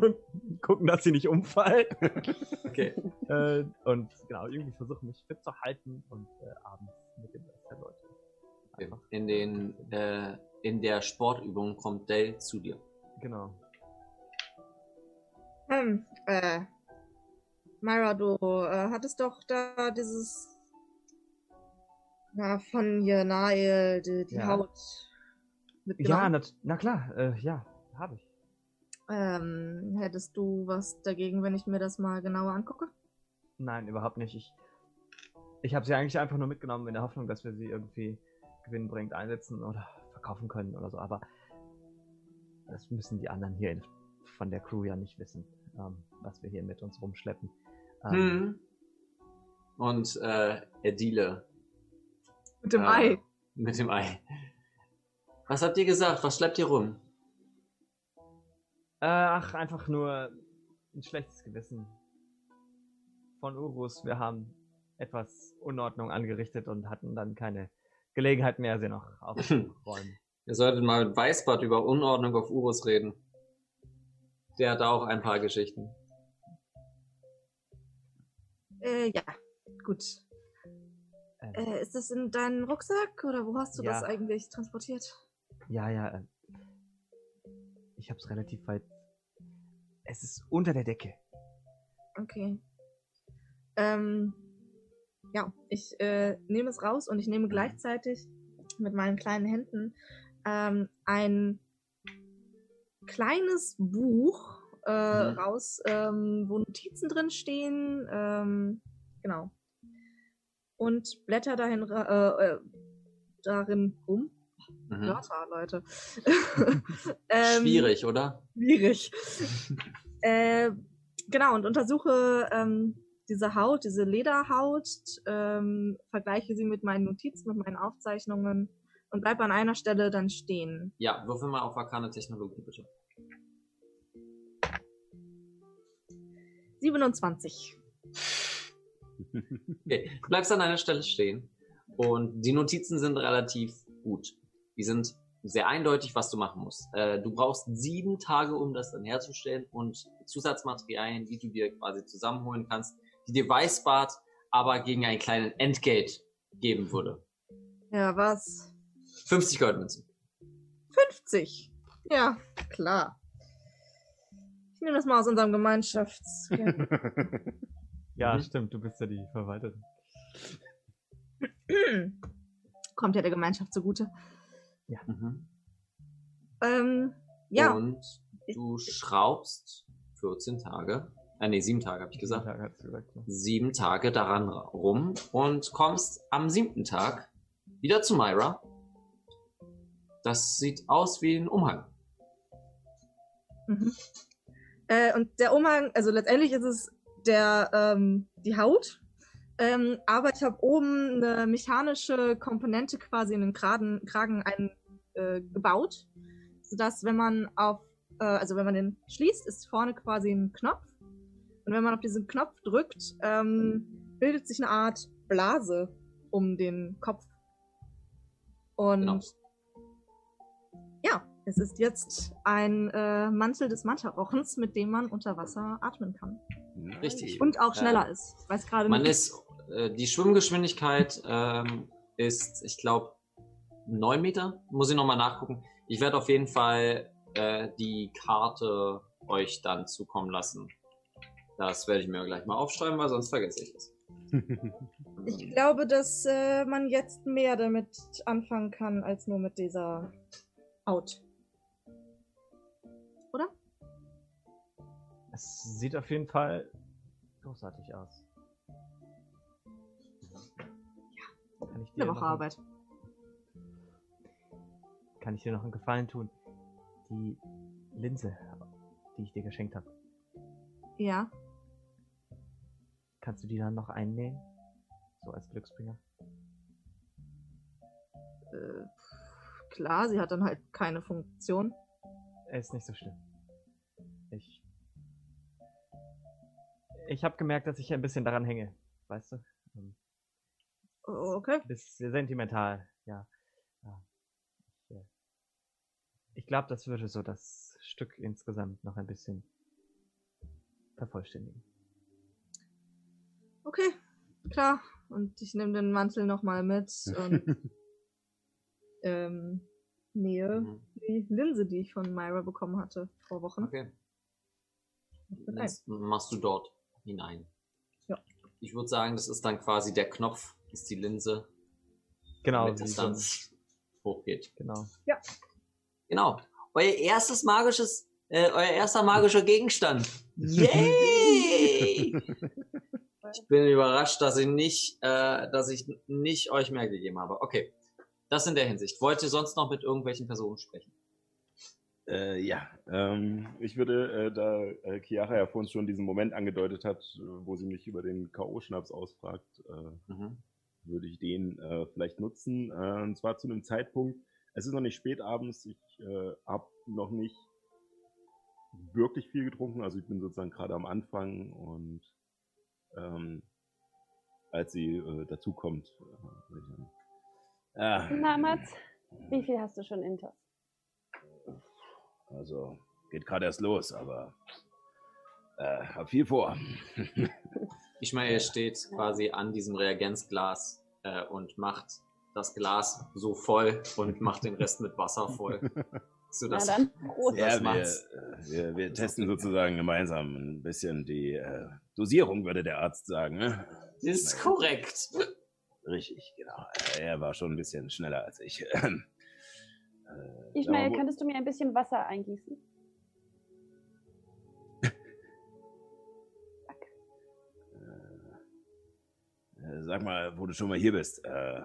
und 0.02 0.16
gucken, 0.62 0.88
dass 0.88 1.04
sie 1.04 1.12
nicht 1.12 1.28
umfallen. 1.28 1.86
Okay. 2.66 2.94
äh, 3.28 3.66
und 3.84 4.10
genau, 4.28 4.46
irgendwie 4.48 4.72
versuchen 4.74 5.08
mich 5.08 5.22
fit 5.28 5.44
zu 5.44 5.52
halten 5.62 6.04
und 6.10 6.28
äh, 6.42 6.54
abends 6.64 6.94
mit 7.22 7.34
dem 7.34 7.44
Rest 7.44 7.66
der 7.72 7.78
Leute. 7.80 7.98
einfach- 8.78 9.00
In, 9.10 9.28
den, 9.28 9.92
äh, 9.92 10.38
in 10.62 10.82
der 10.82 11.02
Sportübung 11.02 11.76
kommt 11.76 12.10
Dell 12.10 12.38
zu 12.38 12.60
dir. 12.60 12.80
Genau. 13.22 13.54
Hm, 15.70 16.06
äh, 16.26 16.62
Myra, 17.82 18.14
du 18.14 18.36
äh, 18.42 18.90
hattest 18.90 19.20
doch 19.20 19.42
da 19.48 19.92
dieses, 19.92 20.58
na, 22.34 22.60
von 22.60 23.02
hier 23.02 23.24
nahe, 23.24 24.02
die, 24.02 24.26
die 24.26 24.36
Ja. 24.36 24.48
Haut 24.48 24.70
Ja, 25.86 25.86
mitgenommen. 25.86 26.32
na, 26.32 26.42
na 26.64 26.78
klar, 26.78 27.18
äh, 27.18 27.38
ja, 27.40 27.66
habe 27.98 28.16
ich. 28.16 28.28
ähm, 29.10 29.98
hättest 30.00 30.36
du 30.38 30.66
was 30.68 31.02
dagegen, 31.04 31.42
wenn 31.44 31.56
ich 31.56 31.66
mir 31.68 31.80
das 31.80 31.98
mal 32.00 32.22
genauer 32.22 32.54
angucke? 32.54 32.88
Nein, 33.58 33.88
überhaupt 33.88 34.18
nicht. 34.18 34.36
Ich, 34.36 34.54
ich 35.64 35.76
habe 35.76 35.86
sie 35.86 35.94
eigentlich 35.96 36.18
einfach 36.20 36.38
nur 36.38 36.48
mitgenommen 36.48 36.88
in 36.88 36.94
der 36.94 37.04
Hoffnung, 37.04 37.28
dass 37.28 37.44
wir 37.44 37.54
sie 37.54 37.66
irgendwie 37.66 38.18
gewinnbringend 38.66 39.14
einsetzen 39.14 39.64
oder 39.64 39.88
verkaufen 40.14 40.48
können 40.48 40.76
oder 40.76 40.90
so. 40.90 41.00
Aber 41.00 41.22
das 42.68 42.90
müssen 42.92 43.20
die 43.20 43.30
anderen 43.30 43.56
hier 43.56 43.82
von 44.38 44.52
der 44.52 44.60
Crew 44.60 44.84
ja 44.86 44.96
nicht 44.96 45.18
wissen, 45.20 45.44
ähm, 45.80 45.98
was 46.22 46.42
wir 46.44 46.50
hier 46.50 46.64
mit 46.64 46.82
uns 46.84 47.02
rumschleppen. 47.02 47.50
Ähm, 48.06 48.12
Hm. 48.12 48.60
Und 49.78 50.18
äh, 50.22 50.62
Edile 50.84 51.46
Mit 52.62 52.74
dem 52.74 52.82
äh, 52.84 52.86
Ei. 52.88 53.20
mit 53.56 53.78
dem 53.80 53.90
Ei 53.90 54.22
Was 55.48 55.62
habt 55.62 55.78
ihr 55.78 55.86
gesagt? 55.86 56.24
Was 56.24 56.38
schleppt 56.38 56.60
ihr 56.60 56.66
rum? 56.66 56.96
Äh, 59.02 59.06
ach, 59.08 59.54
einfach 59.54 59.88
nur 59.88 60.30
ein 60.94 61.02
schlechtes 61.04 61.44
Gewissen. 61.44 61.88
Von 63.40 63.56
Urus. 63.58 64.04
Wir 64.04 64.20
haben 64.20 64.54
etwas 64.98 65.56
Unordnung 65.62 66.12
angerichtet 66.12 66.68
und 66.68 66.90
hatten 66.90 67.16
dann 67.16 67.36
keine 67.36 67.70
Gelegenheit 68.16 68.60
mehr, 68.60 68.80
sie 68.80 68.90
noch 68.90 69.06
aufzuräumen. 69.22 70.18
Ihr 70.46 70.56
solltet 70.56 70.84
mal 70.84 71.06
mit 71.06 71.16
Weißbart 71.16 71.62
über 71.64 71.86
Unordnung 71.86 72.36
auf 72.36 72.50
Urus 72.50 72.86
reden. 72.86 73.14
Der 74.60 74.72
hat 74.72 74.82
auch 74.82 75.04
ein 75.04 75.22
paar 75.22 75.40
Geschichten. 75.40 75.90
Äh, 78.82 79.12
ja, 79.14 79.24
gut. 79.86 80.04
Ähm, 81.42 81.54
Äh, 81.54 81.82
ist 81.82 81.96
das 81.96 82.12
in 82.12 82.30
deinem 82.32 82.66
Rucksack 82.66 83.24
oder 83.24 83.46
wo 83.46 83.58
hast 83.58 83.78
du 83.80 83.84
das 83.84 84.02
Ja. 84.02 84.08
eigentlich 84.08 84.50
transportiert? 84.50 85.04
ja, 85.70 85.90
ja. 85.90 86.08
äh, 86.10 86.24
Ich 87.98 88.10
hab's 88.12 88.30
relativ 88.30 88.66
weit. 88.68 88.84
Es 90.04 90.24
ist 90.24 90.44
unter 90.50 90.74
der 90.74 90.84
Decke. 90.84 91.14
Okay. 92.18 92.60
Ähm, 93.76 94.34
ja, 95.34 95.54
ich 95.70 95.98
äh, 96.00 96.38
nehme 96.48 96.70
es 96.70 96.82
raus 96.82 97.08
und 97.08 97.20
ich 97.20 97.28
nehme 97.28 97.48
gleichzeitig 97.48 98.28
mit 98.78 98.94
meinen 98.94 99.18
kleinen 99.18 99.46
Händen 99.46 99.96
ähm, 100.46 100.90
ein 101.06 101.60
kleines 103.10 103.76
Buch 103.78 104.60
äh, 104.86 105.32
Mhm. 105.32 105.38
raus, 105.38 105.82
ähm, 105.86 106.46
wo 106.48 106.60
Notizen 106.60 107.10
drin 107.10 107.30
stehen. 107.30 108.08
Ähm, 108.12 108.82
genau. 109.24 109.52
Und 110.78 111.26
blätter 111.26 111.56
dahin 111.56 111.84
äh, 111.90 112.30
äh, 112.54 112.60
darin 113.44 113.98
rum. 114.08 114.32
Mhm. 114.90 115.02
Wörter, 115.08 115.48
Leute. 115.50 115.84
Ähm, 117.32 117.62
Schwierig, 117.62 118.06
oder? 118.06 118.42
Schwierig. 118.54 119.12
äh, 120.22 120.72
genau, 121.28 121.54
und 121.56 121.66
untersuche 121.66 122.48
ähm, 122.52 122.96
diese 123.30 123.54
Haut, 123.54 123.84
diese 123.84 124.04
Lederhaut, 124.04 124.88
ähm, 125.28 125.98
vergleiche 126.10 126.56
sie 126.56 126.66
mit 126.66 126.84
meinen 126.84 127.06
Notizen, 127.06 127.50
mit 127.56 127.64
meinen 127.64 127.78
Aufzeichnungen 127.78 128.70
und 129.12 129.22
bleibe 129.22 129.44
an 129.44 129.52
einer 129.52 129.76
Stelle 129.76 130.10
dann 130.10 130.30
stehen. 130.30 130.94
Ja, 130.98 131.24
würfel 131.28 131.50
mal 131.50 131.62
auf 131.62 131.78
arkane 131.78 132.10
Technologie, 132.10 132.62
bitte. 132.62 132.84
27. 136.80 137.78
Okay, 139.86 140.12
du 140.22 140.30
bleibst 140.30 140.52
an 140.52 140.62
einer 140.62 140.78
Stelle 140.78 141.04
stehen 141.04 141.50
und 141.98 142.42
die 142.42 142.54
Notizen 142.54 143.00
sind 143.00 143.18
relativ 143.18 143.74
gut. 144.04 144.34
Die 144.78 144.84
sind 144.84 145.14
sehr 145.44 145.68
eindeutig, 145.68 146.16
was 146.16 146.30
du 146.30 146.38
machen 146.38 146.62
musst. 146.62 146.88
Äh, 146.94 147.22
du 147.22 147.34
brauchst 147.34 147.66
sieben 147.68 148.20
Tage, 148.20 148.56
um 148.56 148.74
das 148.74 148.92
dann 148.92 149.04
herzustellen 149.04 149.66
und 149.72 150.10
Zusatzmaterialien, 150.26 151.26
die 151.26 151.38
du 151.38 151.50
dir 151.50 151.76
quasi 151.78 152.06
zusammenholen 152.06 152.68
kannst, 152.70 152.96
die 153.28 153.34
dir 153.34 153.48
Weißbart 153.48 154.14
aber 154.52 154.80
gegen 154.80 155.06
einen 155.06 155.20
kleinen 155.20 155.52
Entgelt 155.60 156.22
geben 156.54 156.92
würde. 156.92 157.24
Ja, 157.92 158.16
was? 158.16 158.72
50 159.26 159.60
Goldmünzen. 159.60 160.06
50. 160.92 161.72
Ja, 162.10 162.38
klar. 162.70 163.19
Ich 164.80 164.82
nehme 164.86 164.96
das 164.96 165.06
mal 165.06 165.20
aus 165.20 165.28
unserem 165.28 165.52
Gemeinschafts... 165.52 166.50
Ja, 168.16 168.36
Mhm. 168.36 168.42
stimmt, 168.42 168.74
du 168.74 168.80
bist 168.82 169.00
ja 169.00 169.06
die 169.08 169.26
Verwalterin. 169.32 169.82
Kommt 172.96 173.16
ja 173.16 173.22
der 173.22 173.32
Gemeinschaft 173.32 173.74
zugute. 173.74 174.08
Mhm. 175.08 175.48
Ähm, 176.62 177.14
ja, 177.50 177.72
Und 177.72 178.02
du 178.54 178.78
schraubst 178.78 179.86
14 180.20 180.58
Tage, 180.60 181.10
äh 181.40 181.48
nee, 181.48 181.62
sieben 181.62 181.80
Tage 181.80 182.04
habe 182.04 182.12
ich 182.12 182.20
gesagt, 182.20 182.46
Ja, 182.46 182.58
hat's 182.60 182.84
gesagt. 182.84 183.16
ne? 183.16 183.24
sieben 183.26 183.72
Tage 183.72 184.12
daran 184.12 184.50
rum 184.50 185.14
und 185.32 185.72
kommst 185.72 186.20
am 186.30 186.50
siebten 186.50 186.84
Tag 186.84 187.30
wieder 187.80 188.02
zu 188.02 188.18
Myra. 188.18 188.62
Das 190.26 190.58
sieht 190.58 190.84
aus 190.90 191.22
wie 191.22 191.38
ein 191.38 191.48
Umhang. 191.48 191.86
Mhm. 193.68 193.94
Äh, 194.90 195.16
und 195.16 195.40
der 195.40 195.54
Umhang, 195.54 195.92
also 195.94 196.10
letztendlich 196.10 196.52
ist 196.52 196.64
es 196.64 196.92
der, 197.26 197.70
ähm, 197.74 198.28
die 198.38 198.58
Haut, 198.58 199.00
ähm, 199.60 199.98
aber 200.08 200.34
ich 200.34 200.42
habe 200.42 200.58
oben 200.62 201.24
eine 201.24 201.46
mechanische 201.46 202.36
Komponente 202.36 202.98
quasi 202.98 203.36
in 203.36 203.42
den 203.42 203.54
Kragen, 203.54 204.04
Kragen 204.06 204.42
ein, 204.44 204.72
äh, 205.14 205.42
gebaut, 205.42 206.08
sodass 206.62 207.04
wenn 207.04 207.18
man 207.18 207.50
auf, 207.56 207.80
äh, 208.20 208.26
also 208.26 208.56
wenn 208.56 208.66
man 208.66 208.74
den 208.74 208.98
schließt, 209.08 209.48
ist 209.48 209.70
vorne 209.70 209.94
quasi 209.94 210.32
ein 210.32 210.54
Knopf 210.54 210.86
und 211.66 211.74
wenn 211.74 211.84
man 211.84 211.94
auf 211.94 212.00
diesen 212.00 212.26
Knopf 212.26 212.60
drückt, 212.62 213.16
ähm, 213.22 213.86
bildet 214.20 214.48
sich 214.48 214.60
eine 214.60 214.72
Art 214.72 215.08
Blase 215.28 215.94
um 216.32 216.58
den 216.58 216.98
Kopf. 217.00 217.24
Und 218.76 219.02
Genau. 219.02 219.20
ja, 221.04 221.29
es 221.50 221.58
ist 221.58 221.80
jetzt 221.80 222.32
ein 222.44 222.90
äh, 222.92 223.30
Mantel 223.32 223.68
des 223.70 223.84
Mantarochens, 223.84 224.58
mit 224.58 224.76
dem 224.76 224.92
man 224.92 225.08
unter 225.08 225.36
Wasser 225.36 225.78
atmen 225.82 226.14
kann. 226.14 226.40
Richtig. 227.02 227.42
Und 227.42 227.60
auch 227.60 227.74
schneller 227.76 228.08
Äh, 228.08 228.12
ist. 228.12 228.36
Ich 228.44 228.50
weiß 228.50 228.68
gerade 228.68 228.88
Man 228.88 229.02
nicht. 229.02 229.12
ist, 229.12 229.34
äh, 229.72 229.90
die 229.90 230.08
Schwimmgeschwindigkeit 230.08 231.22
ähm, 231.26 231.90
ist, 232.18 232.64
ich 232.64 232.78
glaube, 232.78 233.12
9 233.88 234.22
Meter. 234.22 234.62
Muss 234.72 234.90
ich 234.92 234.96
nochmal 234.96 235.18
nachgucken. 235.18 235.64
Ich 235.88 236.00
werde 236.00 236.18
auf 236.18 236.30
jeden 236.30 236.48
Fall 236.48 237.10
äh, 237.34 237.70
die 237.80 238.12
Karte 238.26 239.02
euch 239.28 239.62
dann 239.64 239.88
zukommen 239.88 240.30
lassen. 240.30 240.68
Das 241.58 241.88
werde 241.88 242.02
ich 242.04 242.08
mir 242.08 242.24
gleich 242.26 242.46
mal 242.46 242.56
aufschreiben, 242.56 242.98
weil 243.00 243.10
sonst 243.10 243.30
vergesse 243.30 243.64
ich 243.64 243.74
es. 243.76 243.94
Ich 245.26 245.52
glaube, 245.52 245.86
dass 245.86 246.26
äh, 246.26 246.64
man 246.66 246.88
jetzt 246.88 247.26
mehr 247.26 247.58
damit 247.58 247.90
anfangen 248.26 248.72
kann, 248.72 249.04
als 249.04 249.28
nur 249.28 249.38
mit 249.38 249.58
dieser 249.58 250.12
Haut. 250.88 251.22
Es 255.40 255.80
sieht 255.80 255.96
auf 255.96 256.10
jeden 256.12 256.28
Fall 256.28 256.70
großartig 257.44 257.96
aus. 257.96 258.26
Kann 261.60 261.82
ich 261.82 261.94
dir 261.94 262.02
Eine 262.04 262.12
noch 262.12 262.18
Woche 262.18 262.26
einen- 262.26 262.34
Arbeit. 262.34 262.60
Kann 265.22 265.36
ich 265.36 265.44
dir 265.44 265.54
noch 265.54 265.62
einen 265.64 265.72
Gefallen 265.72 266.10
tun? 266.10 266.30
Die 267.10 267.38
Linse, 267.96 268.38
die 269.18 269.24
ich 269.24 269.32
dir 269.32 269.42
geschenkt 269.44 269.78
habe, 269.78 269.90
Ja. 270.98 271.32
kannst 273.22 273.42
du 273.42 273.48
die 273.48 273.58
dann 273.60 273.76
noch 273.76 273.88
einnähen? 273.90 274.38
So 275.24 275.32
als 275.32 275.50
Glücksbringer? 275.50 275.98
Äh, 278.52 278.86
klar, 279.70 280.10
sie 280.10 280.20
hat 280.20 280.32
dann 280.32 280.44
halt 280.44 280.60
keine 280.74 281.02
Funktion. 281.02 281.74
Ist 282.52 282.74
nicht 282.74 282.86
so 282.86 282.94
schlimm. 282.94 283.16
Ich 287.12 287.24
habe 287.24 287.38
gemerkt, 287.38 287.66
dass 287.66 287.80
ich 287.80 287.92
ein 287.92 288.04
bisschen 288.04 288.24
daran 288.24 288.46
hänge. 288.46 288.72
Weißt 289.08 289.32
du? 289.32 289.44
Ähm, 289.76 289.96
Oh, 291.08 291.34
Okay. 291.38 291.60
Bisschen 291.66 292.12
sentimental, 292.12 292.88
ja. 293.06 293.26
Ich, 294.76 294.92
äh, 296.36 296.42
glaube, 296.44 296.68
das 296.68 296.86
würde 296.86 297.08
so 297.08 297.24
das 297.24 297.76
Stück 297.82 298.16
insgesamt 298.20 298.84
noch 298.84 298.96
ein 298.96 299.08
bisschen 299.08 299.44
vervollständigen. 300.98 301.64
Okay, 303.64 303.90
klar. 304.52 304.80
Und 305.10 305.42
ich 305.42 305.56
nehme 305.56 305.74
den 305.74 305.92
Mantel 305.92 306.28
nochmal 306.28 306.62
mit 306.62 306.94
und 307.18 307.44
ähm, 309.02 309.68
nähe 310.14 310.62
Mhm. 310.62 310.86
die 310.94 311.26
Linse, 311.30 311.66
die 311.66 311.80
ich 311.80 311.94
von 311.94 312.14
Myra 312.14 312.44
bekommen 312.44 312.78
hatte 312.78 313.10
vor 313.24 313.42
Wochen. 313.42 313.64
Okay. 313.64 313.92
Das 315.48 315.84
machst 315.88 316.32
du 316.32 316.38
dort 316.38 316.72
hinein. 317.10 317.48
Ja. 318.08 318.18
Ich 318.60 318.74
würde 318.74 318.88
sagen, 318.88 319.16
das 319.16 319.28
ist 319.28 319.44
dann 319.44 319.60
quasi 319.60 319.94
der 319.94 320.10
Knopf, 320.10 320.56
ist 320.72 320.90
die 320.90 320.96
Linse, 320.96 321.48
Genau, 322.44 322.66
damit 322.66 322.80
wie 322.80 322.84
es 322.86 322.96
so, 322.96 323.02
dann 323.02 323.18
hochgeht. 324.04 324.52
genau. 324.56 324.86
Genau. 326.08 326.40
Euer 326.74 326.94
erstes 326.94 327.44
magisches, 327.44 328.08
äh, 328.30 328.50
euer 328.52 328.72
erster 328.72 329.04
magischer 329.04 329.42
Gegenstand. 329.42 330.10
Yay! 330.38 332.16
ich 333.34 333.48
bin 333.48 333.68
überrascht, 333.68 334.22
dass 334.22 334.38
ich 334.38 334.48
nicht, 334.48 334.98
äh, 335.02 335.50
dass 335.52 335.70
ich 335.70 335.86
nicht 336.08 336.52
euch 336.52 336.72
mehr 336.72 336.88
gegeben 336.88 337.20
habe. 337.20 337.42
Okay. 337.42 337.74
Das 338.30 338.46
in 338.46 338.56
der 338.56 338.66
Hinsicht. 338.66 339.02
Wollt 339.02 339.24
ihr 339.24 339.30
sonst 339.30 339.58
noch 339.58 339.70
mit 339.72 339.84
irgendwelchen 339.84 340.28
Personen 340.28 340.58
sprechen? 340.58 340.92
Äh, 342.10 342.40
ja, 342.40 342.68
ähm, 342.88 343.48
ich 343.60 343.78
würde, 343.78 344.26
äh, 344.28 344.32
da 344.32 344.64
äh, 344.64 345.00
Chiara 345.02 345.38
ja 345.38 345.46
vorhin 345.48 345.70
schon 345.70 345.86
diesen 345.86 346.06
Moment 346.06 346.34
angedeutet 346.34 346.84
hat, 346.84 347.04
äh, 347.18 347.22
wo 347.46 347.56
sie 347.56 347.68
mich 347.68 347.86
über 347.88 348.02
den 348.02 348.32
K.O.-Schnaps 348.32 348.92
ausfragt, 348.92 349.64
äh, 349.70 350.12
Mhm. 350.12 350.38
würde 350.84 351.08
ich 351.08 351.20
den 351.20 351.60
äh, 351.60 351.86
vielleicht 351.94 352.20
nutzen. 352.20 352.72
Äh, 352.72 353.02
und 353.04 353.16
zwar 353.16 353.38
zu 353.38 353.48
einem 353.48 353.64
Zeitpunkt, 353.64 354.18
es 354.56 354.66
ist 354.66 354.74
noch 354.74 354.82
nicht 354.82 354.96
spät 354.96 355.22
abends. 355.22 355.66
Ich 355.66 355.78
äh, 356.00 356.32
habe 356.48 356.66
noch 356.88 357.12
nicht 357.12 357.36
wirklich 358.94 359.28
viel 359.30 359.44
getrunken. 359.46 359.84
Also 359.84 360.00
ich 360.00 360.08
bin 360.08 360.20
sozusagen 360.20 360.50
gerade 360.50 360.74
am 360.74 360.86
Anfang 360.88 361.52
und 361.52 362.02
ähm, 362.98 363.44
als 364.52 364.72
sie 364.72 364.98
äh, 364.98 365.26
dazukommt, 365.26 365.94
äh, 366.00 366.54
würde 366.54 366.60
ich 366.60 366.66
sagen, 366.66 366.90
Ah, 367.76 368.10
Na, 368.12 368.36
Mats, 368.38 368.74
wie 369.30 369.44
viel 369.44 369.60
hast 369.60 369.78
du 369.78 369.84
schon 369.84 370.04
intus? 370.04 370.34
Also 372.32 372.78
geht 373.12 373.26
gerade 373.26 373.46
erst 373.46 373.62
los, 373.62 373.92
aber 373.92 374.34
äh, 375.58 375.84
hab 375.96 376.10
viel 376.10 376.26
vor. 376.26 376.58
Ishmael 378.02 378.40
steht 378.40 378.88
quasi 378.96 379.32
an 379.32 379.52
diesem 379.52 379.76
Reagenzglas 379.76 380.82
äh, 381.04 381.24
und 381.26 381.58
macht 381.58 382.02
das 382.34 382.54
Glas 382.54 383.06
so 383.14 383.34
voll 383.34 383.82
und 383.98 384.22
macht 384.22 384.44
den 384.44 384.56
Rest 384.56 384.82
mit 384.82 384.98
Wasser 384.98 385.28
voll. 385.28 385.60
Sodass 386.32 386.68
Na 386.68 386.78
dann, 386.78 386.92
Prost. 387.08 387.38
ja, 387.38 387.60
wir, 387.60 387.82
äh, 387.82 388.52
wir, 388.52 388.78
wir 388.78 388.94
testen 388.94 389.28
sozusagen 389.28 389.78
gemeinsam 389.78 390.36
ein 390.36 390.62
bisschen 390.62 391.04
die 391.04 391.34
äh, 391.34 391.68
Dosierung, 391.96 392.46
würde 392.46 392.62
der 392.62 392.78
Arzt 392.78 393.08
sagen. 393.08 393.38
Ne? 393.38 393.66
Das 393.96 394.04
ist 394.04 394.40
korrekt. 394.40 395.10
Richtig, 395.88 396.34
genau. 396.38 396.68
Er 397.00 397.20
war 397.20 397.34
schon 397.34 397.54
ein 397.54 397.56
bisschen 397.56 397.90
schneller 397.90 398.26
als 398.26 398.40
ich. 398.40 398.64
Äh, 400.10 400.60
Ismael, 400.60 400.92
könntest 400.92 401.22
du 401.22 401.26
mir 401.26 401.36
ein 401.36 401.46
bisschen 401.46 401.74
Wasser 401.76 402.06
eingießen? 402.06 402.58
Äh, 409.62 409.84
Sag 409.84 410.04
mal, 410.04 410.38
wo 410.38 410.46
du 410.46 410.54
schon 410.54 410.70
mal 410.70 410.78
hier 410.78 410.92
bist. 410.94 411.24
Äh, 411.26 411.60
äh, 411.60 411.64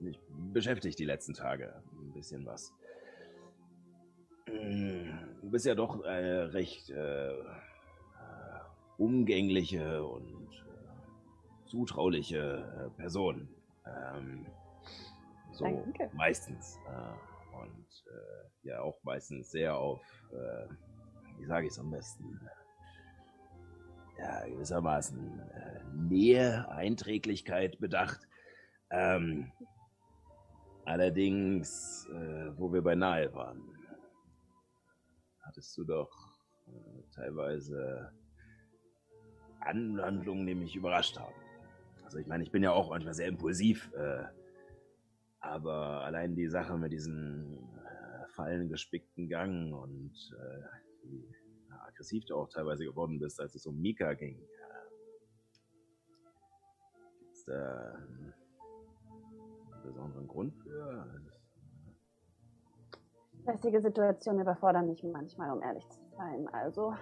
ich, 0.00 0.08
ich 0.08 0.20
beschäftigt 0.52 0.98
die 0.98 1.04
letzten 1.04 1.34
Tage 1.34 1.82
ein 1.92 2.12
bisschen 2.12 2.46
was. 2.46 2.72
Mm, 4.48 5.10
Du 5.42 5.50
bist 5.50 5.66
ja 5.66 5.74
doch 5.74 6.04
äh, 6.04 6.42
recht 6.42 6.90
äh, 6.90 7.32
äh, 7.32 7.42
umgängliche 8.98 10.04
und 10.04 10.52
äh, 10.52 11.66
zutrauliche 11.66 12.90
äh, 12.96 13.00
Person. 13.00 13.48
Ähm, 13.86 14.46
so 15.52 15.64
Danke. 15.64 16.10
meistens. 16.12 16.78
Äh, 16.86 17.56
und 17.56 18.04
äh, 18.06 18.68
ja 18.68 18.80
auch 18.80 19.02
meistens 19.02 19.50
sehr 19.50 19.76
auf, 19.76 20.02
äh, 20.32 20.68
wie 21.38 21.46
sage 21.46 21.66
ich 21.66 21.72
es 21.72 21.78
am 21.78 21.90
besten, 21.90 22.40
ja, 24.18 24.46
gewissermaßen 24.46 25.40
äh, 25.50 25.84
Nähe, 25.94 26.68
Einträglichkeit 26.70 27.78
bedacht. 27.80 28.20
Ähm, 28.90 29.52
allerdings, 30.84 32.06
äh, 32.12 32.58
wo 32.58 32.72
wir 32.72 32.82
beinahe 32.82 33.32
waren, 33.34 33.62
hattest 35.42 35.76
du 35.76 35.84
doch 35.84 36.10
teilweise 37.14 38.12
Anhandlungen, 39.60 40.46
die 40.46 40.54
mich 40.54 40.76
überrascht 40.76 41.18
haben. 41.18 41.34
Also 42.10 42.18
ich 42.18 42.26
meine, 42.26 42.42
ich 42.42 42.50
bin 42.50 42.64
ja 42.64 42.72
auch 42.72 42.90
manchmal 42.90 43.14
sehr 43.14 43.28
impulsiv, 43.28 43.92
äh, 43.94 44.24
aber 45.38 46.02
allein 46.02 46.34
die 46.34 46.48
Sache 46.48 46.76
mit 46.76 46.90
diesem 46.90 47.56
äh, 47.84 48.26
fallengespickten 48.34 49.28
Gang 49.28 49.72
und 49.72 50.12
äh, 50.36 51.06
wie 51.06 51.24
ja, 51.68 51.80
aggressiv 51.86 52.24
du 52.24 52.34
auch 52.34 52.48
teilweise 52.48 52.84
geworden 52.84 53.20
bist, 53.20 53.40
als 53.40 53.54
es 53.54 53.64
um 53.64 53.80
Mika 53.80 54.14
ging. 54.14 54.42
Ist 57.30 57.46
da 57.46 57.94
einen 57.94 58.34
besonderen 59.84 60.26
Grund 60.26 60.52
für? 60.56 61.06
Lästige 63.46 63.80
Situationen 63.80 64.42
überfordern 64.42 64.88
mich 64.88 65.04
manchmal, 65.04 65.52
um 65.52 65.62
ehrlich 65.62 65.88
zu 65.88 66.00
sein. 66.16 66.48
Also, 66.48 66.92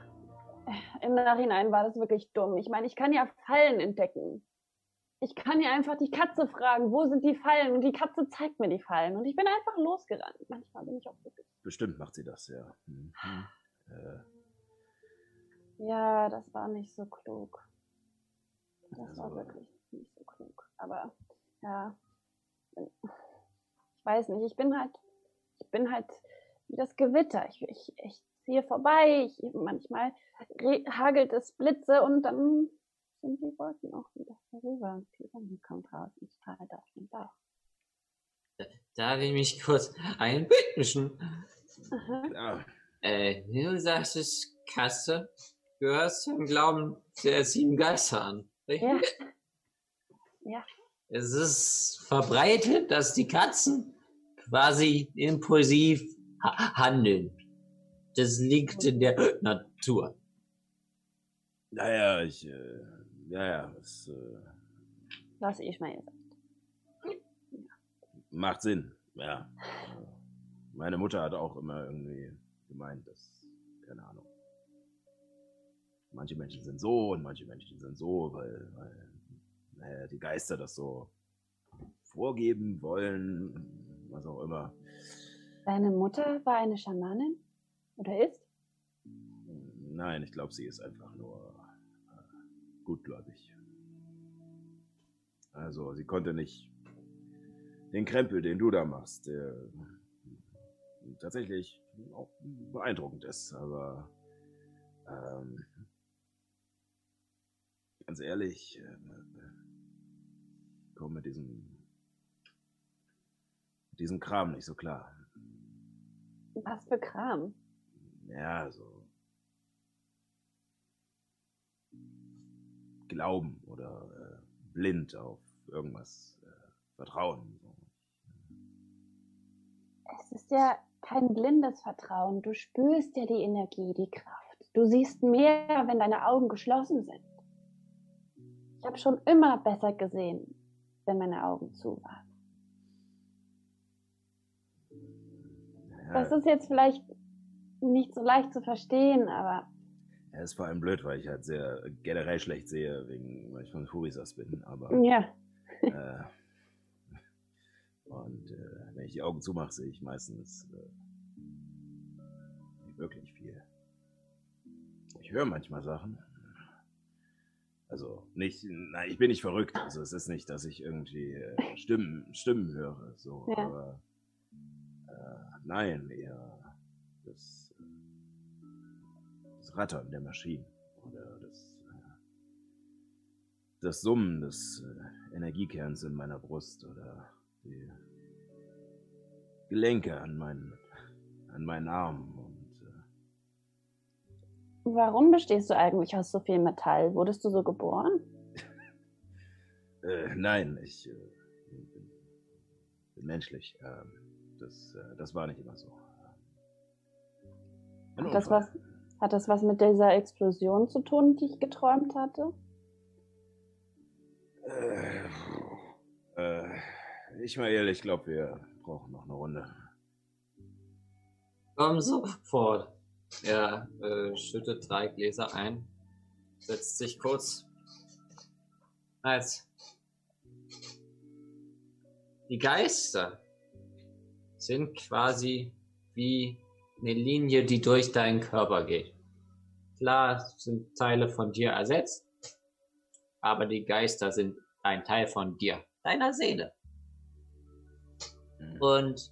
äh, 0.66 1.06
im 1.06 1.14
Nachhinein 1.14 1.72
war 1.72 1.84
das 1.84 1.96
wirklich 1.96 2.30
dumm. 2.34 2.58
Ich 2.58 2.68
meine, 2.68 2.86
ich 2.86 2.94
kann 2.94 3.14
ja 3.14 3.26
Fallen 3.46 3.80
entdecken. 3.80 4.42
Ich 5.20 5.34
kann 5.34 5.60
ja 5.60 5.72
einfach 5.72 5.96
die 5.96 6.10
Katze 6.10 6.46
fragen, 6.46 6.92
wo 6.92 7.06
sind 7.08 7.24
die 7.24 7.34
Fallen? 7.34 7.72
Und 7.72 7.80
die 7.80 7.92
Katze 7.92 8.28
zeigt 8.28 8.60
mir 8.60 8.68
die 8.68 8.80
Fallen. 8.80 9.16
Und 9.16 9.24
ich 9.24 9.34
bin 9.34 9.46
einfach 9.48 9.76
losgerannt. 9.76 10.36
Manchmal 10.48 10.84
bin 10.84 10.98
ich 10.98 11.06
auch 11.08 11.16
wirklich. 11.24 11.46
Bestimmt 11.64 11.98
macht 11.98 12.14
sie 12.14 12.24
das, 12.24 12.46
ja. 12.48 12.72
Mhm. 12.86 13.12
Äh, 13.88 14.20
Ja, 15.78 16.28
das 16.28 16.52
war 16.54 16.68
nicht 16.68 16.92
so 16.94 17.06
klug. 17.06 17.60
Das 18.90 19.16
war 19.18 19.24
Also- 19.26 19.36
wirklich 19.36 19.68
nicht 19.90 20.14
so 20.14 20.24
klug. 20.24 20.68
Aber 20.76 21.12
ja, 21.62 21.96
ich 22.76 22.92
weiß 24.04 24.28
nicht. 24.28 24.44
Ich 24.52 24.56
bin 24.56 24.78
halt, 24.78 24.94
ich 25.60 25.70
bin 25.70 25.92
halt 25.92 26.06
wie 26.68 26.76
das 26.76 26.94
Gewitter. 26.96 27.48
Ich, 27.48 27.62
ich, 27.62 27.92
ich 28.04 28.22
ziehe 28.44 28.62
vorbei. 28.62 29.24
Ich, 29.24 29.40
manchmal 29.52 30.12
hagelt 30.90 31.32
es 31.32 31.52
Blitze 31.52 32.02
und 32.02 32.22
dann 32.22 32.68
sind 33.20 33.40
die 33.40 33.58
Wolken 33.58 33.92
auch 33.94 34.06
wieder 34.14 34.36
vorüber 34.50 34.94
und 34.94 35.08
die 35.18 35.28
Sonne 35.28 35.58
kommt 35.66 35.92
raus 35.92 36.10
und 36.20 36.30
strahlt 36.30 36.70
auf 36.70 36.84
den 36.94 37.08
Dach. 37.10 37.34
Darf 38.94 39.20
ich 39.20 39.32
mich 39.32 39.60
kurz 39.60 39.92
einmischen? 40.18 41.18
Aha. 41.90 42.64
Äh, 43.00 43.42
du 43.42 43.78
sagtest, 43.78 44.56
Katze, 44.66 45.30
gehörst 45.78 46.24
zum 46.24 46.44
Glauben 46.46 46.96
der 47.22 47.44
sieben 47.44 47.76
Geister 47.76 48.22
an. 48.22 48.48
Richtig? 48.66 49.16
Ja. 49.20 49.26
Ja. 50.42 50.64
Es 51.08 51.32
ist 51.32 52.04
verbreitet, 52.06 52.90
dass 52.90 53.14
die 53.14 53.28
Katzen 53.28 53.94
quasi 54.48 55.10
impulsiv 55.14 56.02
ha 56.42 56.74
handeln. 56.74 57.30
Das 58.16 58.38
liegt 58.38 58.84
in 58.84 59.00
der 59.00 59.38
Natur. 59.42 60.16
Naja, 61.70 62.22
ich, 62.22 62.46
äh, 62.46 62.97
ja, 63.28 63.44
ja, 63.44 63.72
es 63.78 64.08
äh, 64.08 64.38
Lass 65.40 65.60
ich 65.60 65.78
mal 65.80 65.90
jetzt. 65.92 66.12
macht 68.30 68.62
Sinn, 68.62 68.92
ja. 69.14 69.48
Meine 70.74 70.98
Mutter 70.98 71.22
hat 71.22 71.34
auch 71.34 71.56
immer 71.56 71.84
irgendwie 71.84 72.32
gemeint, 72.68 73.06
dass, 73.06 73.46
keine 73.86 74.04
Ahnung, 74.06 74.26
manche 76.12 76.36
Menschen 76.36 76.62
sind 76.62 76.78
so 76.80 77.10
und 77.12 77.22
manche 77.22 77.46
Menschen 77.46 77.78
sind 77.78 77.96
so, 77.96 78.32
weil, 78.32 78.68
weil 78.74 79.08
naja, 79.76 80.06
die 80.06 80.18
Geister 80.18 80.56
das 80.56 80.74
so 80.74 81.08
vorgeben 82.02 82.80
wollen, 82.82 84.06
was 84.10 84.26
auch 84.26 84.42
immer. 84.42 84.72
Deine 85.64 85.90
Mutter 85.90 86.44
war 86.44 86.56
eine 86.56 86.78
Schamanin? 86.78 87.36
Oder 87.96 88.26
ist? 88.26 88.40
Nein, 89.04 90.22
ich 90.22 90.32
glaube, 90.32 90.52
sie 90.52 90.64
ist 90.64 90.80
einfach 90.80 91.14
nur 91.14 91.47
gutgläubig. 92.88 93.54
Also, 95.52 95.92
sie 95.92 96.06
konnte 96.06 96.32
nicht 96.32 96.70
den 97.92 98.06
Krempel, 98.06 98.40
den 98.40 98.58
du 98.58 98.70
da 98.70 98.84
machst, 98.86 99.26
der 99.26 99.54
tatsächlich 101.20 101.82
auch 102.14 102.30
beeindruckend 102.72 103.24
ist, 103.24 103.52
aber 103.52 104.08
ähm, 105.06 105.64
ganz 108.06 108.20
ehrlich, 108.20 108.78
äh, 108.78 108.96
ich 110.88 110.94
komme 110.94 111.16
mit 111.16 111.26
diesem, 111.26 111.46
mit 113.90 114.00
diesem 114.00 114.18
Kram 114.18 114.52
nicht 114.52 114.64
so 114.64 114.74
klar. 114.74 115.12
Was 116.54 116.86
für 116.86 116.98
Kram? 116.98 117.54
Ja, 118.28 118.70
so. 118.70 118.97
Glauben 123.08 123.60
oder 123.66 123.90
äh, 123.90 124.72
blind 124.72 125.16
auf 125.16 125.38
irgendwas 125.66 126.38
äh, 126.42 126.96
vertrauen. 126.96 127.58
Es 130.20 130.32
ist 130.32 130.50
ja 130.50 130.76
kein 131.00 131.34
blindes 131.34 131.80
Vertrauen. 131.82 132.42
Du 132.42 132.54
spürst 132.54 133.16
ja 133.16 133.26
die 133.26 133.42
Energie, 133.42 133.94
die 133.94 134.10
Kraft. 134.10 134.70
Du 134.74 134.84
siehst 134.84 135.22
mehr, 135.22 135.84
wenn 135.86 135.98
deine 135.98 136.26
Augen 136.26 136.48
geschlossen 136.48 137.04
sind. 137.04 137.24
Ich 138.80 138.86
habe 138.86 138.98
schon 138.98 139.20
immer 139.26 139.58
besser 139.58 139.92
gesehen, 139.92 140.54
wenn 141.06 141.18
meine 141.18 141.44
Augen 141.44 141.72
zu 141.74 142.00
waren. 142.02 142.28
Das 146.12 146.32
ist 146.32 146.46
jetzt 146.46 146.68
vielleicht 146.68 147.02
nicht 147.80 148.14
so 148.14 148.22
leicht 148.22 148.52
zu 148.52 148.60
verstehen, 148.62 149.28
aber 149.28 149.68
ja, 150.38 150.44
ist 150.44 150.54
vor 150.54 150.66
allem 150.66 150.78
blöd, 150.80 151.02
weil 151.02 151.18
ich 151.18 151.26
halt 151.26 151.44
sehr 151.44 151.82
generell 152.04 152.38
schlecht 152.38 152.68
sehe, 152.68 153.08
wegen, 153.08 153.52
weil 153.52 153.64
ich 153.64 153.72
von 153.72 153.86
Furisas 153.88 154.34
bin, 154.34 154.62
aber 154.64 154.94
ja. 155.02 155.34
äh, 155.82 156.22
und 158.04 158.50
äh, 158.52 158.94
wenn 158.94 159.04
ich 159.06 159.12
die 159.12 159.22
Augen 159.22 159.42
zumache, 159.42 159.72
sehe 159.72 159.88
ich 159.88 160.00
meistens 160.00 160.68
äh, 160.72 160.76
nicht 162.86 162.98
wirklich 162.98 163.32
viel. 163.32 163.60
Ich 165.20 165.32
höre 165.32 165.44
manchmal 165.44 165.82
Sachen. 165.82 166.18
Also 167.88 168.22
nicht, 168.34 168.64
nein, 168.64 169.10
ich 169.10 169.18
bin 169.18 169.28
nicht 169.30 169.40
verrückt. 169.40 169.76
Also 169.76 170.02
es 170.02 170.12
ist 170.12 170.28
nicht, 170.28 170.48
dass 170.50 170.64
ich 170.64 170.82
irgendwie 170.82 171.32
äh, 171.32 171.76
Stimmen, 171.76 172.26
Stimmen 172.32 172.72
höre. 172.74 173.12
So, 173.16 173.44
Ja. 173.48 173.66
aber 173.66 174.00
äh, 175.08 175.58
nein, 175.64 176.10
eher 176.10 176.60
das, 177.24 177.67
äh, 177.67 177.67
das 179.68 179.76
Rattern 179.76 180.10
der 180.10 180.20
Maschinen 180.20 180.64
oder 181.04 181.38
das, 181.40 181.76
äh, 181.90 182.10
das 183.80 184.00
Summen 184.00 184.40
des 184.40 184.82
äh, 184.84 185.36
Energiekerns 185.36 186.02
in 186.04 186.14
meiner 186.14 186.38
Brust 186.38 186.84
oder 186.84 187.28
die 187.64 187.90
Gelenke 189.68 190.18
an 190.18 190.38
meinen, 190.38 190.72
an 191.52 191.64
meinen 191.64 191.88
Armen 191.88 192.38
und 192.38 192.82
äh, 192.82 192.92
Warum 194.84 195.30
bestehst 195.30 195.68
du 195.68 195.76
eigentlich 195.76 196.16
aus 196.16 196.30
so 196.30 196.40
viel 196.40 196.58
Metall? 196.58 197.14
Wurdest 197.14 197.44
du 197.44 197.50
so 197.50 197.62
geboren? 197.62 198.20
Äh, 200.00 200.32
nein, 200.36 200.78
ich 200.84 201.08
äh, 201.08 201.12
bin, 201.70 202.08
bin 203.16 203.26
menschlich. 203.26 203.76
Ähm, 203.82 204.12
das, 204.60 204.94
äh, 204.94 205.16
das 205.16 205.34
war 205.34 205.48
nicht 205.48 205.58
immer 205.58 205.76
so. 205.76 205.92
Das, 208.16 208.48
was, 208.48 208.70
hat 209.20 209.32
das 209.32 209.48
was 209.48 209.62
mit 209.62 209.80
dieser 209.80 210.14
Explosion 210.14 210.88
zu 210.88 211.00
tun, 211.00 211.36
die 211.36 211.46
ich 211.46 211.60
geträumt 211.60 212.14
hatte? 212.14 212.52
Äh, 214.64 215.26
äh, 216.36 217.42
Ismael, 217.42 217.88
ich 217.88 218.02
glaube, 218.02 218.26
wir 218.26 218.60
brauchen 218.82 219.12
noch 219.12 219.24
eine 219.24 219.34
Runde. 219.34 219.74
Komm 221.76 222.00
sofort. 222.00 222.92
Er 223.42 223.88
äh, 224.00 224.36
schüttet 224.36 224.88
drei 224.88 225.08
Gläser 225.08 225.54
ein, 225.54 225.86
setzt 226.58 226.98
sich 226.98 227.18
kurz. 227.18 227.66
Als 229.22 229.68
die 232.48 232.58
Geister 232.58 233.40
sind 234.56 234.96
quasi 234.96 235.72
wie 236.14 236.56
eine 237.00 237.12
Linie, 237.12 237.64
die 237.64 237.80
durch 237.80 238.12
deinen 238.12 238.40
Körper 238.40 238.84
geht. 238.84 239.14
Klar 239.98 240.44
sind 240.56 240.96
Teile 240.96 241.28
von 241.28 241.52
dir 241.52 241.70
ersetzt, 241.70 242.24
aber 243.40 243.66
die 243.66 243.84
Geister 243.84 244.32
sind 244.32 244.56
ein 244.82 245.04
Teil 245.04 245.26
von 245.26 245.58
dir, 245.58 245.84
deiner 246.02 246.32
Seele. 246.32 246.72
Hm. 248.58 248.80
Und 248.80 249.30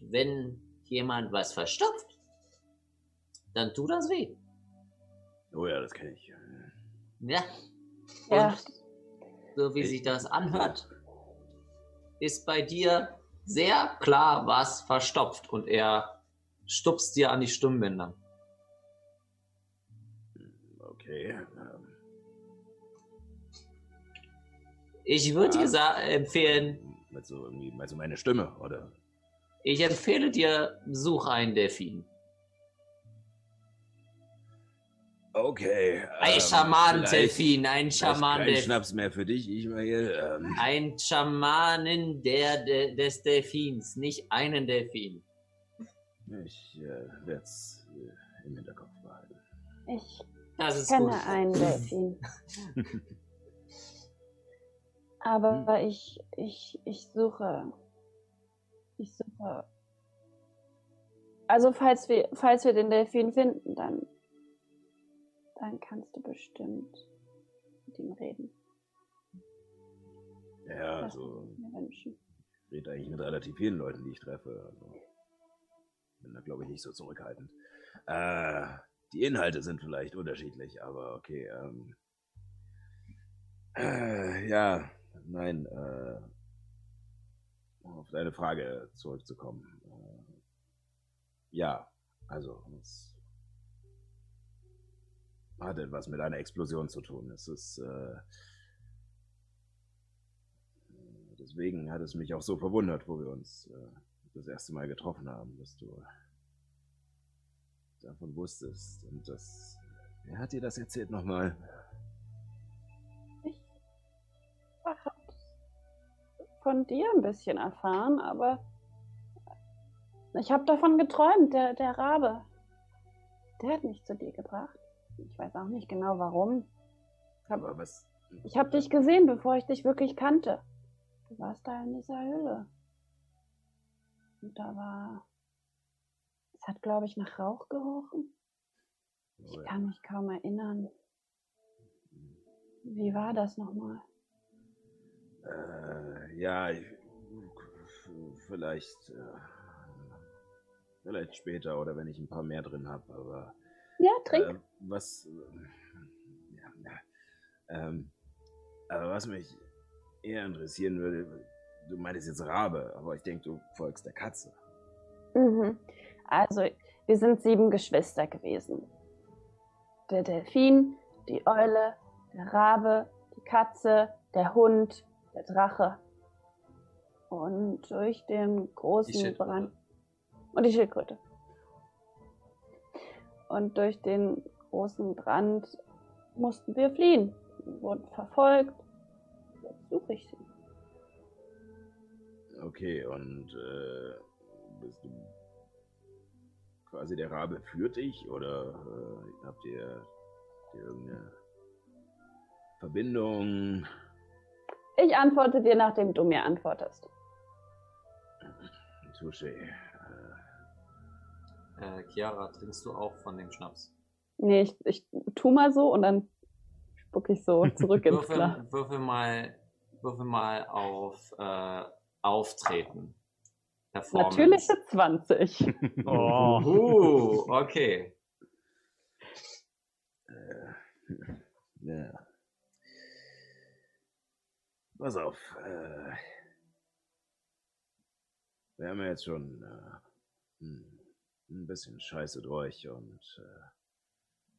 wenn 0.00 0.60
jemand 0.84 1.32
was 1.32 1.52
verstopft, 1.52 2.18
dann 3.54 3.72
tut 3.74 3.90
das 3.90 4.08
weh. 4.08 4.34
Oh 5.54 5.66
ja, 5.66 5.80
das 5.80 5.92
kenne 5.92 6.12
ich. 6.12 6.32
Ja. 7.20 7.44
Ja. 8.30 8.48
Und 8.48 8.64
so 9.56 9.74
wie 9.74 9.84
sich 9.84 10.02
das 10.02 10.26
anhört, 10.26 10.88
ist 12.20 12.46
bei 12.46 12.62
dir 12.62 13.16
sehr 13.44 13.96
klar 14.00 14.46
was 14.46 14.82
verstopft 14.82 15.50
und 15.50 15.68
er 15.68 16.21
stupst 16.66 17.16
dir 17.16 17.30
an 17.30 17.40
die 17.40 17.48
Stimmbänder. 17.48 18.14
Okay. 20.80 21.30
Ähm, 21.30 21.88
Ich 25.04 25.34
würde 25.34 25.58
dir 25.58 25.68
sa- 25.68 26.00
empfehlen, 26.00 26.78
meinst 27.10 27.30
du 27.30 27.36
irgendwie, 27.44 27.70
meinst 27.72 27.92
du 27.92 27.96
meine 27.96 28.16
Stimme, 28.16 28.54
oder? 28.60 28.90
ich 29.64 29.80
empfehle 29.80 30.30
dir, 30.30 30.80
such 30.86 31.26
einen 31.26 31.54
Delfin. 31.54 32.04
Okay. 35.34 36.04
Ein 36.20 36.34
ähm, 36.34 36.40
Schaman-Delfin, 36.40 37.64
ein 37.66 37.90
vielleicht- 37.90 37.98
vielleicht 37.98 37.98
Schaman 38.18 38.38
Kein 38.44 38.56
Schnaps 38.56 38.92
mehr 38.92 39.10
für 39.10 39.24
dich, 39.24 39.48
Ismael. 39.48 40.38
Ähm, 40.44 40.56
Ein 40.60 40.98
Schamanin 40.98 42.22
der, 42.22 42.64
de, 42.64 42.94
des 42.94 43.22
Delfins, 43.22 43.96
nicht 43.96 44.30
einen 44.30 44.66
Delfin. 44.66 45.22
Ich 46.44 46.80
äh, 46.80 47.26
werde 47.26 47.42
es 47.42 47.86
äh, 47.94 48.46
im 48.46 48.56
Hinterkopf 48.56 48.90
behalten. 49.02 49.34
Ich 49.88 50.20
Das 50.58 50.76
ist 50.78 50.88
kenne 50.88 51.06
gut. 51.06 51.26
einen 51.28 51.52
Delfin. 51.52 52.20
Aber 55.20 55.80
ich, 55.82 56.18
ich, 56.36 56.80
ich 56.84 57.08
suche. 57.08 57.72
Ich 58.98 59.16
suche. 59.16 59.64
Also 61.46 61.72
falls 61.72 62.08
wir, 62.08 62.28
falls 62.32 62.64
wir 62.64 62.72
den 62.72 62.90
Delfin 62.90 63.32
finden, 63.32 63.74
dann, 63.74 64.06
dann 65.56 65.78
kannst 65.80 66.14
du 66.16 66.22
bestimmt 66.22 67.08
mit 67.86 67.98
ihm 67.98 68.12
reden. 68.12 68.50
Ja, 70.66 71.02
Das 71.02 71.16
also 71.16 71.48
ich 71.90 72.06
ich 72.06 72.72
rede 72.72 72.92
eigentlich 72.92 73.10
mit 73.10 73.20
relativ 73.20 73.56
vielen 73.56 73.76
Leuten, 73.76 74.04
die 74.04 74.12
ich 74.12 74.20
treffe. 74.20 74.70
Also 74.72 74.94
bin 76.22 76.34
da, 76.34 76.40
glaube 76.40 76.62
ich, 76.62 76.68
nicht 76.68 76.82
so 76.82 76.92
zurückhaltend. 76.92 77.50
Äh, 78.06 78.66
die 79.12 79.24
Inhalte 79.24 79.62
sind 79.62 79.80
vielleicht 79.80 80.16
unterschiedlich, 80.16 80.82
aber 80.82 81.14
okay. 81.14 81.46
Ähm, 81.46 81.94
äh, 83.76 84.48
ja, 84.48 84.90
nein. 85.26 85.66
Äh, 85.66 86.20
um 87.82 87.98
auf 87.98 88.10
deine 88.10 88.32
Frage 88.32 88.90
zurückzukommen. 88.94 89.80
Äh, 89.84 90.32
ja, 91.50 91.88
also 92.28 92.64
es 92.80 93.14
hat 95.60 95.78
etwas 95.78 96.08
mit 96.08 96.20
einer 96.20 96.38
Explosion 96.38 96.88
zu 96.88 97.00
tun. 97.00 97.30
Es 97.30 97.48
ist 97.48 97.78
äh, 97.78 98.16
deswegen 101.38 101.90
hat 101.92 102.00
es 102.00 102.14
mich 102.14 102.32
auch 102.34 102.42
so 102.42 102.56
verwundert, 102.56 103.06
wo 103.08 103.18
wir 103.18 103.28
uns 103.28 103.66
äh, 103.66 104.11
das 104.34 104.48
erste 104.48 104.72
Mal 104.72 104.88
getroffen 104.88 105.28
haben, 105.28 105.56
dass 105.58 105.76
du 105.76 106.02
davon 108.02 108.34
wusstest. 108.34 109.04
Und 109.04 109.28
das. 109.28 109.78
Wer 110.24 110.38
hat 110.38 110.52
dir 110.52 110.60
das 110.60 110.78
erzählt 110.78 111.10
nochmal? 111.10 111.56
Ich 113.42 113.56
habe 114.84 115.12
von 116.62 116.86
dir 116.86 117.06
ein 117.14 117.22
bisschen 117.22 117.58
erfahren, 117.58 118.20
aber 118.20 118.64
ich 120.34 120.50
habe 120.50 120.64
davon 120.64 120.96
geträumt, 120.98 121.52
der, 121.52 121.74
der 121.74 121.98
Rabe. 121.98 122.42
Der 123.60 123.74
hat 123.74 123.84
mich 123.84 124.02
zu 124.04 124.14
dir 124.14 124.32
gebracht. 124.32 124.78
Ich 125.18 125.38
weiß 125.38 125.54
auch 125.56 125.68
nicht 125.68 125.88
genau 125.88 126.18
warum. 126.18 126.66
Aber 127.48 127.76
was. 127.76 128.06
Ich 128.44 128.56
habe 128.56 128.70
dich 128.70 128.88
gesehen, 128.88 129.26
bevor 129.26 129.56
ich 129.56 129.66
dich 129.66 129.84
wirklich 129.84 130.16
kannte. 130.16 130.60
Du 131.28 131.38
warst 131.38 131.66
da 131.66 131.82
in 131.82 131.94
dieser 131.94 132.18
Höhle. 132.18 132.66
Und 134.42 134.58
da 134.58 134.74
war. 134.76 135.26
Es 136.54 136.68
hat, 136.68 136.82
glaube 136.82 137.06
ich, 137.06 137.16
nach 137.16 137.38
Rauch 137.38 137.68
gerochen. 137.68 138.34
Oh 139.38 139.44
Ich 139.44 139.54
ja. 139.54 139.62
kann 139.64 139.86
mich 139.86 140.02
kaum 140.02 140.30
erinnern. 140.30 140.88
Wie 142.84 143.14
war 143.14 143.32
das 143.32 143.56
nochmal? 143.56 144.00
Äh, 145.44 146.34
ja, 146.36 146.70
ich, 146.70 146.84
vielleicht. 148.46 149.10
Äh, 149.10 149.38
vielleicht 151.02 151.34
später 151.36 151.80
oder 151.80 151.96
wenn 151.96 152.06
ich 152.06 152.18
ein 152.18 152.28
paar 152.28 152.42
mehr 152.42 152.62
drin 152.62 152.88
habe, 152.88 153.12
aber. 153.14 153.54
Ja, 153.98 154.10
trink. 154.24 154.56
Äh, 154.56 154.60
was. 154.80 155.26
äh, 155.26 156.56
Ja, 156.56 156.90
ja. 156.90 156.98
Ähm, 157.68 158.10
aber 158.88 159.10
was 159.10 159.26
mich 159.26 159.56
eher 160.22 160.44
interessieren 160.46 160.98
würde, 161.00 161.44
du 161.88 161.96
meintest 161.96 162.28
jetzt 162.28 162.46
Rabe, 162.46 162.94
aber 162.96 163.14
ich 163.14 163.22
denke, 163.22 163.44
du 163.44 163.60
folgst 163.74 164.04
der 164.06 164.12
Katze. 164.12 164.52
Mhm. 165.34 165.78
Also, 166.26 166.64
wir 167.06 167.16
sind 167.16 167.42
sieben 167.42 167.70
Geschwister 167.70 168.26
gewesen. 168.26 168.82
Der 170.10 170.22
Delfin, 170.22 170.96
die 171.28 171.46
Eule, 171.46 171.94
der 172.34 172.52
Rabe, 172.52 173.08
die 173.36 173.40
Katze, 173.42 174.08
der 174.34 174.54
Hund, 174.54 175.04
der 175.34 175.42
Drache. 175.44 175.98
Und 177.28 177.90
durch 177.90 178.24
den 178.26 178.74
großen. 178.74 179.34
Brand. 179.36 179.72
Und 180.52 180.64
die 180.64 180.72
Schildkröte. 180.72 181.18
Und 183.48 183.76
durch 183.76 184.00
den 184.02 184.42
großen 184.70 185.14
Brand 185.14 185.78
mussten 186.34 186.74
wir 186.76 186.90
fliehen. 186.90 187.34
Wir 187.64 187.82
wurden 187.82 188.06
verfolgt. 188.14 188.74
Jetzt 189.62 189.88
suche 189.90 190.14
ich 190.14 190.26
sie. 190.28 190.36
Okay, 192.62 193.04
und 193.04 193.52
äh, 193.54 194.14
bist 194.80 195.02
du 195.04 195.10
quasi 196.86 197.16
der 197.16 197.30
Rabe 197.30 197.60
führt 197.60 197.96
dich 197.96 198.28
oder 198.28 198.68
äh, 198.70 199.46
habt 199.46 199.64
ihr, 199.64 200.06
habt 200.66 200.74
ihr 200.74 200.82
irgendeine 200.84 201.32
Verbindung? 202.78 203.86
Ich 204.96 205.16
antworte 205.16 205.62
dir, 205.62 205.74
nachdem 205.74 206.12
du 206.14 206.24
mir 206.24 206.44
antwortest. 206.44 207.08
Touché. 209.18 209.48
Äh, 209.48 209.72
Äh, 211.80 212.04
Chiara, 212.12 212.48
trinkst 212.48 212.84
du 212.84 212.92
auch 212.92 213.16
von 213.18 213.36
dem 213.38 213.50
Schnaps? 213.50 213.92
Nee, 214.38 214.62
ich, 214.62 214.76
ich 214.84 215.06
tu 215.34 215.50
mal 215.50 215.72
so 215.72 215.92
und 215.92 216.02
dann 216.02 216.28
spuck 216.94 217.28
ich 217.30 217.44
so 217.44 217.66
zurück 217.70 218.04
ins 218.06 218.26
Glas. 218.28 218.56
Würfel, 218.56 218.72
würfel 218.72 218.98
mal, 218.98 219.58
würfel 220.02 220.24
mal 220.24 220.66
auf 220.66 221.32
äh, 221.38 221.84
Auftreten. 222.22 223.14
Natürliche 223.94 224.74
20. 224.88 225.74
Oh. 226.06 226.60
Uh, 226.64 227.52
okay. 227.52 228.14
Ja. 231.80 232.12
Pass 234.98 235.16
auf. 235.16 235.36
Äh, 235.64 236.12
wir 238.78 238.88
haben 238.88 238.98
ja 239.00 239.06
jetzt 239.08 239.24
schon 239.24 239.62
äh, 239.62 240.64
ein- 240.64 240.98
ein 241.50 241.66
bisschen 241.66 242.00
Scheiße 242.00 242.40
durch 242.40 242.88
und 242.88 243.20
äh, 243.38 243.60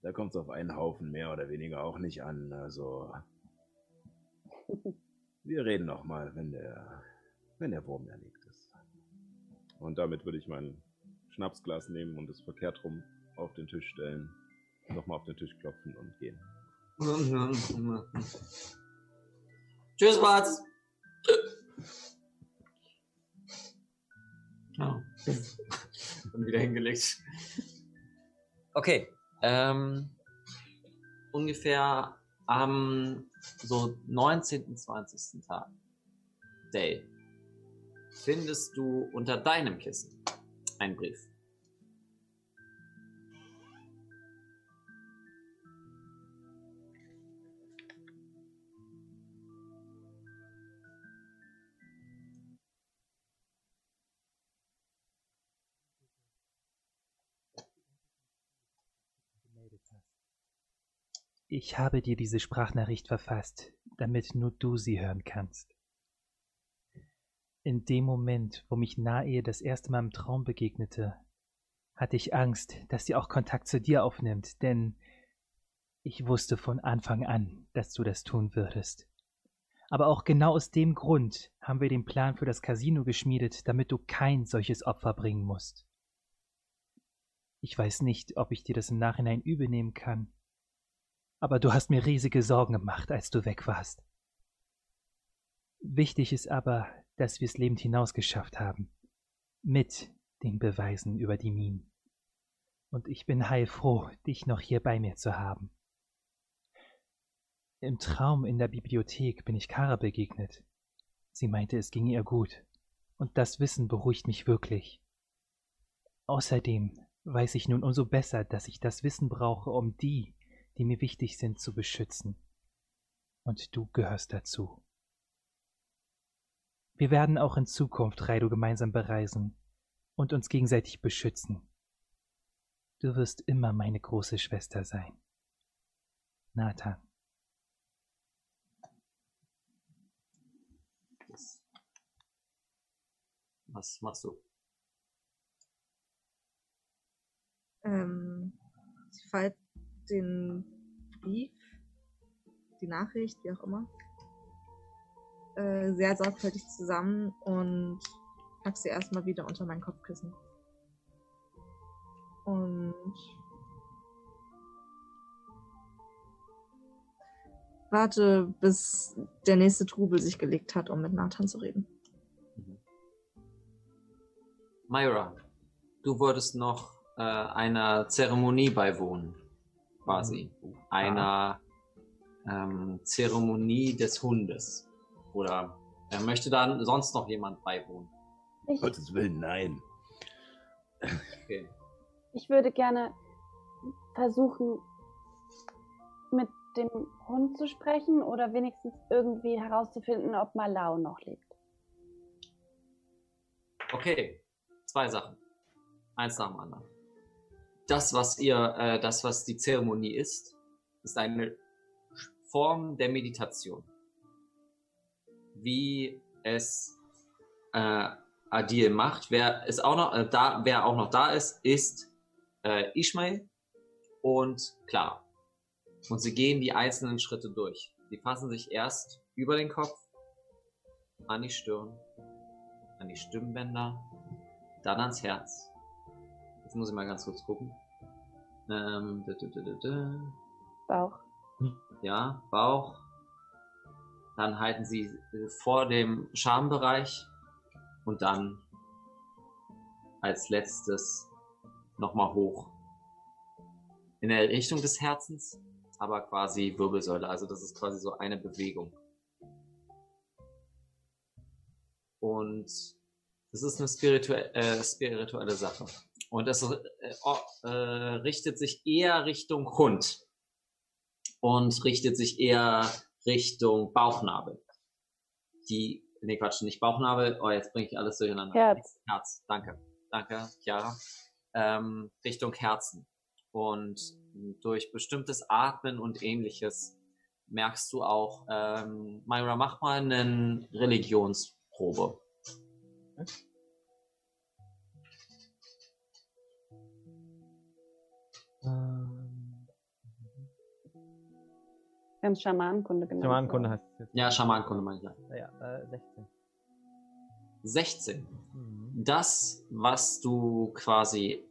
da 0.02 0.12
kommt 0.12 0.32
es 0.32 0.38
auf 0.42 0.50
einen 0.50 0.76
Haufen 0.76 1.10
mehr 1.12 1.32
oder 1.32 1.48
weniger 1.50 1.84
auch 1.84 1.98
nicht 1.98 2.24
an. 2.24 2.52
Also 2.54 3.12
wir 5.44 5.66
reden 5.66 5.86
noch 5.86 6.04
mal, 6.04 6.36
wenn 6.36 6.52
der, 6.52 7.02
wenn 7.64 7.72
der 7.72 7.88
Wurm 7.88 8.10
erlegt 8.10 8.46
ist. 8.46 8.74
Und 9.80 9.98
damit 9.98 10.26
würde 10.26 10.38
ich 10.38 10.50
mein 10.50 10.84
Schnapsglas 11.30 11.88
nehmen 11.88 12.18
und 12.18 12.30
es 12.30 12.42
verkehrt 12.42 12.84
rum 12.84 13.02
auf 13.38 13.54
den 13.54 13.68
Tisch 13.68 13.88
stellen, 13.88 14.30
nochmal 14.90 15.18
auf 15.20 15.24
den 15.24 15.38
Tisch 15.38 15.58
klopfen 15.60 15.96
und 15.96 16.14
gehen. 16.20 16.38
Tschüss, 19.98 20.22
Mats. 20.22 20.62
Ja. 24.74 25.02
Und 26.34 26.46
wieder 26.46 26.60
hingelegt. 26.60 27.24
Okay. 28.74 29.08
Ähm, 29.42 30.10
ungefähr 31.32 32.16
am 32.48 33.30
so 33.62 33.96
19., 34.08 34.76
20. 34.76 35.46
Tag, 35.46 35.70
Day, 36.74 37.06
findest 38.24 38.78
du 38.78 39.10
unter 39.12 39.38
deinem 39.38 39.78
Kissen 39.78 40.24
einen 40.80 40.96
Brief. 40.96 41.18
Ich 61.56 61.78
habe 61.78 62.02
dir 62.02 62.16
diese 62.16 62.40
Sprachnachricht 62.40 63.08
verfasst, 63.08 63.74
damit 63.98 64.34
nur 64.34 64.50
du 64.52 64.76
sie 64.76 65.00
hören 65.00 65.24
kannst. 65.24 65.73
In 67.64 67.86
dem 67.86 68.04
Moment, 68.04 68.66
wo 68.68 68.76
mich 68.76 68.98
Nae 68.98 69.42
das 69.42 69.62
erste 69.62 69.90
Mal 69.90 70.00
im 70.00 70.12
Traum 70.12 70.44
begegnete, 70.44 71.16
hatte 71.96 72.18
ich 72.18 72.34
Angst, 72.34 72.76
dass 72.90 73.06
sie 73.06 73.16
auch 73.16 73.30
Kontakt 73.30 73.68
zu 73.68 73.80
dir 73.80 74.04
aufnimmt, 74.04 74.62
denn 74.62 74.96
ich 76.02 76.28
wusste 76.28 76.58
von 76.58 76.82
Anfang 76.82 77.26
an, 77.26 77.68
dass 77.72 77.94
du 77.94 78.04
das 78.04 78.24
tun 78.24 78.54
würdest. 78.56 79.08
Aber 79.90 80.08
auch 80.08 80.26
genau 80.26 80.56
aus 80.56 80.72
dem 80.72 80.96
Grund 80.96 81.52
haben 81.62 81.80
wir 81.80 81.88
den 81.88 82.04
Plan 82.04 82.36
für 82.36 82.46
das 82.46 82.62
Casino 82.62 83.06
geschmiedet, 83.06 83.66
damit 83.68 83.92
du 83.92 83.98
kein 83.98 84.46
solches 84.46 84.86
Opfer 84.86 85.14
bringen 85.14 85.44
musst. 85.44 85.88
Ich 87.62 87.78
weiß 87.78 88.02
nicht, 88.02 88.36
ob 88.36 88.52
ich 88.52 88.64
dir 88.66 88.76
das 88.76 88.90
im 88.90 88.98
Nachhinein 88.98 89.40
übel 89.40 89.70
nehmen 89.70 89.94
kann, 89.94 90.34
aber 91.40 91.60
du 91.60 91.72
hast 91.72 91.90
mir 91.90 92.06
riesige 92.06 92.44
Sorgen 92.44 92.74
gemacht, 92.74 93.10
als 93.10 93.30
du 93.30 93.46
weg 93.46 93.68
warst. 93.68 94.04
Wichtig 95.80 96.34
ist 96.34 96.50
aber, 96.50 96.90
dass 97.16 97.40
wir 97.40 97.46
es 97.46 97.58
lebend 97.58 97.80
hinaus 97.80 98.14
geschafft 98.14 98.60
haben. 98.60 98.90
Mit 99.62 100.12
den 100.44 100.60
Beweisen 100.60 101.18
über 101.18 101.38
die 101.38 101.52
Minen. 101.52 101.90
Und 102.90 103.08
ich 103.08 103.26
bin 103.26 103.50
heilfroh, 103.50 104.10
dich 104.28 104.46
noch 104.46 104.60
hier 104.60 104.80
bei 104.80 105.00
mir 105.00 105.16
zu 105.16 105.38
haben. 105.38 105.72
Im 107.80 107.98
Traum 107.98 108.46
in 108.46 108.58
der 108.58 108.68
Bibliothek 108.68 109.46
bin 109.46 109.56
ich 109.56 109.68
Kara 109.68 109.96
begegnet. 109.96 110.64
Sie 111.32 111.48
meinte, 111.48 111.78
es 111.78 111.92
ging 111.92 112.06
ihr 112.06 112.24
gut. 112.24 112.64
Und 113.18 113.38
das 113.38 113.60
Wissen 113.60 113.88
beruhigt 113.88 114.28
mich 114.28 114.48
wirklich. 114.48 115.02
Außerdem 116.28 117.00
weiß 117.24 117.56
ich 117.56 117.68
nun 117.68 117.84
umso 117.84 118.06
besser, 118.06 118.44
dass 118.44 118.68
ich 118.68 118.80
das 118.80 119.04
Wissen 119.04 119.30
brauche, 119.30 119.70
um 119.70 119.98
die, 119.98 120.34
die 120.78 120.86
mir 120.86 121.02
wichtig 121.02 121.38
sind, 121.38 121.60
zu 121.60 121.74
beschützen. 121.74 122.36
Und 123.44 123.76
du 123.76 123.88
gehörst 123.88 124.34
dazu. 124.34 124.83
Wir 127.04 127.12
werden 127.12 127.38
auch 127.38 127.58
in 127.58 127.66
Zukunft 127.66 128.30
Raido 128.30 128.48
gemeinsam 128.48 128.94
bereisen 128.94 129.58
und 130.16 130.32
uns 130.32 130.48
gegenseitig 130.48 131.02
beschützen. 131.02 131.62
Du 133.02 133.14
wirst 133.18 133.42
immer 133.42 133.74
meine 133.74 134.00
große 134.00 134.38
Schwester 134.38 134.86
sein. 134.86 135.12
Nathan. 136.54 136.96
Was 143.68 144.02
machst 144.02 144.24
du? 144.24 144.42
Ähm, 147.84 148.58
ich 149.12 149.30
falte 149.30 149.60
den 150.10 150.64
Brief, 151.20 151.52
die 152.80 152.88
Nachricht, 152.88 153.44
wie 153.44 153.52
auch 153.52 153.64
immer, 153.66 153.92
äh, 155.56 155.94
sehr 155.94 156.16
sorgfältig 156.16 156.68
zusammen 156.68 157.34
und 157.42 158.00
pack 158.64 158.78
sie 158.78 158.90
erstmal 158.90 159.26
wieder 159.26 159.46
unter 159.46 159.66
mein 159.66 159.82
Kopfkissen. 159.82 160.34
Und 162.46 162.94
warte, 167.92 168.54
bis 168.60 169.16
der 169.48 169.56
nächste 169.56 169.86
Trubel 169.86 170.20
sich 170.20 170.38
gelegt 170.38 170.76
hat, 170.76 170.90
um 170.90 171.02
mit 171.02 171.14
Nathan 171.14 171.48
zu 171.48 171.60
reden. 171.60 171.88
Myra, 174.90 175.34
du 176.04 176.20
wolltest 176.20 176.56
noch 176.56 177.00
äh, 177.18 177.22
einer 177.22 178.08
Zeremonie 178.08 178.70
beiwohnen, 178.70 179.36
quasi. 180.04 180.52
Einer 180.90 181.60
ähm, 182.50 183.00
Zeremonie 183.04 183.96
des 183.96 184.22
Hundes. 184.22 184.90
Oder 185.34 185.78
äh, 186.12 186.20
möchte 186.20 186.50
da 186.50 186.84
sonst 186.84 187.14
noch 187.14 187.28
jemand 187.28 187.64
beiwohnen? 187.64 188.10
Ich, 188.68 188.82
Gottes 188.82 189.14
Willen, 189.14 189.40
nein. 189.40 189.82
Okay. 191.44 191.68
ich 192.32 192.50
würde 192.50 192.72
gerne 192.72 193.14
versuchen, 194.16 194.80
mit 196.32 196.48
dem 196.78 196.90
Hund 197.28 197.58
zu 197.58 197.68
sprechen 197.68 198.22
oder 198.22 198.54
wenigstens 198.54 198.94
irgendwie 199.10 199.60
herauszufinden, 199.60 200.34
ob 200.36 200.56
Malau 200.56 200.98
noch 200.98 201.20
lebt. 201.22 201.44
Okay, 203.92 204.42
zwei 204.86 205.08
Sachen. 205.08 205.38
Eins 206.16 206.38
nach 206.38 206.52
dem 206.52 206.60
anderen. 206.60 206.84
Das, 207.88 208.14
was 208.14 208.40
ihr, 208.40 208.76
äh, 208.78 209.00
das, 209.00 209.24
was 209.24 209.46
die 209.46 209.58
Zeremonie 209.58 210.16
ist, 210.16 210.56
ist 211.04 211.18
eine 211.18 211.56
Form 212.46 212.98
der 212.98 213.10
Meditation. 213.10 213.84
Wie 215.64 216.22
es 216.44 216.98
äh, 217.74 218.10
Adil 218.50 218.90
macht. 218.92 219.32
Wer 219.32 219.66
ist 219.66 219.84
auch 219.84 219.96
noch 219.96 220.14
äh, 220.14 220.28
da, 220.30 220.62
wer 220.64 220.86
auch 220.86 220.96
noch 220.96 221.10
da 221.10 221.32
ist, 221.32 221.60
ist 221.64 222.12
äh, 222.64 222.92
Ishmael 223.00 223.50
und 224.22 224.62
Clara. 224.88 225.24
Und 226.10 226.20
sie 226.20 226.36
gehen 226.36 226.62
die 226.62 226.74
einzelnen 226.74 227.18
Schritte 227.18 227.50
durch. 227.50 227.94
Sie 228.10 228.18
fassen 228.18 228.50
sich 228.50 228.72
erst 228.72 229.22
über 229.36 229.56
den 229.56 229.70
Kopf, 229.70 229.98
an 231.28 231.42
die 231.42 231.50
Stirn, 231.50 231.98
an 233.00 233.08
die 233.08 233.16
Stimmbänder, 233.16 233.98
dann 234.84 235.00
ans 235.00 235.24
Herz. 235.24 235.70
Jetzt 236.64 236.76
muss 236.76 236.90
ich 236.90 236.96
mal 236.96 237.08
ganz 237.08 237.26
kurz 237.26 237.44
gucken. 237.46 237.72
Ähm, 238.70 239.24
da, 239.26 239.34
da, 239.34 239.48
da, 239.48 239.62
da, 239.62 239.74
da. 239.82 240.20
Bauch. 240.88 241.20
Ja, 242.02 242.42
Bauch. 242.52 243.03
Dann 244.36 244.60
halten 244.60 244.86
sie 244.86 245.04
äh, 245.04 245.48
vor 245.62 245.88
dem 245.88 246.30
Schambereich 246.34 247.26
und 248.06 248.22
dann 248.22 248.62
als 250.22 250.50
letztes 250.50 251.28
nochmal 251.98 252.34
hoch. 252.34 252.68
In 254.22 254.30
der 254.30 254.50
Richtung 254.50 254.82
des 254.82 255.02
Herzens, 255.02 255.60
aber 256.00 256.22
quasi 256.22 256.74
Wirbelsäule. 256.78 257.28
Also 257.28 257.46
das 257.46 257.62
ist 257.62 257.78
quasi 257.78 258.00
so 258.00 258.18
eine 258.18 258.38
Bewegung. 258.38 258.94
Und 262.20 262.66
das 263.52 263.64
ist 263.64 263.80
eine 263.80 263.88
spirituelle, 263.88 264.54
äh, 264.54 264.84
spirituelle 264.84 265.52
Sache. 265.52 265.86
Und 266.30 266.48
das 266.48 266.64
äh, 266.64 267.14
äh, 267.64 267.70
richtet 267.70 268.58
sich 268.58 268.82
eher 268.86 269.26
Richtung 269.26 269.78
Hund. 269.78 270.26
und 271.42 271.84
richtet 271.84 272.16
sich 272.16 272.40
eher 272.40 272.90
Richtung 273.26 273.94
Bauchnabel. 273.94 274.62
Die, 275.70 276.04
nee 276.22 276.38
Quatsch, 276.38 276.62
nicht 276.62 276.80
Bauchnabel, 276.80 277.40
oh 277.42 277.50
jetzt 277.50 277.74
bringe 277.74 277.88
ich 277.88 277.98
alles 277.98 278.18
durcheinander. 278.18 278.54
Herz. 278.54 279.00
Herz, 279.08 279.44
danke. 279.48 279.80
Danke, 280.12 280.50
Chiara. 280.62 280.96
Ähm, 281.54 282.12
Richtung 282.24 282.54
Herzen. 282.54 283.08
Und 283.52 284.00
durch 284.62 284.92
bestimmtes 284.92 285.48
Atmen 285.50 286.00
und 286.00 286.22
ähnliches 286.24 286.98
merkst 287.48 287.92
du 287.94 288.04
auch, 288.04 288.46
ähm, 288.50 289.24
Myra, 289.26 289.56
mach 289.56 289.80
mal 289.82 290.02
eine 290.02 290.68
Religionsprobe. 290.74 292.20
Ähm, 293.18 293.26
Wir 302.24 302.30
haben 302.30 302.36
Schamanenkunde 302.38 303.06
genannt. 303.06 303.26
Schamanenkunde 303.26 303.70
heißt 303.70 303.84
es 303.84 304.00
jetzt. 304.00 304.16
Ja, 304.16 304.32
Schamankunde 304.32 304.82
meine 304.82 304.98
ich. 304.98 305.04
ja. 305.04 305.50
Ja, 305.60 305.78
äh, 305.78 305.88
16. 305.90 306.28
16. 307.64 308.28
Mhm. 308.54 309.04
Das, 309.04 309.66
was 309.70 310.22
du 310.22 310.72
quasi 310.74 311.44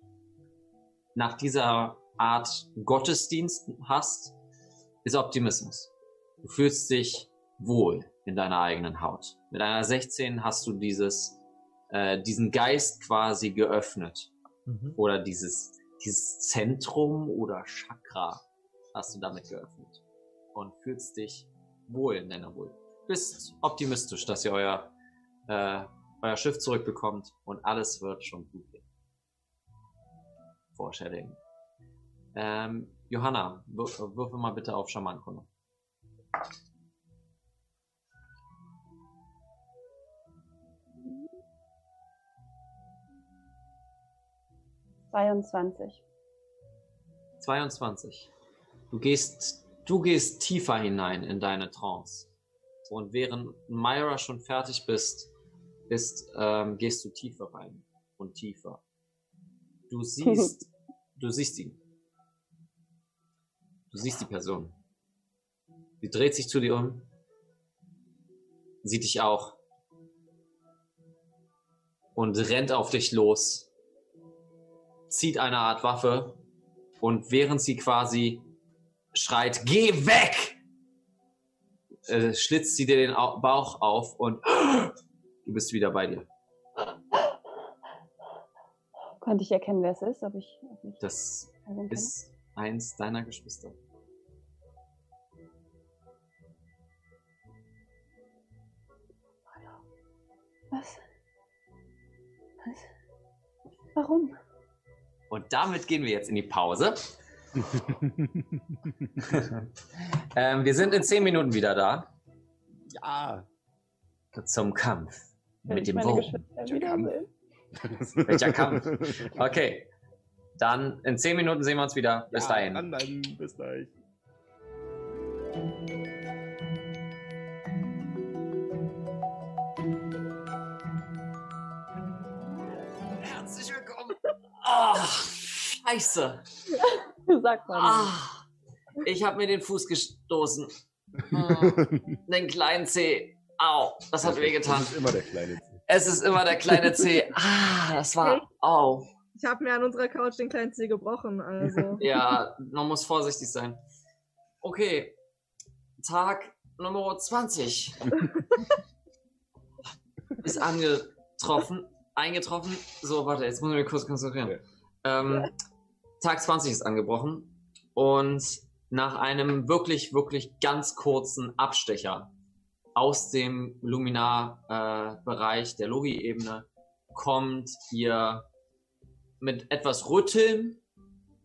nach 1.14 1.36
dieser 1.36 1.98
Art 2.16 2.70
Gottesdienst 2.86 3.70
hast, 3.86 4.34
ist 5.04 5.14
Optimismus. 5.14 5.92
Du 6.40 6.48
fühlst 6.48 6.88
dich 6.88 7.30
wohl 7.58 8.06
in 8.24 8.34
deiner 8.34 8.60
eigenen 8.60 9.02
Haut. 9.02 9.36
Mit 9.50 9.60
einer 9.60 9.84
16 9.84 10.42
hast 10.42 10.66
du 10.66 10.72
dieses, 10.72 11.38
äh, 11.90 12.22
diesen 12.22 12.50
Geist 12.50 13.06
quasi 13.06 13.50
geöffnet. 13.50 14.32
Mhm. 14.64 14.94
Oder 14.96 15.18
dieses, 15.18 15.78
dieses 16.02 16.38
Zentrum 16.48 17.28
oder 17.28 17.62
Chakra 17.64 18.40
hast 18.94 19.14
du 19.14 19.20
damit 19.20 19.50
geöffnet. 19.50 20.01
Und 20.54 20.74
fühlst 20.82 21.16
dich 21.16 21.46
wohl 21.88 22.16
in 22.16 22.28
deiner 22.28 22.54
Wohl. 22.54 22.70
Bist 23.06 23.54
optimistisch, 23.62 24.24
dass 24.26 24.44
ihr 24.44 24.52
euer, 24.52 24.90
äh, 25.48 25.84
euer 26.22 26.36
Schiff 26.36 26.58
zurückbekommt 26.58 27.32
und 27.44 27.64
alles 27.64 28.00
wird 28.00 28.24
schon 28.24 28.48
gut 28.50 28.70
gehen. 28.70 28.84
Foreshadowing. 30.74 31.34
Ähm, 32.34 32.88
Johanna, 33.08 33.62
wirf, 33.66 33.98
würfel 33.98 34.38
mal 34.38 34.52
bitte 34.52 34.74
auf 34.74 34.88
Schamankunde. 34.88 35.46
Mhm. 40.94 41.28
22. 45.10 46.02
22. 47.40 48.32
Du 48.90 48.98
gehst, 48.98 49.61
du 49.86 50.00
gehst 50.00 50.40
tiefer 50.42 50.78
hinein 50.78 51.22
in 51.24 51.40
deine 51.40 51.70
Trance. 51.70 52.28
Und 52.90 53.12
während 53.12 53.54
Myra 53.68 54.18
schon 54.18 54.40
fertig 54.40 54.84
bist, 54.86 55.30
ist, 55.88 56.28
ähm, 56.36 56.78
gehst 56.78 57.04
du 57.04 57.10
tiefer 57.10 57.52
rein 57.52 57.84
und 58.16 58.34
tiefer. 58.34 58.82
Du 59.90 60.02
siehst, 60.02 60.68
du 61.16 61.30
siehst 61.30 61.58
ihn. 61.58 61.78
Du 63.90 63.98
siehst 63.98 64.20
die 64.20 64.26
Person. 64.26 64.72
Sie 66.00 66.10
dreht 66.10 66.34
sich 66.34 66.48
zu 66.48 66.60
dir 66.60 66.76
um, 66.76 67.02
sieht 68.82 69.04
dich 69.04 69.20
auch 69.20 69.56
und 72.14 72.36
rennt 72.36 72.72
auf 72.72 72.90
dich 72.90 73.12
los, 73.12 73.70
zieht 75.08 75.38
eine 75.38 75.58
Art 75.58 75.84
Waffe 75.84 76.34
und 77.00 77.30
während 77.30 77.60
sie 77.60 77.76
quasi 77.76 78.42
schreit, 79.14 79.64
geh 79.64 80.06
weg, 80.06 80.56
äh, 82.06 82.34
schlitzt 82.34 82.76
sie 82.76 82.86
dir 82.86 82.96
den 82.96 83.14
Au 83.14 83.38
Bauch 83.38 83.80
auf 83.80 84.18
und 84.18 84.44
du 84.44 85.52
bist 85.52 85.72
wieder 85.72 85.90
bei 85.90 86.06
dir. 86.06 86.26
Konnte 89.20 89.44
ich 89.44 89.52
erkennen, 89.52 89.82
wer 89.82 89.92
es 89.92 90.02
ist? 90.02 90.22
Ob 90.22 90.34
ich, 90.34 90.58
ob 90.68 90.84
ich 90.84 90.98
Das 90.98 91.50
ist 91.90 92.32
eins 92.56 92.96
deiner 92.96 93.22
Geschwister. 93.22 93.72
Was? 100.70 100.98
Was? 102.64 102.78
Warum? 103.94 104.36
Und 105.28 105.52
damit 105.52 105.86
gehen 105.86 106.02
wir 106.02 106.10
jetzt 106.10 106.28
in 106.30 106.34
die 106.34 106.42
Pause. 106.42 106.94
ähm, 110.36 110.64
wir 110.64 110.74
sind 110.74 110.94
in 110.94 111.02
zehn 111.02 111.22
Minuten 111.22 111.52
wieder 111.52 111.74
da 111.74 112.10
ja. 113.02 113.46
zum 114.44 114.72
Kampf 114.72 115.14
Wenn 115.64 115.74
mit 115.74 115.86
dem 115.86 116.02
Wurm. 116.02 116.16
Geschwister 116.16 116.74
wiedersehe. 116.74 117.28
Welcher 118.14 118.52
Kampf? 118.54 118.86
Okay, 119.38 119.86
dann 120.58 120.98
in 121.04 121.18
zehn 121.18 121.36
Minuten 121.36 121.62
sehen 121.62 121.76
wir 121.76 121.82
uns 121.82 121.94
wieder. 121.94 122.26
Bis 122.30 122.44
ja, 122.44 122.54
dahin. 122.54 122.72
Dranbleiben. 122.74 123.36
Bis 123.38 123.54
gleich. 123.54 123.86
Herzlich 133.20 133.74
willkommen. 133.74 134.16
Oh, 134.64 134.96
scheiße. 134.96 136.40
Sag 137.42 137.68
mal. 137.68 137.80
Ah, 137.80 138.46
ich 139.04 139.22
habe 139.22 139.36
mir 139.36 139.46
den 139.46 139.60
Fuß 139.60 139.86
gestoßen. 139.86 140.68
Hm, 141.28 142.24
den 142.28 142.46
kleinen 142.46 142.86
Zeh. 142.86 143.36
Au, 143.58 143.92
das 144.10 144.24
hat 144.24 144.36
wehgetan. 144.36 144.80
Das 144.80 144.90
ist 144.90 144.96
immer 144.96 145.12
der 145.12 145.22
kleine 145.22 145.54
C. 145.54 145.60
Es 145.86 146.06
ist 146.06 146.22
immer 146.22 146.44
der 146.44 146.56
kleine 146.56 146.92
Zeh. 146.92 147.30
Ah, 147.34 147.94
das 147.94 148.16
war. 148.16 148.48
Au. 148.60 149.06
Ich 149.34 149.44
habe 149.44 149.64
mir 149.64 149.74
an 149.74 149.82
unserer 149.82 150.08
Couch 150.08 150.38
den 150.38 150.48
kleinen 150.48 150.72
Zeh 150.72 150.88
gebrochen, 150.88 151.40
also. 151.40 151.96
Ja, 152.00 152.56
man 152.70 152.88
muss 152.88 153.04
vorsichtig 153.04 153.50
sein. 153.50 153.76
Okay, 154.60 155.14
Tag 156.06 156.52
Nummer 156.78 157.18
20 157.18 157.94
ist 160.44 160.58
angetroffen, 160.58 161.86
eingetroffen. 162.14 162.76
So, 163.02 163.26
warte, 163.26 163.44
jetzt 163.44 163.62
muss 163.62 163.70
ich 163.72 163.78
mich 163.78 163.86
kurz 163.86 164.06
konzentrieren. 164.06 164.58
Ähm, 165.04 165.48
Tag 166.22 166.40
20 166.40 166.70
ist 166.70 166.82
angebrochen 166.82 167.74
und 167.94 168.44
nach 168.90 169.16
einem 169.16 169.68
wirklich, 169.68 170.14
wirklich 170.14 170.52
ganz 170.60 170.94
kurzen 170.94 171.52
Abstecher 171.58 172.30
aus 172.94 173.30
dem 173.30 173.76
Luminar-Bereich 173.82 175.74
der 175.74 175.88
Logi-Ebene 175.88 176.64
kommt 177.12 177.70
ihr 177.90 178.44
mit 179.40 179.68
etwas 179.72 180.08
Rütteln 180.08 180.80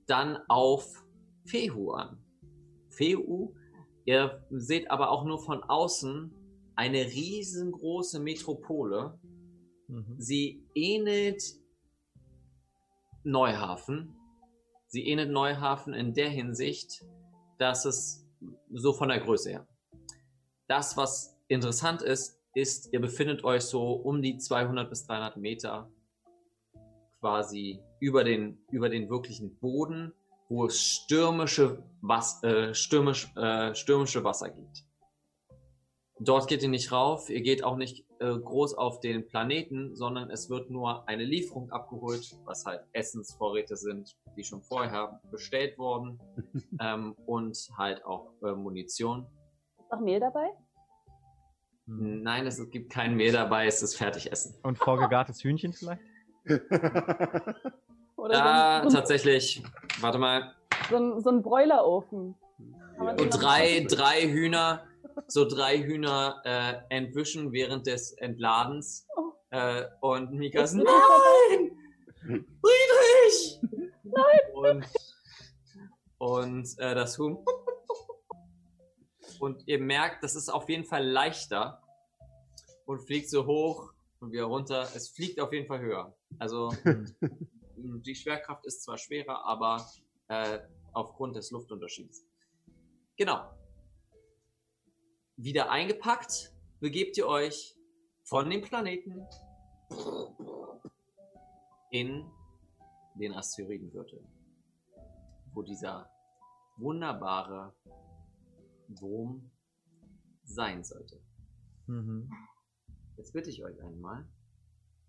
dann 0.05 0.37
auf 0.47 1.03
Fehu 1.45 1.93
an. 1.93 2.23
Fehu, 2.89 3.55
ihr 4.05 4.45
seht 4.51 4.91
aber 4.91 5.09
auch 5.09 5.23
nur 5.25 5.39
von 5.39 5.63
außen 5.63 6.31
eine 6.75 7.03
riesengroße 7.03 8.19
Metropole. 8.19 9.19
Mhm. 9.87 10.15
Sie 10.19 10.63
ähnelt 10.75 11.41
Neuhafen. 13.23 14.16
Sie 14.97 15.07
ähnelt 15.09 15.29
Neuhafen 15.29 15.93
in 15.93 16.15
der 16.15 16.27
Hinsicht, 16.27 17.05
dass 17.59 17.85
es 17.85 18.25
so 18.73 18.93
von 18.93 19.09
der 19.09 19.19
Größe 19.19 19.51
her. 19.51 19.67
Das, 20.67 20.97
was 20.97 21.37
interessant 21.47 22.01
ist, 22.01 22.41
ist, 22.55 22.91
ihr 22.91 22.99
befindet 22.99 23.43
euch 23.43 23.61
so 23.61 23.91
um 23.91 24.23
die 24.23 24.39
200 24.39 24.89
bis 24.89 25.05
300 25.05 25.37
Meter 25.37 25.91
quasi 27.19 27.79
über 27.99 28.23
den, 28.23 28.57
über 28.71 28.89
den 28.89 29.07
wirklichen 29.07 29.59
Boden, 29.59 30.13
wo 30.49 30.65
es 30.65 30.81
stürmische, 30.81 31.83
Was 32.01 32.41
äh, 32.41 32.73
stürmisch, 32.73 33.31
äh, 33.35 33.75
stürmische 33.75 34.23
Wasser 34.23 34.49
gibt. 34.49 34.83
Dort 36.19 36.47
geht 36.47 36.63
ihr 36.63 36.69
nicht 36.69 36.91
rauf, 36.91 37.29
ihr 37.29 37.41
geht 37.41 37.63
auch 37.63 37.77
nicht 37.77 38.06
äh, 38.19 38.37
groß 38.37 38.75
auf 38.75 38.99
den 38.99 39.27
Planeten, 39.27 39.95
sondern 39.95 40.29
es 40.29 40.49
wird 40.49 40.69
nur 40.69 41.07
eine 41.07 41.23
Lieferung 41.23 41.71
abgeholt, 41.71 42.37
was 42.45 42.65
halt 42.65 42.81
Essensvorräte 42.93 43.75
sind, 43.75 44.15
die 44.35 44.43
schon 44.43 44.61
vorher 44.61 45.21
bestellt 45.31 45.77
wurden 45.77 46.19
ähm, 46.81 47.15
und 47.25 47.57
halt 47.77 48.03
auch 48.05 48.31
äh, 48.43 48.53
Munition. 48.53 49.27
Ist 49.79 49.91
noch 49.91 50.01
Mehl 50.01 50.19
dabei? 50.19 50.49
Nein, 51.85 52.45
es 52.45 52.69
gibt 52.69 52.91
kein 52.91 53.15
Mehl 53.15 53.31
dabei, 53.31 53.65
es 53.65 53.81
ist 53.81 53.95
Fertigessen. 53.95 54.55
Und 54.63 54.77
vorgegartes 54.77 55.41
Hühnchen 55.43 55.71
vielleicht? 55.71 56.01
Oder 58.17 58.33
Ja, 58.33 58.81
so, 58.83 58.89
tatsächlich. 58.89 59.63
Warte 60.01 60.17
mal. 60.17 60.53
so, 60.89 60.97
ein, 60.97 61.21
so 61.21 61.29
ein 61.29 61.41
Bräulerofen. 61.41 62.35
Und 62.97 63.29
drei, 63.29 63.85
drei 63.87 64.27
Hühner, 64.27 64.83
so 65.27 65.45
drei 65.45 65.79
Hühner 65.79 66.41
äh, 66.45 66.95
entwischen 66.95 67.51
während 67.51 67.87
des 67.87 68.11
Entladens. 68.13 69.07
Oh. 69.15 69.33
Äh, 69.49 69.85
und 70.01 70.31
Mika 70.33 70.61
ist, 70.61 70.73
nein! 70.73 71.71
Friedrich! 72.21 73.61
Nein! 74.03 74.39
Und, 74.53 74.85
und 76.17 76.79
äh, 76.79 76.95
das 76.95 77.17
Huhn 77.17 77.43
Und 79.39 79.67
ihr 79.67 79.79
merkt, 79.79 80.23
das 80.23 80.35
ist 80.35 80.49
auf 80.49 80.69
jeden 80.69 80.85
Fall 80.85 81.05
leichter 81.07 81.81
und 82.85 82.99
fliegt 82.99 83.29
so 83.29 83.45
hoch 83.45 83.93
und 84.19 84.31
wieder 84.31 84.45
runter. 84.45 84.87
Es 84.95 85.09
fliegt 85.09 85.39
auf 85.39 85.53
jeden 85.53 85.67
Fall 85.67 85.79
höher. 85.79 86.15
Also 86.39 86.71
die 87.77 88.15
Schwerkraft 88.15 88.65
ist 88.65 88.83
zwar 88.83 88.97
schwerer, 88.97 89.45
aber 89.45 89.85
äh, 90.27 90.59
aufgrund 90.93 91.35
des 91.35 91.51
Luftunterschieds. 91.51 92.25
Genau. 93.15 93.56
Wieder 95.37 95.69
eingepackt, 95.69 96.51
begebt 96.79 97.15
ihr 97.17 97.27
euch 97.27 97.75
von 98.23 98.49
dem 98.49 98.61
Planeten 98.61 99.25
in 101.91 102.29
den 103.15 103.33
Asteroidengürtel, 103.33 104.19
wo 105.53 105.61
dieser 105.61 106.09
wunderbare 106.77 107.75
Wurm 108.87 109.51
sein 110.43 110.83
sollte. 110.83 111.21
Mhm. 111.85 112.31
Jetzt 113.15 113.33
bitte 113.33 113.49
ich 113.51 113.63
euch 113.63 113.79
einmal, 113.83 114.27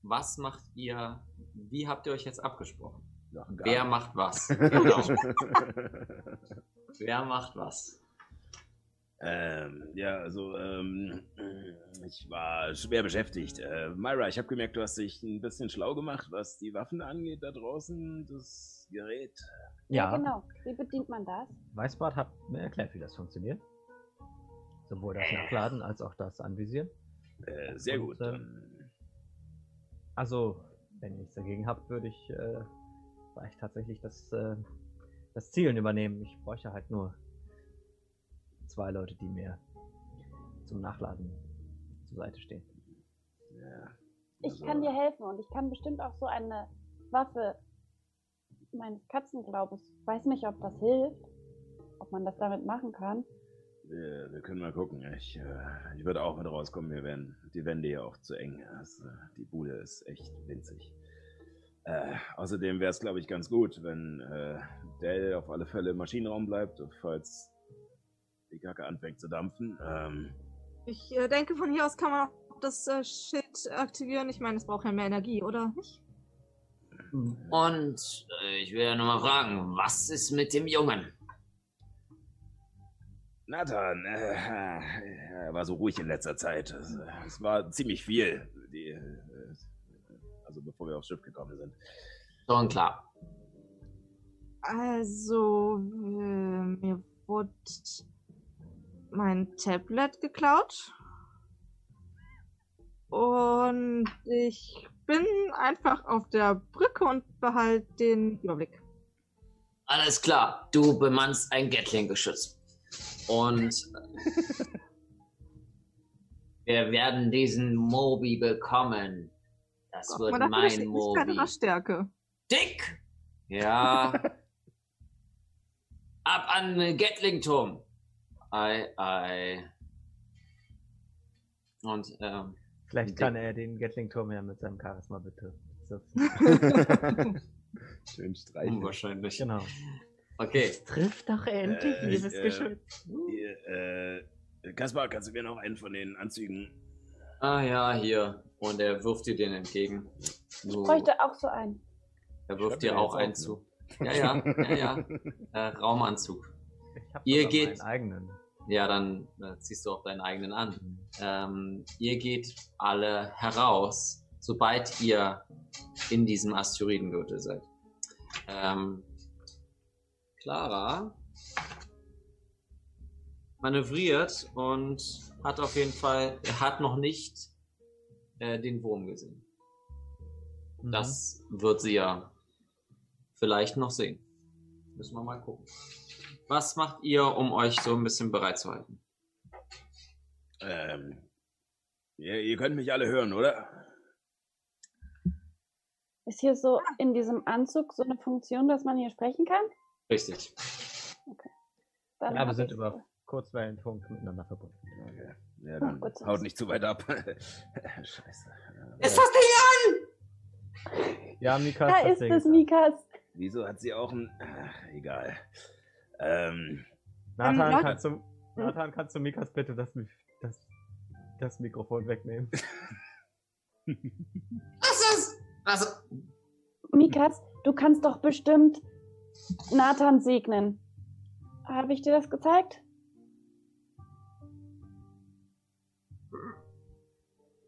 was 0.02 0.36
macht 0.38 0.62
ihr, 0.74 1.22
wie 1.54 1.88
habt 1.88 2.06
ihr 2.06 2.12
euch 2.12 2.24
jetzt 2.24 2.44
abgesprochen? 2.44 3.02
Wer 3.30 3.84
nicht. 3.84 3.90
macht 3.90 4.14
was? 4.14 4.48
Genau. 4.58 5.02
Wer 6.98 7.24
macht 7.24 7.54
was? 7.54 7.97
Ähm, 9.20 9.82
ja, 9.94 10.18
also, 10.18 10.56
ähm, 10.56 11.22
ich 12.06 12.26
war 12.30 12.72
schwer 12.74 13.02
beschäftigt. 13.02 13.58
Äh, 13.58 13.90
Myra, 13.96 14.28
ich 14.28 14.38
habe 14.38 14.46
gemerkt, 14.46 14.76
du 14.76 14.80
hast 14.82 14.96
dich 14.96 15.20
ein 15.24 15.40
bisschen 15.40 15.68
schlau 15.68 15.94
gemacht, 15.96 16.28
was 16.30 16.56
die 16.58 16.72
Waffen 16.72 17.02
angeht 17.02 17.42
da 17.42 17.50
draußen, 17.50 18.26
das 18.26 18.86
Gerät. 18.92 19.36
Ja, 19.88 20.10
Ja, 20.12 20.16
genau. 20.16 20.44
Wie 20.64 20.74
bedient 20.74 21.08
man 21.08 21.24
das? 21.24 21.48
Weißbart 21.74 22.14
hat 22.14 22.28
mir 22.48 22.60
erklärt, 22.60 22.94
wie 22.94 23.00
das 23.00 23.16
funktioniert. 23.16 23.60
Sowohl 24.88 25.14
das 25.14 25.30
Nachladen 25.32 25.82
als 25.82 26.00
auch 26.00 26.14
das 26.14 26.40
Anvisieren. 26.40 26.88
Äh, 27.46 27.76
sehr 27.76 28.00
Und, 28.00 28.06
gut. 28.06 28.20
ähm, 28.20 28.88
Also, 30.14 30.60
wenn 31.00 31.12
ihr 31.14 31.18
nichts 31.18 31.34
dagegen 31.34 31.66
habt, 31.66 31.90
würde 31.90 32.06
ich 32.08 32.30
äh, 32.30 32.60
vielleicht 33.34 33.58
tatsächlich 33.58 34.00
das, 34.00 34.32
äh, 34.32 34.56
das 35.34 35.50
Zielen 35.50 35.76
übernehmen. 35.76 36.22
Ich 36.22 36.38
bräuchte 36.44 36.72
halt 36.72 36.88
nur 36.90 37.14
zwei 38.68 38.90
Leute, 38.90 39.14
die 39.16 39.28
mir 39.28 39.58
zum 40.66 40.80
Nachladen 40.80 41.30
zur 42.04 42.18
Seite 42.18 42.38
stehen. 42.40 42.62
ja, 43.50 43.90
Ich 44.40 44.52
also, 44.52 44.66
kann 44.66 44.82
dir 44.82 44.92
helfen 44.92 45.22
und 45.22 45.38
ich 45.40 45.48
kann 45.50 45.70
bestimmt 45.70 46.00
auch 46.00 46.14
so 46.14 46.26
eine 46.26 46.68
Waffe 47.10 47.56
meines 48.72 49.06
Katzenglaubens. 49.08 49.82
Weiß 50.04 50.24
nicht, 50.26 50.46
ob 50.46 50.60
das 50.60 50.78
hilft, 50.78 51.24
ob 51.98 52.12
man 52.12 52.24
das 52.24 52.36
damit 52.38 52.64
machen 52.64 52.92
kann. 52.92 53.24
Wir, 53.84 54.30
wir 54.30 54.42
können 54.42 54.60
mal 54.60 54.72
gucken. 54.72 55.02
Ich, 55.16 55.38
äh, 55.38 55.96
ich 55.96 56.04
würde 56.04 56.22
auch 56.22 56.36
mit 56.36 56.46
rauskommen. 56.46 56.90
Wir 56.90 57.02
werden 57.02 57.36
die 57.54 57.64
Wände 57.64 57.88
hier 57.88 58.04
auch 58.04 58.18
zu 58.18 58.34
eng. 58.34 58.60
Äh, 58.60 58.84
die 59.36 59.44
Bude 59.44 59.76
ist 59.76 60.06
echt 60.06 60.30
winzig. 60.46 60.92
Äh, 61.84 62.16
außerdem 62.36 62.80
wäre 62.80 62.90
es, 62.90 63.00
glaube 63.00 63.18
ich, 63.18 63.26
ganz 63.26 63.48
gut, 63.48 63.82
wenn 63.82 64.20
äh, 64.20 64.58
Dell 65.00 65.32
auf 65.34 65.48
alle 65.48 65.64
Fälle 65.64 65.90
im 65.90 65.96
Maschinenraum 65.96 66.44
bleibt, 66.44 66.82
falls 67.00 67.50
die 68.50 68.58
Kacke 68.58 68.84
anfängt 68.84 69.20
zu 69.20 69.28
dampfen. 69.28 69.78
Ähm, 69.84 70.34
Ich 70.86 71.16
äh, 71.16 71.28
denke, 71.28 71.56
von 71.56 71.72
hier 71.72 71.84
aus 71.86 71.96
kann 71.96 72.10
man 72.10 72.28
auch 72.28 72.60
das 72.60 72.86
äh, 72.86 73.04
Schild 73.04 73.70
aktivieren. 73.72 74.28
Ich 74.28 74.40
meine, 74.40 74.56
es 74.56 74.66
braucht 74.66 74.84
ja 74.84 74.92
mehr 74.92 75.06
Energie, 75.06 75.42
oder 75.42 75.72
nicht? 75.76 76.02
Und 77.50 78.26
äh, 78.42 78.62
ich 78.62 78.72
will 78.72 78.82
ja 78.82 78.94
nur 78.94 79.06
mal 79.06 79.20
fragen, 79.20 79.76
was 79.76 80.10
ist 80.10 80.30
mit 80.30 80.52
dem 80.52 80.66
Jungen? 80.66 81.12
Nathan, 83.46 84.04
äh, 84.04 84.34
er 85.46 85.54
war 85.54 85.64
so 85.64 85.74
ruhig 85.74 85.98
in 85.98 86.06
letzter 86.06 86.36
Zeit. 86.36 86.70
Es, 86.70 86.96
äh, 86.96 87.06
es 87.26 87.40
war 87.40 87.70
ziemlich 87.70 88.04
viel, 88.04 88.46
die, 88.72 88.88
äh, 88.88 89.00
also 90.44 90.60
bevor 90.60 90.86
wir 90.88 90.98
aufs 90.98 91.06
Schiff 91.06 91.22
gekommen 91.22 91.56
sind. 91.56 91.72
Schon 92.46 92.68
klar. 92.68 93.10
Also, 94.60 95.78
äh, 95.78 95.80
mir 95.80 97.02
wurde 97.26 97.50
mein 99.18 99.54
Tablet 99.56 100.20
geklaut. 100.20 100.94
Und 103.08 104.08
ich 104.24 104.86
bin 105.06 105.26
einfach 105.52 106.04
auf 106.04 106.28
der 106.30 106.54
Brücke 106.54 107.04
und 107.04 107.24
behalte 107.40 107.86
den 107.98 108.38
Überblick. 108.40 108.80
Alles 109.86 110.20
klar, 110.22 110.68
du 110.72 110.98
bemannst 110.98 111.52
ein 111.52 111.68
Gatling-Geschütz. 111.70 112.60
Und 113.26 113.74
wir 116.64 116.90
werden 116.90 117.30
diesen 117.30 117.74
Mobi 117.74 118.36
bekommen. 118.36 119.30
Das 119.90 120.08
Braucht 120.08 120.20
wird 120.20 120.50
mein 120.50 120.86
Mobi. 120.86 121.32
oder 121.32 121.46
Stärke? 121.46 122.08
Dick! 122.50 123.02
Ja. 123.48 124.12
Ab 126.24 126.46
an 126.48 126.78
den 126.78 126.96
Gatling-Turm. 126.98 127.82
Ei, 128.50 128.88
ei. 128.96 129.64
Und, 131.82 132.16
ähm, 132.20 132.54
Vielleicht 132.86 133.16
kann 133.18 133.36
er 133.36 133.52
den 133.52 133.78
Gatling-Turm 133.78 134.32
ja 134.32 134.40
mit 134.42 134.58
seinem 134.60 134.78
Charisma 134.80 135.18
bitte. 135.18 135.54
Schön 138.14 138.34
streicheln. 138.34 138.76
Unwahrscheinlich. 138.76 139.38
genau. 139.38 139.60
Okay. 140.38 140.70
Trifft 140.86 141.28
doch 141.28 141.46
endlich, 141.46 141.94
Äh, 142.02 142.06
liebes 142.10 142.32
äh, 142.34 142.42
Geschütz. 142.42 143.06
Hier, 143.28 144.24
äh, 144.64 144.72
Kaspar, 144.74 145.08
kannst 145.08 145.28
du 145.28 145.32
mir 145.32 145.42
noch 145.42 145.56
einen 145.58 145.76
von 145.76 145.92
den 145.92 146.16
Anzügen? 146.16 146.70
Ah 147.40 147.60
ja, 147.62 147.94
hier. 147.94 148.42
Und 148.58 148.80
er 148.80 149.02
wirft 149.04 149.26
dir 149.26 149.36
den 149.36 149.52
entgegen. 149.52 150.08
Ich 150.20 150.40
Du, 150.62 150.82
bräuchte 150.84 151.20
auch 151.20 151.34
so 151.34 151.46
einen. 151.48 151.80
er 152.48 152.56
Ich 152.56 152.60
wirft 152.62 152.82
dir 152.82 152.98
auch 152.98 153.14
einen 153.14 153.32
auch, 153.32 153.36
zu. 153.36 153.64
Ja, 154.00 154.12
ja, 154.12 154.42
ja, 154.44 154.74
ja. 154.74 155.04
Äh, 155.52 155.58
Raumanzug. 155.76 156.52
Ich 156.96 157.14
hab 157.14 157.22
Ihr 157.24 157.46
geht- 157.48 157.78
meinen 157.78 157.80
eigenen. 157.82 158.30
Ja, 158.68 158.86
dann 158.86 159.26
äh, 159.40 159.58
ziehst 159.58 159.86
du 159.86 159.92
auch 159.92 160.02
deinen 160.02 160.20
eigenen 160.20 160.52
an. 160.52 160.98
Ähm, 161.20 161.84
ihr 161.98 162.18
geht 162.18 162.54
alle 162.76 163.32
heraus, 163.34 164.24
sobald 164.40 165.00
ihr 165.00 165.42
in 166.10 166.26
diesem 166.26 166.54
Asteroidengürtel 166.54 167.40
seid. 167.40 167.62
Ähm, 168.46 169.02
Clara 170.42 171.14
manövriert 173.60 174.50
und 174.54 175.02
hat 175.42 175.60
auf 175.60 175.74
jeden 175.74 175.92
Fall, 175.92 176.38
er 176.42 176.60
hat 176.60 176.80
noch 176.80 176.96
nicht 176.96 177.50
äh, 178.38 178.58
den 178.60 178.82
Wurm 178.82 179.06
gesehen. 179.06 179.42
Mhm. 180.82 180.92
Das 180.92 181.42
wird 181.50 181.80
sie 181.80 181.94
ja 181.94 182.30
vielleicht 183.34 183.76
noch 183.76 183.90
sehen. 183.90 184.18
Müssen 184.94 185.14
wir 185.14 185.22
mal 185.22 185.40
gucken. 185.40 185.64
Was 186.48 186.76
macht 186.76 187.02
ihr, 187.02 187.24
um 187.24 187.52
euch 187.52 187.78
so 187.80 187.94
ein 187.94 188.02
bisschen 188.04 188.32
bereit 188.32 188.58
zu 188.58 188.70
halten? 188.70 189.02
Ähm, 190.60 191.18
ihr, 192.16 192.40
ihr 192.40 192.56
könnt 192.56 192.74
mich 192.74 192.90
alle 192.92 193.06
hören, 193.06 193.32
oder? 193.32 193.68
Ist 196.24 196.40
hier 196.40 196.56
so 196.56 196.80
in 196.98 197.14
diesem 197.14 197.46
Anzug 197.46 197.92
so 197.94 198.02
eine 198.02 198.16
Funktion, 198.18 198.68
dass 198.68 198.84
man 198.84 198.96
hier 198.98 199.10
sprechen 199.10 199.44
kann? 199.46 199.62
Richtig. 200.10 200.54
Dann 202.18 202.34
Ja, 202.36 202.46
wir 202.46 202.54
sind 202.54 202.66
ich- 202.66 202.72
über 202.76 203.02
Kurzwellenfunk 203.26 204.08
miteinander 204.10 204.44
verbunden. 204.46 204.76
Okay. 205.04 205.34
Ja, 205.62 205.80
dann 205.80 206.00
gut 206.00 206.16
zu 206.16 206.24
haut 206.26 206.40
nicht 206.40 206.56
zu 206.56 206.66
weit 206.68 206.84
ab. 206.84 207.02
Scheiße. 207.06 208.50
Es 209.00 209.14
fasst 209.14 209.34
dich 209.34 210.94
an! 210.94 211.36
Ja, 211.40 211.58
Mika 211.58 211.86
Da 211.88 212.02
das 212.04 212.12
ist 212.12 212.20
Ding. 212.20 212.32
es, 212.32 212.44
Mikas. 212.46 212.94
Wieso 213.34 213.66
hat 213.66 213.80
sie 213.80 213.92
auch 213.92 214.12
ein... 214.12 214.30
Ach, 214.40 214.88
egal. 214.92 215.36
Ähm, 216.20 216.84
Nathan, 217.36 217.70
Leute- 217.72 217.82
kannst 217.82 218.04
du, 218.04 218.22
Nathan, 218.56 218.92
kannst 218.92 219.14
du 219.14 219.20
Mikas 219.20 219.52
bitte 219.52 219.74
das, 219.74 219.88
das, 220.42 220.58
das 221.40 221.60
Mikrofon 221.60 222.06
wegnehmen? 222.08 222.50
Was 223.86 225.16
ist? 225.18 225.40
Also, 225.64 225.86
Mikas, 226.92 227.40
du 227.64 227.72
kannst 227.72 228.04
doch 228.04 228.18
bestimmt 228.18 228.82
Nathan 229.72 230.20
segnen. 230.20 230.80
Habe 231.64 231.92
ich 231.92 232.02
dir 232.02 232.12
das 232.12 232.28
gezeigt? 232.30 232.82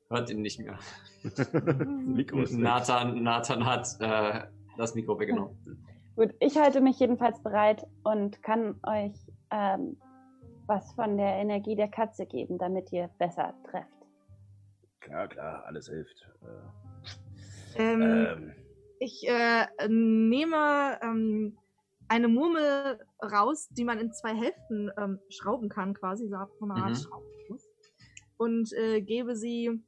Hört 0.08 0.28
ihn 0.30 0.42
nicht 0.42 0.58
mehr. 0.58 0.78
Mikro. 1.86 2.38
Nathan, 2.50 3.22
Nathan 3.22 3.64
hat 3.64 3.86
äh, 4.00 4.46
das 4.76 4.94
Mikro 4.94 5.18
weggenommen. 5.20 5.56
Gut, 6.20 6.34
ich 6.38 6.58
halte 6.58 6.82
mich 6.82 6.98
jedenfalls 6.98 7.42
bereit 7.42 7.86
und 8.02 8.42
kann 8.42 8.78
euch 8.86 9.14
ähm, 9.50 9.96
was 10.66 10.92
von 10.92 11.16
der 11.16 11.36
Energie 11.36 11.74
der 11.74 11.88
Katze 11.88 12.26
geben, 12.26 12.58
damit 12.58 12.92
ihr 12.92 13.08
besser 13.18 13.54
trefft. 13.64 13.88
Klar, 15.00 15.28
klar, 15.28 15.64
alles 15.64 15.88
hilft. 15.88 16.28
Äh, 16.42 17.82
Ähm, 17.82 18.02
ähm, 18.02 18.52
Ich 18.98 19.26
äh, 19.26 19.66
nehme 19.88 20.98
ähm, 21.00 21.56
eine 22.08 22.28
Murmel 22.28 23.02
raus, 23.22 23.70
die 23.70 23.84
man 23.84 23.98
in 23.98 24.12
zwei 24.12 24.34
Hälften 24.34 24.90
ähm, 24.98 25.20
schrauben 25.30 25.70
kann, 25.70 25.94
quasi, 25.94 26.28
so 26.28 26.34
eine 26.34 26.74
Art 26.74 27.08
Mhm. 27.48 27.58
Und 28.36 28.74
äh, 28.74 29.00
gebe 29.00 29.34
sie 29.36 29.82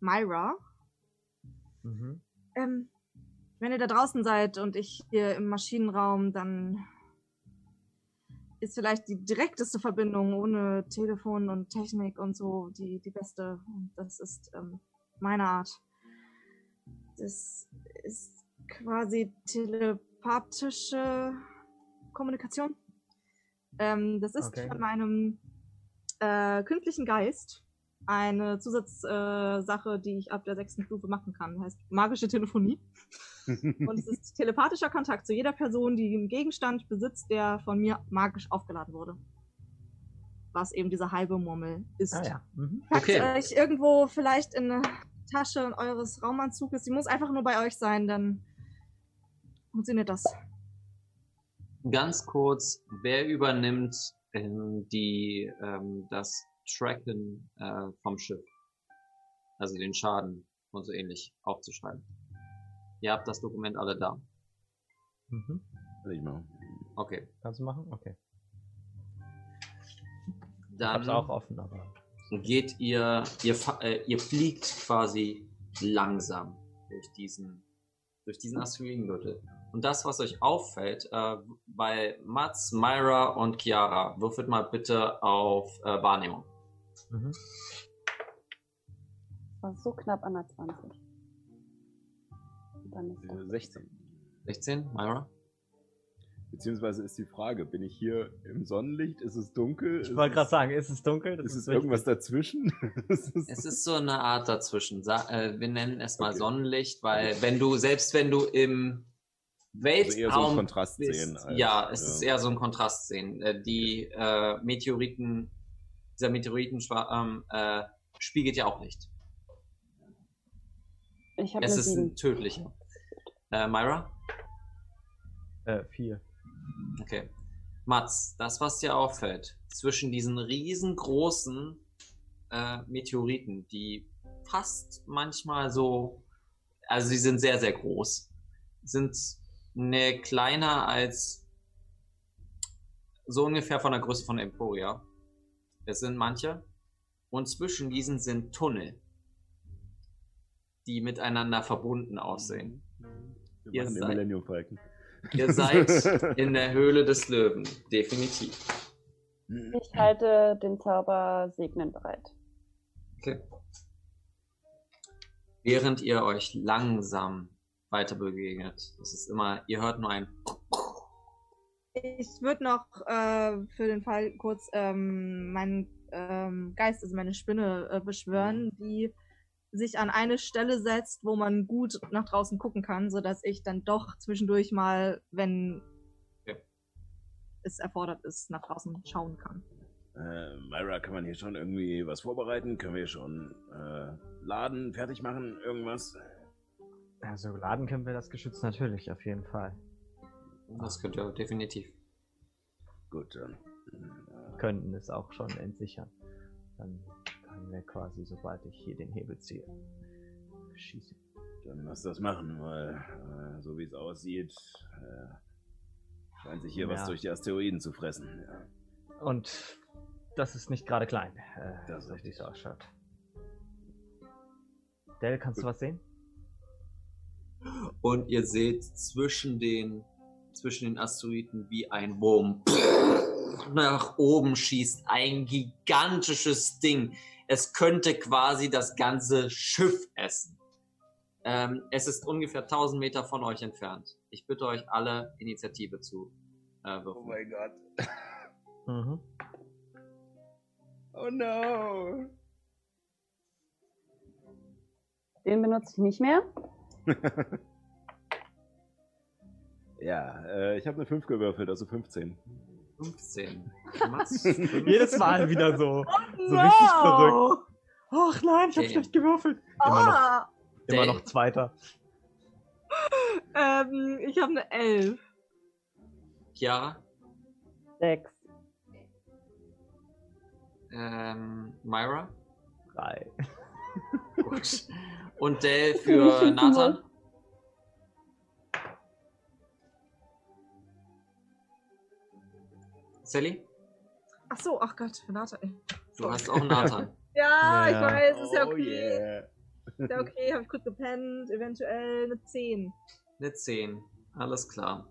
Myra. 0.00 0.56
Mhm. 1.82 2.22
Ähm, 2.54 2.88
wenn 3.58 3.72
ihr 3.72 3.78
da 3.78 3.86
draußen 3.86 4.22
seid 4.24 4.58
und 4.58 4.76
ich 4.76 5.02
hier 5.10 5.34
im 5.34 5.48
Maschinenraum, 5.48 6.32
dann 6.32 6.84
ist 8.60 8.74
vielleicht 8.74 9.08
die 9.08 9.16
direkteste 9.16 9.78
Verbindung 9.78 10.34
ohne 10.34 10.86
Telefon 10.88 11.48
und 11.48 11.70
Technik 11.70 12.18
und 12.18 12.36
so 12.36 12.68
die, 12.70 12.98
die 13.00 13.10
beste. 13.10 13.60
Und 13.66 13.92
das 13.96 14.20
ist 14.20 14.50
ähm, 14.54 14.80
meine 15.20 15.44
Art. 15.44 15.70
Das 17.16 17.68
ist 18.02 18.44
quasi 18.68 19.32
telepathische 19.46 21.32
Kommunikation. 22.12 22.74
Ähm, 23.78 24.20
das 24.20 24.34
ist 24.34 24.48
Okay. 24.48 24.68
von 24.68 24.80
meinem 24.80 25.38
äh, 26.20 26.62
künstlichen 26.64 27.04
Geist 27.04 27.62
eine 28.06 28.58
Zusatzsache, 28.58 29.94
äh, 29.94 29.98
die 29.98 30.18
ich 30.18 30.32
ab 30.32 30.44
der 30.44 30.56
sechsten 30.56 30.82
Stufe 30.82 31.08
machen 31.08 31.32
kann. 31.32 31.60
Heißt 31.62 31.78
magische 31.90 32.28
Telefonie. 32.28 32.78
Und 33.46 33.98
es 33.98 34.06
ist 34.06 34.34
telepathischer 34.34 34.90
Kontakt 34.90 35.26
zu 35.26 35.32
jeder 35.32 35.52
Person, 35.52 35.96
die 35.96 36.14
einen 36.14 36.28
Gegenstand 36.28 36.88
besitzt, 36.88 37.30
der 37.30 37.58
von 37.60 37.78
mir 37.78 38.00
magisch 38.10 38.50
aufgeladen 38.50 38.92
wurde. 38.92 39.16
Was 40.52 40.72
eben 40.72 40.90
diese 40.90 41.12
halbe 41.12 41.38
Murmel 41.38 41.84
ist. 41.98 42.14
Ah 42.14 42.24
ja. 42.24 42.42
Mhm. 42.54 42.82
Packt 42.88 43.04
Okay. 43.04 43.36
euch 43.36 43.52
irgendwo 43.52 44.06
vielleicht 44.06 44.54
in 44.54 44.70
eine 44.70 44.82
Tasche 45.30 45.76
eures 45.76 46.22
Raumanzuges. 46.22 46.84
Sie 46.84 46.90
muss 46.90 47.06
einfach 47.06 47.30
nur 47.30 47.42
bei 47.42 47.64
euch 47.64 47.76
sein, 47.76 48.06
dann 48.06 48.40
funktioniert 49.70 50.08
das. 50.08 50.24
Ganz 51.90 52.24
kurz, 52.24 52.82
wer 53.02 53.26
übernimmt 53.28 53.94
ähm, 54.32 54.88
die, 54.90 55.52
ähm, 55.62 56.06
das 56.10 56.44
Tracken 56.66 57.48
äh, 57.58 57.92
vom 58.02 58.18
Schiff? 58.18 58.44
Also 59.58 59.76
den 59.76 59.94
Schaden 59.94 60.46
und 60.72 60.84
so 60.84 60.92
ähnlich 60.92 61.32
aufzuschreiben. 61.42 62.02
Ihr 63.00 63.12
habt 63.12 63.28
das 63.28 63.40
Dokument 63.40 63.76
alle 63.76 63.96
da. 63.96 64.20
Mhm. 65.28 65.60
Will 66.04 66.12
ich 66.16 66.22
mal. 66.22 66.44
Okay. 66.94 67.28
Kannst 67.42 67.60
du 67.60 67.64
machen? 67.64 67.86
Okay. 67.90 68.16
Ich 70.70 70.78
Dann 70.78 70.94
hab's 70.94 71.08
auch 71.08 71.28
offen, 71.28 71.58
aber. 71.58 71.92
geht 72.30 72.78
ihr, 72.78 73.24
ihr, 73.42 73.56
äh, 73.80 74.02
ihr 74.06 74.18
fliegt 74.18 74.64
quasi 74.86 75.48
langsam 75.80 76.56
durch 76.88 77.10
diesen, 77.12 77.62
durch 78.24 78.38
diesen 78.38 78.58
Asteroidengürtel. 78.58 79.42
Und 79.72 79.84
das, 79.84 80.04
was 80.04 80.20
euch 80.20 80.40
auffällt, 80.42 81.08
äh, 81.12 81.36
bei 81.66 82.18
Mats, 82.24 82.72
Myra 82.72 83.30
und 83.30 83.60
Chiara, 83.60 84.18
würfelt 84.18 84.48
mal 84.48 84.62
bitte 84.62 85.22
auf 85.22 85.78
äh, 85.84 86.02
Wahrnehmung. 86.02 86.44
Mhm. 87.10 87.32
Das 89.52 89.62
war 89.62 89.74
so 89.74 89.92
knapp 89.92 90.24
an 90.24 90.34
der 90.34 90.46
20. 90.46 90.92
Dann 92.96 93.10
ist 93.10 93.22
Äh, 93.24 93.28
das 93.28 93.46
16. 93.48 93.90
16, 94.46 94.84
Myra? 94.94 95.28
Beziehungsweise 96.50 97.02
ist 97.02 97.18
die 97.18 97.26
Frage, 97.26 97.66
bin 97.66 97.82
ich 97.82 97.94
hier 97.98 98.30
im 98.44 98.64
Sonnenlicht? 98.64 99.20
Ist 99.20 99.36
es 99.36 99.52
dunkel? 99.52 100.00
Ich 100.02 100.14
wollte 100.16 100.34
gerade 100.36 100.48
sagen, 100.48 100.70
ist 100.70 100.88
es 100.88 101.02
dunkel? 101.02 101.36
Das 101.36 101.46
Ist 101.46 101.56
es 101.56 101.68
irgendwas 101.68 102.04
dazwischen? 102.04 102.72
Es 103.08 103.28
ist- 103.30 103.50
Es 103.50 103.64
ist 103.64 103.84
so 103.84 103.94
eine 103.94 104.20
Art 104.20 104.48
dazwischen. 104.48 105.02
Äh, 105.02 105.60
wir 105.60 105.68
nennen 105.68 106.00
es 106.00 106.18
mal 106.18 106.30
Okay. 106.30 106.38
Sonnenlicht, 106.38 107.02
weil 107.02 107.36
wenn 107.42 107.58
du, 107.58 107.76
selbst 107.76 108.14
wenn 108.14 108.30
du 108.30 108.44
im 108.44 109.04
also 109.74 109.86
eher 109.88 110.06
so 110.06 110.16
Weltraum 110.22 110.50
ein 110.52 110.56
Kontrast 110.56 110.98
bist, 110.98 111.12
sehen. 111.20 111.36
als- 111.36 111.58
ja, 111.58 111.90
es 111.92 112.00
ist 112.02 112.22
eher 112.22 112.38
so 112.38 112.48
ein 112.48 112.56
Kontrast 112.56 113.08
sehen. 113.08 113.42
Äh, 113.42 113.60
die 113.62 114.04
äh, 114.12 114.56
Meteoriten, 114.62 115.50
dieser 116.14 116.30
Meteoritenschwarm 116.30 117.44
äh, 117.50 117.82
spiegelt 118.18 118.56
ja 118.56 118.64
auch 118.64 118.80
Licht. 118.80 119.10
Ich 121.36 121.54
habe 121.54 121.66
Es 121.66 121.76
ist 121.76 121.86
7. 121.92 122.02
ein 122.02 122.16
tödlicher. 122.16 122.72
Äh, 123.50 123.68
Myra? 123.68 124.10
Äh, 125.64 125.84
vier. 125.84 126.20
Okay. 127.00 127.30
Mats, 127.84 128.34
das, 128.36 128.60
was 128.60 128.78
dir 128.80 128.96
auffällt, 128.96 129.56
zwischen 129.68 130.10
diesen 130.10 130.38
riesengroßen 130.38 131.78
äh, 132.50 132.78
Meteoriten, 132.88 133.66
die 133.68 134.08
fast 134.44 135.02
manchmal 135.06 135.70
so, 135.70 136.24
also 136.88 137.08
sie 137.08 137.18
sind 137.18 137.38
sehr, 137.38 137.58
sehr 137.58 137.72
groß, 137.72 138.28
sind 138.82 139.16
ne 139.74 140.20
kleiner 140.20 140.88
als 140.88 141.46
so 143.26 143.44
ungefähr 143.44 143.78
von 143.78 143.92
der 143.92 144.00
Größe 144.00 144.24
von 144.24 144.38
Emporia. 144.38 145.04
Es 145.84 146.00
sind 146.00 146.16
manche. 146.16 146.64
Und 147.30 147.46
zwischen 147.46 147.90
diesen 147.90 148.18
sind 148.18 148.54
Tunnel, 148.54 149.00
die 150.86 151.00
miteinander 151.00 151.62
verbunden 151.62 152.18
aussehen. 152.18 152.82
Wir 153.66 153.72
Ihr 153.72 153.82
machen 153.84 153.94
den 153.94 154.00
seid- 154.02 154.08
Millennium 154.08 154.44
Falcon. 154.44 154.78
Ihr 155.32 155.52
seid 155.52 155.88
in 156.38 156.52
der 156.54 156.72
Höhle 156.72 157.04
des 157.04 157.28
Löwen, 157.28 157.64
definitiv. 157.90 158.52
Ich 159.48 159.94
halte 159.94 160.58
den 160.62 160.78
Zauber 160.80 161.52
Segnen 161.56 161.92
bereit. 161.92 162.32
Okay. 163.18 163.40
Während 165.62 166.00
ihr 166.02 166.22
euch 166.22 166.54
langsam 166.54 167.48
weiter 167.90 168.14
begegnet, 168.16 168.94
das 168.98 169.14
ist 169.14 169.28
immer, 169.30 169.62
ihr 169.66 169.80
hört 169.82 169.98
nur 170.00 170.10
ein 170.10 170.28
Ich 171.94 172.28
würde 172.40 172.62
noch 172.64 172.84
äh, 173.06 173.64
für 173.76 173.86
den 173.86 174.02
Fall 174.02 174.32
kurz 174.38 174.68
ähm, 174.72 175.52
meinen 175.52 175.88
ähm, 176.12 176.74
Geist, 176.76 177.02
also 177.02 177.16
meine 177.16 177.34
Spinne, 177.34 177.88
äh, 177.90 178.00
beschwören, 178.00 178.70
die 178.78 179.12
sich 179.76 179.98
an 179.98 180.10
eine 180.10 180.38
Stelle 180.38 180.80
setzt, 180.80 181.24
wo 181.24 181.36
man 181.36 181.66
gut 181.66 181.98
nach 182.10 182.24
draußen 182.24 182.58
gucken 182.58 182.82
kann, 182.82 183.10
sodass 183.10 183.42
ich 183.44 183.62
dann 183.62 183.84
doch 183.84 184.16
zwischendurch 184.18 184.72
mal, 184.72 185.20
wenn 185.30 185.82
Ja. 186.46 186.54
es 187.62 187.78
erfordert 187.78 188.24
ist, 188.24 188.50
nach 188.50 188.62
draußen 188.62 189.02
schauen 189.04 189.36
kann. 189.36 189.62
Äh, 190.14 190.56
Myra, 190.70 190.98
kann 191.00 191.12
man 191.14 191.24
hier 191.26 191.34
schon 191.34 191.56
irgendwie 191.56 192.06
was 192.06 192.22
vorbereiten? 192.22 192.78
Können 192.78 192.94
wir 192.94 193.06
schon 193.06 193.54
äh, 193.72 194.12
laden, 194.42 194.94
fertig 194.94 195.20
machen, 195.22 195.58
irgendwas? 195.62 196.16
Also 197.20 197.54
laden 197.56 197.86
können 197.86 198.06
wir 198.06 198.14
das 198.14 198.30
Geschütz 198.30 198.62
natürlich, 198.62 199.10
auf 199.10 199.24
jeden 199.26 199.44
Fall. 199.44 199.74
Das 200.68 201.00
könnt 201.00 201.16
ihr 201.16 201.30
definitiv. 201.32 201.86
Gut, 203.10 203.34
dann. 203.36 203.52
Äh, 203.92 204.56
Könnten 204.58 204.94
es 204.94 205.10
auch 205.10 205.32
schon 205.32 205.50
entsichern. 205.58 206.10
Dann 206.78 206.98
können 207.56 207.72
wir 207.72 207.82
quasi, 207.82 208.24
sobald 208.24 208.64
ich 208.66 208.74
hier 208.84 208.96
den 208.96 209.10
Hebel 209.12 209.38
ziehe, 209.38 209.64
schießen. 210.74 211.16
dann 211.64 211.84
lass 211.84 212.02
das 212.02 212.20
machen, 212.20 212.60
weil 212.60 212.94
äh, 212.94 213.60
so 213.62 213.76
wie 213.78 213.84
es 213.84 213.94
aussieht, 213.94 214.54
äh, 215.02 216.42
scheint 216.42 216.62
sich 216.62 216.74
hier 216.74 216.88
was 216.88 217.00
Ja. 217.00 217.06
durch 217.06 217.20
die 217.22 217.30
Asteroiden 217.30 217.80
zu 217.80 217.92
fressen. 217.92 218.26
Ja. 218.46 218.66
Und 219.24 219.78
das 220.36 220.54
ist 220.54 220.70
nicht 220.70 220.86
gerade 220.86 221.06
klein, 221.06 221.32
äh, 221.56 221.72
Das 221.88 222.04
so 222.04 222.10
wie 222.10 222.14
richtig. 222.14 222.34
es 222.34 222.40
ausschaut. 222.40 222.84
Dell, 225.22 225.38
kannst 225.38 225.62
du 225.62 225.66
was 225.66 225.78
sehen? 225.78 225.98
Und 228.02 228.28
ihr 228.28 228.44
seht 228.46 228.84
zwischen 228.84 229.58
den, 229.58 230.04
zwischen 230.52 230.84
den 230.84 230.98
Asteroiden 230.98 231.68
wie 231.70 231.90
ein 231.90 232.20
Wurm 232.20 232.62
nach 233.72 234.18
oben 234.18 234.56
schießt. 234.56 235.04
Ein 235.06 235.46
gigantisches 235.46 236.78
Ding. 236.78 237.16
Es 237.48 237.72
könnte 237.72 238.14
quasi 238.18 238.68
das 238.70 238.96
ganze 238.96 239.50
Schiff 239.50 240.08
essen. 240.14 240.58
Ähm, 241.44 241.82
es 241.92 242.08
ist 242.08 242.26
ungefähr 242.26 242.62
1000 242.62 242.98
Meter 242.98 243.22
von 243.24 243.44
euch 243.44 243.62
entfernt. 243.62 244.16
Ich 244.30 244.46
bitte 244.46 244.66
euch 244.66 244.88
alle 244.90 245.34
Initiative 245.38 246.00
zu 246.00 246.30
äh, 246.84 246.98
Oh 246.98 247.04
würfeln. 247.04 247.26
mein 247.28 247.50
Gott. 247.50 248.06
Mhm. 248.88 249.18
Oh 251.14 251.28
no. 251.30 252.24
Den 255.44 255.60
benutze 255.62 255.92
ich 255.92 255.98
nicht 255.98 256.20
mehr. 256.20 256.42
Ja, 259.98 260.44
äh, 260.44 260.76
ich 260.78 260.86
habe 260.86 260.98
eine 260.98 261.06
5 261.06 261.26
gewürfelt, 261.26 261.68
also 261.70 261.86
15. 261.86 262.36
15. 262.98 263.70
Mats, 264.10 264.44
Jedes 264.44 265.16
Mal 265.18 265.48
wieder 265.48 265.76
so, 265.76 266.04
so 266.48 266.54
No! 266.54 266.60
richtig 266.62 266.90
verrückt. 266.90 267.62
Ach 268.10 268.42
nein, 268.42 268.70
ich 268.70 268.76
hab 268.76 268.84
Okay. 268.84 268.92
schlecht 268.92 269.12
gewürfelt. 269.12 269.62
Immer 269.84 270.04
noch, 270.04 270.12
Ah, 270.14 270.48
immer 270.86 271.06
noch 271.06 271.20
Zweiter. 271.22 271.72
ähm, 273.54 274.18
ich 274.20 274.38
habe 274.38 274.52
eine 274.52 274.70
11. 274.70 275.18
Chiara, 276.54 276.96
6. 278.00 278.30
ähm, 280.92 281.72
Myra 281.82 282.28
Drei. 282.94 283.26
Gut. 284.42 284.86
und 285.38 285.62
Dell 285.62 285.94
für 285.96 286.50
Nathan. 286.54 286.98
Sally? 293.26 293.62
Ach 294.48 294.58
so, 294.60 294.80
ach 294.80 294.94
Gott, 294.96 295.22
Renate. 295.28 295.58
ey. 295.62 295.72
Du 296.16 296.30
hast 296.30 296.48
auch 296.48 296.62
Nathan. 296.64 297.12
Ja, 297.34 297.86
ich 297.86 297.92
Ja. 297.92 298.02
weiß, 298.02 298.40
ist 298.40 298.52
ja 298.54 298.64
Oh 298.64 298.70
okay. 298.70 299.18
yeah. 299.18 299.48
Ist 299.98 300.10
ja 300.10 300.20
okay, 300.20 300.52
hab 300.54 300.62
ich 300.62 300.68
gut 300.68 300.84
gepennt, 300.84 301.50
eventuell 301.50 302.24
eine 302.24 302.42
10. 302.44 302.92
Eine 303.38 303.52
10. 303.52 304.02
Alles 304.38 304.68
klar. 304.68 305.08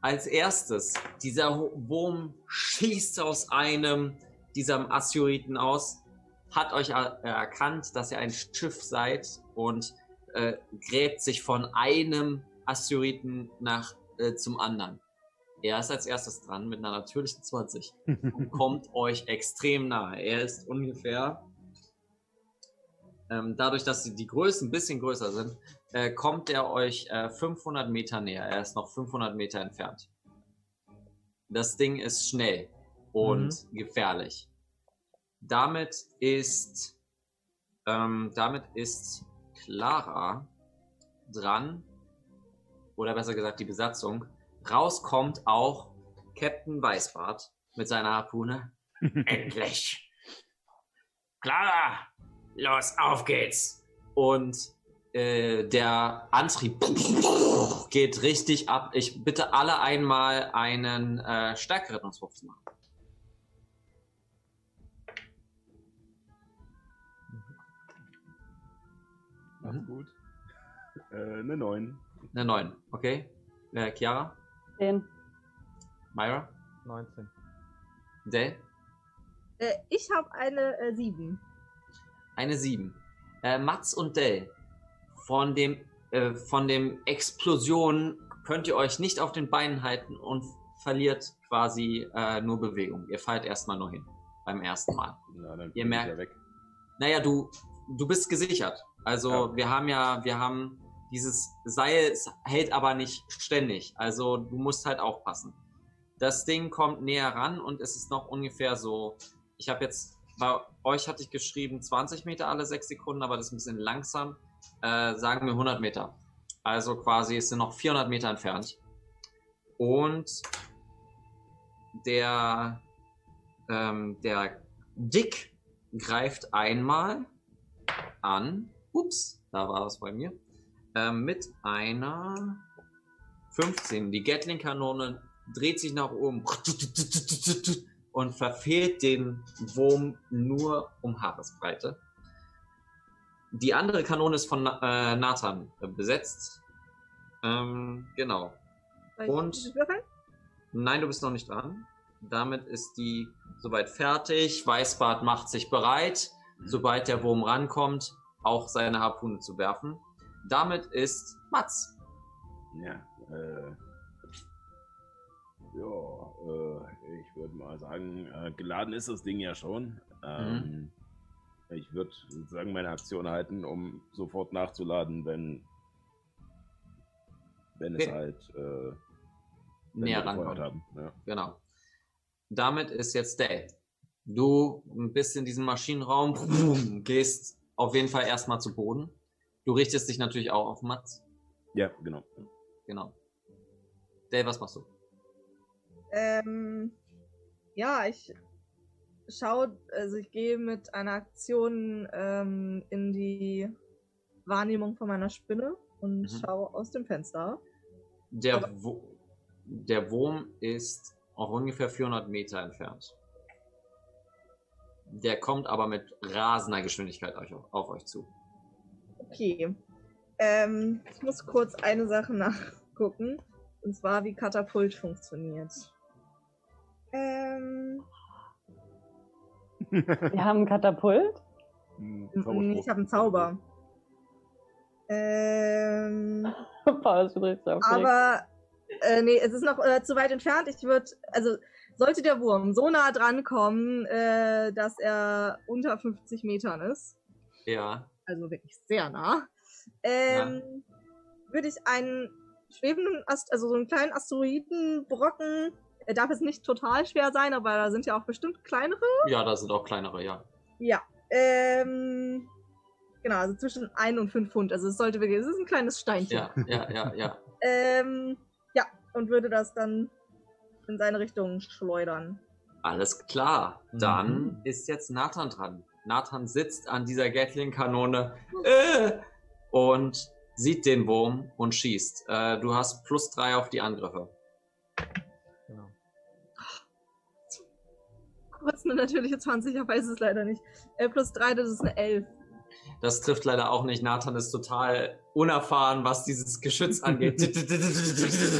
Als 0.00 0.26
erstes, 0.26 0.94
dieser 1.22 1.58
Wurm 1.88 2.34
schießt 2.46 3.20
aus 3.20 3.50
einem 3.50 4.16
dieser 4.54 4.90
Asteroiden 4.92 5.56
aus, 5.56 6.02
hat 6.50 6.72
euch 6.72 6.90
er 6.90 7.18
erkannt, 7.22 7.96
dass 7.96 8.12
ihr 8.12 8.18
ein 8.18 8.30
Schiff 8.30 8.82
seid 8.82 9.26
und 9.54 9.94
äh, 10.34 10.54
gräbt 10.90 11.20
sich 11.22 11.42
von 11.42 11.64
einem 11.74 12.42
Asteroiden 12.66 13.50
nach 13.60 13.94
äh, 14.18 14.34
zum 14.34 14.60
anderen. 14.60 15.00
Er 15.64 15.78
ist 15.78 15.90
als 15.90 16.04
erstes 16.04 16.42
dran 16.42 16.68
mit 16.68 16.80
einer 16.80 16.90
natürlichen 16.90 17.42
20 17.42 17.94
und 18.06 18.50
kommt 18.50 18.92
euch 18.92 19.26
extrem 19.28 19.88
nahe. 19.88 20.20
Er 20.20 20.42
ist 20.42 20.68
ungefähr, 20.68 21.42
ähm, 23.30 23.56
dadurch, 23.56 23.82
dass 23.82 24.04
die, 24.04 24.26
Größen 24.26 24.68
ein 24.68 24.70
bisschen 24.70 25.00
größer 25.00 25.32
sind, 25.32 25.56
äh, 25.92 26.10
kommt 26.10 26.50
er 26.50 26.70
euch 26.70 27.06
äh, 27.08 27.30
500 27.30 27.88
Meter 27.88 28.20
näher. 28.20 28.44
Er 28.44 28.60
ist 28.60 28.76
noch 28.76 28.88
500 28.88 29.34
Meter 29.34 29.62
entfernt. 29.62 30.10
Das 31.48 31.78
Ding 31.78 31.96
ist 31.96 32.28
schnell 32.28 32.68
und 33.14 33.66
gefährlich. 33.72 34.50
Damit 35.40 35.96
ist, 36.20 37.00
ähm, 37.86 38.32
damit 38.34 38.64
ist 38.74 39.24
Clara 39.54 40.46
dran, 41.32 41.82
oder 42.96 43.14
besser 43.14 43.34
gesagt 43.34 43.60
die 43.60 43.64
Besatzung. 43.64 44.26
Rauskommt 44.70 45.46
auch 45.46 45.90
Captain 46.38 46.80
Weißbart 46.80 47.52
mit 47.76 47.88
seiner 47.88 48.10
Harpune. 48.14 48.72
Endlich. 49.00 50.10
Clara, 51.40 51.98
los, 52.56 52.94
auf 52.98 53.24
geht's. 53.24 53.84
Und 54.14 54.56
äh, 55.12 55.64
der 55.64 56.28
Antrieb 56.30 56.80
geht 57.90 58.22
richtig 58.22 58.68
ab. 58.68 58.90
Ich 58.94 59.22
bitte 59.22 59.52
alle 59.52 59.80
einmal 59.80 60.50
einen 60.52 61.18
äh, 61.18 61.56
Stärkerettungswurf 61.56 62.34
zu 62.34 62.46
machen. 62.46 62.64
Macht's 69.60 69.86
gut. 69.86 70.06
Äh, 71.10 71.40
eine 71.40 71.56
9. 71.56 71.98
Eine 72.34 72.44
9, 72.44 72.76
okay? 72.90 73.30
Äh, 73.72 73.92
Chiara, 73.92 74.36
10. 74.78 75.04
Myra, 76.14 76.48
19. 76.84 77.28
Dale, 78.26 78.56
Äh, 79.58 79.72
ich 79.88 80.08
habe 80.14 80.30
eine 80.32 80.78
äh, 80.80 80.94
7. 80.94 81.38
eine 82.36 82.56
7. 82.56 82.94
Äh, 83.42 83.58
Mats 83.58 83.94
und 83.94 84.16
Dell, 84.16 84.50
von 85.26 85.54
dem, 85.54 85.78
äh, 86.10 86.34
von 86.34 86.66
dem 86.68 86.98
Explosion 87.06 88.18
könnt 88.44 88.66
ihr 88.68 88.76
euch 88.76 88.98
nicht 88.98 89.20
auf 89.20 89.32
den 89.32 89.48
Beinen 89.50 89.82
halten 89.82 90.16
und 90.16 90.44
verliert 90.82 91.32
quasi 91.48 92.06
äh, 92.14 92.40
nur 92.40 92.60
Bewegung. 92.60 93.06
Ihr 93.08 93.18
fallt 93.18 93.44
erstmal 93.44 93.78
nur 93.78 93.90
hin 93.90 94.04
beim 94.44 94.60
ersten 94.62 94.94
Mal. 94.94 95.16
Na, 95.34 95.56
dann 95.56 95.72
Ihr 95.74 95.86
merkt- 95.86 96.10
ja 96.10 96.18
weg. 96.18 96.30
Naja, 96.98 97.20
du, 97.20 97.50
du 97.96 98.06
bist 98.06 98.28
gesichert. 98.28 98.82
Also 99.04 99.30
Ja. 99.30 99.56
wir 99.56 99.68
haben 99.70 99.88
ja, 99.88 100.22
wir 100.24 100.38
haben 100.38 100.78
dieses 101.14 101.54
Seil 101.64 102.12
hält 102.44 102.72
aber 102.72 102.94
nicht 102.94 103.24
ständig. 103.28 103.94
Also 103.96 104.36
du 104.36 104.56
musst 104.56 104.84
halt 104.84 104.98
aufpassen. 104.98 105.54
Das 106.18 106.44
Ding 106.44 106.70
kommt 106.70 107.02
näher 107.02 107.28
ran 107.28 107.60
und 107.60 107.80
es 107.80 107.94
ist 107.94 108.10
noch 108.10 108.26
ungefähr 108.26 108.74
so. 108.76 109.16
Ich 109.56 109.68
habe 109.68 109.84
jetzt 109.84 110.18
bei 110.40 110.60
euch 110.82 111.06
hatte 111.06 111.22
ich 111.22 111.30
geschrieben 111.30 111.80
20 111.80 112.24
Meter 112.24 112.48
alle 112.48 112.66
sechs 112.66 112.88
Sekunden, 112.88 113.22
aber 113.22 113.36
das 113.36 113.46
ist 113.46 113.52
ein 113.52 113.56
bisschen 113.56 113.78
langsam. 113.78 114.36
Äh, 114.82 115.14
sagen 115.14 115.46
wir 115.46 115.52
100 115.52 115.80
Meter. 115.80 116.18
Also 116.64 116.96
quasi 116.96 117.36
es 117.36 117.48
sind 117.48 117.58
noch 117.58 117.72
400 117.74 118.08
Meter 118.08 118.30
entfernt. 118.30 118.76
Und 119.78 120.42
der 122.06 122.80
ähm, 123.68 124.20
der 124.22 124.60
Dick 124.96 125.54
greift 125.96 126.52
einmal 126.52 127.24
an. 128.20 128.70
Ups, 128.92 129.40
da 129.52 129.68
war 129.68 129.86
es 129.86 129.98
bei 129.98 130.10
mir. 130.10 130.32
Ähm, 130.94 131.24
mit 131.24 131.48
einer 131.62 132.56
15. 133.50 134.12
Die 134.12 134.22
Gatling-Kanone 134.22 135.20
dreht 135.52 135.80
sich 135.80 135.92
nach 135.92 136.10
oben 136.10 136.44
und 138.12 138.32
verfehlt 138.32 139.02
den 139.02 139.42
Wurm 139.74 140.16
nur 140.30 140.90
um 141.02 141.20
Haaresbreite. 141.20 141.98
Die 143.52 143.74
andere 143.74 144.02
Kanone 144.02 144.34
ist 144.36 144.48
von 144.48 144.66
äh, 144.66 145.16
Nathan 145.16 145.70
äh, 145.80 145.86
besetzt. 145.86 146.60
Ähm, 147.42 148.06
genau. 148.16 148.52
Und-? 149.26 149.72
Nein, 150.72 151.00
du 151.00 151.06
bist 151.06 151.22
noch 151.22 151.30
nicht 151.30 151.48
dran. 151.48 151.86
Damit 152.20 152.64
ist 152.64 152.94
die 152.96 153.28
soweit 153.58 153.88
fertig. 153.88 154.66
Weißbart 154.66 155.22
macht 155.22 155.48
sich 155.48 155.70
bereit, 155.70 156.30
sobald 156.64 157.06
der 157.06 157.22
Wurm 157.22 157.44
rankommt, 157.44 158.16
auch 158.42 158.68
seine 158.68 158.98
Harpune 158.98 159.38
zu 159.38 159.56
werfen. 159.56 159.98
Damit 160.48 160.86
ist 160.86 161.36
Mats. 161.50 161.96
Ja, 162.82 162.94
äh. 163.30 163.74
Ja, 165.76 165.86
äh, 166.46 167.20
ich 167.20 167.36
würde 167.36 167.54
mal 167.56 167.78
sagen, 167.78 168.26
äh, 168.26 168.52
geladen 168.56 168.94
ist 168.94 169.08
das 169.08 169.22
Ding 169.22 169.40
ja 169.40 169.54
schon. 169.54 170.00
Ähm, 170.22 170.90
Ich 171.70 171.92
würde 171.92 172.10
sozusagen 172.28 172.72
meine 172.72 172.90
Aktion 172.90 173.26
halten, 173.28 173.64
um 173.64 174.00
sofort 174.12 174.52
nachzuladen, 174.52 175.24
wenn, 175.24 175.64
wenn 177.78 177.94
es 177.96 178.02
Okay. 178.02 178.12
halt 178.12 178.36
äh, 178.54 178.92
wenn 179.94 180.04
Näher 180.04 180.24
rankommt. 180.24 180.58
haben. 180.60 180.84
Ja. 180.94 181.12
Genau. 181.24 181.56
Damit 182.50 182.90
ist 182.90 183.14
jetzt 183.14 183.40
Dale. 183.40 183.66
Du 184.26 184.82
bist 185.12 185.36
in 185.36 185.44
diesem 185.44 185.64
Maschinenraum, 185.64 186.34
gehst 187.04 187.58
auf 187.74 187.94
jeden 187.96 188.08
Fall 188.08 188.26
erstmal 188.26 188.60
zu 188.60 188.74
Boden. 188.74 189.10
Du 189.64 189.72
richtest 189.72 190.08
dich 190.08 190.18
natürlich 190.18 190.50
auch 190.50 190.66
auf 190.68 190.82
Mats. 190.82 191.22
ja, 191.74 191.90
genau. 192.02 192.22
Genau. 192.86 193.12
Dale, 194.30 194.44
was 194.46 194.60
machst 194.60 194.76
du? 194.76 194.84
Ähm, 196.12 196.92
ja, 197.74 198.06
ich 198.06 198.34
schaue, 199.28 199.76
also 199.92 200.16
ich 200.16 200.30
gehe 200.30 200.58
mit 200.58 200.92
einer 200.94 201.12
Aktion 201.12 202.06
ähm, 202.12 202.84
in 202.90 203.12
die 203.12 203.68
Wahrnehmung 204.44 204.94
von 204.96 205.08
meiner 205.08 205.30
Spinne 205.30 205.74
und 206.00 206.20
Mhm. 206.22 206.28
schaue 206.28 206.74
aus 206.74 206.90
dem 206.90 207.06
Fenster. 207.06 207.58
Der, 208.30 208.56
Aber- 208.56 208.70
Wo 208.82 209.02
der 209.64 210.10
Wurm 210.10 210.52
ist 210.60 211.16
auf 211.36 211.48
ungefähr 211.50 211.88
400 211.88 212.28
Meter 212.28 212.60
entfernt. 212.60 213.16
Der 215.06 215.40
kommt 215.40 215.66
aber 215.66 215.86
mit 215.86 216.14
rasender 216.22 216.82
Geschwindigkeit 216.82 217.34
euch, 217.36 217.50
auf 217.70 217.88
euch 217.88 218.04
zu. 218.04 218.26
Okay. 219.34 219.74
Ähm, 220.38 221.00
ich 221.12 221.20
muss 221.22 221.44
kurz 221.44 221.74
eine 221.74 222.06
Sache 222.06 222.32
nachgucken. 222.34 223.42
Und 223.82 223.94
zwar, 223.94 224.22
wie 224.24 224.34
Katapult 224.34 224.94
funktioniert. 224.94 225.72
Ähm, 227.12 228.04
Wir 229.90 230.44
haben 230.44 230.60
ein 230.60 230.66
Katapult. 230.66 231.42
Hm, 231.98 232.30
Zauberspruch. 232.32 232.80
ich 232.80 232.88
habe 232.88 232.98
einen 232.98 233.08
Zauber. 233.08 233.58
Ähm, 235.08 236.54
aber 236.86 238.42
äh, 239.00 239.22
nee, 239.22 239.38
es 239.38 239.52
ist 239.52 239.64
noch 239.64 239.78
äh, 239.84 240.02
zu 240.02 240.16
weit 240.16 240.30
entfernt. 240.30 240.68
Ich 240.68 240.82
würde, 240.84 241.10
also 241.32 241.56
sollte 241.96 242.22
der 242.22 242.40
Wurm 242.40 242.72
so 242.72 242.88
nah 242.88 243.10
dran 243.10 243.44
kommen, 243.44 244.06
äh, 244.06 244.72
dass 244.72 244.98
er 244.98 245.58
unter 245.66 245.98
50 245.98 246.44
Metern 246.44 246.80
ist, 246.80 247.16
Ja. 247.66 248.08
Also 248.26 248.50
wirklich 248.50 248.76
sehr 248.86 249.10
nah, 249.10 249.46
ähm, 250.02 250.84
würde 251.50 251.68
ich 251.68 251.76
einen 251.86 252.30
schwebenden, 252.70 253.22
Ast 253.26 253.52
also 253.52 253.68
so 253.68 253.74
einen 253.74 253.86
kleinen 253.86 254.12
Asteroidenbrocken, 254.12 255.72
er 256.06 256.14
darf 256.14 256.30
jetzt 256.30 256.42
nicht 256.42 256.64
total 256.64 257.06
schwer 257.06 257.30
sein, 257.32 257.54
aber 257.54 257.70
da 257.74 257.90
sind 257.90 258.06
ja 258.06 258.18
auch 258.18 258.24
bestimmt 258.24 258.62
kleinere. 258.64 259.00
Ja, 259.28 259.44
da 259.44 259.56
sind 259.56 259.70
auch 259.70 259.84
kleinere, 259.84 260.22
ja. 260.22 260.44
Ja, 260.78 261.02
ähm, 261.30 262.48
genau, 263.22 263.36
also 263.36 263.54
zwischen 263.54 263.90
1 263.94 264.18
und 264.18 264.30
5 264.30 264.50
Pfund. 264.52 264.72
Also 264.72 264.88
es 264.88 264.96
sollte 264.96 265.20
wirklich, 265.20 265.38
es 265.40 265.46
ist 265.46 265.58
ein 265.58 265.66
kleines 265.66 266.00
Steinchen. 266.00 266.36
Ja, 266.36 266.54
ja, 266.66 266.90
ja, 266.90 267.14
ja. 267.14 267.38
Ähm, 267.66 268.36
ja, 268.74 268.84
und 269.14 269.30
würde 269.30 269.48
das 269.48 269.72
dann 269.72 270.10
in 270.86 270.98
seine 270.98 271.18
Richtung 271.18 271.60
schleudern. 271.60 272.38
Alles 272.82 273.26
klar. 273.26 273.80
Dann 273.92 274.44
Mhm. 274.44 274.60
ist 274.64 274.86
jetzt 274.86 275.10
Nathan 275.10 275.48
dran. 275.48 275.82
Nathan 276.04 276.46
sitzt 276.46 276.88
an 276.88 277.04
dieser 277.06 277.30
Gatling-Kanone 277.30 278.36
äh, 278.64 279.12
und 279.70 280.30
sieht 280.56 280.86
den 280.86 281.06
Wurm 281.06 281.50
und 281.56 281.74
schießt. 281.74 282.26
Äh, 282.28 282.60
du 282.60 282.74
hast 282.74 283.04
plus 283.04 283.30
drei 283.30 283.56
auf 283.56 283.68
die 283.70 283.80
Angriffe. 283.80 284.28
Genau. 285.66 285.88
Aber 288.60 288.74
ist 288.74 288.84
eine 288.84 288.94
natürliche 288.94 289.38
20, 289.38 289.74
ich 289.74 289.88
weiß 289.88 290.06
es 290.06 290.18
leider 290.20 290.44
nicht. 290.44 290.62
Äh, 290.98 291.08
plus 291.08 291.32
3, 291.32 291.54
das 291.54 291.70
ist 291.70 291.80
eine 291.80 291.96
11. 291.96 292.26
Das 293.00 293.20
trifft 293.20 293.44
leider 293.44 293.70
auch 293.70 293.84
nicht. 293.84 294.02
Nathan 294.02 294.36
ist 294.36 294.50
total 294.50 295.18
unerfahren, 295.32 296.04
was 296.04 296.24
dieses 296.24 296.60
Geschütz 296.60 297.02
angeht. 297.02 297.40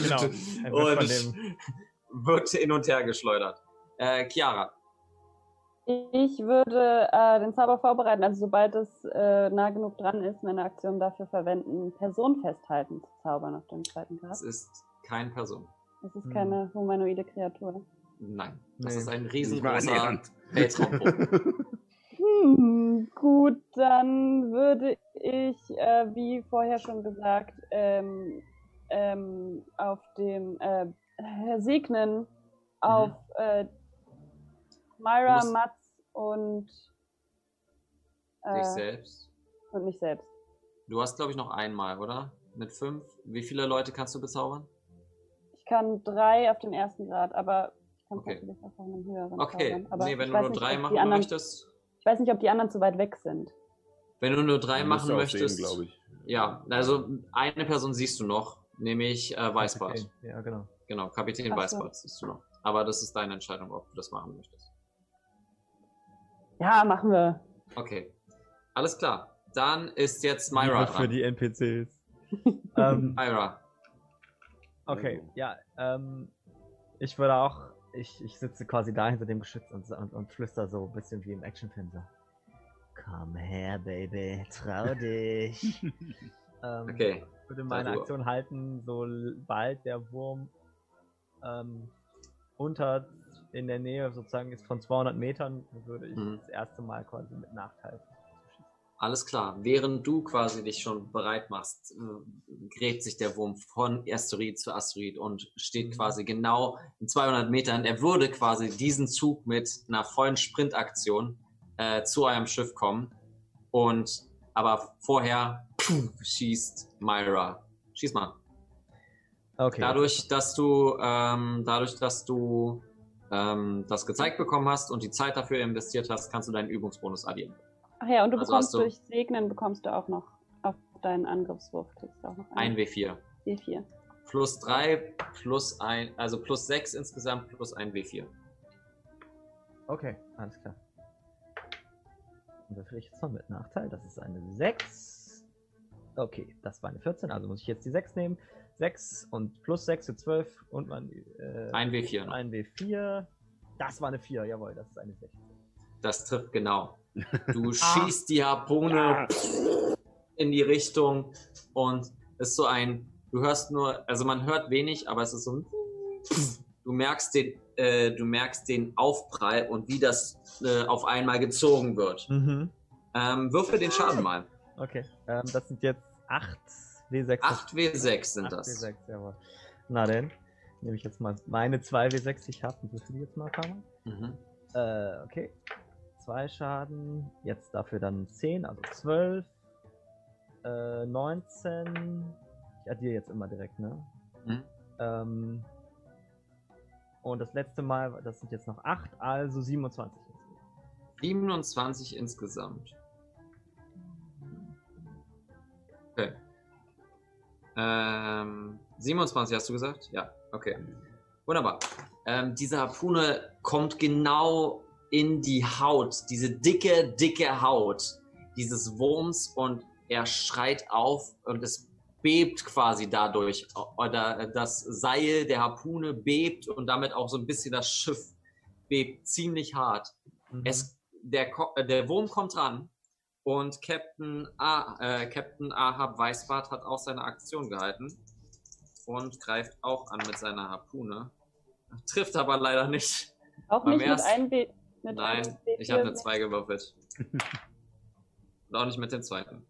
Genau. 0.05 0.25
Und 0.71 1.35
wird 2.27 2.49
hin 2.51 2.73
und 2.73 2.87
her 2.87 3.03
geschleudert. 3.05 3.63
Äh, 3.99 4.29
Chiara, 4.29 4.73
Ich 5.87 6.39
würde 6.39 7.09
äh, 7.13 7.41
den 7.41 7.53
Zauber 7.53 7.79
vorbereiten, 7.79 8.25
also 8.25 8.41
sobald 8.41 8.75
es 8.75 9.05
äh, 9.05 9.51
nah 9.51 9.69
genug 9.69 9.99
dran 9.99 10.23
ist, 10.25 10.43
meine 10.43 10.65
Aktion 10.65 10.99
dafür 10.99 11.27
verwenden, 11.27 11.93
Person 11.99 12.41
festhalten 12.41 13.03
zu 13.03 13.09
zaubern 13.23 13.55
auf 13.55 13.67
dem 13.67 13.85
zweiten 13.85 14.19
Grad. 14.19 14.31
es 14.33 14.43
ist 14.43 14.85
keine 15.07 15.31
Person. 15.31 15.67
Das 16.01 16.15
ist 16.15 16.25
Hm. 16.25 16.33
keine 16.33 16.71
humanoide 16.73 17.25
Kreatur. 17.25 17.85
Nein, 18.19 18.59
das 18.79 18.95
Nee. 18.95 19.01
ist 19.01 19.09
ein 19.09 19.27
riesengroßer 19.27 19.93
annähernd. 19.93 20.33
Weltraumbogen. 20.53 21.67
Hm, 22.17 23.09
gut, 23.17 23.61
dann 23.75 24.51
würde 24.53 24.97
ich, 25.15 25.59
äh, 25.77 26.07
wie 26.15 26.43
vorher 26.49 26.79
schon 26.79 27.03
gesagt, 27.03 27.53
ähm, 27.73 28.41
ähm, 28.89 29.65
auf 29.77 29.99
dem 30.17 30.57
äh, 30.61 30.87
segnen 31.59 32.27
auf 32.81 33.11
äh, 33.37 33.67
Myra, 35.05 35.45
Mats 35.45 35.93
und, 36.13 36.67
Dich 38.47 38.61
äh, 38.61 38.63
selbst. 38.65 39.31
und 39.73 39.85
mich 39.85 39.99
selbst. 39.99 40.27
Du 40.89 41.01
hast, 41.01 41.17
glaube 41.17 41.31
ich, 41.31 41.37
noch 41.37 41.51
einmal, 41.51 41.99
oder? 41.99 42.33
Mit 42.55 42.73
fünf. 42.73 43.05
Wie 43.25 43.43
viele 43.43 43.67
Leute 43.67 43.93
kannst 43.93 44.15
du 44.15 44.21
bezaubern? 44.21 44.67
Ich 45.59 45.65
kann 45.67 46.03
drei 46.05 46.51
auf 46.51 46.59
dem 46.59 46.73
ersten 46.73 47.07
Grad, 47.09 47.35
aber 47.35 47.73
ich 48.03 48.09
kann 48.09 48.19
Okay. 48.19 48.35
natürlich 48.35 48.59
auch 48.63 48.67
auf 48.67 48.81
einem 48.81 49.05
höheren 49.05 49.41
Okay, 49.41 49.69
nee, 49.69 49.73
wenn 49.73 49.83
ich 49.83 49.89
du 49.89 50.33
weiß 50.33 50.41
nur 50.41 50.51
nicht, 50.51 50.61
drei 50.61 50.73
ob 50.73 50.77
die 50.77 50.83
machen 50.83 50.99
anderen, 50.99 51.21
möchtest. 51.21 51.67
Ich 52.01 52.07
weiß 52.07 52.21
nicht, 52.21 52.33
ob 52.33 52.41
die 52.41 52.49
anderen 52.51 52.71
zu 52.71 52.81
weit 52.81 52.97
weg 52.99 53.17
sind. 53.17 53.53
Wenn 54.21 54.35
du 54.35 54.43
nur 54.43 54.59
drei 54.59 54.81
Man 54.81 54.89
machen 54.89 55.17
möchtest. 55.17 55.59
glaube 55.59 55.85
ich. 55.85 56.01
Ja, 56.27 56.65
also 56.71 57.09
eine 57.33 57.65
Person 57.67 57.93
siehst 57.93 58.21
du 58.21 58.27
noch, 58.27 58.59
nämlich 58.79 59.37
äh, 59.37 59.55
Weißbart. 59.55 60.01
Okay, 60.01 60.29
Ja, 60.29 60.41
genau. 60.41 60.67
Genau, 60.87 61.09
Kapitän 61.09 61.51
so. 61.51 61.57
Weißbart 61.57 61.97
siehst 61.97 62.21
du 62.23 62.27
noch. 62.27 62.43
Aber 62.63 62.85
das 62.85 63.03
ist 63.03 63.15
deine 63.17 63.35
Entscheidung, 63.35 63.73
ob 63.73 63.89
du 63.91 63.97
das 63.97 64.11
machen 64.11 64.37
möchtest. 64.37 64.71
Ja, 66.65 66.83
machen 66.83 67.11
wir. 67.11 67.41
Okay. 67.75 68.11
Alles 68.73 68.97
klar. 68.97 69.37
Dann 69.53 69.89
ist 69.89 70.25
jetzt 70.25 70.51
Myra 70.51 70.81
Liebe 70.81 70.93
für 70.93 70.99
dran. 71.03 71.11
die 71.11 71.23
NPCs. 71.23 72.01
ähm, 72.79 73.15
Myra. 73.15 73.61
okay, 74.87 75.19
Also. 75.19 75.31
ja. 75.35 75.57
Ähm, 75.77 76.33
ich 76.99 77.19
würde 77.19 77.35
auch. 77.35 77.61
Ich, 77.93 78.25
ich 78.25 78.39
sitze 78.39 78.65
quasi 78.65 78.95
da 78.95 79.09
hinter 79.11 79.27
dem 79.27 79.41
Geschütz 79.41 79.71
und, 79.73 79.91
und, 79.91 80.15
und 80.15 80.33
flüster 80.33 80.67
so 80.67 80.87
ein 80.87 80.93
bisschen 80.95 81.23
wie 81.27 81.33
im 81.33 81.43
Actionfilm 81.43 81.91
so. 81.93 82.03
Komm 83.05 83.37
her, 83.37 83.79
Baby, 83.79 84.47
trau 84.51 84.95
dich. 84.95 85.83
ähm, 86.63 86.89
Okay. 86.89 87.23
würde 87.47 87.63
meine 87.63 87.93
du- 87.93 88.01
Aktion 88.01 88.25
halten, 88.25 88.81
sobald 88.87 89.85
der 89.85 90.11
Wurm 90.13 90.49
ähm, 91.45 91.91
unter 92.57 93.07
in 93.55 93.67
der 93.67 93.79
Nähe 93.79 94.11
sozusagen 94.13 94.53
ist 94.53 94.65
von 94.67 94.81
200 94.81 95.17
Metern, 95.17 95.65
würde 95.87 96.09
ich 96.09 96.17
Mhm. 96.17 96.39
das 96.41 96.49
erste 96.49 96.83
Mal 96.83 97.05
quasi 97.05 97.35
mit 97.35 97.53
Nachteil. 97.55 98.01
Alles 98.97 99.27
klar. 99.27 99.57
Während 99.63 100.07
du 100.07 100.23
quasi 100.23 100.63
dich 100.63 100.79
schon 100.83 101.11
bereit 101.13 101.51
machst, 101.51 101.93
äh, 101.93 102.69
gräbt 102.79 103.03
sich 103.03 103.17
der 103.17 103.37
Wurm 103.37 103.57
von 103.57 104.05
Asteroid 104.11 104.59
zu 104.59 104.73
Asteroid 104.73 105.19
und 105.19 105.51
steht 105.57 105.89
Mhm. 105.89 105.97
quasi 105.99 106.25
genau 106.25 106.79
in 107.01 107.09
200 107.09 107.51
Metern. 107.51 107.85
Er 107.85 108.01
würde 108.01 108.31
quasi 108.31 108.71
diesen 108.71 109.07
Zug 109.09 109.47
mit 109.47 109.69
einer 109.89 110.05
vollen 110.05 110.37
Sprintaktion 110.37 111.39
äh, 111.77 112.05
zu 112.05 112.25
eurem 112.25 112.47
Schiff 112.47 112.75
kommen. 112.75 113.13
Und 113.73 114.23
aber 114.55 114.95
vorher 115.01 115.67
puh, 115.77 116.09
schießt 116.23 117.01
Myra. 117.01 117.61
Schieß 117.95 118.15
mal. 118.15 118.33
Okay. 119.57 119.81
Dadurch, 119.81 120.29
dass 120.29 120.55
du, 120.55 120.97
ähm, 121.01 121.63
dadurch, 121.67 121.97
dass 121.97 122.25
du 122.25 122.83
ähm, 123.35 123.85
das 123.89 124.07
gezeigt 124.07 124.39
bekommen 124.39 124.69
hast 124.69 124.91
und 124.93 125.03
die 125.03 125.11
Zeit 125.11 125.37
dafür 125.37 125.59
investiert 125.61 126.09
hast, 126.09 126.31
kannst 126.31 126.49
du 126.49 126.53
deinen 126.53 126.69
Übungsbonus 126.71 127.25
addieren. 127.27 127.53
Ach 127.99 128.07
ja, 128.09 128.25
und 128.25 128.31
du 128.31 128.39
Also 128.39 128.51
bekommst 128.53 128.75
du- 128.75 128.79
durch 128.79 128.97
Segnen 129.09 129.49
bekommst 129.49 129.85
du 129.87 129.93
auch 129.95 130.07
noch 130.09 130.25
auf 130.63 130.77
deinen 131.03 131.27
Angriffswurf 131.27 131.93
kriegst 131.97 132.23
du 132.23 132.29
auch 132.29 132.37
noch 132.37 132.51
Ein 132.55 132.77
W4. 132.77 133.17
W4. 133.45 133.83
Plus 134.31 134.59
3, 134.61 135.15
plus 135.43 135.81
ein, 135.81 136.11
also 136.17 136.41
plus 136.41 136.67
6 136.67 136.95
insgesamt, 136.95 137.49
plus 137.49 137.73
ein 137.75 137.93
W4. 137.93 138.25
Okay, 139.87 140.17
alles 140.37 140.59
klar. 140.61 140.75
Und 142.69 142.77
würfel 142.77 142.99
ich 142.99 143.07
jetzt 143.11 143.21
mal 143.21 143.29
mit 143.29 143.49
Nachteil. 143.51 143.89
Das 143.91 144.05
ist 144.05 144.19
eine 144.19 144.41
6. 144.55 145.45
Okay, 146.17 146.57
das 146.63 146.83
war 146.83 146.91
eine 146.91 147.01
14, 147.01 147.31
also 147.31 147.49
muss 147.49 147.61
ich 147.61 147.67
jetzt 147.67 147.85
die 147.85 147.91
6 147.91 148.15
nehmen. 148.17 148.39
6 148.79 149.29
und 149.31 149.63
plus 149.63 149.85
6 149.87 150.07
für 150.07 150.17
12 150.17 150.65
und 150.71 150.89
man. 150.89 151.11
Äh, 151.11 151.71
Ein 151.73 151.91
W4 151.91 152.25
noch. 152.25 152.33
Ein 152.33 152.51
W4. 152.51 153.27
Das 153.79 154.01
war 154.01 154.09
eine 154.09 154.19
4, 154.19 154.45
jawohl, 154.45 154.75
das 154.75 154.89
ist 154.89 154.99
eine 154.99 155.13
16. 155.13 155.31
Das 156.01 156.25
trifft 156.27 156.53
genau. 156.53 156.99
Du 157.53 157.73
schießt 157.73 158.29
die 158.29 158.45
Harpune 158.45 159.27
in 160.37 160.53
die 160.53 160.63
Richtung 160.63 161.33
und 161.73 162.13
es 162.39 162.51
ist 162.51 162.57
so 162.57 162.67
ein, 162.67 163.07
du 163.31 163.41
hörst 163.41 163.71
nur, 163.71 164.09
also 164.09 164.25
man 164.25 164.45
hört 164.45 164.71
wenig, 164.71 165.09
aber 165.09 165.23
es 165.23 165.33
ist 165.33 165.45
so 165.45 165.57
ein, 165.57 165.67
du 166.85 166.93
merkst 166.93 167.35
den, 167.35 167.55
äh, 167.77 168.11
du 168.13 168.25
merkst 168.25 168.69
den 168.69 168.93
Aufprall 168.97 169.69
und 169.69 169.89
wie 169.89 169.99
das 169.99 170.39
äh, 170.63 170.85
auf 170.85 171.05
einmal 171.05 171.39
gezogen 171.39 171.97
wird. 171.97 172.29
Mhm. 172.29 172.71
Ähm, 173.15 173.53
würfel 173.53 173.79
den 173.79 173.93
Schaden 173.93 174.23
mal. 174.23 174.45
Okay, 174.77 175.05
ähm, 175.29 175.45
das 175.53 175.69
sind 175.69 175.83
jetzt 175.83 176.03
8 176.29 176.59
W6. 177.15 177.39
8 177.41 177.71
W6 177.75 178.25
sind 178.25 178.47
8 178.47 178.53
das. 178.53 178.69
W6, 178.69 178.95
jawohl. 179.09 179.35
Na 179.89 180.05
denn, 180.05 180.31
nehme 180.81 180.97
ich 180.97 181.05
jetzt 181.05 181.21
mal 181.21 181.37
meine 181.47 181.81
2 181.81 182.09
W6, 182.09 182.45
die 182.45 182.51
ich 182.51 182.65
habe, 182.65 182.77
und 182.83 182.93
würfel 182.93 183.15
die 183.15 183.21
jetzt 183.21 183.37
mal 183.37 183.51
Mal. 183.51 183.83
Mhm. 184.05 184.37
Äh, 184.75 185.23
okay. 185.25 185.53
Zwei 186.25 186.49
Schaden. 186.49 187.31
Jetzt 187.45 187.75
dafür 187.75 187.99
dann 187.99 188.27
10, 188.27 188.65
also 188.65 188.81
12. 188.93 189.45
Äh, 190.65 191.07
19. 191.07 192.25
Ich 192.85 192.91
addiere 192.91 193.15
jetzt 193.15 193.31
immer 193.31 193.49
direkt, 193.49 193.79
ne? 193.79 194.05
Mhm. 194.47 194.63
Ähm, 194.99 195.65
und 197.23 197.39
das 197.39 197.53
letzte 197.55 197.83
Mal, 197.83 198.21
das 198.23 198.41
sind 198.41 198.53
jetzt 198.53 198.67
noch 198.67 198.83
8, 198.85 199.11
also 199.19 199.61
27. 199.61 200.19
27 201.21 202.17
insgesamt. 202.17 202.95
Okay. 206.13 206.33
Ähm, 207.77 208.79
27 208.99 209.57
hast 209.57 209.69
du 209.69 209.73
gesagt? 209.73 210.09
Ja, 210.13 210.31
okay. 210.53 210.77
Wunderbar. 211.47 211.79
Ähm, 212.27 212.55
diese 212.55 212.79
Harpune 212.79 213.51
kommt 213.63 213.99
genau 213.99 214.83
in 215.11 215.43
die 215.43 215.65
Haut, 215.65 216.17
diese 216.31 216.51
dicke, 216.51 217.15
dicke 217.19 217.61
Haut 217.61 218.19
dieses 218.57 218.99
Wurms 218.99 219.49
und 219.49 219.85
er 220.09 220.27
schreit 220.27 220.85
auf 220.91 221.35
und 221.45 221.63
es 221.63 221.89
bebt 222.23 222.65
quasi 222.65 223.09
dadurch. 223.09 223.67
Oder 223.99 224.47
das 224.47 224.81
Seil 224.81 225.45
der 225.45 225.61
Harpune 225.61 226.15
bebt 226.15 226.69
und 226.69 226.87
damit 226.87 227.13
auch 227.13 227.29
so 227.29 227.37
ein 227.37 227.47
bisschen 227.47 227.73
das 227.73 227.91
Schiff 227.91 228.35
bebt 228.89 229.27
ziemlich 229.27 229.75
hart. 229.75 230.15
Mhm. 230.51 230.63
Es, 230.65 230.97
der, 231.23 231.51
äh, 231.77 231.87
der 231.87 232.09
Wurm 232.09 232.29
kommt 232.29 232.57
ran 232.57 232.89
und 233.45 233.81
Captain, 233.83 234.49
A, 234.57 234.97
äh, 235.01 235.29
Captain 235.29 235.73
Ahab 235.73 236.19
Weißbart 236.19 236.71
hat 236.71 236.83
auch 236.85 236.99
seine 236.99 237.23
Aktion 237.23 237.69
gehalten 237.69 238.17
und 239.07 239.39
greift 239.41 239.77
auch 239.83 240.11
an 240.11 240.21
mit 240.27 240.39
seiner 240.39 240.71
Harpune. 240.71 241.31
Trifft 242.07 242.37
aber 242.37 242.57
leider 242.59 242.89
nicht. 242.89 243.33
Auch 243.69 243.85
Beim 243.85 243.99
nicht 243.99 244.01
mit 244.01 244.09
ersten- 244.09 244.29
einem 244.31 244.51
W. 244.51 244.67
Mit 245.03 245.17
Nein, 245.17 245.47
einem 245.47 245.57
W4 245.67 245.77
ich 245.79 245.91
habe 245.91 246.01
eine 246.01 246.11
nicht. 246.13 246.23
2 246.23 246.39
gewürfelt. 246.39 246.95
und 248.69 248.77
auch 248.77 248.87
nicht 248.87 248.99
mit 248.99 249.13
dem 249.13 249.23
zweiten. 249.23 249.67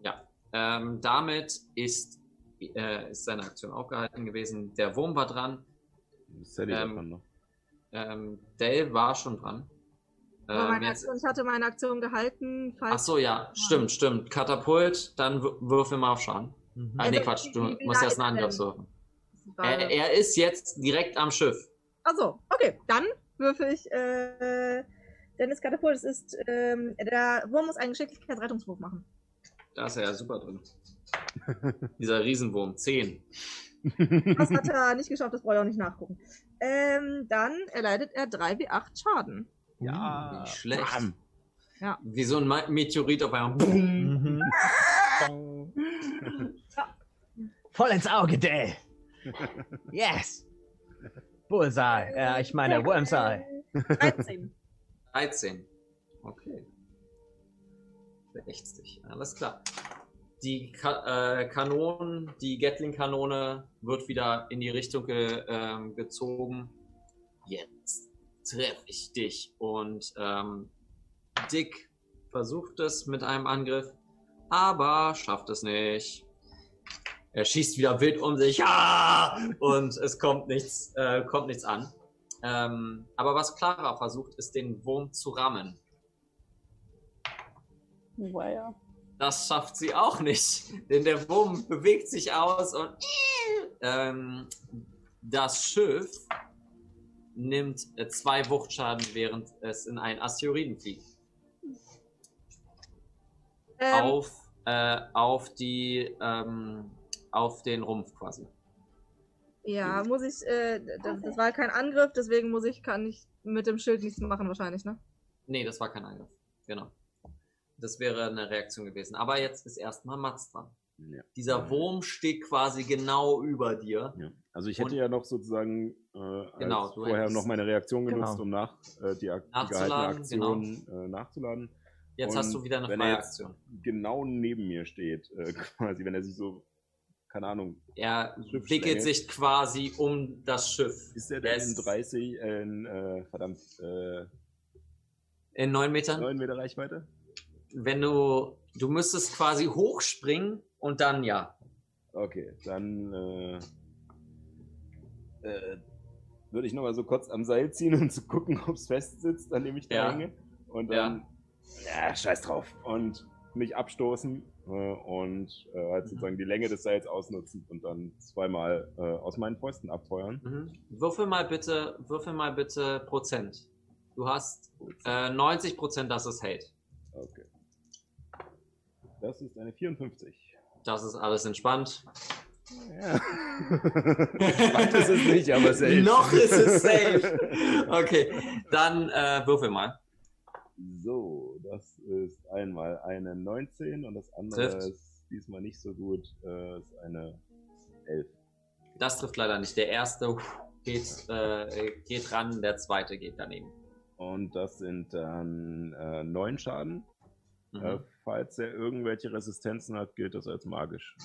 Ja, 0.00 0.22
ähm, 0.52 1.00
damit 1.00 1.58
ist, 1.74 2.20
äh, 2.60 3.10
ist 3.10 3.24
seine 3.24 3.42
Aktion 3.42 3.72
aufgehalten 3.72 4.26
gewesen. 4.26 4.74
Der 4.74 4.94
Wurm 4.94 5.14
war 5.16 5.26
dran. 5.26 5.64
Sally 6.42 6.74
Ähm, 6.74 6.90
davon 6.90 7.08
noch. 7.08 7.22
Ähm, 7.92 8.38
Dale 8.58 8.92
war 8.92 9.14
schon 9.14 9.38
dran. 9.38 9.70
Aber 10.48 10.68
meine 10.68 10.86
jetzt, 10.86 11.02
Aktion, 11.04 11.16
ich 11.16 11.24
hatte 11.24 11.44
meine 11.44 11.66
Aktion 11.66 12.00
gehalten. 12.00 12.76
Falls 12.78 12.92
ach 12.94 12.98
so, 12.98 13.18
ja, 13.18 13.50
stimmt, 13.54 13.90
stimmt. 13.90 14.30
Katapult, 14.30 15.18
dann 15.18 15.40
wür- 15.40 15.56
würfel 15.60 15.98
mal 15.98 16.12
auf 16.12 16.20
Schaden. 16.20 16.54
Mhm. 16.74 16.94
Ah, 16.98 17.10
nee, 17.10 17.18
Also, 17.18 17.30
Quatsch, 17.30 17.46
du 17.54 17.62
wie- 17.68 17.78
wie 17.80 17.86
musst 17.86 18.02
erst 18.02 18.20
einen 18.20 18.36
Angriff 18.36 18.52
suchen. 18.52 18.86
Er, 19.58 19.90
er 19.90 20.12
ist 20.12 20.36
jetzt 20.36 20.76
direkt 20.82 21.16
am 21.16 21.30
Schiff. 21.30 21.56
Achso, 22.04 22.40
okay, 22.50 22.78
dann 22.86 23.04
würfel 23.38 23.72
ich 23.72 23.90
äh, 23.90 24.82
Dennis 25.38 25.60
Katapult. 25.60 25.96
Es 25.96 26.04
ist, 26.04 26.36
ähm, 26.46 26.96
der 27.00 27.44
Wurm 27.48 27.66
muss 27.66 27.76
einen 27.76 27.92
Geschicklichkeitsrettungswurf 27.92 28.78
machen. 28.78 29.04
Da 29.74 29.86
ist 29.86 29.96
er 29.96 30.04
ja 30.04 30.14
super 30.14 30.38
drin. 30.38 30.60
Dieser 31.98 32.24
Riesenwurm, 32.24 32.76
10. 32.76 33.22
Das 34.36 34.50
hat 34.50 34.68
er 34.68 34.94
nicht 34.96 35.08
geschafft, 35.08 35.32
das 35.34 35.42
brauche 35.42 35.54
ich 35.54 35.60
auch 35.60 35.64
nicht 35.64 35.78
nachgucken. 35.78 36.18
Ähm, 36.58 37.26
dann 37.28 37.52
erleidet 37.72 38.10
er 38.14 38.24
3w8 38.26 39.00
Schaden. 39.00 39.48
Ja. 39.80 40.40
Nicht 40.40 40.54
schlecht. 40.56 40.82
Bam. 40.92 41.14
Ja. 41.80 41.98
Wie 42.02 42.24
so 42.24 42.38
ein 42.38 42.48
Me- 42.48 42.64
Meteorit 42.68 43.22
auf 43.22 43.32
einmal. 43.32 43.58
Boom. 43.58 44.38
Mhm. 44.38 45.72
Voll 47.72 47.90
ins 47.90 48.06
Auge, 48.06 48.38
Dell. 48.38 48.74
Yes. 49.92 50.46
Bullseye. 51.48 52.12
Ja, 52.16 52.38
ich 52.38 52.54
meine 52.54 52.84
Wormseye. 52.84 53.44
13. 53.72 54.54
13. 55.12 55.66
Okay. 56.22 56.66
60. 58.46 59.02
Alles 59.08 59.34
klar. 59.34 59.62
Die 60.42 60.72
Ka 60.72 61.40
äh, 61.40 61.48
Kanonen, 61.48 62.30
die 62.40 62.58
Gatling-Kanone 62.58 63.66
wird 63.80 64.08
wieder 64.08 64.46
in 64.50 64.60
die 64.60 64.68
Richtung 64.70 65.06
ge 65.06 65.42
ähm, 65.48 65.94
gezogen. 65.96 66.70
Jetzt 67.46 68.05
treffe 68.48 68.82
ich 68.86 69.12
dich. 69.12 69.54
Und 69.58 70.12
ähm, 70.16 70.70
Dick 71.50 71.90
versucht 72.30 72.80
es 72.80 73.06
mit 73.06 73.22
einem 73.22 73.46
Angriff, 73.46 73.92
aber 74.50 75.14
schafft 75.14 75.50
es 75.50 75.62
nicht. 75.62 76.24
Er 77.32 77.44
schießt 77.44 77.76
wieder 77.76 78.00
wild 78.00 78.18
um 78.18 78.36
sich. 78.36 78.64
Ah! 78.64 79.38
Und 79.60 79.96
es 79.98 80.18
kommt 80.18 80.48
nichts, 80.48 80.92
äh, 80.96 81.22
kommt 81.24 81.48
nichts 81.48 81.64
an. 81.64 81.92
Ähm, 82.42 83.06
aber 83.16 83.34
was 83.34 83.56
Clara 83.56 83.96
versucht, 83.96 84.34
ist 84.36 84.54
den 84.54 84.84
Wurm 84.84 85.12
zu 85.12 85.30
rammen. 85.30 85.78
Weia. 88.16 88.74
Das 89.18 89.48
schafft 89.48 89.76
sie 89.76 89.94
auch 89.94 90.20
nicht, 90.20 90.72
denn 90.90 91.04
der 91.04 91.28
Wurm 91.28 91.66
bewegt 91.68 92.08
sich 92.08 92.32
aus 92.32 92.74
und 92.74 92.96
ähm, 93.80 94.48
das 95.22 95.64
Schiff 95.64 96.10
nimmt 97.36 97.86
äh, 97.96 98.08
zwei 98.08 98.48
Wuchtschaden, 98.48 99.06
während 99.12 99.52
es 99.60 99.86
in 99.86 99.98
einen 99.98 100.20
Asteroiden 100.20 100.78
fliegt. 100.78 101.04
Ähm, 103.78 104.04
Auf, 104.04 104.30
äh, 104.64 105.00
auf 105.12 105.54
die, 105.54 106.16
ähm, 106.20 106.90
auf 107.30 107.62
den 107.62 107.82
Rumpf 107.82 108.14
quasi. 108.14 108.46
ja, 109.64 110.02
muss 110.04 110.22
ich, 110.22 110.46
äh, 110.46 110.80
das, 111.02 111.20
das 111.20 111.36
war 111.36 111.52
kein 111.52 111.70
Angriff, 111.70 112.12
deswegen 112.14 112.50
muss 112.50 112.64
ich, 112.64 112.82
kann 112.82 113.06
ich 113.06 113.26
mit 113.42 113.66
dem 113.66 113.78
Schild 113.78 114.02
nichts 114.02 114.18
machen 114.20 114.48
wahrscheinlich, 114.48 114.84
ne? 114.84 114.98
Nee, 115.46 115.64
das 115.64 115.78
war 115.78 115.92
kein 115.92 116.04
Angriff. 116.04 116.28
Genau. 116.66 116.90
Das 117.76 118.00
wäre 118.00 118.28
eine 118.28 118.48
Reaktion 118.48 118.86
gewesen. 118.86 119.14
Aber 119.14 119.38
jetzt 119.38 119.66
ist 119.66 119.76
erstmal 119.76 120.16
Mats 120.16 120.50
dran. 120.50 120.70
Ja. 120.98 121.22
Dieser 121.36 121.68
Wurm 121.68 122.02
steht 122.02 122.42
quasi 122.44 122.82
genau 122.84 123.42
über 123.42 123.74
dir. 123.74 124.14
Ja. 124.16 124.30
Also 124.52 124.70
ich 124.70 124.78
hätte 124.78 124.92
Und- 124.92 124.96
ja 124.96 125.08
noch 125.08 125.24
sozusagen 125.24 125.90
äh, 126.14 126.46
Genau, 126.58 126.90
vorher 126.92 127.28
noch 127.28 127.44
meine 127.44 127.66
Reaktion 127.66 128.06
genutzt, 128.06 128.32
Genau. 128.38 128.42
um 128.44 128.50
nach 128.50 128.78
äh, 129.02 129.14
die, 129.14 129.26
die 129.26 129.68
gehaltene 129.68 129.94
Aktion 129.94 130.86
äh, 130.88 131.08
nachzuladen. 131.08 131.70
Jetzt 132.16 132.30
Und 132.32 132.38
hast 132.38 132.54
du 132.54 132.62
wieder 132.62 132.78
eine 132.78 132.88
wenn 132.88 132.98
freie 133.00 133.10
er 133.12 133.18
Aktion. 133.18 133.54
genau 133.82 134.24
neben 134.24 134.66
mir 134.68 134.86
steht, 134.86 135.30
äh, 135.32 135.52
quasi, 135.76 136.02
wenn 136.04 136.14
er 136.14 136.22
sich 136.22 136.34
so, 136.34 136.64
keine 137.28 137.48
Ahnung, 137.48 137.76
Er 137.94 138.34
wickelt 138.52 139.02
sich 139.02 139.28
quasi 139.28 139.92
um 139.98 140.42
das 140.46 140.72
Schiff. 140.72 141.12
ist 141.14 141.30
der 141.30 141.40
Der 141.42 141.52
denn 141.56 141.62
in 141.62 141.68
ist 141.72 141.84
30, 141.86 142.40
äh, 142.40 142.62
in, 142.62 142.86
äh, 142.86 143.24
verdammt, 143.26 143.58
in 145.52 145.70
neun 145.72 145.92
Metern. 145.92 146.20
9 146.20 146.36
Meter 146.38 146.56
Reichweite? 146.56 147.06
Wenn 147.78 148.00
du, 148.00 148.56
du 148.74 148.88
müsstest 148.88 149.34
quasi 149.36 149.66
hochspringen 149.66 150.62
und 150.78 151.02
dann 151.02 151.22
ja. 151.24 151.54
Okay, 152.14 152.54
dann 152.64 153.12
äh, 153.12 153.56
äh, 155.42 155.76
würde 156.50 156.66
ich 156.66 156.72
nochmal 156.72 156.94
so 156.94 157.04
kurz 157.04 157.28
am 157.28 157.44
Seil 157.44 157.70
ziehen, 157.74 157.94
um 157.94 158.08
zu 158.08 158.26
gucken, 158.26 158.58
ob 158.66 158.76
es 158.76 158.86
fest 158.86 159.20
sitzt, 159.20 159.52
an 159.52 159.64
dem 159.64 159.76
ich 159.76 159.88
da 159.88 159.94
Ja. 159.94 160.12
hänge. 160.12 160.32
Und 160.68 160.90
dann, 160.90 161.26
ja. 161.84 162.16
scheiß 162.16 162.40
drauf. 162.40 162.74
Und 162.82 163.26
mich 163.52 163.76
abstoßen 163.76 164.42
äh, 164.68 164.70
und 164.70 165.66
äh, 165.74 165.92
halt 165.92 166.08
sozusagen 166.08 166.38
die 166.38 166.44
Länge 166.44 166.70
des 166.70 166.82
Seils 166.82 167.06
ausnutzen 167.06 167.66
und 167.68 167.84
dann 167.84 168.12
zweimal 168.18 168.90
äh, 168.96 169.02
aus 169.02 169.36
meinen 169.36 169.58
Fäusten 169.58 169.90
abfeuern. 169.90 170.40
Mhm. 170.42 170.72
Würfel 170.98 171.26
mal 171.26 171.46
bitte, 171.46 171.98
würfel 172.08 172.32
mal 172.32 172.52
bitte 172.54 173.00
Prozent. 173.00 173.68
Du 174.14 174.26
hast 174.26 174.72
äh, 175.04 175.28
90 175.28 175.76
Prozent, 175.76 176.10
dass 176.10 176.24
es 176.24 176.42
hält. 176.42 176.72
Okay. 177.12 177.44
Das 179.20 179.40
ist 179.40 179.58
eine 179.58 179.72
54. 179.72 180.34
Das 180.84 181.02
ist 181.02 181.14
alles 181.16 181.44
entspannt. 181.44 182.04
Ja. 183.00 183.16
Spannend 184.68 184.94
ist 184.94 185.08
es 185.08 185.24
nicht, 185.26 185.50
aber 185.52 185.72
safe. 185.72 186.02
Noch 186.02 186.32
ist 186.32 186.52
es 186.52 186.82
safe. 186.82 187.38
Okay, 187.88 188.32
dann 188.70 189.08
äh, 189.10 189.46
würfel 189.46 189.70
mal. 189.70 189.98
So, 191.00 191.58
das 191.62 191.98
ist 191.98 192.46
einmal 192.50 192.98
eine 193.00 193.34
19 193.34 194.04
und 194.04 194.14
das 194.14 194.32
andere 194.34 194.70
Trifft. 194.70 194.88
ist 194.88 195.24
diesmal 195.30 195.60
nicht 195.60 195.80
so 195.80 195.94
gut, 195.94 196.26
äh, 196.44 196.78
ist 196.78 196.98
eine 196.98 197.38
11. 198.06 198.26
Das 198.98 199.18
trifft 199.18 199.36
leider 199.36 199.58
nicht. 199.58 199.76
Der 199.76 199.88
erste 199.88 200.36
geht, 200.84 201.28
äh, 201.28 201.92
geht 202.06 202.32
ran, 202.32 202.60
der 202.60 202.76
zweite 202.76 203.16
geht 203.16 203.34
daneben. 203.38 203.70
Und 204.16 204.54
das 204.54 204.78
sind 204.78 205.12
dann 205.12 205.92
äh, 205.92 206.24
9 206.24 206.58
Schaden. 206.58 207.04
Mhm. 207.80 207.86
Äh, 207.86 207.98
falls 208.24 208.58
er 208.58 208.72
irgendwelche 208.72 209.32
Resistenzen 209.32 209.96
hat, 209.96 210.14
gilt 210.16 210.34
das 210.34 210.46
als 210.46 210.64
magisch. 210.64 211.16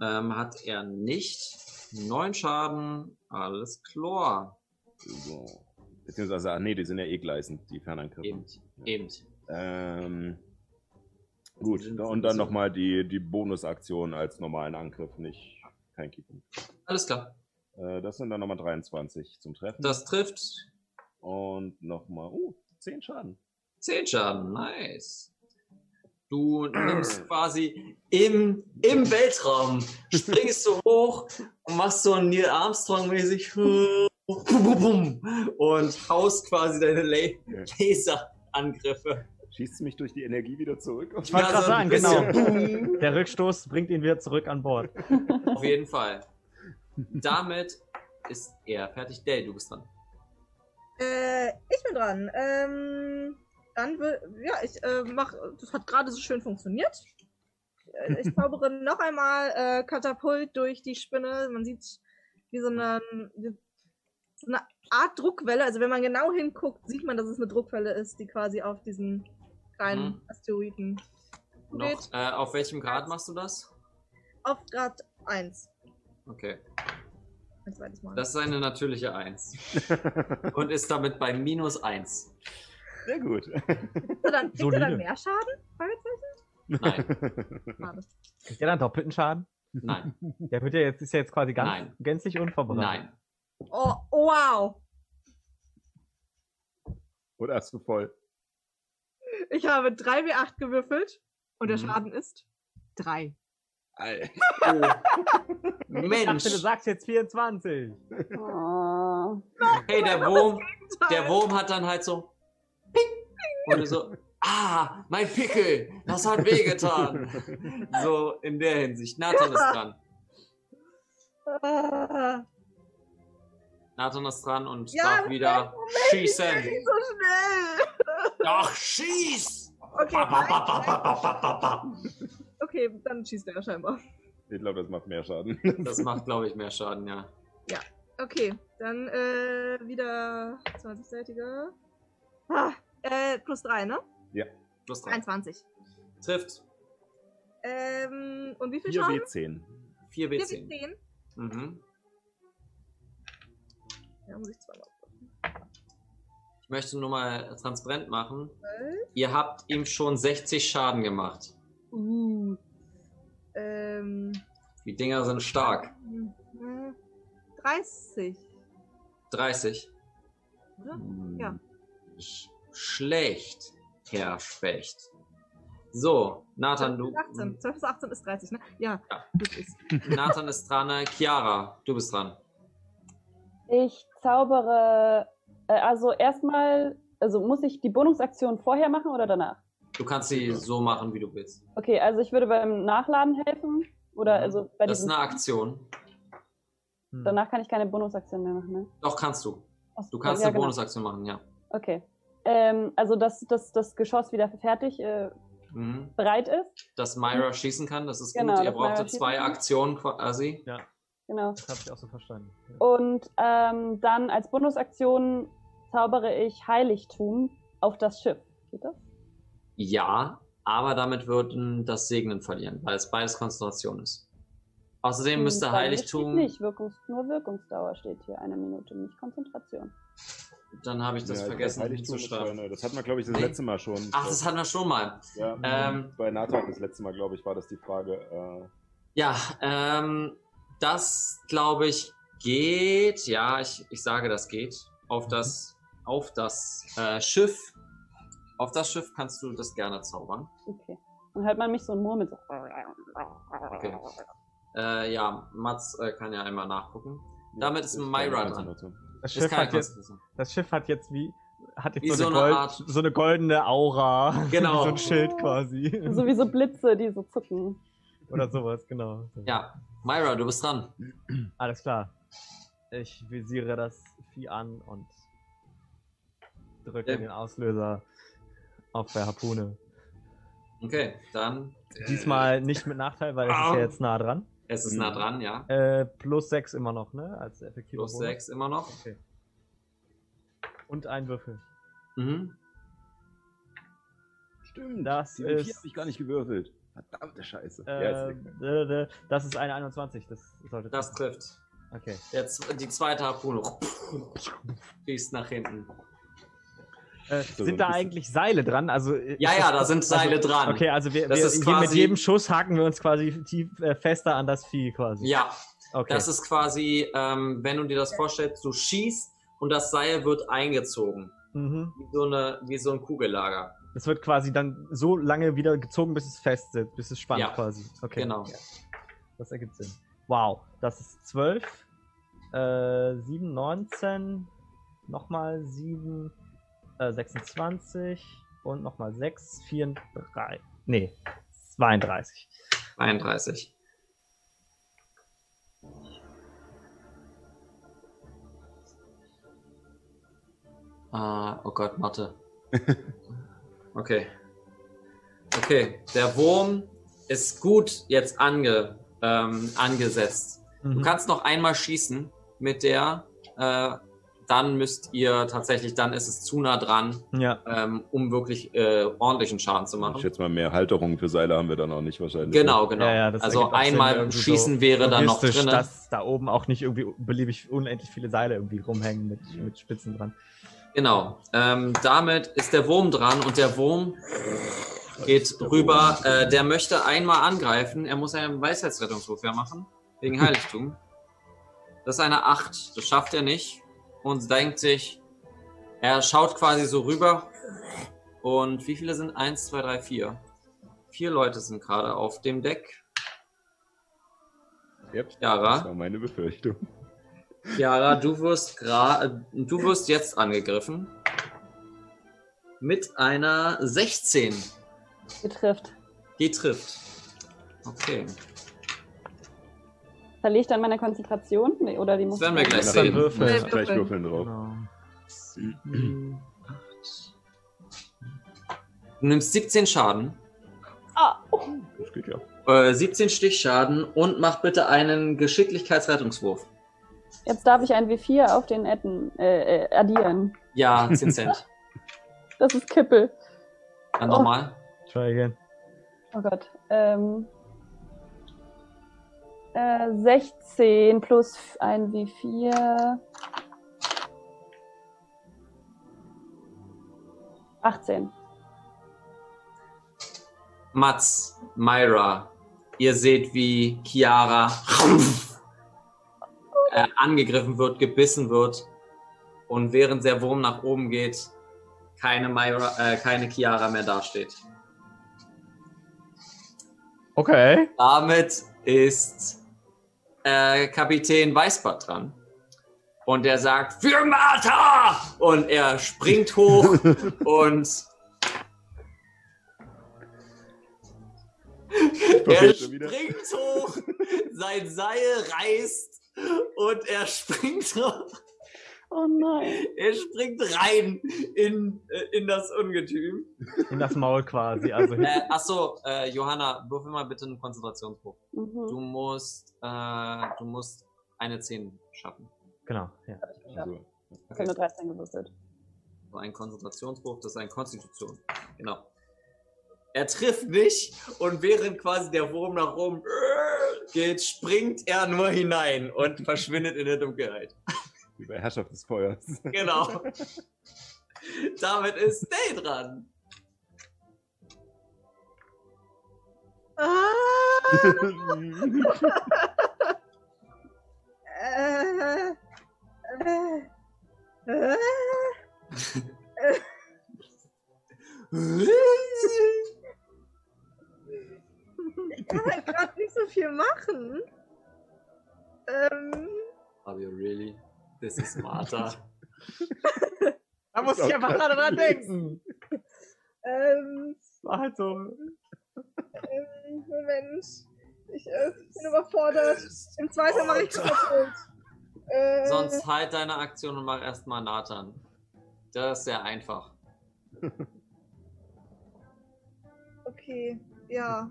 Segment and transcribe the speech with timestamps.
[0.00, 1.58] Ähm, hat er nicht.
[1.92, 4.58] Neun Schaden, alles klar.
[4.96, 5.64] So.
[6.06, 8.26] Beziehungsweise, ach nee, die sind ja eh gleißend, die Fernangriffe.
[8.26, 8.44] Eben,
[8.84, 9.08] eben.
[9.48, 10.38] Ähm,
[11.56, 15.62] gut, und dann nochmal die, die Bonusaktion als normalen Angriff, nicht
[15.94, 16.42] kein Keeping.
[16.86, 17.34] Alles klar.
[17.76, 19.82] Äh, das sind dann nochmal 23 zum Treffen.
[19.82, 20.66] Das trifft.
[21.20, 23.38] Und nochmal, oh, 10 Schaden.
[23.80, 25.32] Zehn Schaden, nice.
[26.28, 29.82] Du nimmst quasi im, im Weltraum,
[30.14, 31.26] springst du hoch
[31.64, 33.56] und machst so ein Neil Armstrong-mäßig
[35.56, 37.16] und haust quasi deine La
[37.78, 39.24] Laserangriffe.
[39.56, 41.12] Schießt mich durch die Energie wieder zurück?
[41.22, 42.98] Ich wollte Ja, gerade sagen, genau.
[43.00, 44.90] Der Rückstoß bringt ihn wieder zurück an Bord.
[45.46, 46.20] Auf jeden Fall.
[46.96, 47.78] Damit
[48.28, 49.22] ist er fertig.
[49.24, 49.82] Dale, du bist dran.
[51.00, 52.30] Äh, ich bin dran.
[52.34, 53.36] Ähm,
[53.80, 57.02] dann will, ja, ich äh, mach, das hat gerade so schön funktioniert.
[57.92, 61.48] Äh, Ich zaubere noch einmal äh, Katapult durch die Spinne.
[61.50, 61.84] Man sieht
[62.50, 63.00] wie so eine,
[64.36, 65.64] so eine Art Druckwelle.
[65.64, 68.82] Also wenn man genau hinguckt, sieht man, dass es eine Druckwelle ist, die quasi auf
[68.82, 69.24] diesen
[69.76, 70.22] kleinen Mhm.
[70.28, 71.00] Asteroiden
[71.70, 73.72] Noch, äh, auf welchem Grad machst du das?
[74.42, 75.68] Auf Grad 1.
[76.26, 76.58] Okay.
[77.66, 78.14] Ein zweites Mal.
[78.16, 79.54] Das ist eine natürliche 1.
[80.54, 82.34] Und ist damit bei minus 1.
[83.06, 83.44] Sehr gut.
[83.44, 85.64] Kriegt er dann, kriegt er dann mehr Schaden?
[86.68, 86.80] Nein,
[87.78, 88.00] Schade.
[88.44, 89.46] Kriegt er dann doppelten Schaden?
[89.72, 91.96] nein, Der wird ja jetzt, ist ja jetzt quasi ganz, Nein.
[92.00, 93.04] gänzlich unvorbereitet.
[93.04, 93.12] nein.
[93.70, 94.76] Oh, wow!
[97.38, 98.14] Oder hast du voll?
[99.50, 101.20] Ich habe 3W8 gewürfelt
[101.58, 101.86] und der Mhm.
[101.86, 102.44] Schaden ist
[102.96, 103.34] 3.
[103.94, 104.30] Alter.
[104.62, 105.70] Oh.
[105.92, 107.90] Ich Mensch, dachte, du sagst jetzt 24.
[108.38, 109.42] Oh.
[109.88, 110.60] hey, der Wurm,
[111.10, 112.29] der Wurm hat dann halt so
[113.66, 117.28] und so, ah, mein Pickel, das hat wehgetan.
[118.02, 119.18] So in der Hinsicht.
[119.18, 119.94] Nathan ist dran.
[123.96, 125.74] Nathan ist dran und ja, darf wieder
[126.10, 126.58] schießen.
[126.58, 127.86] Ich nicht so schnell.
[128.38, 129.72] Doch, schieß!
[129.92, 131.82] Okay, ba, ba, ba,
[132.60, 133.98] okay, dann schießt er scheinbar.
[134.48, 135.58] Ich glaube, das macht mehr Schaden.
[135.78, 137.28] Das macht, glaube ich, mehr Schaden, ja.
[137.70, 137.78] Ja,
[138.22, 138.54] okay.
[138.78, 141.68] Dann äh, wieder 20-seitiger.
[142.48, 142.72] Ah,
[143.02, 143.98] äh, plus 3, ne?
[144.90, 145.12] Plus drei.
[145.12, 145.64] 23.
[146.20, 146.64] Trifft.
[147.62, 149.20] Ähm, und wie viel 4 Schaden?
[149.20, 149.60] W10.
[150.10, 150.68] 4 4 W10.
[150.68, 150.96] W10.
[151.36, 151.80] Mhm.
[154.28, 154.88] Ja, muss ich zweimal.
[156.62, 158.50] Ich möchte nur mal transparent machen.
[158.58, 159.08] Zwölf.
[159.14, 161.54] Ihr habt ihm schon 60 Schaden gemacht.
[161.92, 162.56] Uh.
[163.54, 164.32] Ähm.
[164.84, 165.94] Die Dinger sind stark.
[166.54, 166.92] äh,
[167.62, 168.36] 30.
[169.30, 169.88] 30.
[170.82, 170.94] Oder?
[170.94, 171.38] Hm.
[171.38, 171.58] Ja.
[172.18, 173.72] Sch schlecht,
[174.10, 175.10] Herr Specht.
[175.92, 177.10] So, Nathan, 12 du.
[177.10, 177.60] bis 18.
[177.60, 178.58] 12 bis 18 ist 30, ne?
[178.78, 179.00] Ja.
[179.10, 179.24] Ja.
[179.32, 179.76] Gut ist.
[180.08, 180.90] Nathan ist dran.
[180.90, 182.36] äh, Chiara, du bist dran.
[183.68, 185.28] Ich zaubere,
[185.66, 189.56] äh, also erstmal, also muss ich die Bonusaktion vorher machen oder danach?
[189.96, 191.64] Du kannst sie so machen, wie du willst.
[191.74, 193.84] Okay, also ich würde beim Nachladen helfen.
[194.14, 195.80] Oder also bei Das ist eine Aktion.
[197.12, 198.86] Danach kann ich keine Bonusaktion mehr machen, ne?
[199.00, 199.62] Doch, kannst du.
[200.10, 200.64] Du kannst ja, eine genau.
[200.64, 201.40] Bonusaktion machen, ja.
[201.70, 202.02] Okay.
[202.44, 205.30] Ähm, also dass, dass das Geschoss wieder fertig äh,
[205.72, 206.12] Mhm.
[206.16, 206.90] bereit ist.
[206.96, 208.64] Dass Myra schießen kann, das ist Genau, gut.
[208.64, 209.40] Ihr braucht zwei.
[209.40, 210.64] Aktionen quasi.
[211.28, 211.52] Genau.
[211.52, 212.50] Das habe ich auch so verstanden.
[212.68, 212.74] Ja.
[212.84, 215.48] Und ähm, dann als Bonusaktion
[215.92, 217.50] zaubere ich Heiligtum
[217.80, 218.38] auf das Schiff.
[218.72, 218.96] Geht das?
[219.76, 224.28] Ja, aber damit würden das Segnen verlieren, weil es beides Konzentration ist.
[225.02, 226.32] Außerdem müsste Hm, mir Heiligtum.
[226.32, 229.92] Steht nicht, Wirkungs nur Wirkungsdauer steht hier, eine Minute, nicht Konzentration.
[230.84, 232.70] Dann habe ich das Ja, vergessen ist hinzuschreiben.
[232.70, 233.98] Das hatten wir, glaube ich, das letzte Mal schon.
[234.12, 235.20] Ach, das hatten wir schon mal.
[235.34, 238.14] ja, Ähm, Bei Nathan das letzte Mal, glaube ich, war das die Frage.
[238.30, 238.68] Äh,
[239.14, 240.36] Ja, ähm,
[240.78, 243.26] das glaube ich geht.
[243.26, 244.74] Ja, ich, ich sage, das geht.
[245.08, 247.58] Auf das, auf das äh, Schiff.
[248.58, 250.48] Auf das Schiff kannst du das gerne zaubern.
[250.66, 250.96] Okay.
[251.34, 252.28] Dann hört man mich so murmeln.
[252.28, 252.36] So.
[253.72, 253.96] Okay.
[254.76, 257.18] Äh, ja, Mats äh, kann ja einmal nachgucken.
[257.54, 258.76] ja, Damit ist Myra dran.
[259.22, 259.98] Das Schiff, hat jetzt,
[260.36, 261.30] das Schiff hat jetzt wie
[261.76, 264.44] hat jetzt Wie so, so eine eine Gold, Art- so eine goldene Aura.
[264.50, 264.82] Genau.
[264.84, 265.90] so ein Schild quasi.
[266.12, 267.76] So wie so Blitze, die so zucken.
[268.28, 269.24] Oder sowas, genau.
[269.46, 269.74] Ja,
[270.04, 270.92] Myra, du bist dran.
[271.58, 272.10] Alles klar.
[272.90, 274.02] Ich visiere das
[274.34, 275.06] Vieh an und
[276.84, 277.16] drücke Ja.
[277.18, 278.02] den Auslöser
[278.92, 279.76] auf der Harpune.
[280.82, 281.74] Okay, dann.
[282.08, 284.46] Diesmal nicht mit Nachteil, weil es ist ja jetzt nah dran.
[284.72, 285.64] Es ist nah dran, ja.
[285.66, 287.36] Äh, plus 6 immer noch, ne?
[287.38, 288.26] Als effektiver Plus Bonus.
[288.28, 288.88] 6 immer noch.
[289.00, 289.16] Okay.
[290.86, 291.60] Und ein Würfel.
[292.16, 292.54] Mhm.
[294.62, 295.04] Stimmt.
[295.06, 296.72] Das Die W4 ist- habe ich gar nicht gewürfelt.
[296.92, 297.84] Verdammte Scheiße.
[297.86, 300.26] ja, Äh, ist äh, äh, das ist eine 21.
[300.28, 300.88] Das sollte.
[300.90, 301.60] Das trifft.
[301.92, 302.16] Okay.
[302.30, 303.62] Jetzt die zweite Harpune.
[305.06, 305.86] Schießt nach hinten.
[307.30, 308.90] Äh, So, sind da eigentlich Seile dran?
[308.90, 310.68] Also, äh, Ja, ja, das- da sind Seile also, dran.
[310.74, 313.42] Okay, also wir, Das wir ist hier mit quasi- jedem Schuss haken wir uns quasi
[313.44, 315.26] tief, äh, fester an das Vieh quasi.
[315.26, 315.50] Ja,
[315.92, 316.12] okay.
[316.14, 320.48] das ist quasi, ähm, wenn du dir das vorstellst, du schießt und das Seil wird
[320.50, 321.30] eingezogen.
[321.52, 321.92] mhm.
[321.98, 323.74] Wie so, eine, wie so ein Kugellager.
[323.96, 327.40] Es wird quasi dann so lange wieder gezogen, bis es fest sitzt, bis es spannt
[327.40, 327.84] Ja, quasi.
[328.02, 328.22] Okay.
[328.22, 328.44] Genau.
[329.36, 329.90] Das ergibt Sinn.
[330.28, 331.64] Wow, das ist 12,
[332.52, 334.46] äh, 7, 19,
[335.08, 336.30] nochmal 7,
[337.00, 338.24] äh, 26
[338.62, 341.12] und nochmal 6, 34, nee,
[341.76, 342.48] 32.
[342.98, 343.74] 31.
[351.12, 352.34] Ah, oh Gott, Mathe.
[353.92, 354.28] Okay.
[355.56, 356.84] Okay, der Wurm
[357.26, 360.62] ist gut jetzt ange, ähm, angesetzt.
[360.84, 361.02] Du Mhm.
[361.02, 362.30] kannst noch einmal schießen
[362.60, 363.96] mit der, äh,
[364.50, 369.04] dann müsst ihr tatsächlich, dann ist es zu nah dran, Ja, ähm, um wirklich äh,
[369.18, 370.20] ordentlichen Schaden zu Ich machen.
[370.20, 372.50] schätze mal, mehr Halterungen für Seile haben wir dann auch nicht wahrscheinlich.
[372.50, 373.04] Genau, genau.
[373.06, 375.66] Ja, ja, das also Sinn, einmal irgendwie schießen so wäre dann noch drin.
[375.66, 380.18] dass da oben auch nicht irgendwie beliebig unendlich viele Seile irgendwie rumhängen mit, mit Spitzen
[380.18, 380.34] dran.
[380.94, 381.38] Genau.
[381.52, 384.14] Ähm, damit ist der Wurm dran und der Wurm
[385.26, 386.18] geht Der rüber.
[386.22, 386.32] Wurm.
[386.32, 388.04] Äh, der möchte einmal angreifen.
[388.06, 389.86] Er muss einen Weisheitsrettungswurf ja machen.
[390.20, 390.96] Wegen Heiligtum.
[392.04, 392.96] Das ist eine 8.
[392.96, 393.80] Das schafft er nicht.
[394.22, 395.20] Und denkt sich,
[396.00, 397.50] er schaut quasi so rüber.
[398.42, 399.36] Und wie viele sind?
[399.36, 400.40] 1, 2, 3, 4.
[401.10, 403.02] Vier Leute sind gerade auf dem Deck.
[405.12, 405.76] Yep, Chiara?
[405.76, 406.76] Das war meine Befürchtung.
[407.76, 411.08] Chiara, du wirst gerade, du wirst jetzt angegriffen.
[412.80, 414.54] Mit einer 16.
[415.42, 415.92] Betrifft.
[416.38, 416.98] Die trifft.
[417.84, 418.26] Okay.
[420.40, 421.72] Verliere ich dann meine Konzentration?
[421.80, 423.14] Nee, oder die muss Das werden wir ich- gleich sehen.
[423.14, 423.52] würfeln.
[423.62, 424.22] Nee, Gleich würfeln.
[424.24, 424.46] drauf.
[424.46, 424.72] Genau.
[429.20, 430.34] Du nimmst 17 Schaden,
[431.14, 431.60] Ah, oh.
[431.98, 432.38] Das geht ja.
[432.66, 436.64] äh, 17 Stichschaden und mach bitte einen Geschicklichkeitsrettungswurf.
[437.44, 440.56] Jetzt darf ich ein W4 auf den Adden, äh, äh, addieren.
[440.74, 441.66] Ja, 10 Cent.
[442.58, 443.30] Das ist Kippel.
[444.18, 444.34] Dann Oh.
[444.34, 444.74] nochmal.
[445.10, 445.56] Try again.
[446.34, 446.70] Oh Gott.
[446.90, 447.46] Ähm,
[449.74, 453.18] äh, 16 plus ein W4.
[457.82, 458.30] 18.
[460.92, 462.50] Mats, Myra,
[462.98, 464.66] ihr seht, wie Chiara
[466.92, 468.86] äh, angegriffen wird, gebissen wird
[469.68, 471.48] und während der Wurm nach oben geht,
[472.20, 474.54] keine, Myra, äh, keine Chiara mehr dasteht.
[477.36, 477.88] Okay.
[477.96, 479.59] Damit ist
[480.44, 482.34] äh, Kapitän Weißbart dran.
[483.26, 485.36] Und er sagt, für Martha!
[485.38, 486.98] Und er springt hoch
[487.44, 487.88] und
[492.46, 493.96] er springt hoch,
[494.52, 496.20] sein Seil reißt
[496.76, 498.40] und er springt hoch.
[499.12, 499.86] Oh nein.
[499.96, 501.20] Er springt rein
[501.56, 503.44] in, äh, in das Ungetüm.
[503.90, 504.92] In das Maul quasi.
[504.92, 508.36] Also Äh, achso, äh, Johanna, würfel mal bitte einen Konzentrationsbruch.
[508.52, 508.86] Mhm.
[508.88, 511.04] Du musst, äh, du musst
[511.38, 512.48] eine 10 schaffen.
[512.86, 513.10] genau.
[513.26, 513.36] Ja.
[513.66, 515.52] Ich habe nur 13 gewürfelt.
[516.30, 518.38] So ein Konzentrationsbruch, das ist eine Konstitution.
[518.78, 518.98] Genau.
[520.12, 523.22] Er trifft nicht und während quasi der Wurm nach oben
[524.12, 527.74] geht, springt er nur hinein und verschwindet in der Dunkelheit.
[528.40, 529.44] Wie bei Herrschaft des Feuers.
[529.62, 530.22] Genau.
[531.80, 533.26] Damit ist Day dran.
[536.96, 537.32] Ah,
[558.30, 559.12] This is Martha.
[560.92, 562.60] Da muss ich einfach gerade dran denken.
[563.64, 565.08] ähm, War halt so.
[565.16, 567.64] ähm, Moment.
[568.28, 569.78] Ich äh, bin überfordert.
[570.18, 571.52] Im Zweifel mache ich kaputt.
[572.26, 575.14] Äh, Sonst halt deine Aktion und mach erstmal Nathan.
[575.92, 576.92] Das ist sehr einfach.
[580.24, 581.48] Okay, ja.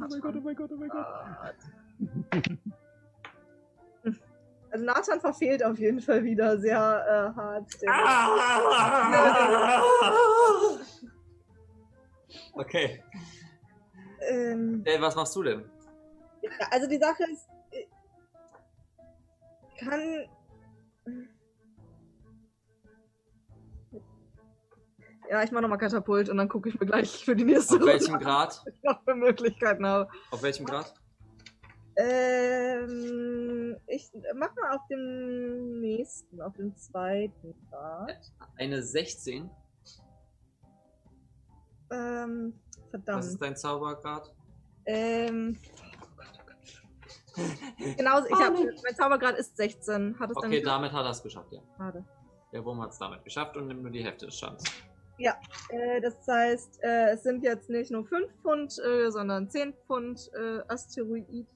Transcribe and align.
Oh 0.00 0.06
mein 0.08 0.20
Gott, 0.20 0.34
oh 0.36 0.40
mein 0.40 0.56
Gott, 0.56 0.70
oh 0.72 0.76
mein 0.76 0.88
Gott. 0.88 1.06
Also 4.72 4.84
Nathan 4.86 5.20
verfehlt 5.20 5.62
auf 5.62 5.78
jeden 5.78 6.00
Fall 6.00 6.24
wieder 6.24 6.58
sehr 6.58 6.78
äh, 6.78 7.34
hart. 7.38 7.70
Okay. 12.54 13.02
ähm, 14.28 14.82
Ey, 14.84 15.00
was 15.00 15.16
machst 15.16 15.34
du 15.34 15.42
denn? 15.42 15.64
also 16.70 16.86
die 16.86 16.98
Sache 16.98 17.24
ist, 17.24 17.48
ich 17.70 17.88
kann. 19.80 20.28
Ja, 25.30 25.42
ich 25.42 25.50
mache 25.50 25.62
nochmal 25.62 25.78
Katapult 25.78 26.28
und 26.28 26.36
dann 26.36 26.48
gucke 26.48 26.68
ich 26.68 26.78
mir 26.78 26.84
gleich 26.84 27.24
für 27.24 27.34
die 27.34 27.44
nächste 27.44 27.76
Auf 27.76 27.86
welchem 27.86 28.18
Grad? 28.18 28.48
was 28.66 28.74
ich 28.74 28.82
noch 28.82 29.02
für 29.02 29.14
Möglichkeiten 29.14 29.86
habe. 29.86 30.10
Auf 30.30 30.42
welchem 30.42 30.66
Grad? 30.66 30.92
Ähm, 31.96 33.76
ich 33.86 34.10
mach 34.34 34.54
mal 34.54 34.76
auf 34.76 34.86
dem 34.90 35.80
nächsten, 35.80 36.40
auf 36.40 36.54
dem 36.54 36.74
zweiten 36.76 37.54
Grad. 37.70 38.32
Eine 38.56 38.82
16. 38.82 39.50
Ähm, 41.90 42.54
Was 42.74 42.90
verdammt. 42.90 43.24
ist 43.24 43.42
dein 43.42 43.56
Zaubergrad? 43.56 44.34
Ähm. 44.86 45.58
Genauso, 47.96 48.26
ich 48.26 48.32
Oh, 48.36 48.40
habe, 48.40 48.54
nee. 48.64 48.70
mein 48.84 48.94
Zaubergrad 48.94 49.38
ist 49.38 49.56
16. 49.56 50.18
Hat 50.18 50.30
es 50.30 50.36
Okay, 50.36 50.62
damit 50.62 50.92
hat 50.92 51.04
er 51.04 51.10
es 51.10 51.22
geschafft, 51.22 51.52
ja. 51.52 51.60
Schade. 51.76 52.04
Der 52.52 52.64
Wurm 52.64 52.80
hat 52.82 52.90
es 52.90 52.98
damit 52.98 53.24
geschafft 53.24 53.56
und 53.56 53.68
nimmt 53.68 53.82
nur 53.82 53.90
die 53.90 54.04
Hälfte 54.04 54.26
des 54.26 54.38
Schadens. 54.38 54.64
Äh, 55.18 56.00
das 56.00 56.26
heißt, 56.26 56.82
äh, 56.82 57.10
es 57.12 57.22
sind 57.22 57.42
jetzt 57.44 57.70
nicht 57.70 57.90
nur 57.90 58.04
5 58.04 58.28
Pfund, 58.42 58.78
äh, 58.84 59.10
sondern 59.10 59.48
10 59.48 59.72
Pfund 59.86 60.30
äh, 60.34 60.60
Asteroid. 60.68 61.46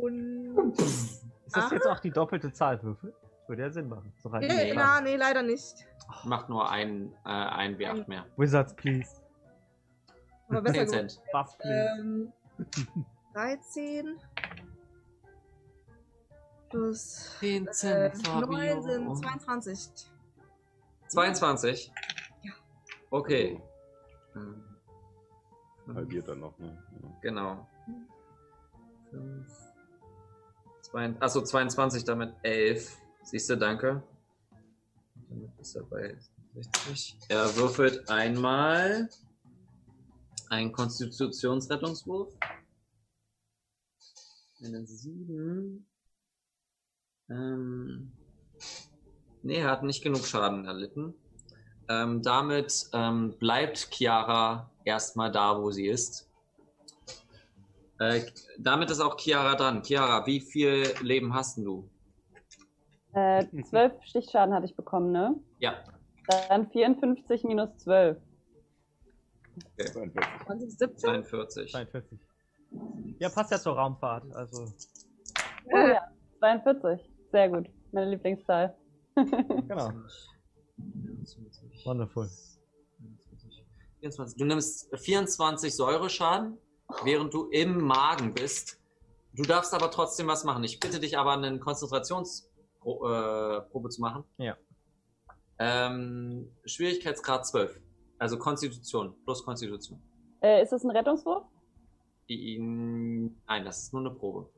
Und. 0.00 0.78
Ist 0.78 1.56
das 1.56 1.70
jetzt 1.70 1.86
auch 1.86 2.00
die 2.00 2.10
doppelte 2.10 2.52
Zahl 2.52 2.82
Würfel? 2.82 3.14
Würde 3.46 3.62
ja 3.62 3.70
Sinn 3.70 3.88
machen. 3.88 4.12
So 4.22 4.28
Nee, 4.30 4.48
Nee. 4.48 4.72
na, 4.74 5.00
nee, 5.00 5.16
leider 5.16 5.42
nicht. 5.42 5.86
Macht 6.24 6.48
nur 6.48 6.68
ein, 6.68 7.12
äh, 7.24 7.28
ein 7.28 7.78
W8 7.78 8.08
mehr. 8.08 8.26
Wizards, 8.36 8.74
please. 8.74 9.08
Aber 10.48 10.62
besser 10.62 10.86
10 10.86 10.86
geworden. 10.86 11.08
Cent. 11.08 11.22
Buff, 11.32 11.58
please. 11.58 12.00
Ähm, 12.00 12.32
13 13.34 14.18
plus 16.70 17.36
10 17.38 17.66
äh, 17.66 17.70
Cent, 17.70 18.26
9 18.28 18.82
sind 18.82 19.16
22. 19.18 19.88
22? 21.08 21.92
Ja. 22.42 22.52
Okay. 23.10 23.60
Ähm, 24.34 24.64
Halbiert 25.94 26.26
dann 26.28 26.40
noch, 26.40 26.58
ne? 26.58 26.76
Ja. 27.00 27.08
Genau. 27.22 27.68
Fünf, 29.10 29.65
achso, 31.20 31.42
22, 31.42 32.04
damit 32.04 32.34
11. 32.42 32.96
Siehst 33.22 33.50
du, 33.50 33.56
danke. 33.56 34.02
Damit 35.28 35.50
ist 35.58 35.76
er 35.76 35.82
bei 35.84 36.16
60. 36.54 37.18
Er 37.28 37.56
würfelt 37.56 38.08
einmal 38.08 39.08
einen 40.48 40.72
Konstitutionsrettungswurf. 40.72 42.34
Eine 44.64 44.86
7. 44.86 45.86
Ähm, 47.28 48.12
nee, 49.42 49.56
er 49.56 49.70
hat 49.70 49.82
nicht 49.82 50.02
genug 50.02 50.24
Schaden 50.24 50.64
erlitten. 50.64 51.14
Ähm, 51.88 52.22
damit 52.22 52.88
ähm, 52.92 53.36
bleibt 53.38 53.90
Chiara 53.92 54.70
erstmal 54.84 55.30
da, 55.30 55.60
wo 55.60 55.70
sie 55.70 55.88
ist. 55.88 56.30
Äh, 57.98 58.22
damit 58.58 58.90
ist 58.90 59.00
auch 59.00 59.16
Chiara 59.18 59.54
dran. 59.54 59.82
Chiara, 59.82 60.26
wie 60.26 60.40
viel 60.40 60.84
Leben 61.00 61.34
hast 61.34 61.56
denn 61.56 61.64
du? 61.64 61.90
Äh, 63.14 63.46
12 63.70 63.92
Stichschaden 64.04 64.54
hatte 64.54 64.66
ich 64.66 64.76
bekommen, 64.76 65.12
ne? 65.12 65.34
Ja. 65.58 65.82
Dann 66.48 66.70
54 66.70 67.44
minus 67.44 67.76
12. 67.78 68.18
42. 69.76 70.46
20, 70.46 70.78
17? 70.78 70.98
42. 70.98 71.70
42. 71.72 72.18
Ja, 73.18 73.28
passt 73.30 73.50
ja 73.52 73.58
zur 73.58 73.74
Raumfahrt. 73.74 74.24
Also. 74.34 74.66
Oh 75.72 75.76
ja, 75.76 76.02
42. 76.40 77.00
Sehr 77.32 77.48
gut. 77.48 77.68
Meine 77.92 78.10
Lieblingszahl. 78.10 78.76
Genau. 79.16 79.92
24. 80.76 81.86
Wonderful. 81.86 82.28
24. 84.00 84.36
Du 84.36 84.44
nimmst 84.44 84.94
24 84.94 85.74
Säureschaden, 85.74 86.58
während 87.04 87.34
du 87.34 87.48
im 87.50 87.80
Magen 87.80 88.34
bist. 88.34 88.80
Du 89.34 89.42
darfst 89.42 89.74
aber 89.74 89.90
trotzdem 89.90 90.28
was 90.28 90.44
machen. 90.44 90.64
Ich 90.64 90.80
bitte 90.80 90.98
dich 90.98 91.18
aber, 91.18 91.32
eine 91.32 91.58
Konzentrationsprobe 91.58 93.62
äh, 93.86 93.90
zu 93.90 94.00
machen. 94.00 94.24
Ja. 94.38 94.56
Ähm, 95.58 96.50
Schwierigkeitsgrad 96.64 97.46
12. 97.46 97.80
Also 98.18 98.38
Konstitution, 98.38 99.14
plus 99.24 99.44
Konstitution. 99.44 100.00
Äh, 100.40 100.62
ist 100.62 100.72
das 100.72 100.84
ein 100.84 100.90
Rettungswurf? 100.90 101.44
Nein, 102.28 103.64
das 103.64 103.82
ist 103.82 103.92
nur 103.92 104.00
eine 104.00 104.10
Probe. 104.10 104.48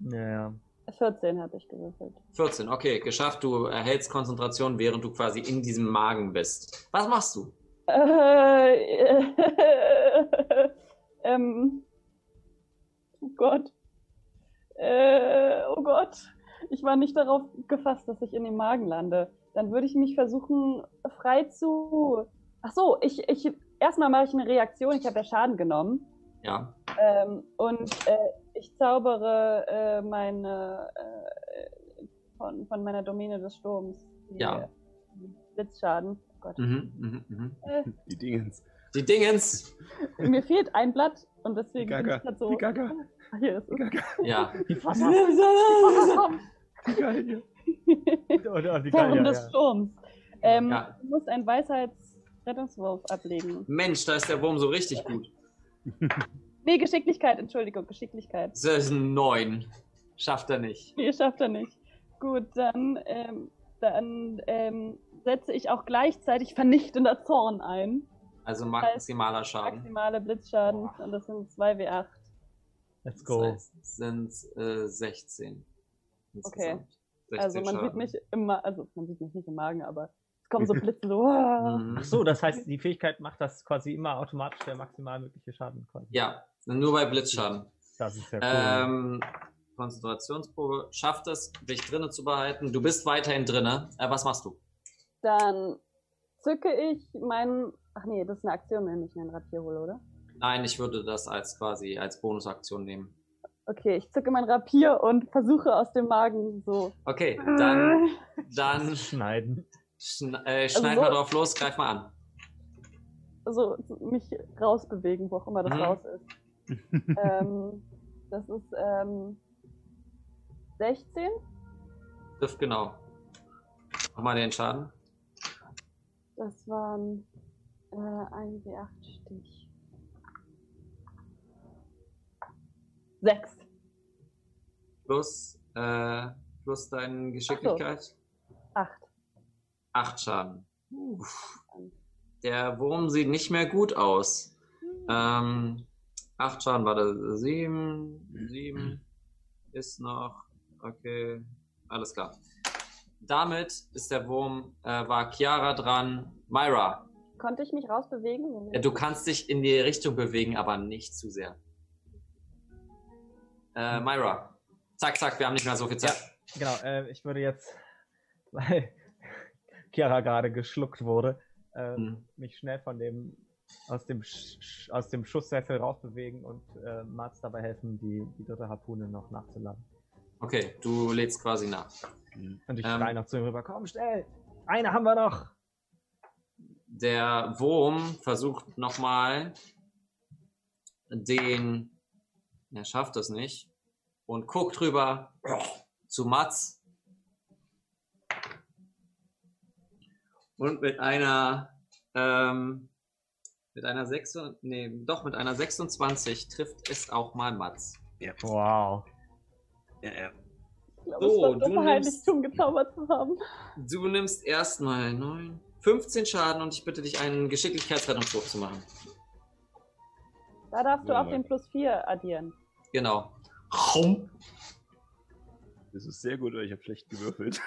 Ja, 0.00 0.28
ja. 0.28 0.54
14 0.98 1.40
habe 1.40 1.56
ich 1.56 1.66
gewürfelt. 1.68 2.14
14, 2.32 2.68
okay, 2.68 3.00
geschafft. 3.00 3.42
Du 3.42 3.64
erhältst 3.64 4.10
Konzentration, 4.10 4.78
während 4.78 5.02
du 5.02 5.10
quasi 5.12 5.40
in 5.40 5.62
diesem 5.62 5.86
Magen 5.86 6.32
bist. 6.32 6.88
Was 6.92 7.08
machst 7.08 7.36
du? 7.36 7.52
Äh, 7.86 9.24
ähm, 11.24 11.82
oh 13.20 13.28
Gott. 13.36 13.72
Äh, 14.76 15.62
oh 15.76 15.82
Gott. 15.82 16.16
Ich 16.70 16.82
war 16.82 16.96
nicht 16.96 17.16
darauf 17.16 17.42
gefasst, 17.68 18.08
dass 18.08 18.22
ich 18.22 18.32
in 18.32 18.44
den 18.44 18.56
Magen 18.56 18.86
lande. 18.86 19.30
Dann 19.54 19.70
würde 19.72 19.86
ich 19.86 19.94
mich 19.94 20.14
versuchen, 20.14 20.82
frei 21.18 21.44
zu. 21.44 22.26
Ach 22.62 22.72
so, 22.72 22.96
ich, 23.02 23.28
ich 23.28 23.52
erstmal 23.80 24.08
mache 24.10 24.24
ich 24.24 24.34
eine 24.34 24.46
Reaktion. 24.46 24.94
Ich 24.94 25.06
habe 25.06 25.16
ja 25.16 25.24
Schaden 25.24 25.56
genommen. 25.56 26.06
Ja. 26.42 26.74
Ähm, 27.00 27.42
und 27.56 27.90
äh, 28.06 28.16
ich 28.54 28.74
zaubere 28.76 29.64
äh, 29.68 30.02
meine 30.02 30.88
äh, 30.94 32.06
von, 32.36 32.66
von 32.66 32.82
meiner 32.84 33.02
Domäne 33.02 33.38
des 33.38 33.56
Sturms. 33.56 34.06
Die, 34.30 34.38
Ja. 34.40 34.68
die 35.14 35.34
Blitzschaden. 35.54 36.18
Oh 36.30 36.36
Gott. 36.40 36.58
Mhm, 36.58 36.92
mhm, 36.98 37.24
mhm. 37.28 37.56
Äh, 37.62 37.84
Die 38.06 38.16
Dingens. 38.16 38.62
Die 38.94 39.04
Dingens. 39.04 39.76
mir 40.18 40.42
fehlt 40.42 40.74
ein 40.74 40.92
Blatt 40.92 41.26
und 41.42 41.56
deswegen 41.56 41.88
Die 41.90 41.94
bin 41.96 42.04
Gaga. 42.06 42.16
ich 42.16 42.22
grad 42.22 42.38
so. 42.38 42.50
Die 42.50 42.56
Gaga. 42.56 42.92
Ah, 43.32 43.36
Hier 43.38 43.58
ist 43.58 43.68
es. 43.68 43.78
Ja. 44.26 44.52
Die 44.68 44.74
Fasser. 44.76 45.10
Die 46.86 46.94
Galge. 46.94 47.42
Oder 48.50 48.80
die 48.80 48.90
Darum 48.90 49.14
Galge, 49.14 49.22
des 49.22 49.38
ja. 49.42 49.48
Sturms. 49.48 49.90
Ähm, 50.42 50.70
Ja. 50.70 50.96
Du 51.00 51.08
musst 51.08 51.28
einen 51.28 51.46
Weisheitsrettungswurf 51.46 53.02
ablegen. 53.10 53.64
Mensch, 53.66 54.04
da 54.04 54.16
ist 54.16 54.28
der 54.28 54.40
Wurm 54.42 54.58
so 54.58 54.68
richtig 54.68 55.02
gut. 55.04 55.30
Nee, 56.66 56.78
Geschicklichkeit, 56.78 57.38
Entschuldigung, 57.38 57.86
Geschicklichkeit. 57.86 58.52
Das 58.52 58.64
ist 58.64 58.88
ein 58.90 59.12
9. 59.12 59.66
Schafft 60.16 60.48
er 60.48 60.58
nicht. 60.58 60.96
Nee, 60.96 61.12
schafft 61.12 61.38
er 61.42 61.48
nicht. 61.48 61.76
Gut, 62.20 62.46
dann, 62.54 62.98
ähm, 63.04 63.50
dann 63.82 64.40
ähm, 64.46 64.98
setze 65.24 65.52
ich 65.52 65.68
auch 65.68 65.84
gleichzeitig 65.84 66.54
vernichtender 66.54 67.22
Zorn 67.22 67.60
ein. 67.60 68.08
Also 68.44 68.66
maximaler 68.66 69.44
Schaden. 69.44 69.78
Maximale 69.80 70.20
Blitzschaden 70.20 70.88
und 70.98 71.12
das 71.12 71.26
sind 71.26 71.50
2w8. 71.50 72.06
Let's 73.04 73.18
Das 73.20 73.24
go. 73.24 73.42
heißt, 73.44 73.72
sind 73.96 74.32
äh, 74.56 74.86
16. 74.86 75.64
Okay. 76.42 76.72
insgesamt. 76.72 76.88
16 77.30 77.38
Also 77.40 77.60
man 77.60 77.64
sieht 77.74 77.80
Schaden. 77.82 77.98
mich 77.98 78.14
im 78.32 78.46
Ma 78.46 78.56
also 78.56 78.88
man 78.94 79.06
sieht 79.06 79.20
mich 79.20 79.34
nicht 79.34 79.48
im 79.48 79.54
Magen, 79.54 79.82
aber 79.82 80.10
es 80.42 80.48
kommen 80.50 80.66
so 80.66 80.74
Blitze 80.80 81.08
so. 81.08 81.26
Mhm. 81.26 81.96
Ach 81.98 82.04
so, 82.04 82.22
das 82.24 82.42
heißt, 82.42 82.66
die 82.66 82.78
Fähigkeit 82.78 83.20
macht 83.20 83.40
das 83.40 83.64
quasi 83.64 83.92
immer 83.94 84.18
automatisch 84.18 84.60
der 84.66 84.74
maximal 84.76 85.20
mögliche 85.20 85.52
Schaden. 85.52 85.86
Quasi. 85.90 86.06
Ja, 86.10 86.44
nur 86.66 86.92
bei 86.92 87.06
Blitzschaden. 87.06 87.66
Das 87.98 88.16
ist 88.16 88.30
ja 88.32 88.38
cool. 88.38 88.90
Ähm, 88.90 89.20
Konzentrationsprobe. 89.76 90.88
Schafft 90.92 91.26
es, 91.28 91.52
dich 91.62 91.80
drinnen 91.82 92.10
zu 92.10 92.24
behalten. 92.24 92.72
Du 92.72 92.80
bist 92.82 93.06
weiterhin 93.06 93.44
drinne. 93.44 93.90
Äh, 93.98 94.08
was 94.10 94.24
machst 94.24 94.44
du? 94.44 94.58
Dann 95.22 95.76
zücke 96.40 96.68
ich 96.90 97.06
meinen. 97.14 97.72
Ach 97.94 98.04
nee, 98.06 98.24
das 98.24 98.38
ist 98.38 98.44
eine 98.44 98.54
Aktion, 98.54 98.86
wenn 98.86 99.02
ich 99.04 99.14
mir 99.14 99.22
ein 99.22 99.30
Rapier 99.30 99.62
hole, 99.62 99.80
oder? 99.80 100.00
Nein, 100.36 100.64
ich 100.64 100.78
würde 100.78 101.04
das 101.04 101.28
als 101.28 101.56
quasi 101.58 101.96
als 101.98 102.20
Bonusaktion 102.20 102.84
nehmen. 102.84 103.14
Okay, 103.66 103.96
ich 103.96 104.10
zücke 104.10 104.30
mein 104.30 104.44
Rapier 104.44 105.00
und 105.02 105.30
versuche 105.30 105.74
aus 105.74 105.92
dem 105.92 106.06
Magen 106.08 106.62
so. 106.66 106.92
Okay, 107.06 107.40
dann, 107.58 108.08
dann 108.54 108.96
Schneiden. 108.96 109.66
schn 109.98 110.34
äh, 110.44 110.68
schneid 110.68 110.84
Also 110.84 110.94
so- 110.96 111.00
mal 111.00 111.10
drauf 111.10 111.32
los, 111.32 111.54
greif 111.54 111.76
mal 111.78 111.90
an. 111.90 112.12
so 113.46 113.76
mich 114.00 114.28
rausbewegen, 114.60 115.30
wo 115.30 115.36
auch 115.36 115.46
immer 115.46 115.62
das 115.62 115.72
Mhm. 115.74 115.82
raus 115.82 115.98
ist. 116.04 116.26
ähm, 117.22 117.82
das 118.30 118.48
ist 118.48 118.74
ähm, 118.76 119.40
16. 120.78 121.30
Trifft 122.40 122.58
genau. 122.58 122.94
Mach 124.16 124.22
mal 124.24 124.34
den 124.34 124.50
Schaden. 124.50 124.90
Das 126.36 126.66
waren 126.68 127.26
äh, 127.94 128.34
1w8 128.34 128.88
Stich. 129.02 129.68
6. 133.22 133.56
Plus, 135.06 135.60
äh, 135.74 136.28
plus 136.62 136.88
deine 136.90 137.32
Geschicklichkeit. 137.32 138.16
8. 138.74 138.90
Acht 139.92 140.20
Schaden. 140.20 140.66
Uff. 140.90 141.64
Der 142.42 142.78
Wurm 142.78 143.08
sieht 143.08 143.28
nicht 143.28 143.50
mehr 143.50 143.66
gut 143.66 143.96
aus. 143.96 144.56
Ähm, 145.08 145.86
acht 146.36 146.62
Schaden 146.62 146.84
war 146.84 146.94
da. 146.94 147.36
Sieben, 147.36 148.28
sieben 148.48 149.00
ist 149.72 150.00
noch. 150.00 150.44
Okay, 150.82 151.42
alles 151.88 152.12
klar. 152.12 152.36
Damit 153.20 153.72
ist 153.94 154.10
der 154.10 154.28
Wurm, 154.28 154.74
äh, 154.82 155.08
war 155.08 155.30
Chiara 155.32 155.72
dran. 155.72 156.30
Myra, 156.48 157.08
Konnte 157.44 157.62
ich 157.62 157.74
mich 157.74 157.86
rausbewegen? 157.90 158.72
äh, 158.72 158.80
du 158.80 158.90
kannst 158.90 159.26
dich 159.26 159.50
in 159.50 159.62
die 159.62 159.78
Richtung 159.78 160.16
bewegen, 160.16 160.56
aber 160.56 160.78
nicht 160.78 161.14
zu 161.14 161.28
sehr. 161.28 161.56
Äh, 163.76 164.00
Myra, 164.00 164.56
zack, 164.96 165.18
zack, 165.18 165.38
wir 165.38 165.46
haben 165.46 165.52
nicht 165.52 165.66
mehr 165.66 165.76
so 165.76 165.86
viel 165.86 165.98
Zeit. 165.98 166.16
Genau, 166.58 166.74
äh, 166.82 167.10
ich 167.10 167.22
würde 167.22 167.40
jetzt, 167.40 167.76
weil 168.52 168.88
Chiara 169.92 170.20
gerade 170.22 170.50
geschluckt 170.50 171.04
wurde, 171.04 171.38
äh, 171.74 171.96
Hm. 171.96 172.26
mich 172.38 172.56
schnell 172.56 172.78
von 172.80 172.98
dem 172.98 173.36
aus 173.88 174.06
dem 174.06 174.22
Sch 174.22 174.88
aus 174.90 175.08
dem 175.10 175.26
Schusssäfel 175.26 175.76
rausbewegen 175.76 176.42
und 176.46 176.62
äh, 176.82 177.04
Mats 177.04 177.42
dabei 177.42 177.60
helfen, 177.60 177.98
die, 177.98 178.26
die 178.38 178.44
dritte 178.46 178.70
Harpune 178.70 179.06
noch 179.06 179.30
nachzuladen. 179.30 179.84
Okay, 180.40 180.76
du 180.80 181.12
lädst 181.12 181.42
quasi 181.42 181.66
nach. 181.66 181.90
Und 182.34 182.78
ich 182.78 182.86
Ähm. 182.86 182.90
schreie 182.98 183.12
noch 183.12 183.26
zu 183.26 183.36
ihm 183.36 183.44
rüber, 183.44 183.62
komm 183.62 183.86
schnell! 183.86 184.24
Eine 184.64 184.90
haben 184.94 185.04
wir 185.04 185.14
noch! 185.14 185.53
Der 186.96 187.54
Wurm 187.58 188.14
versucht 188.22 188.78
nochmal 188.78 189.52
den. 191.10 191.90
Er 192.72 192.84
schafft 192.84 193.16
es 193.16 193.28
nicht. 193.30 193.68
Und 194.26 194.46
guckt 194.46 194.80
rüber 194.80 195.32
zu 196.06 196.24
Mats. 196.24 196.80
Und 200.56 200.80
mit 200.80 201.00
einer. 201.00 201.70
Ähm, 202.14 202.88
mit 203.74 203.84
einer 203.84 204.06
6. 204.06 204.38
Nee, 204.62 204.88
doch, 205.04 205.24
mit 205.24 205.34
einer 205.34 205.54
26 205.56 206.48
trifft 206.48 206.88
es 206.88 207.10
auch 207.10 207.34
mal 207.34 207.52
Mats. 207.52 207.98
Wow. 208.42 209.04
Ja, 210.00 210.12
ja. 210.12 210.30
Ich 210.98 211.04
glaube, 211.04 211.24
So, 211.28 211.34
es 211.34 211.60
war 211.60 211.68
du 211.68 211.68
nimmst- 212.00 212.42
gezaubert 212.42 212.94
zu 212.94 213.08
haben. 213.08 213.36
Du 213.76 214.06
nimmst 214.06 214.44
erstmal 214.44 215.12
9, 215.12 215.60
15 215.84 216.24
Schaden 216.24 216.62
und 216.62 216.72
ich 216.72 216.82
bitte 216.82 217.02
dich, 217.02 217.20
einen 217.20 217.50
Geschicklichkeitsrettungswurf 217.50 218.48
zu 218.48 218.56
machen. 218.58 218.82
Da 220.70 220.82
darfst 220.82 221.08
du 221.08 221.16
auch 221.16 221.28
den 221.28 221.44
plus 221.44 221.66
4 221.68 222.08
addieren. 222.08 222.54
Genau. 222.92 223.32
Das 225.92 226.06
ist 226.06 226.22
sehr 226.22 226.38
gut, 226.38 226.54
weil 226.54 226.64
ich 226.64 226.72
habe 226.72 226.82
schlecht 226.82 227.08
gewürfelt. 227.10 227.60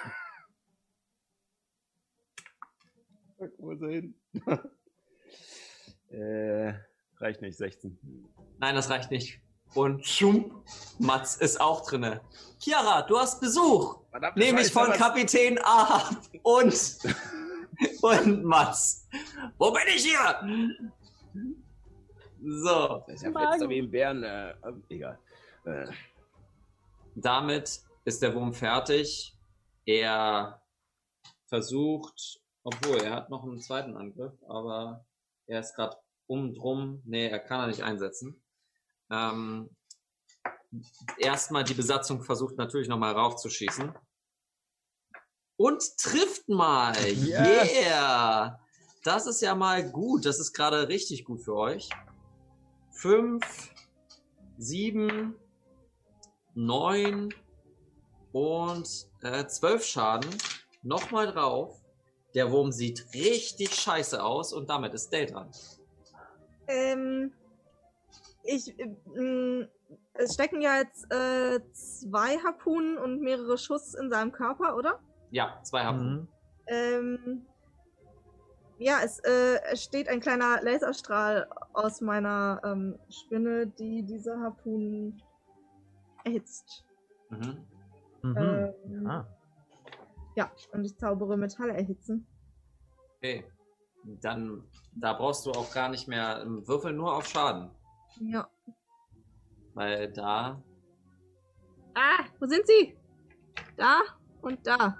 Wo 3.58 3.70
ist 3.70 3.82
er 3.82 3.88
hin? 3.88 4.14
äh, 6.10 6.74
reicht 7.18 7.40
nicht, 7.40 7.56
16. 7.56 7.96
Nein, 8.58 8.74
das 8.74 8.90
reicht 8.90 9.12
nicht. 9.12 9.40
Und 9.74 10.04
schum, 10.04 10.64
Mats 10.98 11.36
ist 11.36 11.60
auch 11.60 11.86
drinne. 11.86 12.20
Chiara, 12.58 13.02
du 13.02 13.16
hast 13.16 13.40
Besuch. 13.40 14.00
Nämlich 14.34 14.72
von 14.72 14.90
Kapitän 14.90 15.58
Ahab 15.62 16.16
und, 16.42 16.72
und 18.02 18.44
Mats. 18.44 19.08
Wo 19.58 19.72
bin 19.72 19.82
ich 19.88 20.04
hier? 20.04 20.78
So, 22.40 23.04
Das 23.06 23.16
ist 23.16 23.22
ja 23.22 23.32
fetzt 23.32 23.68
wie 23.68 23.78
ein 23.78 23.90
Bären. 23.90 24.22
Äh, 24.22 24.54
egal. 24.88 25.18
Äh, 25.64 25.90
damit 27.14 27.80
ist 28.04 28.22
der 28.22 28.34
Wurm 28.34 28.52
fertig. 28.52 29.36
Er 29.84 30.62
versucht, 31.46 32.40
obwohl 32.62 32.98
er 32.98 33.12
hat 33.12 33.30
noch 33.30 33.42
einen 33.42 33.58
zweiten 33.58 33.96
Angriff, 33.96 34.34
aber 34.48 35.04
er 35.46 35.60
ist 35.60 35.74
gerade 35.74 35.96
um 36.26 36.54
drum. 36.54 37.02
Nee, 37.04 37.28
er 37.28 37.38
kann 37.38 37.60
er 37.60 37.66
nicht 37.68 37.82
einsetzen. 37.82 38.42
Ähm, 39.10 39.70
erstmal 41.18 41.64
die 41.64 41.74
Besatzung 41.74 42.22
versucht 42.22 42.56
natürlich 42.56 42.88
nochmal 42.88 43.14
raufzuschießen. 43.14 43.94
Und 45.58 45.98
trifft 45.98 46.48
mal. 46.48 46.96
Yes. 46.96 47.74
Yeah. 47.74 48.58
Das 49.04 49.26
ist 49.26 49.42
ja 49.42 49.54
mal 49.54 49.90
gut. 49.90 50.24
Das 50.24 50.38
ist 50.38 50.52
gerade 50.54 50.88
richtig 50.88 51.24
gut 51.24 51.42
für 51.42 51.56
euch. 51.56 51.90
Fünf, 52.92 53.44
sieben, 54.56 55.34
neun 56.54 57.34
und 58.32 59.08
äh, 59.22 59.46
zwölf 59.46 59.84
Schaden. 59.84 60.30
Nochmal 60.82 61.26
drauf. 61.32 61.76
Der 62.34 62.52
Wurm 62.52 62.70
sieht 62.70 63.12
richtig 63.14 63.74
scheiße 63.74 64.22
aus 64.22 64.52
und 64.52 64.70
damit 64.70 64.94
ist 64.94 65.12
Dale 65.12 65.26
dran. 65.26 65.50
Ähm, 66.68 67.32
ich, 68.44 68.78
äh, 68.78 68.94
mh, 69.06 69.66
es 70.14 70.34
stecken 70.34 70.60
ja 70.60 70.78
jetzt 70.78 71.10
äh, 71.10 71.60
zwei 71.72 72.38
Harpunen 72.38 72.96
und 72.98 73.22
mehrere 73.22 73.58
Schuss 73.58 73.94
in 73.94 74.10
seinem 74.10 74.30
Körper, 74.30 74.76
oder? 74.76 75.00
Ja, 75.30 75.60
zwei 75.62 75.84
haben. 75.84 76.10
Mhm. 76.12 76.28
Ähm, 76.66 77.46
ja, 78.78 79.00
es, 79.02 79.18
äh, 79.24 79.76
steht 79.76 80.08
ein 80.08 80.20
kleiner 80.20 80.62
Laserstrahl 80.62 81.48
aus 81.72 82.00
meiner 82.00 82.60
ähm, 82.64 82.98
Spinne, 83.10 83.66
die 83.66 84.02
diese 84.04 84.38
Harpunen 84.38 85.20
erhitzt. 86.24 86.84
Mhm. 87.30 87.64
Mhm. 88.22 88.36
Ähm, 88.36 89.06
Ah. 89.06 89.26
Ja, 90.36 90.50
und 90.72 90.84
ich 90.84 90.96
zaubere 90.96 91.36
Metalle 91.36 91.72
erhitzen. 91.74 92.26
Okay. 93.16 93.44
Dann, 94.04 94.62
da 94.94 95.12
brauchst 95.12 95.44
du 95.44 95.50
auch 95.50 95.72
gar 95.72 95.88
nicht 95.88 96.06
mehr 96.06 96.42
ähm, 96.42 96.66
würfeln, 96.68 96.96
nur 96.96 97.14
auf 97.16 97.26
Schaden. 97.26 97.70
Ja. 98.20 98.48
Weil 99.74 100.12
da, 100.12 100.62
Ah, 101.94 102.24
wo 102.38 102.46
sind 102.46 102.64
sie? 102.66 102.96
Da 103.76 103.98
und 104.40 104.64
da. 104.64 104.96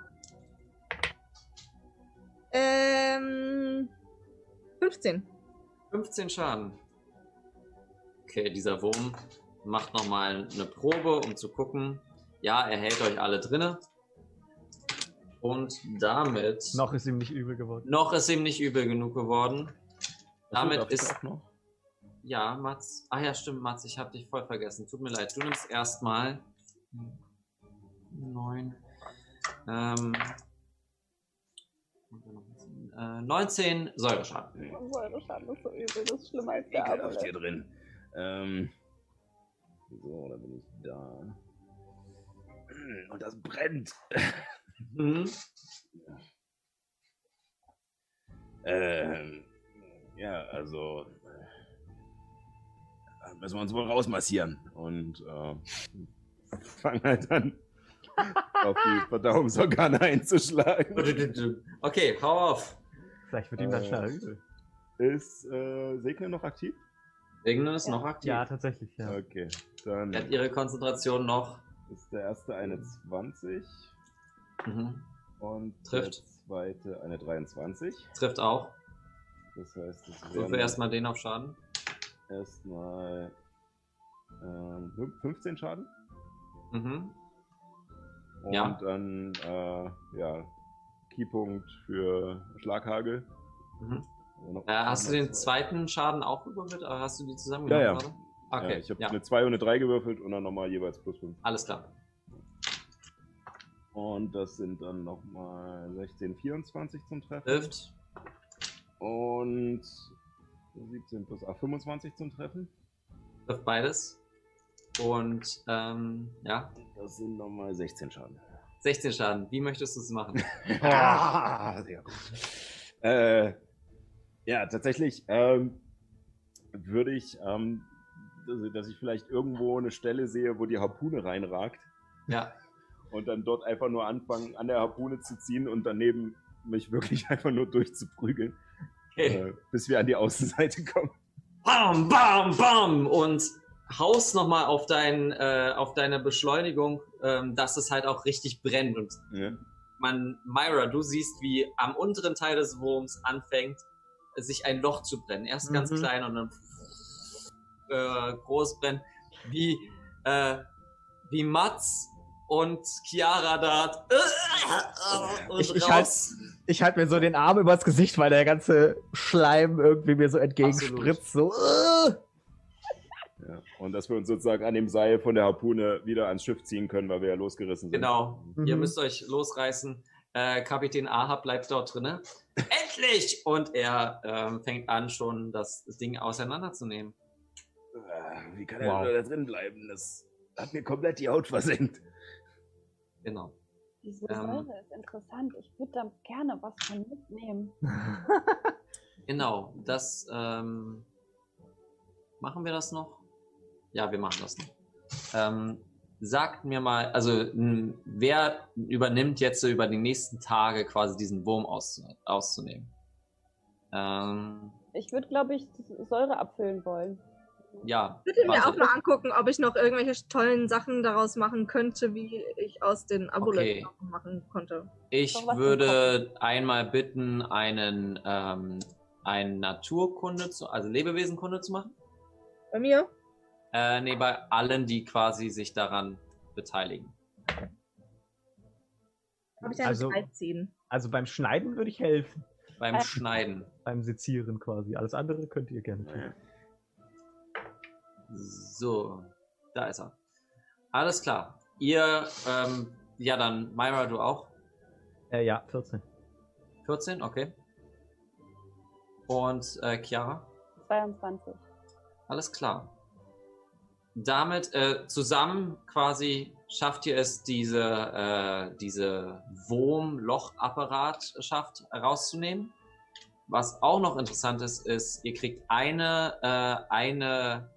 Ähm. 2.53 3.89
15. 4.81 5.27
15 5.91 6.31
Schaden. 6.31 6.73
Okay, 8.23 8.51
dieser 8.51 8.81
Wurm 8.83 9.15
macht 9.65 9.95
nochmal 9.95 10.49
eine 10.53 10.65
Probe, 10.65 11.21
um 11.21 11.37
zu 11.37 11.49
gucken. 11.51 12.01
Ja, 12.41 12.69
er 12.69 12.79
hält 12.79 13.01
euch 13.01 13.21
alle 13.21 13.41
drinne. 13.41 13.79
Und 15.41 15.81
damit. 16.01 16.65
Noch 16.75 16.93
ist 16.93 17.07
ihm 17.07 17.19
nicht 17.19 17.31
übel 17.31 17.57
geworden. 17.57 17.89
Noch 17.89 18.13
ist 18.13 18.29
ihm 18.29 18.43
nicht 18.43 18.61
übel 18.61 18.87
genug 18.87 19.15
geworden. 19.15 19.71
Damit 20.51 20.85
ich 20.85 20.93
ist. 20.93 21.15
Ja, 22.23 22.57
Mats. 22.57 23.07
Ah 23.11 23.21
ja, 23.21 23.35
stimmt, 23.35 23.63
Mats, 23.63 23.85
ich 23.85 23.99
habe 23.99 24.11
dich 24.11 24.27
voll 24.29 24.47
vergessen. 24.47 24.87
Tut 24.87 25.01
mir 25.01 25.11
leid. 25.11 25.35
Du 25.37 25.41
nimmst 25.41 25.71
erstmal. 25.71 26.41
Neun. 28.11 28.75
Ähm. 29.67 30.13
Äh, 32.99 33.23
19 33.23 33.93
Säureschaden. 33.95 34.73
Säureschaden 34.93 35.49
ist 35.51 35.63
so 35.63 35.71
übel, 35.71 36.05
das 36.05 36.21
ist 36.21 36.31
schlimmer 36.31 36.53
als 36.55 36.69
der 36.71 36.85
Ekelhaft 36.85 37.23
hier 37.23 37.33
drin. 37.33 37.65
Ähm, 38.17 38.71
so, 40.03 40.29
da 40.29 40.37
bin 40.37 40.59
ich 40.59 40.65
da. 40.83 41.21
Und 43.11 43.23
das 43.23 43.41
brennt. 43.41 43.93
Mhm. 44.95 45.31
Ähm, 48.65 49.45
ja, 50.17 50.43
also 50.47 51.07
äh, 53.25 53.35
müssen 53.37 53.55
wir 53.55 53.63
uns 53.63 53.73
wohl 53.73 53.85
rausmassieren 53.85 54.59
und 54.75 55.21
äh, 55.21 55.55
fangen 56.63 57.03
halt 57.05 57.31
an, 57.31 57.57
auf 58.65 58.77
die 58.85 59.01
Verdauungsorgane 59.09 60.01
einzuschlagen. 60.01 61.63
Okay, 61.81 62.19
hau 62.21 62.51
auf. 62.51 62.77
Vielleicht 63.29 63.51
wird 63.51 63.61
ihm 63.61 63.71
dann 63.71 63.83
Äh, 63.83 63.87
schneller 63.87 64.09
übel. 64.09 64.39
Ist 64.99 65.45
äh, 65.47 65.99
Segner 65.99 66.29
noch 66.29 66.43
aktiv? 66.45 66.75
Regnen 67.45 67.73
ist 67.75 67.89
noch 67.89 68.05
aktiv. 68.05 68.29
Ja, 68.29 68.45
tatsächlich, 68.45 68.91
ja. 68.97 69.17
Okay, 69.17 69.49
dann 69.85 70.13
Er 70.13 70.25
hat 70.25 70.31
ihre 70.31 70.51
Konzentration 70.51 71.25
noch. 71.25 71.59
ist 71.91 72.13
der 72.13 72.23
erste 72.23 72.55
eine 72.57 72.81
20 72.83 73.65
Mhm. 74.67 75.03
und 75.41 75.75
Trifft. 75.85 76.19
der 76.19 76.27
zweite 76.47 77.01
eine 77.03 77.17
23. 77.17 77.95
Trifft 78.15 78.41
auch. 78.41 78.75
Das 79.57 79.75
heißt, 79.77 80.09
es 80.09 80.23
Würfel 80.35 80.51
wären 80.53 80.61
erstmal 80.61 80.91
den 80.91 81.07
auf 81.07 81.17
Schaden. 81.17 81.57
erstmal 82.29 83.31
ähm, 84.43 84.93
fün- 84.97 85.21
15 85.21 85.57
Schaden. 85.57 85.87
Mhm. 86.73 87.11
Und 88.43 88.53
Ja. 88.53 88.77
dann, 88.81 89.33
äh, 89.45 89.91
ja, 90.19 90.45
Keypunkt 91.19 91.69
für 91.87 92.41
Schlaghagel. 92.61 93.27
Mhm. 93.81 94.05
Also 94.47 94.61
Äh, 94.69 94.73
hast 94.73 95.09
du 95.09 95.13
den 95.13 95.35
zweiten 95.35 95.89
Schaden 95.89 96.23
auch 96.23 96.45
gewürfelt? 96.45 96.83
Oder 96.83 97.01
hast 97.01 97.19
du 97.19 97.25
die 97.25 97.33
Ja, 97.33 97.37
zusammengenommen? 97.37 97.83
ja. 97.85 97.93
gerade? 97.95 98.15
ja 98.53 98.59
Okay, 98.59 98.79
ich 98.79 98.91
habe 98.91 99.01
ja, 99.03 99.09
eine 99.09 99.21
2 99.21 99.41
und 99.43 99.47
eine 99.49 99.59
3 99.59 99.79
gewürfelt 99.79 100.21
und 100.21 100.31
dann 100.31 100.45
nochmal 100.45 100.71
jeweils 100.71 100.99
plus 101.03 101.19
5. 101.19 101.37
alles 101.43 101.65
klar. 101.65 101.85
Und 103.95 104.33
das 104.33 104.57
sind 104.57 104.81
dann 104.81 105.03
nochmal 105.03 105.93
16, 105.95 106.37
24 106.37 107.01
zum 107.09 107.21
Treffen. 107.21 107.45
Trifft. 107.47 107.93
Und 109.01 109.83
17 110.77 111.27
plus 111.27 111.45
8, 111.45 111.59
25 111.59 112.15
zum 112.15 112.33
Treffen. 112.33 112.69
Trifft 113.47 113.65
beides. 113.65 114.21
Und, 115.03 115.65
ähm, 115.67 116.29
ja, 116.45 116.71
Das 116.95 117.17
sind 117.17 117.37
nochmal 117.39 117.75
16 117.75 118.09
Schaden. 118.13 118.39
16 118.81 119.13
Schaden. 119.13 119.47
Wie 119.51 119.61
möchtest 119.61 119.97
du 119.97 120.01
es 120.01 120.11
machen? 120.11 120.43
Ah, 120.83 121.83
sehr 121.83 122.03
gut. 122.03 122.15
Äh, 123.01 123.55
ja, 124.45 124.67
tatsächlich 124.67 125.25
ähm, 125.29 125.81
würde 126.73 127.15
ich, 127.15 127.39
ähm, 127.45 127.83
dass, 128.73 128.89
ich 128.89 128.97
vielleicht 128.97 129.29
irgendwo 129.29 129.79
eine 129.79 129.91
Stelle 129.91 130.27
sehe, 130.27 130.59
wo 130.59 130.67
die 130.67 130.79
Harpune 130.79 131.23
reinragt 131.25 131.81
Ja, 132.29 132.53
und 133.11 133.29
dann 133.29 133.45
dort 133.45 133.65
einfach 133.65 133.89
nur 133.89 134.07
anfangen, 134.07 134.57
an 134.57 134.69
der 134.69 134.81
Harpune 134.81 135.21
zu 135.21 135.37
ziehen 135.39 135.69
und 135.69 135.85
daneben 135.85 136.35
mich 136.65 136.93
wirklich 136.93 137.27
einfach 137.31 137.51
nur 137.51 137.67
durchzuprügeln, 137.67 138.57
okay. 139.13 139.27
äh, 139.27 139.53
bis 139.73 139.89
wir 139.89 139.99
an 139.99 140.07
die 140.07 140.17
Außenseite 140.17 140.85
kommen. 140.85 141.11
Bam, 141.65 142.09
bam, 142.09 142.57
bam! 142.57 143.07
Und 143.07 143.43
haust 143.97 144.35
nochmal 144.35 144.67
auf, 144.67 144.87
dein, 144.87 145.33
äh, 145.33 145.73
auf 145.77 145.95
deine 145.95 146.19
Beschleunigung, 146.19 147.01
ähm, 147.23 147.55
dass 147.55 147.77
es 147.77 147.91
halt 147.91 148.07
auch 148.07 148.25
richtig 148.25 148.61
brennt. 148.63 148.97
Und 148.97 149.13
Ja. 149.33 149.53
man, 149.99 150.39
Myra, 150.45 150.87
du 150.87 151.03
siehst, 151.03 151.41
wie 151.41 151.67
am 151.77 151.95
unteren 151.97 152.35
Teil 152.35 152.57
des 152.57 152.79
Wurms 152.81 153.21
anfängt, 153.25 153.79
sich 154.37 154.67
ein 154.67 154.83
Loch 154.83 155.03
zu 155.03 155.21
brennen. 155.23 155.47
Erst 155.47 155.73
ganz 155.73 155.91
Mhm. 155.91 155.97
klein 155.97 156.25
und 156.25 156.35
dann 156.35 156.51
äh, 157.91 158.35
groß 158.45 158.79
brennen. 158.81 159.01
Wie, 159.51 159.79
äh, 160.25 160.59
wie 161.31 161.43
Mats 161.43 162.07
und 162.49 162.81
Chiara 163.05 163.57
da 163.59 164.05
und 165.49 165.61
Ich- 165.61 165.75
ich 165.75 165.89
halt- 165.91 166.07
raus. 166.07 166.35
Ich 166.67 166.83
halte 166.83 166.99
mir 167.01 167.07
so 167.07 167.19
den 167.19 167.35
Arm 167.35 167.59
übers 167.59 167.85
Gesicht, 167.85 168.19
weil 168.19 168.29
der 168.31 168.45
ganze 168.45 168.97
Schleim 169.15 169.81
irgendwie 169.81 170.15
mir 170.17 170.29
so 170.29 170.37
entgegenspritzt. 170.39 171.33
So. 171.33 171.51
Ja. 173.49 173.63
Und 173.79 173.93
dass 173.93 174.09
wir 174.09 174.17
uns 174.17 174.29
sozusagen 174.29 174.65
an 174.65 174.75
dem 174.75 174.89
Seil 174.89 175.19
von 175.19 175.35
der 175.35 175.45
Harpune 175.45 176.01
wieder 176.05 176.29
ans 176.29 176.45
Schiff 176.45 176.63
ziehen 176.63 176.87
können, 176.89 177.09
weil 177.09 177.23
wir 177.23 177.31
ja 177.31 177.35
losgerissen 177.35 177.91
sind. 177.91 177.93
Genau, 178.01 178.43
ihr 178.65 178.75
Mhm. 178.75 178.81
müsst 178.81 178.99
euch 178.99 179.27
losreißen. 179.27 180.03
Äh, 180.35 180.63
Kapitän 180.63 181.09
Ahab 181.09 181.43
bleibt 181.43 181.71
dort 181.71 181.93
drinne. 181.95 182.21
Endlich! 182.57 183.43
Und 183.47 183.75
er 183.75 184.21
ähm, 184.25 184.61
fängt 184.63 184.89
an, 184.89 185.09
schon 185.09 185.51
das 185.53 185.85
Ding 186.01 186.19
auseinanderzunehmen. 186.19 187.15
Äh, 187.95 188.57
Wie 188.59 188.67
kann 188.67 188.81
Wow. 188.83 188.87
er 188.87 189.05
nur 189.05 189.23
da 189.23 189.29
drin 189.29 189.47
bleiben? 189.47 189.89
Das 189.89 190.27
hat 190.59 190.73
mir 190.75 190.83
komplett 190.83 191.19
die 191.19 191.29
Haut 191.29 191.47
versenkt. 191.49 192.01
Genau. 193.25 193.53
Diese 194.03 194.27
Ähm. 194.29 194.37
Säure 194.37 194.81
ist 194.81 194.93
interessant. 194.93 195.55
Ich 195.59 195.73
würde 195.79 195.93
da 195.93 196.13
gerne 196.25 196.59
was 196.61 196.75
von 196.87 196.99
mitnehmen. 197.09 197.73
Genau, 199.27 199.75
das 199.85 200.27
ähm, 200.33 201.05
machen 202.41 202.65
wir 202.65 202.73
das 202.73 202.93
noch? 202.93 203.18
Ja, 203.99 204.13
wir 204.13 204.19
machen 204.21 204.43
das. 204.43 204.57
Ähm, 205.35 205.77
sagt 206.21 206.65
mir 206.65 206.81
mal, 206.81 207.07
also 207.11 207.47
wer 208.05 208.69
übernimmt 208.77 209.41
jetzt 209.41 209.61
so 209.61 209.67
über 209.67 209.89
die 209.89 209.97
nächsten 209.97 210.39
Tage 210.39 210.85
quasi 210.85 211.17
diesen 211.17 211.45
Wurm 211.45 211.67
auszu 211.67 212.03
auszunehmen? 212.25 212.89
Ähm, 213.93 214.71
Ich 214.93 215.11
würde, 215.11 215.27
glaube 215.27 215.57
ich, 215.57 215.67
Säure 216.09 216.39
abfüllen 216.39 216.85
wollen. 216.85 217.19
ja, 217.83 218.23
Ich 218.25 218.37
würde 218.37 218.49
mir 218.49 218.69
auch 218.69 218.77
mal 218.77 218.95
angucken, 218.95 219.33
ob 219.33 219.49
ich 219.49 219.59
noch 219.59 219.75
irgendwelche 219.75 220.29
tollen 220.29 220.69
Sachen 220.69 221.03
daraus 221.03 221.35
machen 221.35 221.67
könnte, 221.67 222.15
wie 222.15 222.45
ich 222.57 222.81
aus 222.81 223.05
den 223.05 223.29
Aboleth 223.31 223.85
Okay. 223.85 223.87
machen 223.99 224.47
konnte. 224.49 224.89
Ich 225.11 225.35
würde 225.35 226.37
einmal 226.39 226.85
bitten, 226.85 227.43
einen, 227.43 228.21
ähm, 228.25 228.79
einen 229.25 229.59
Naturkunde, 229.59 230.51
zu, 230.51 230.69
also 230.69 230.89
Lebewesenkunde 230.89 231.61
zu 231.63 231.73
machen. 231.73 231.97
Bei 232.71 232.79
mir? 232.79 233.09
Äh, 233.73 234.01
nee, 234.01 234.17
bei 234.17 234.37
allen, 234.51 234.87
die 234.87 235.05
quasi 235.05 235.51
sich 235.51 235.73
daran 235.73 236.19
beteiligen. 236.55 237.13
Habe 239.63 239.73
ich 239.75 239.81
eine 239.81 239.89
Also- 239.89 240.11
13. 240.11 240.75
Also 240.89 241.11
beim 241.11 241.27
Schneiden 241.27 241.77
würde 241.77 241.91
ich 241.91 241.99
helfen. 242.01 242.45
Beim 242.79 242.95
Äh. 242.95 243.01
Schneiden. 243.03 243.65
Beim 243.85 244.03
Sezieren 244.03 244.59
quasi. 244.61 244.97
Alles 244.97 245.13
andere 245.15 245.47
könnt 245.49 245.71
ihr 245.71 245.83
gerne 245.83 246.05
tun. 246.05 246.35
So, 248.35 249.25
da 249.75 249.87
ist 249.87 249.99
er. 250.01 250.13
Alles 250.93 251.23
klar. 251.23 251.59
Ihr, 251.79 252.27
ähm, 252.47 252.93
ja 253.19 253.37
dann, 253.37 253.75
Myra, 253.75 254.07
du 254.07 254.21
auch? 254.21 254.47
Äh, 255.31 255.45
ja, 255.45 255.63
14. 255.69 256.03
14, 256.87 257.23
okay. 257.23 257.53
Und 259.27 259.79
äh, 259.83 260.03
Chiara? 260.03 260.47
22. 260.87 261.55
Alles 262.29 262.51
klar. 262.53 262.95
Damit 264.25 264.75
äh, 264.75 265.07
zusammen 265.07 265.79
quasi 265.87 266.53
schafft 266.69 267.07
ihr 267.07 267.17
es, 267.17 267.45
diese, 267.45 267.81
äh, 267.81 268.77
diese 268.79 269.45
Wurm-Loch-Apparat 269.69 271.35
rauszunehmen. 271.95 272.73
Was 273.47 273.81
auch 273.81 274.01
noch 274.01 274.17
interessant 274.17 274.61
ist, 274.61 274.87
ist, 274.87 275.25
ihr 275.25 275.35
kriegt 275.35 275.63
eine, 275.69 276.37
äh, 276.43 276.93
eine 276.93 277.71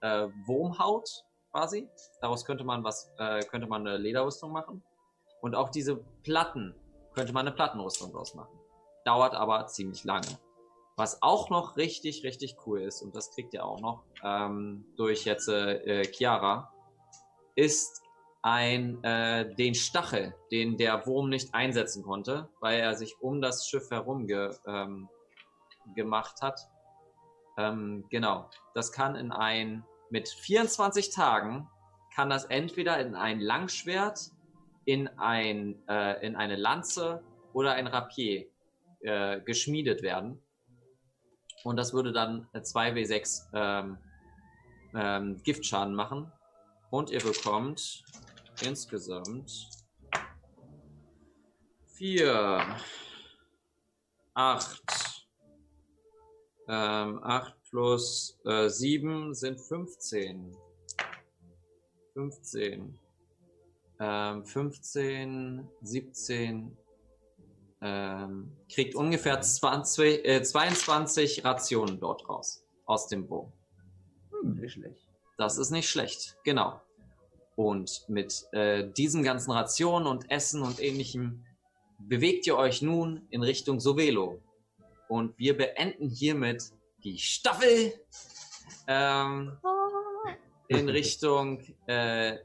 äh, 0.00 0.28
Wurmhaut 0.46 1.24
quasi. 1.50 1.88
Daraus 2.20 2.44
könnte 2.44 2.62
man 2.62 2.84
was, 2.84 3.10
äh, 3.18 3.40
könnte 3.46 3.66
man 3.66 3.84
eine 3.84 3.96
Lederrüstung 3.96 4.52
machen. 4.52 4.84
Und 5.40 5.56
auch 5.56 5.68
diese 5.68 5.96
Platten 6.22 6.76
könnte 7.12 7.32
man 7.32 7.46
eine 7.46 7.54
Plattenrüstung 7.54 8.12
draus 8.12 8.36
machen. 8.36 8.56
Dauert 9.04 9.34
aber 9.34 9.66
ziemlich 9.66 10.04
lange. 10.04 10.38
Was 10.98 11.22
auch 11.22 11.48
noch 11.48 11.76
richtig, 11.76 12.24
richtig 12.24 12.56
cool 12.66 12.82
ist, 12.82 13.02
und 13.02 13.14
das 13.14 13.30
kriegt 13.30 13.54
ihr 13.54 13.64
auch 13.64 13.78
noch 13.78 14.02
ähm, 14.24 14.84
durch 14.96 15.24
jetzt 15.24 15.48
äh, 15.48 16.00
äh, 16.00 16.12
Chiara, 16.12 16.72
ist 17.54 18.02
ein 18.42 19.02
äh, 19.04 19.54
den 19.54 19.76
Stachel, 19.76 20.34
den 20.50 20.76
der 20.76 21.06
Wurm 21.06 21.28
nicht 21.28 21.54
einsetzen 21.54 22.02
konnte, 22.02 22.48
weil 22.58 22.80
er 22.80 22.96
sich 22.96 23.14
um 23.20 23.40
das 23.40 23.68
Schiff 23.68 23.88
herum 23.92 24.26
ge, 24.26 24.50
ähm, 24.66 25.08
gemacht 25.94 26.42
hat. 26.42 26.58
Ähm, 27.56 28.04
genau, 28.10 28.50
das 28.74 28.90
kann 28.90 29.14
in 29.14 29.30
ein 29.30 29.84
mit 30.10 30.28
24 30.28 31.10
Tagen 31.10 31.68
kann 32.12 32.28
das 32.28 32.44
entweder 32.46 32.98
in 32.98 33.14
ein 33.14 33.38
Langschwert, 33.38 34.32
in 34.84 35.06
ein 35.16 35.80
äh, 35.88 36.26
in 36.26 36.34
eine 36.34 36.56
Lanze 36.56 37.22
oder 37.52 37.74
ein 37.74 37.86
Rapier 37.86 38.46
äh, 39.02 39.40
geschmiedet 39.42 40.02
werden. 40.02 40.42
Und 41.64 41.76
das 41.76 41.92
würde 41.92 42.12
dann 42.12 42.46
2w6 42.54 43.48
ähm, 43.52 43.98
ähm, 44.94 45.42
Giftschaden 45.42 45.94
machen. 45.94 46.30
Und 46.90 47.10
ihr 47.10 47.20
bekommt 47.20 48.04
insgesamt 48.62 49.68
4, 51.98 52.76
8, 54.34 54.82
ähm, 56.68 57.22
8 57.22 57.54
plus 57.70 58.38
äh, 58.44 58.68
7 58.68 59.34
sind 59.34 59.60
15. 59.60 60.56
15. 62.14 62.98
Ähm, 64.00 64.44
15, 64.44 65.68
17, 65.82 66.76
ähm, 67.80 68.56
kriegt 68.72 68.94
ungefähr 68.94 69.40
20, 69.40 70.24
äh, 70.24 70.42
22 70.42 71.44
Rationen 71.44 72.00
dort 72.00 72.28
raus. 72.28 72.64
Aus 72.86 73.06
dem 73.08 73.28
Wurm. 73.28 73.52
Hm, 74.30 74.54
nicht 74.56 74.72
schlecht. 74.72 75.08
Das 75.36 75.58
ist 75.58 75.70
nicht 75.70 75.88
schlecht, 75.88 76.36
genau. 76.44 76.80
Und 77.54 78.04
mit 78.08 78.46
äh, 78.52 78.88
diesen 78.90 79.22
ganzen 79.22 79.50
Rationen 79.50 80.06
und 80.06 80.30
Essen 80.30 80.62
und 80.62 80.80
ähnlichem 80.80 81.44
bewegt 81.98 82.46
ihr 82.46 82.56
euch 82.56 82.82
nun 82.82 83.26
in 83.30 83.42
Richtung 83.42 83.80
Sovelo. 83.80 84.40
Und 85.08 85.36
wir 85.38 85.56
beenden 85.56 86.08
hiermit 86.08 86.72
die 87.02 87.18
Staffel 87.18 87.92
ähm, 88.86 89.58
in 90.68 90.88
Richtung 90.88 91.60
äh, 91.86 92.38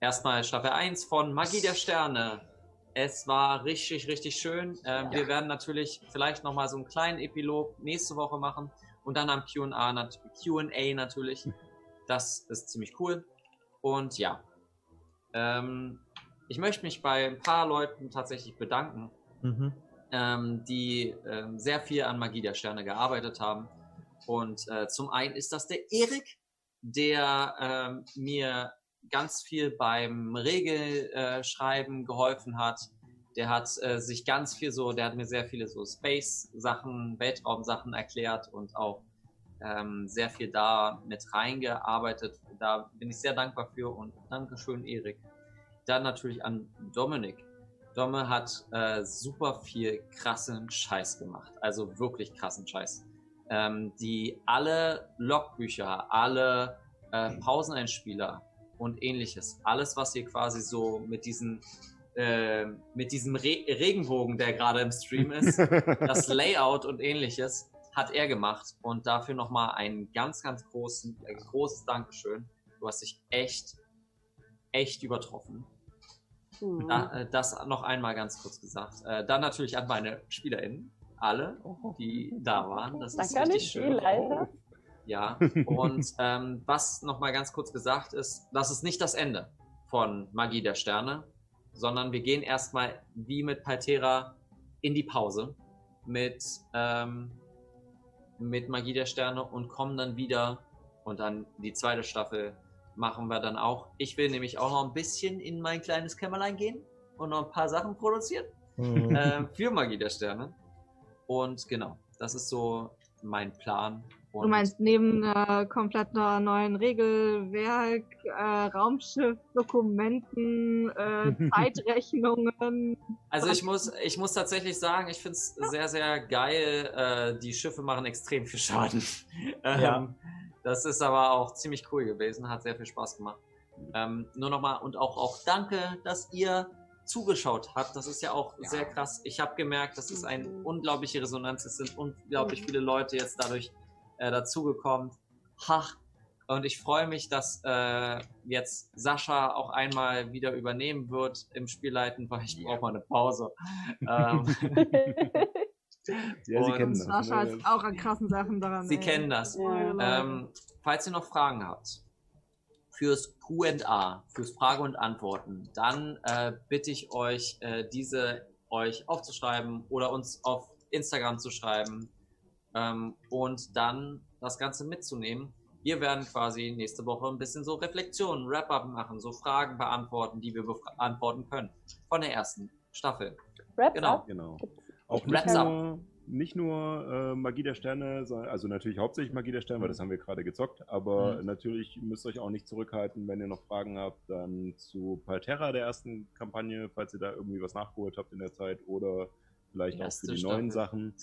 erstmal 0.00 0.44
Staffel 0.44 0.70
1 0.70 1.04
von 1.04 1.32
Magie 1.32 1.60
der 1.60 1.74
Sterne. 1.74 2.40
Es 2.94 3.26
war 3.26 3.64
richtig, 3.64 4.06
richtig 4.08 4.36
schön. 4.36 4.78
Ähm, 4.84 5.10
Wir 5.10 5.26
werden 5.26 5.46
natürlich 5.48 6.00
vielleicht 6.10 6.44
nochmal 6.44 6.68
so 6.68 6.76
einen 6.76 6.86
kleinen 6.86 7.18
Epilog 7.18 7.78
nächste 7.78 8.16
Woche 8.16 8.38
machen 8.38 8.70
und 9.04 9.16
dann 9.16 9.30
am 9.30 9.44
QA 9.46 9.92
nat 9.92 10.20
QA 10.42 10.94
natürlich. 10.94 11.48
Das 12.06 12.40
ist 12.48 12.68
ziemlich 12.68 12.98
cool. 13.00 13.24
Und 13.80 14.18
ja, 14.18 14.42
ähm, 15.32 16.00
ich 16.48 16.58
möchte 16.58 16.82
mich 16.84 17.00
bei 17.00 17.26
ein 17.26 17.38
paar 17.38 17.66
Leuten 17.66 18.10
tatsächlich 18.10 18.56
bedanken, 18.56 19.10
Mhm. 19.40 19.72
ähm, 20.12 20.64
die 20.66 21.14
ähm, 21.26 21.58
sehr 21.58 21.80
viel 21.80 22.04
an 22.04 22.18
Magie 22.18 22.42
der 22.42 22.54
Sterne 22.54 22.84
gearbeitet 22.84 23.40
haben. 23.40 23.68
Und 24.26 24.68
äh, 24.68 24.86
zum 24.86 25.10
einen 25.10 25.34
ist 25.34 25.52
das 25.52 25.66
der 25.66 25.90
Erik, 25.90 26.38
der 26.82 27.54
ähm, 27.58 28.04
mir 28.16 28.72
ganz 29.10 29.42
viel 29.42 29.70
beim 29.70 30.36
Regelschreiben 30.36 31.44
schreiben 31.44 32.04
geholfen 32.04 32.58
hat. 32.58 32.80
Der 33.36 33.48
hat 33.48 33.68
äh, 33.80 33.98
sich 33.98 34.24
ganz 34.24 34.54
viel 34.54 34.72
so, 34.72 34.92
der 34.92 35.06
hat 35.06 35.16
mir 35.16 35.26
sehr 35.26 35.46
viele 35.46 35.66
so 35.66 35.84
Space-Sachen, 35.84 37.18
Weltraum-Sachen 37.18 37.94
erklärt 37.94 38.52
und 38.52 38.76
auch 38.76 39.02
ähm, 39.62 40.06
sehr 40.08 40.28
viel 40.28 40.50
da 40.50 41.02
mit 41.06 41.24
reingearbeitet. 41.32 42.40
Da 42.58 42.90
bin 42.94 43.10
ich 43.10 43.18
sehr 43.18 43.32
dankbar 43.32 43.68
für 43.74 43.88
und 43.94 44.12
Dankeschön, 44.30 44.84
Erik. 44.84 45.18
Dann 45.86 46.02
natürlich 46.02 46.44
an 46.44 46.68
Dominik. 46.92 47.44
Domme 47.94 48.28
hat 48.28 48.64
äh, 48.70 49.04
super 49.04 49.60
viel 49.60 50.02
krassen 50.16 50.70
Scheiß 50.70 51.18
gemacht. 51.18 51.52
Also 51.60 51.98
wirklich 51.98 52.34
krassen 52.34 52.66
Scheiß. 52.66 53.04
Ähm, 53.50 53.92
die 54.00 54.40
alle 54.46 55.08
Logbücher, 55.18 56.10
alle 56.10 56.78
äh, 57.12 57.36
Pauseneinspieler 57.38 58.42
und 58.82 59.02
ähnliches, 59.02 59.60
alles, 59.62 59.96
was 59.96 60.14
ihr 60.16 60.24
quasi 60.24 60.60
so 60.60 60.98
mit 60.98 61.24
diesen 61.24 61.60
äh, 62.14 62.66
mit 62.94 63.12
diesem 63.12 63.36
Re 63.36 63.64
Regenbogen, 63.68 64.36
der 64.36 64.52
gerade 64.52 64.80
im 64.80 64.92
Stream 64.92 65.30
ist, 65.30 65.58
das 66.00 66.28
Layout 66.28 66.84
und 66.84 67.00
ähnliches, 67.00 67.70
hat 67.94 68.10
er 68.10 68.28
gemacht. 68.28 68.74
Und 68.82 69.06
dafür 69.06 69.34
nochmal 69.34 69.72
ein 69.76 70.10
ganz, 70.12 70.42
ganz 70.42 70.68
großen, 70.68 71.16
äh, 71.24 71.34
großes 71.34 71.86
Dankeschön. 71.86 72.48
Du 72.80 72.88
hast 72.88 73.00
dich 73.00 73.22
echt, 73.30 73.76
echt 74.72 75.02
übertroffen. 75.02 75.64
Hm. 76.58 76.86
Da, 76.88 77.20
äh, 77.20 77.30
das 77.30 77.64
noch 77.66 77.82
einmal 77.82 78.14
ganz 78.14 78.42
kurz 78.42 78.60
gesagt. 78.60 78.96
Äh, 79.06 79.24
dann 79.24 79.40
natürlich 79.40 79.78
an 79.78 79.86
meine 79.86 80.20
SpielerInnen, 80.28 80.92
alle, 81.16 81.56
die 81.98 82.34
da 82.40 82.68
waren. 82.68 83.00
Das 83.00 83.14
ist 83.14 83.18
Danke 83.18 83.40
an 83.40 83.44
den 83.44 83.52
richtig 83.52 83.72
schön. 83.72 83.82
Spielleiter. 83.84 84.48
Ja, 85.04 85.38
und 85.66 86.06
ähm, 86.18 86.62
was 86.66 87.02
nochmal 87.02 87.32
ganz 87.32 87.52
kurz 87.52 87.72
gesagt 87.72 88.12
ist, 88.12 88.46
das 88.52 88.70
ist 88.70 88.82
nicht 88.82 89.00
das 89.00 89.14
Ende 89.14 89.50
von 89.86 90.28
Magie 90.32 90.62
der 90.62 90.74
Sterne, 90.74 91.24
sondern 91.72 92.12
wir 92.12 92.20
gehen 92.20 92.42
erstmal 92.42 93.02
wie 93.14 93.42
mit 93.42 93.62
Paltera 93.62 94.36
in 94.80 94.94
die 94.94 95.02
Pause 95.02 95.54
mit, 96.06 96.44
ähm, 96.74 97.30
mit 98.38 98.68
Magie 98.68 98.92
der 98.92 99.06
Sterne 99.06 99.42
und 99.42 99.68
kommen 99.68 99.96
dann 99.96 100.16
wieder 100.16 100.58
und 101.04 101.20
dann 101.20 101.46
die 101.58 101.72
zweite 101.72 102.02
Staffel 102.02 102.56
machen 102.96 103.28
wir 103.28 103.40
dann 103.40 103.56
auch. 103.56 103.88
Ich 103.98 104.16
will 104.16 104.30
nämlich 104.30 104.58
auch 104.58 104.70
noch 104.70 104.84
ein 104.84 104.92
bisschen 104.92 105.40
in 105.40 105.60
mein 105.60 105.80
kleines 105.80 106.16
Kämmerlein 106.16 106.56
gehen 106.56 106.82
und 107.16 107.30
noch 107.30 107.46
ein 107.46 107.50
paar 107.50 107.68
Sachen 107.68 107.96
produzieren 107.96 108.46
Mhm. 108.76 109.14
äh, 109.14 109.46
für 109.54 109.70
Magie 109.70 109.98
der 109.98 110.10
Sterne. 110.10 110.52
Und 111.26 111.66
genau, 111.68 111.98
das 112.18 112.34
ist 112.34 112.48
so 112.48 112.90
mein 113.22 113.52
Plan. 113.52 114.02
Und 114.32 114.44
Du 114.44 114.48
meinst 114.48 114.80
neben 114.80 115.22
äh, 115.24 115.66
kompletter 115.66 116.40
neuen 116.40 116.76
Regelwerk, 116.76 118.04
äh, 118.24 118.42
Raumschiff, 118.74 119.38
Dokumenten, 119.54 120.88
äh, 120.90 121.50
Zeitrechnungen. 121.54 122.96
Also 123.28 123.48
ich 123.48 123.62
muss, 123.62 123.92
ich 124.02 124.16
muss 124.16 124.32
tatsächlich 124.32 124.78
sagen, 124.78 125.08
ich 125.08 125.18
finde 125.18 125.36
es 125.36 125.54
sehr, 125.54 125.86
sehr 125.88 126.20
geil. 126.20 126.90
Äh, 126.94 127.38
die 127.40 127.52
Schiffe 127.52 127.82
machen 127.82 128.06
extrem 128.06 128.46
viel 128.46 128.58
Schaden. 128.58 129.02
ähm, 129.64 129.80
Ja. 129.80 130.14
Das 130.62 130.84
ist 130.84 131.02
aber 131.02 131.32
auch 131.32 131.54
ziemlich 131.54 131.90
cool 131.92 132.04
gewesen, 132.04 132.48
hat 132.48 132.62
sehr 132.62 132.76
viel 132.76 132.86
Spaß 132.86 133.16
gemacht. 133.16 133.38
Ähm, 133.94 134.28
nur 134.34 134.48
nochmal 134.48 134.80
und 134.80 134.96
auch, 134.96 135.16
auch 135.16 135.38
danke, 135.44 135.98
dass 136.04 136.32
ihr 136.32 136.70
zugeschaut 137.04 137.74
habt. 137.74 137.96
Das 137.96 138.06
ist 138.06 138.22
ja 138.22 138.32
auch 138.32 138.54
sehr 138.58 138.84
krass. 138.84 139.20
Ich 139.24 139.40
habe 139.40 139.54
gemerkt, 139.56 139.98
das 139.98 140.10
ist 140.10 140.24
eine 140.24 140.48
unglaubliche 140.62 141.20
Resonanz. 141.20 141.64
Es 141.64 141.78
sind 141.78 141.98
unglaublich 141.98 142.62
viele 142.64 142.78
Leute 142.78 143.16
jetzt 143.16 143.42
dadurch 143.42 143.72
äh, 144.18 144.30
dazugekommen. 144.30 145.10
Ha! 145.68 145.84
Und 146.48 146.64
ich 146.64 146.80
freue 146.80 147.06
mich, 147.06 147.28
dass 147.28 147.62
äh, 147.64 148.20
jetzt 148.44 148.90
Sascha 148.94 149.54
auch 149.54 149.70
einmal 149.70 150.32
wieder 150.32 150.52
übernehmen 150.52 151.08
wird 151.08 151.46
im 151.54 151.66
Spielleiten, 151.66 152.28
weil 152.30 152.42
ich 152.44 152.62
brauche 152.62 152.80
mal 152.80 152.88
eine 152.88 153.00
Pause. 153.00 153.52
ähm, 154.00 154.46
Ja, 156.46 156.64
Sie 156.64 156.72
kennen 156.72 156.94
das. 156.94 157.04
Sascha 157.04 157.44
ne? 157.44 157.52
hat 157.52 157.66
auch 157.66 157.84
an 157.84 157.96
krassen 157.96 158.28
Sachen 158.28 158.60
daran. 158.60 158.88
Sie 158.88 158.96
ey. 158.96 159.00
kennen 159.00 159.30
das. 159.30 159.56
Ja. 159.56 160.20
Ähm, 160.20 160.48
falls 160.82 161.06
ihr 161.06 161.12
noch 161.12 161.24
Fragen 161.24 161.64
habt, 161.64 162.02
fürs 162.90 163.38
Q&A, 163.40 164.24
fürs 164.28 164.50
Frage 164.52 164.82
und 164.82 164.96
Antworten, 164.96 165.70
dann 165.74 166.18
äh, 166.24 166.52
bitte 166.68 166.90
ich 166.90 167.12
euch, 167.12 167.58
äh, 167.60 167.88
diese 167.88 168.46
euch 168.68 169.08
aufzuschreiben 169.08 169.84
oder 169.88 170.10
uns 170.12 170.42
auf 170.44 170.68
Instagram 170.90 171.38
zu 171.38 171.50
schreiben 171.50 172.08
ähm, 172.74 173.14
und 173.30 173.76
dann 173.76 174.20
das 174.40 174.58
Ganze 174.58 174.84
mitzunehmen. 174.84 175.52
Wir 175.82 176.00
werden 176.00 176.24
quasi 176.24 176.72
nächste 176.76 177.04
Woche 177.06 177.26
ein 177.26 177.38
bisschen 177.38 177.64
so 177.64 177.74
Reflexionen, 177.74 178.48
Wrap-up 178.48 178.86
machen, 178.86 179.18
so 179.18 179.32
Fragen 179.32 179.78
beantworten, 179.78 180.40
die 180.40 180.54
wir 180.54 180.64
beantworten 180.64 181.48
können 181.50 181.70
von 182.08 182.20
der 182.20 182.32
ersten 182.32 182.70
Staffel. 182.92 183.36
Wraps 183.76 183.94
Genau. 183.94 184.22
Genau. 184.26 184.56
Auch 185.08 185.26
Wraps 185.26 185.46
nicht 185.46 185.56
up. 185.56 185.66
nur, 185.66 185.98
nicht 186.28 186.54
nur 186.56 187.32
äh, 187.32 187.34
Magie 187.34 187.64
der 187.64 187.74
Sterne, 187.74 188.24
also 188.48 188.68
natürlich 188.68 188.98
hauptsächlich 188.98 189.34
Magie 189.34 189.50
der 189.50 189.60
Sterne, 189.60 189.80
weil 189.80 189.88
das 189.88 189.98
haben 189.98 190.08
wir 190.10 190.18
gerade 190.18 190.44
gezockt, 190.44 190.88
aber 190.88 191.38
Mhm. 191.38 191.46
natürlich 191.46 191.98
müsst 192.00 192.24
ihr 192.24 192.28
euch 192.30 192.38
auch 192.38 192.50
nicht 192.50 192.68
zurückhalten, 192.68 193.26
wenn 193.26 193.40
ihr 193.40 193.48
noch 193.48 193.62
Fragen 193.62 193.98
habt, 193.98 194.20
dann 194.30 194.74
zu 194.76 195.20
Palterra 195.26 195.72
der 195.72 195.82
ersten 195.82 196.28
Kampagne, 196.34 196.90
falls 196.90 197.12
ihr 197.12 197.18
da 197.20 197.32
irgendwie 197.32 197.60
was 197.60 197.74
nachgeholt 197.74 198.16
habt 198.18 198.32
in 198.32 198.38
der 198.38 198.52
Zeit 198.54 198.78
oder 198.86 199.28
vielleicht 199.72 200.00
auch 200.00 200.12
für 200.12 200.26
die 200.28 200.38
Staffel. 200.38 200.56
neuen 200.56 200.70
Sachen. 200.70 201.14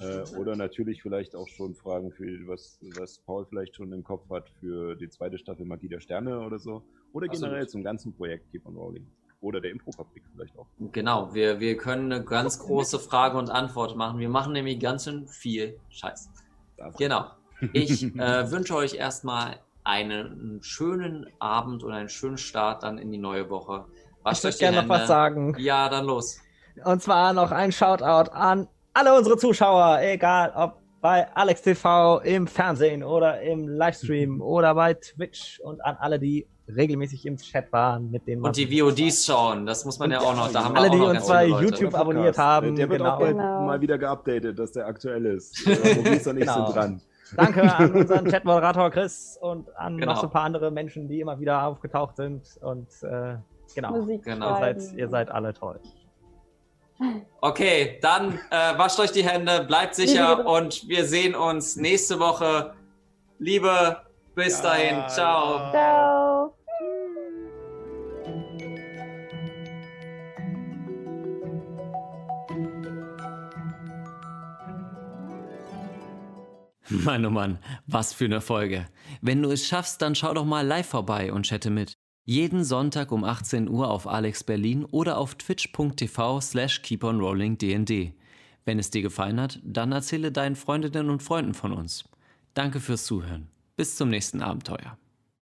Äh, 0.00 0.22
oder 0.36 0.56
natürlich 0.56 1.02
vielleicht 1.02 1.34
auch 1.36 1.48
schon 1.48 1.74
Fragen 1.74 2.10
für 2.10 2.26
was, 2.48 2.78
was 2.96 3.18
Paul 3.18 3.46
vielleicht 3.46 3.76
schon 3.76 3.92
im 3.92 4.02
Kopf 4.02 4.28
hat 4.30 4.48
für 4.60 4.96
die 4.96 5.08
zweite 5.08 5.38
Staffel 5.38 5.64
Magie 5.66 5.88
der 5.88 6.00
Sterne 6.00 6.40
oder 6.40 6.58
so. 6.58 6.82
Oder 7.12 7.26
Absolut. 7.26 7.50
generell 7.50 7.68
zum 7.68 7.82
ganzen 7.84 8.14
Projekt 8.14 8.50
Keep 8.50 8.66
on 8.66 8.76
Rolling. 8.76 9.06
Oder 9.40 9.60
der 9.60 9.70
Impro-Fabrik 9.70 10.24
vielleicht 10.32 10.58
auch. 10.58 10.66
Genau, 10.92 11.32
wir, 11.32 11.60
wir 11.60 11.76
können 11.76 12.12
eine 12.12 12.24
ganz 12.24 12.58
große 12.66 12.98
Frage 12.98 13.38
und 13.38 13.50
Antwort 13.50 13.96
machen. 13.96 14.18
Wir 14.18 14.28
machen 14.28 14.52
nämlich 14.52 14.80
ganz 14.80 15.04
schön 15.04 15.28
viel 15.28 15.78
Scheiß. 15.90 16.28
Das- 16.76 16.96
Genau. 16.96 17.26
Ich 17.72 18.02
äh, 18.16 18.50
wünsche 18.50 18.74
euch 18.74 18.94
erstmal 18.94 19.60
einen 19.84 20.62
schönen 20.62 21.26
Abend 21.38 21.82
und 21.82 21.92
einen 21.92 22.08
schönen 22.08 22.36
Start 22.38 22.82
dann 22.82 22.98
in 22.98 23.10
die 23.10 23.18
neue 23.18 23.48
Woche. 23.48 23.86
Ich 24.18 24.24
Wascht 24.24 24.44
euch 24.44 24.54
würde 24.54 24.58
gerne 24.58 24.82
noch 24.82 24.88
was 24.88 25.08
sagen. 25.08 25.54
Ja, 25.58 25.88
dann 25.88 26.04
los. 26.04 26.40
Und 26.84 27.02
zwar 27.02 27.32
noch 27.32 27.50
ein 27.52 27.72
Shoutout 27.72 28.30
an 28.32 28.68
alle 28.94 29.16
unsere 29.16 29.36
Zuschauer, 29.36 30.00
egal 30.02 30.52
ob 30.56 30.78
bei 31.00 31.28
Alex 31.36 31.62
TV 31.62 32.18
im 32.20 32.46
Fernsehen 32.48 33.04
oder 33.04 33.40
im 33.42 33.68
Livestream 33.68 34.40
oder 34.42 34.74
bei 34.74 34.94
Twitch 34.94 35.60
und 35.60 35.80
an 35.84 35.96
alle, 36.00 36.18
die 36.18 36.46
regelmäßig 36.74 37.24
im 37.24 37.36
Chat 37.36 37.72
waren, 37.72 38.10
mit 38.10 38.26
man 38.26 38.40
Und 38.42 38.56
die 38.56 38.80
VODs 38.80 39.24
schauen, 39.24 39.64
das 39.64 39.84
muss 39.84 39.98
man 39.98 40.10
ja 40.10 40.18
auch 40.20 40.34
noch. 40.36 40.52
Da 40.52 40.64
haben 40.64 40.74
wir 40.74 40.80
alle, 40.80 40.88
auch 40.88 40.92
die 40.92 40.98
noch 40.98 41.08
uns 41.08 41.14
ganz 41.18 41.28
bei. 41.28 41.46
YouTube 41.46 41.94
abonniert 41.94 42.36
haben. 42.36 42.74
Der 42.76 42.90
wird 42.90 43.00
auch 43.00 43.18
genau. 43.18 43.18
bald 43.18 43.36
Genau. 43.36 43.62
mal 43.62 43.80
wieder 43.80 43.96
geupdatet, 43.96 44.58
dass 44.58 44.72
der 44.72 44.86
aktuell 44.86 45.24
ist. 45.26 45.66
Maurice 45.66 46.28
und 46.30 46.36
ich 46.38 46.42
Genau. 46.44 46.66
sind 46.66 46.76
dran. 46.76 47.00
Danke 47.36 47.62
an 47.74 47.92
unseren 47.94 48.24
Chatmoderator 48.26 48.90
Chris 48.90 49.38
und 49.40 49.74
an 49.76 49.96
Genau. 49.98 50.12
noch 50.12 50.20
so 50.20 50.26
ein 50.26 50.32
paar 50.32 50.44
andere 50.44 50.70
Menschen, 50.70 51.08
die 51.08 51.20
immer 51.20 51.38
wieder 51.40 51.62
aufgetaucht 51.66 52.16
sind. 52.16 52.42
Und 52.60 52.88
äh, 53.02 53.36
genau, 53.74 53.90
Musik 53.92 54.24
Genau. 54.24 54.50
ihr 54.50 54.58
seid, 54.58 54.92
ihr 54.94 55.08
seid 55.08 55.30
alle 55.30 55.54
toll. 55.54 55.78
Okay, 57.40 57.98
dann 58.02 58.40
äh, 58.50 58.76
wascht 58.76 58.98
euch 58.98 59.12
die 59.12 59.24
Hände, 59.24 59.64
bleibt 59.64 59.94
sicher 59.94 60.44
und 60.46 60.88
wir 60.88 61.04
sehen 61.04 61.34
uns 61.34 61.76
nächste 61.76 62.18
Woche. 62.18 62.74
Liebe, 63.38 64.02
bis 64.34 64.58
Ja, 64.58 64.62
dahin. 64.62 65.08
Ciao. 65.08 65.58
ja. 65.58 65.70
Ciao. 65.70 66.54
Mann, 76.90 77.24
oh 77.26 77.30
Mann, 77.30 77.58
was 77.86 78.12
für 78.14 78.24
eine 78.24 78.40
Folge. 78.40 78.86
Wenn 79.20 79.42
du 79.42 79.50
es 79.50 79.66
schaffst, 79.66 80.00
dann 80.00 80.14
schau 80.14 80.32
doch 80.32 80.44
mal 80.46 80.66
live 80.66 80.86
vorbei 80.88 81.32
und 81.32 81.46
chatte 81.46 81.70
mit. 81.70 81.97
Jeden 82.28 82.62
Sonntag 82.62 83.10
um 83.10 83.24
18 83.24 83.70
Uhr 83.70 83.90
auf 83.90 84.06
Alex 84.06 84.44
Berlin 84.44 84.84
oder 84.84 85.16
auf 85.16 85.36
twitch.tv 85.36 86.42
slash 86.42 86.82
keeponrollingdnd. 86.82 88.12
Wenn 88.66 88.78
es 88.78 88.90
dir 88.90 89.00
gefallen 89.00 89.40
hat, 89.40 89.60
dann 89.64 89.92
erzähle 89.92 90.30
deinen 90.30 90.54
Freundinnen 90.54 91.08
und 91.08 91.22
Freunden 91.22 91.54
von 91.54 91.72
uns. 91.72 92.04
Danke 92.52 92.80
fürs 92.80 93.06
Zuhören. 93.06 93.48
Bis 93.76 93.96
zum 93.96 94.10
nächsten 94.10 94.42
Abenteuer. 94.42 94.98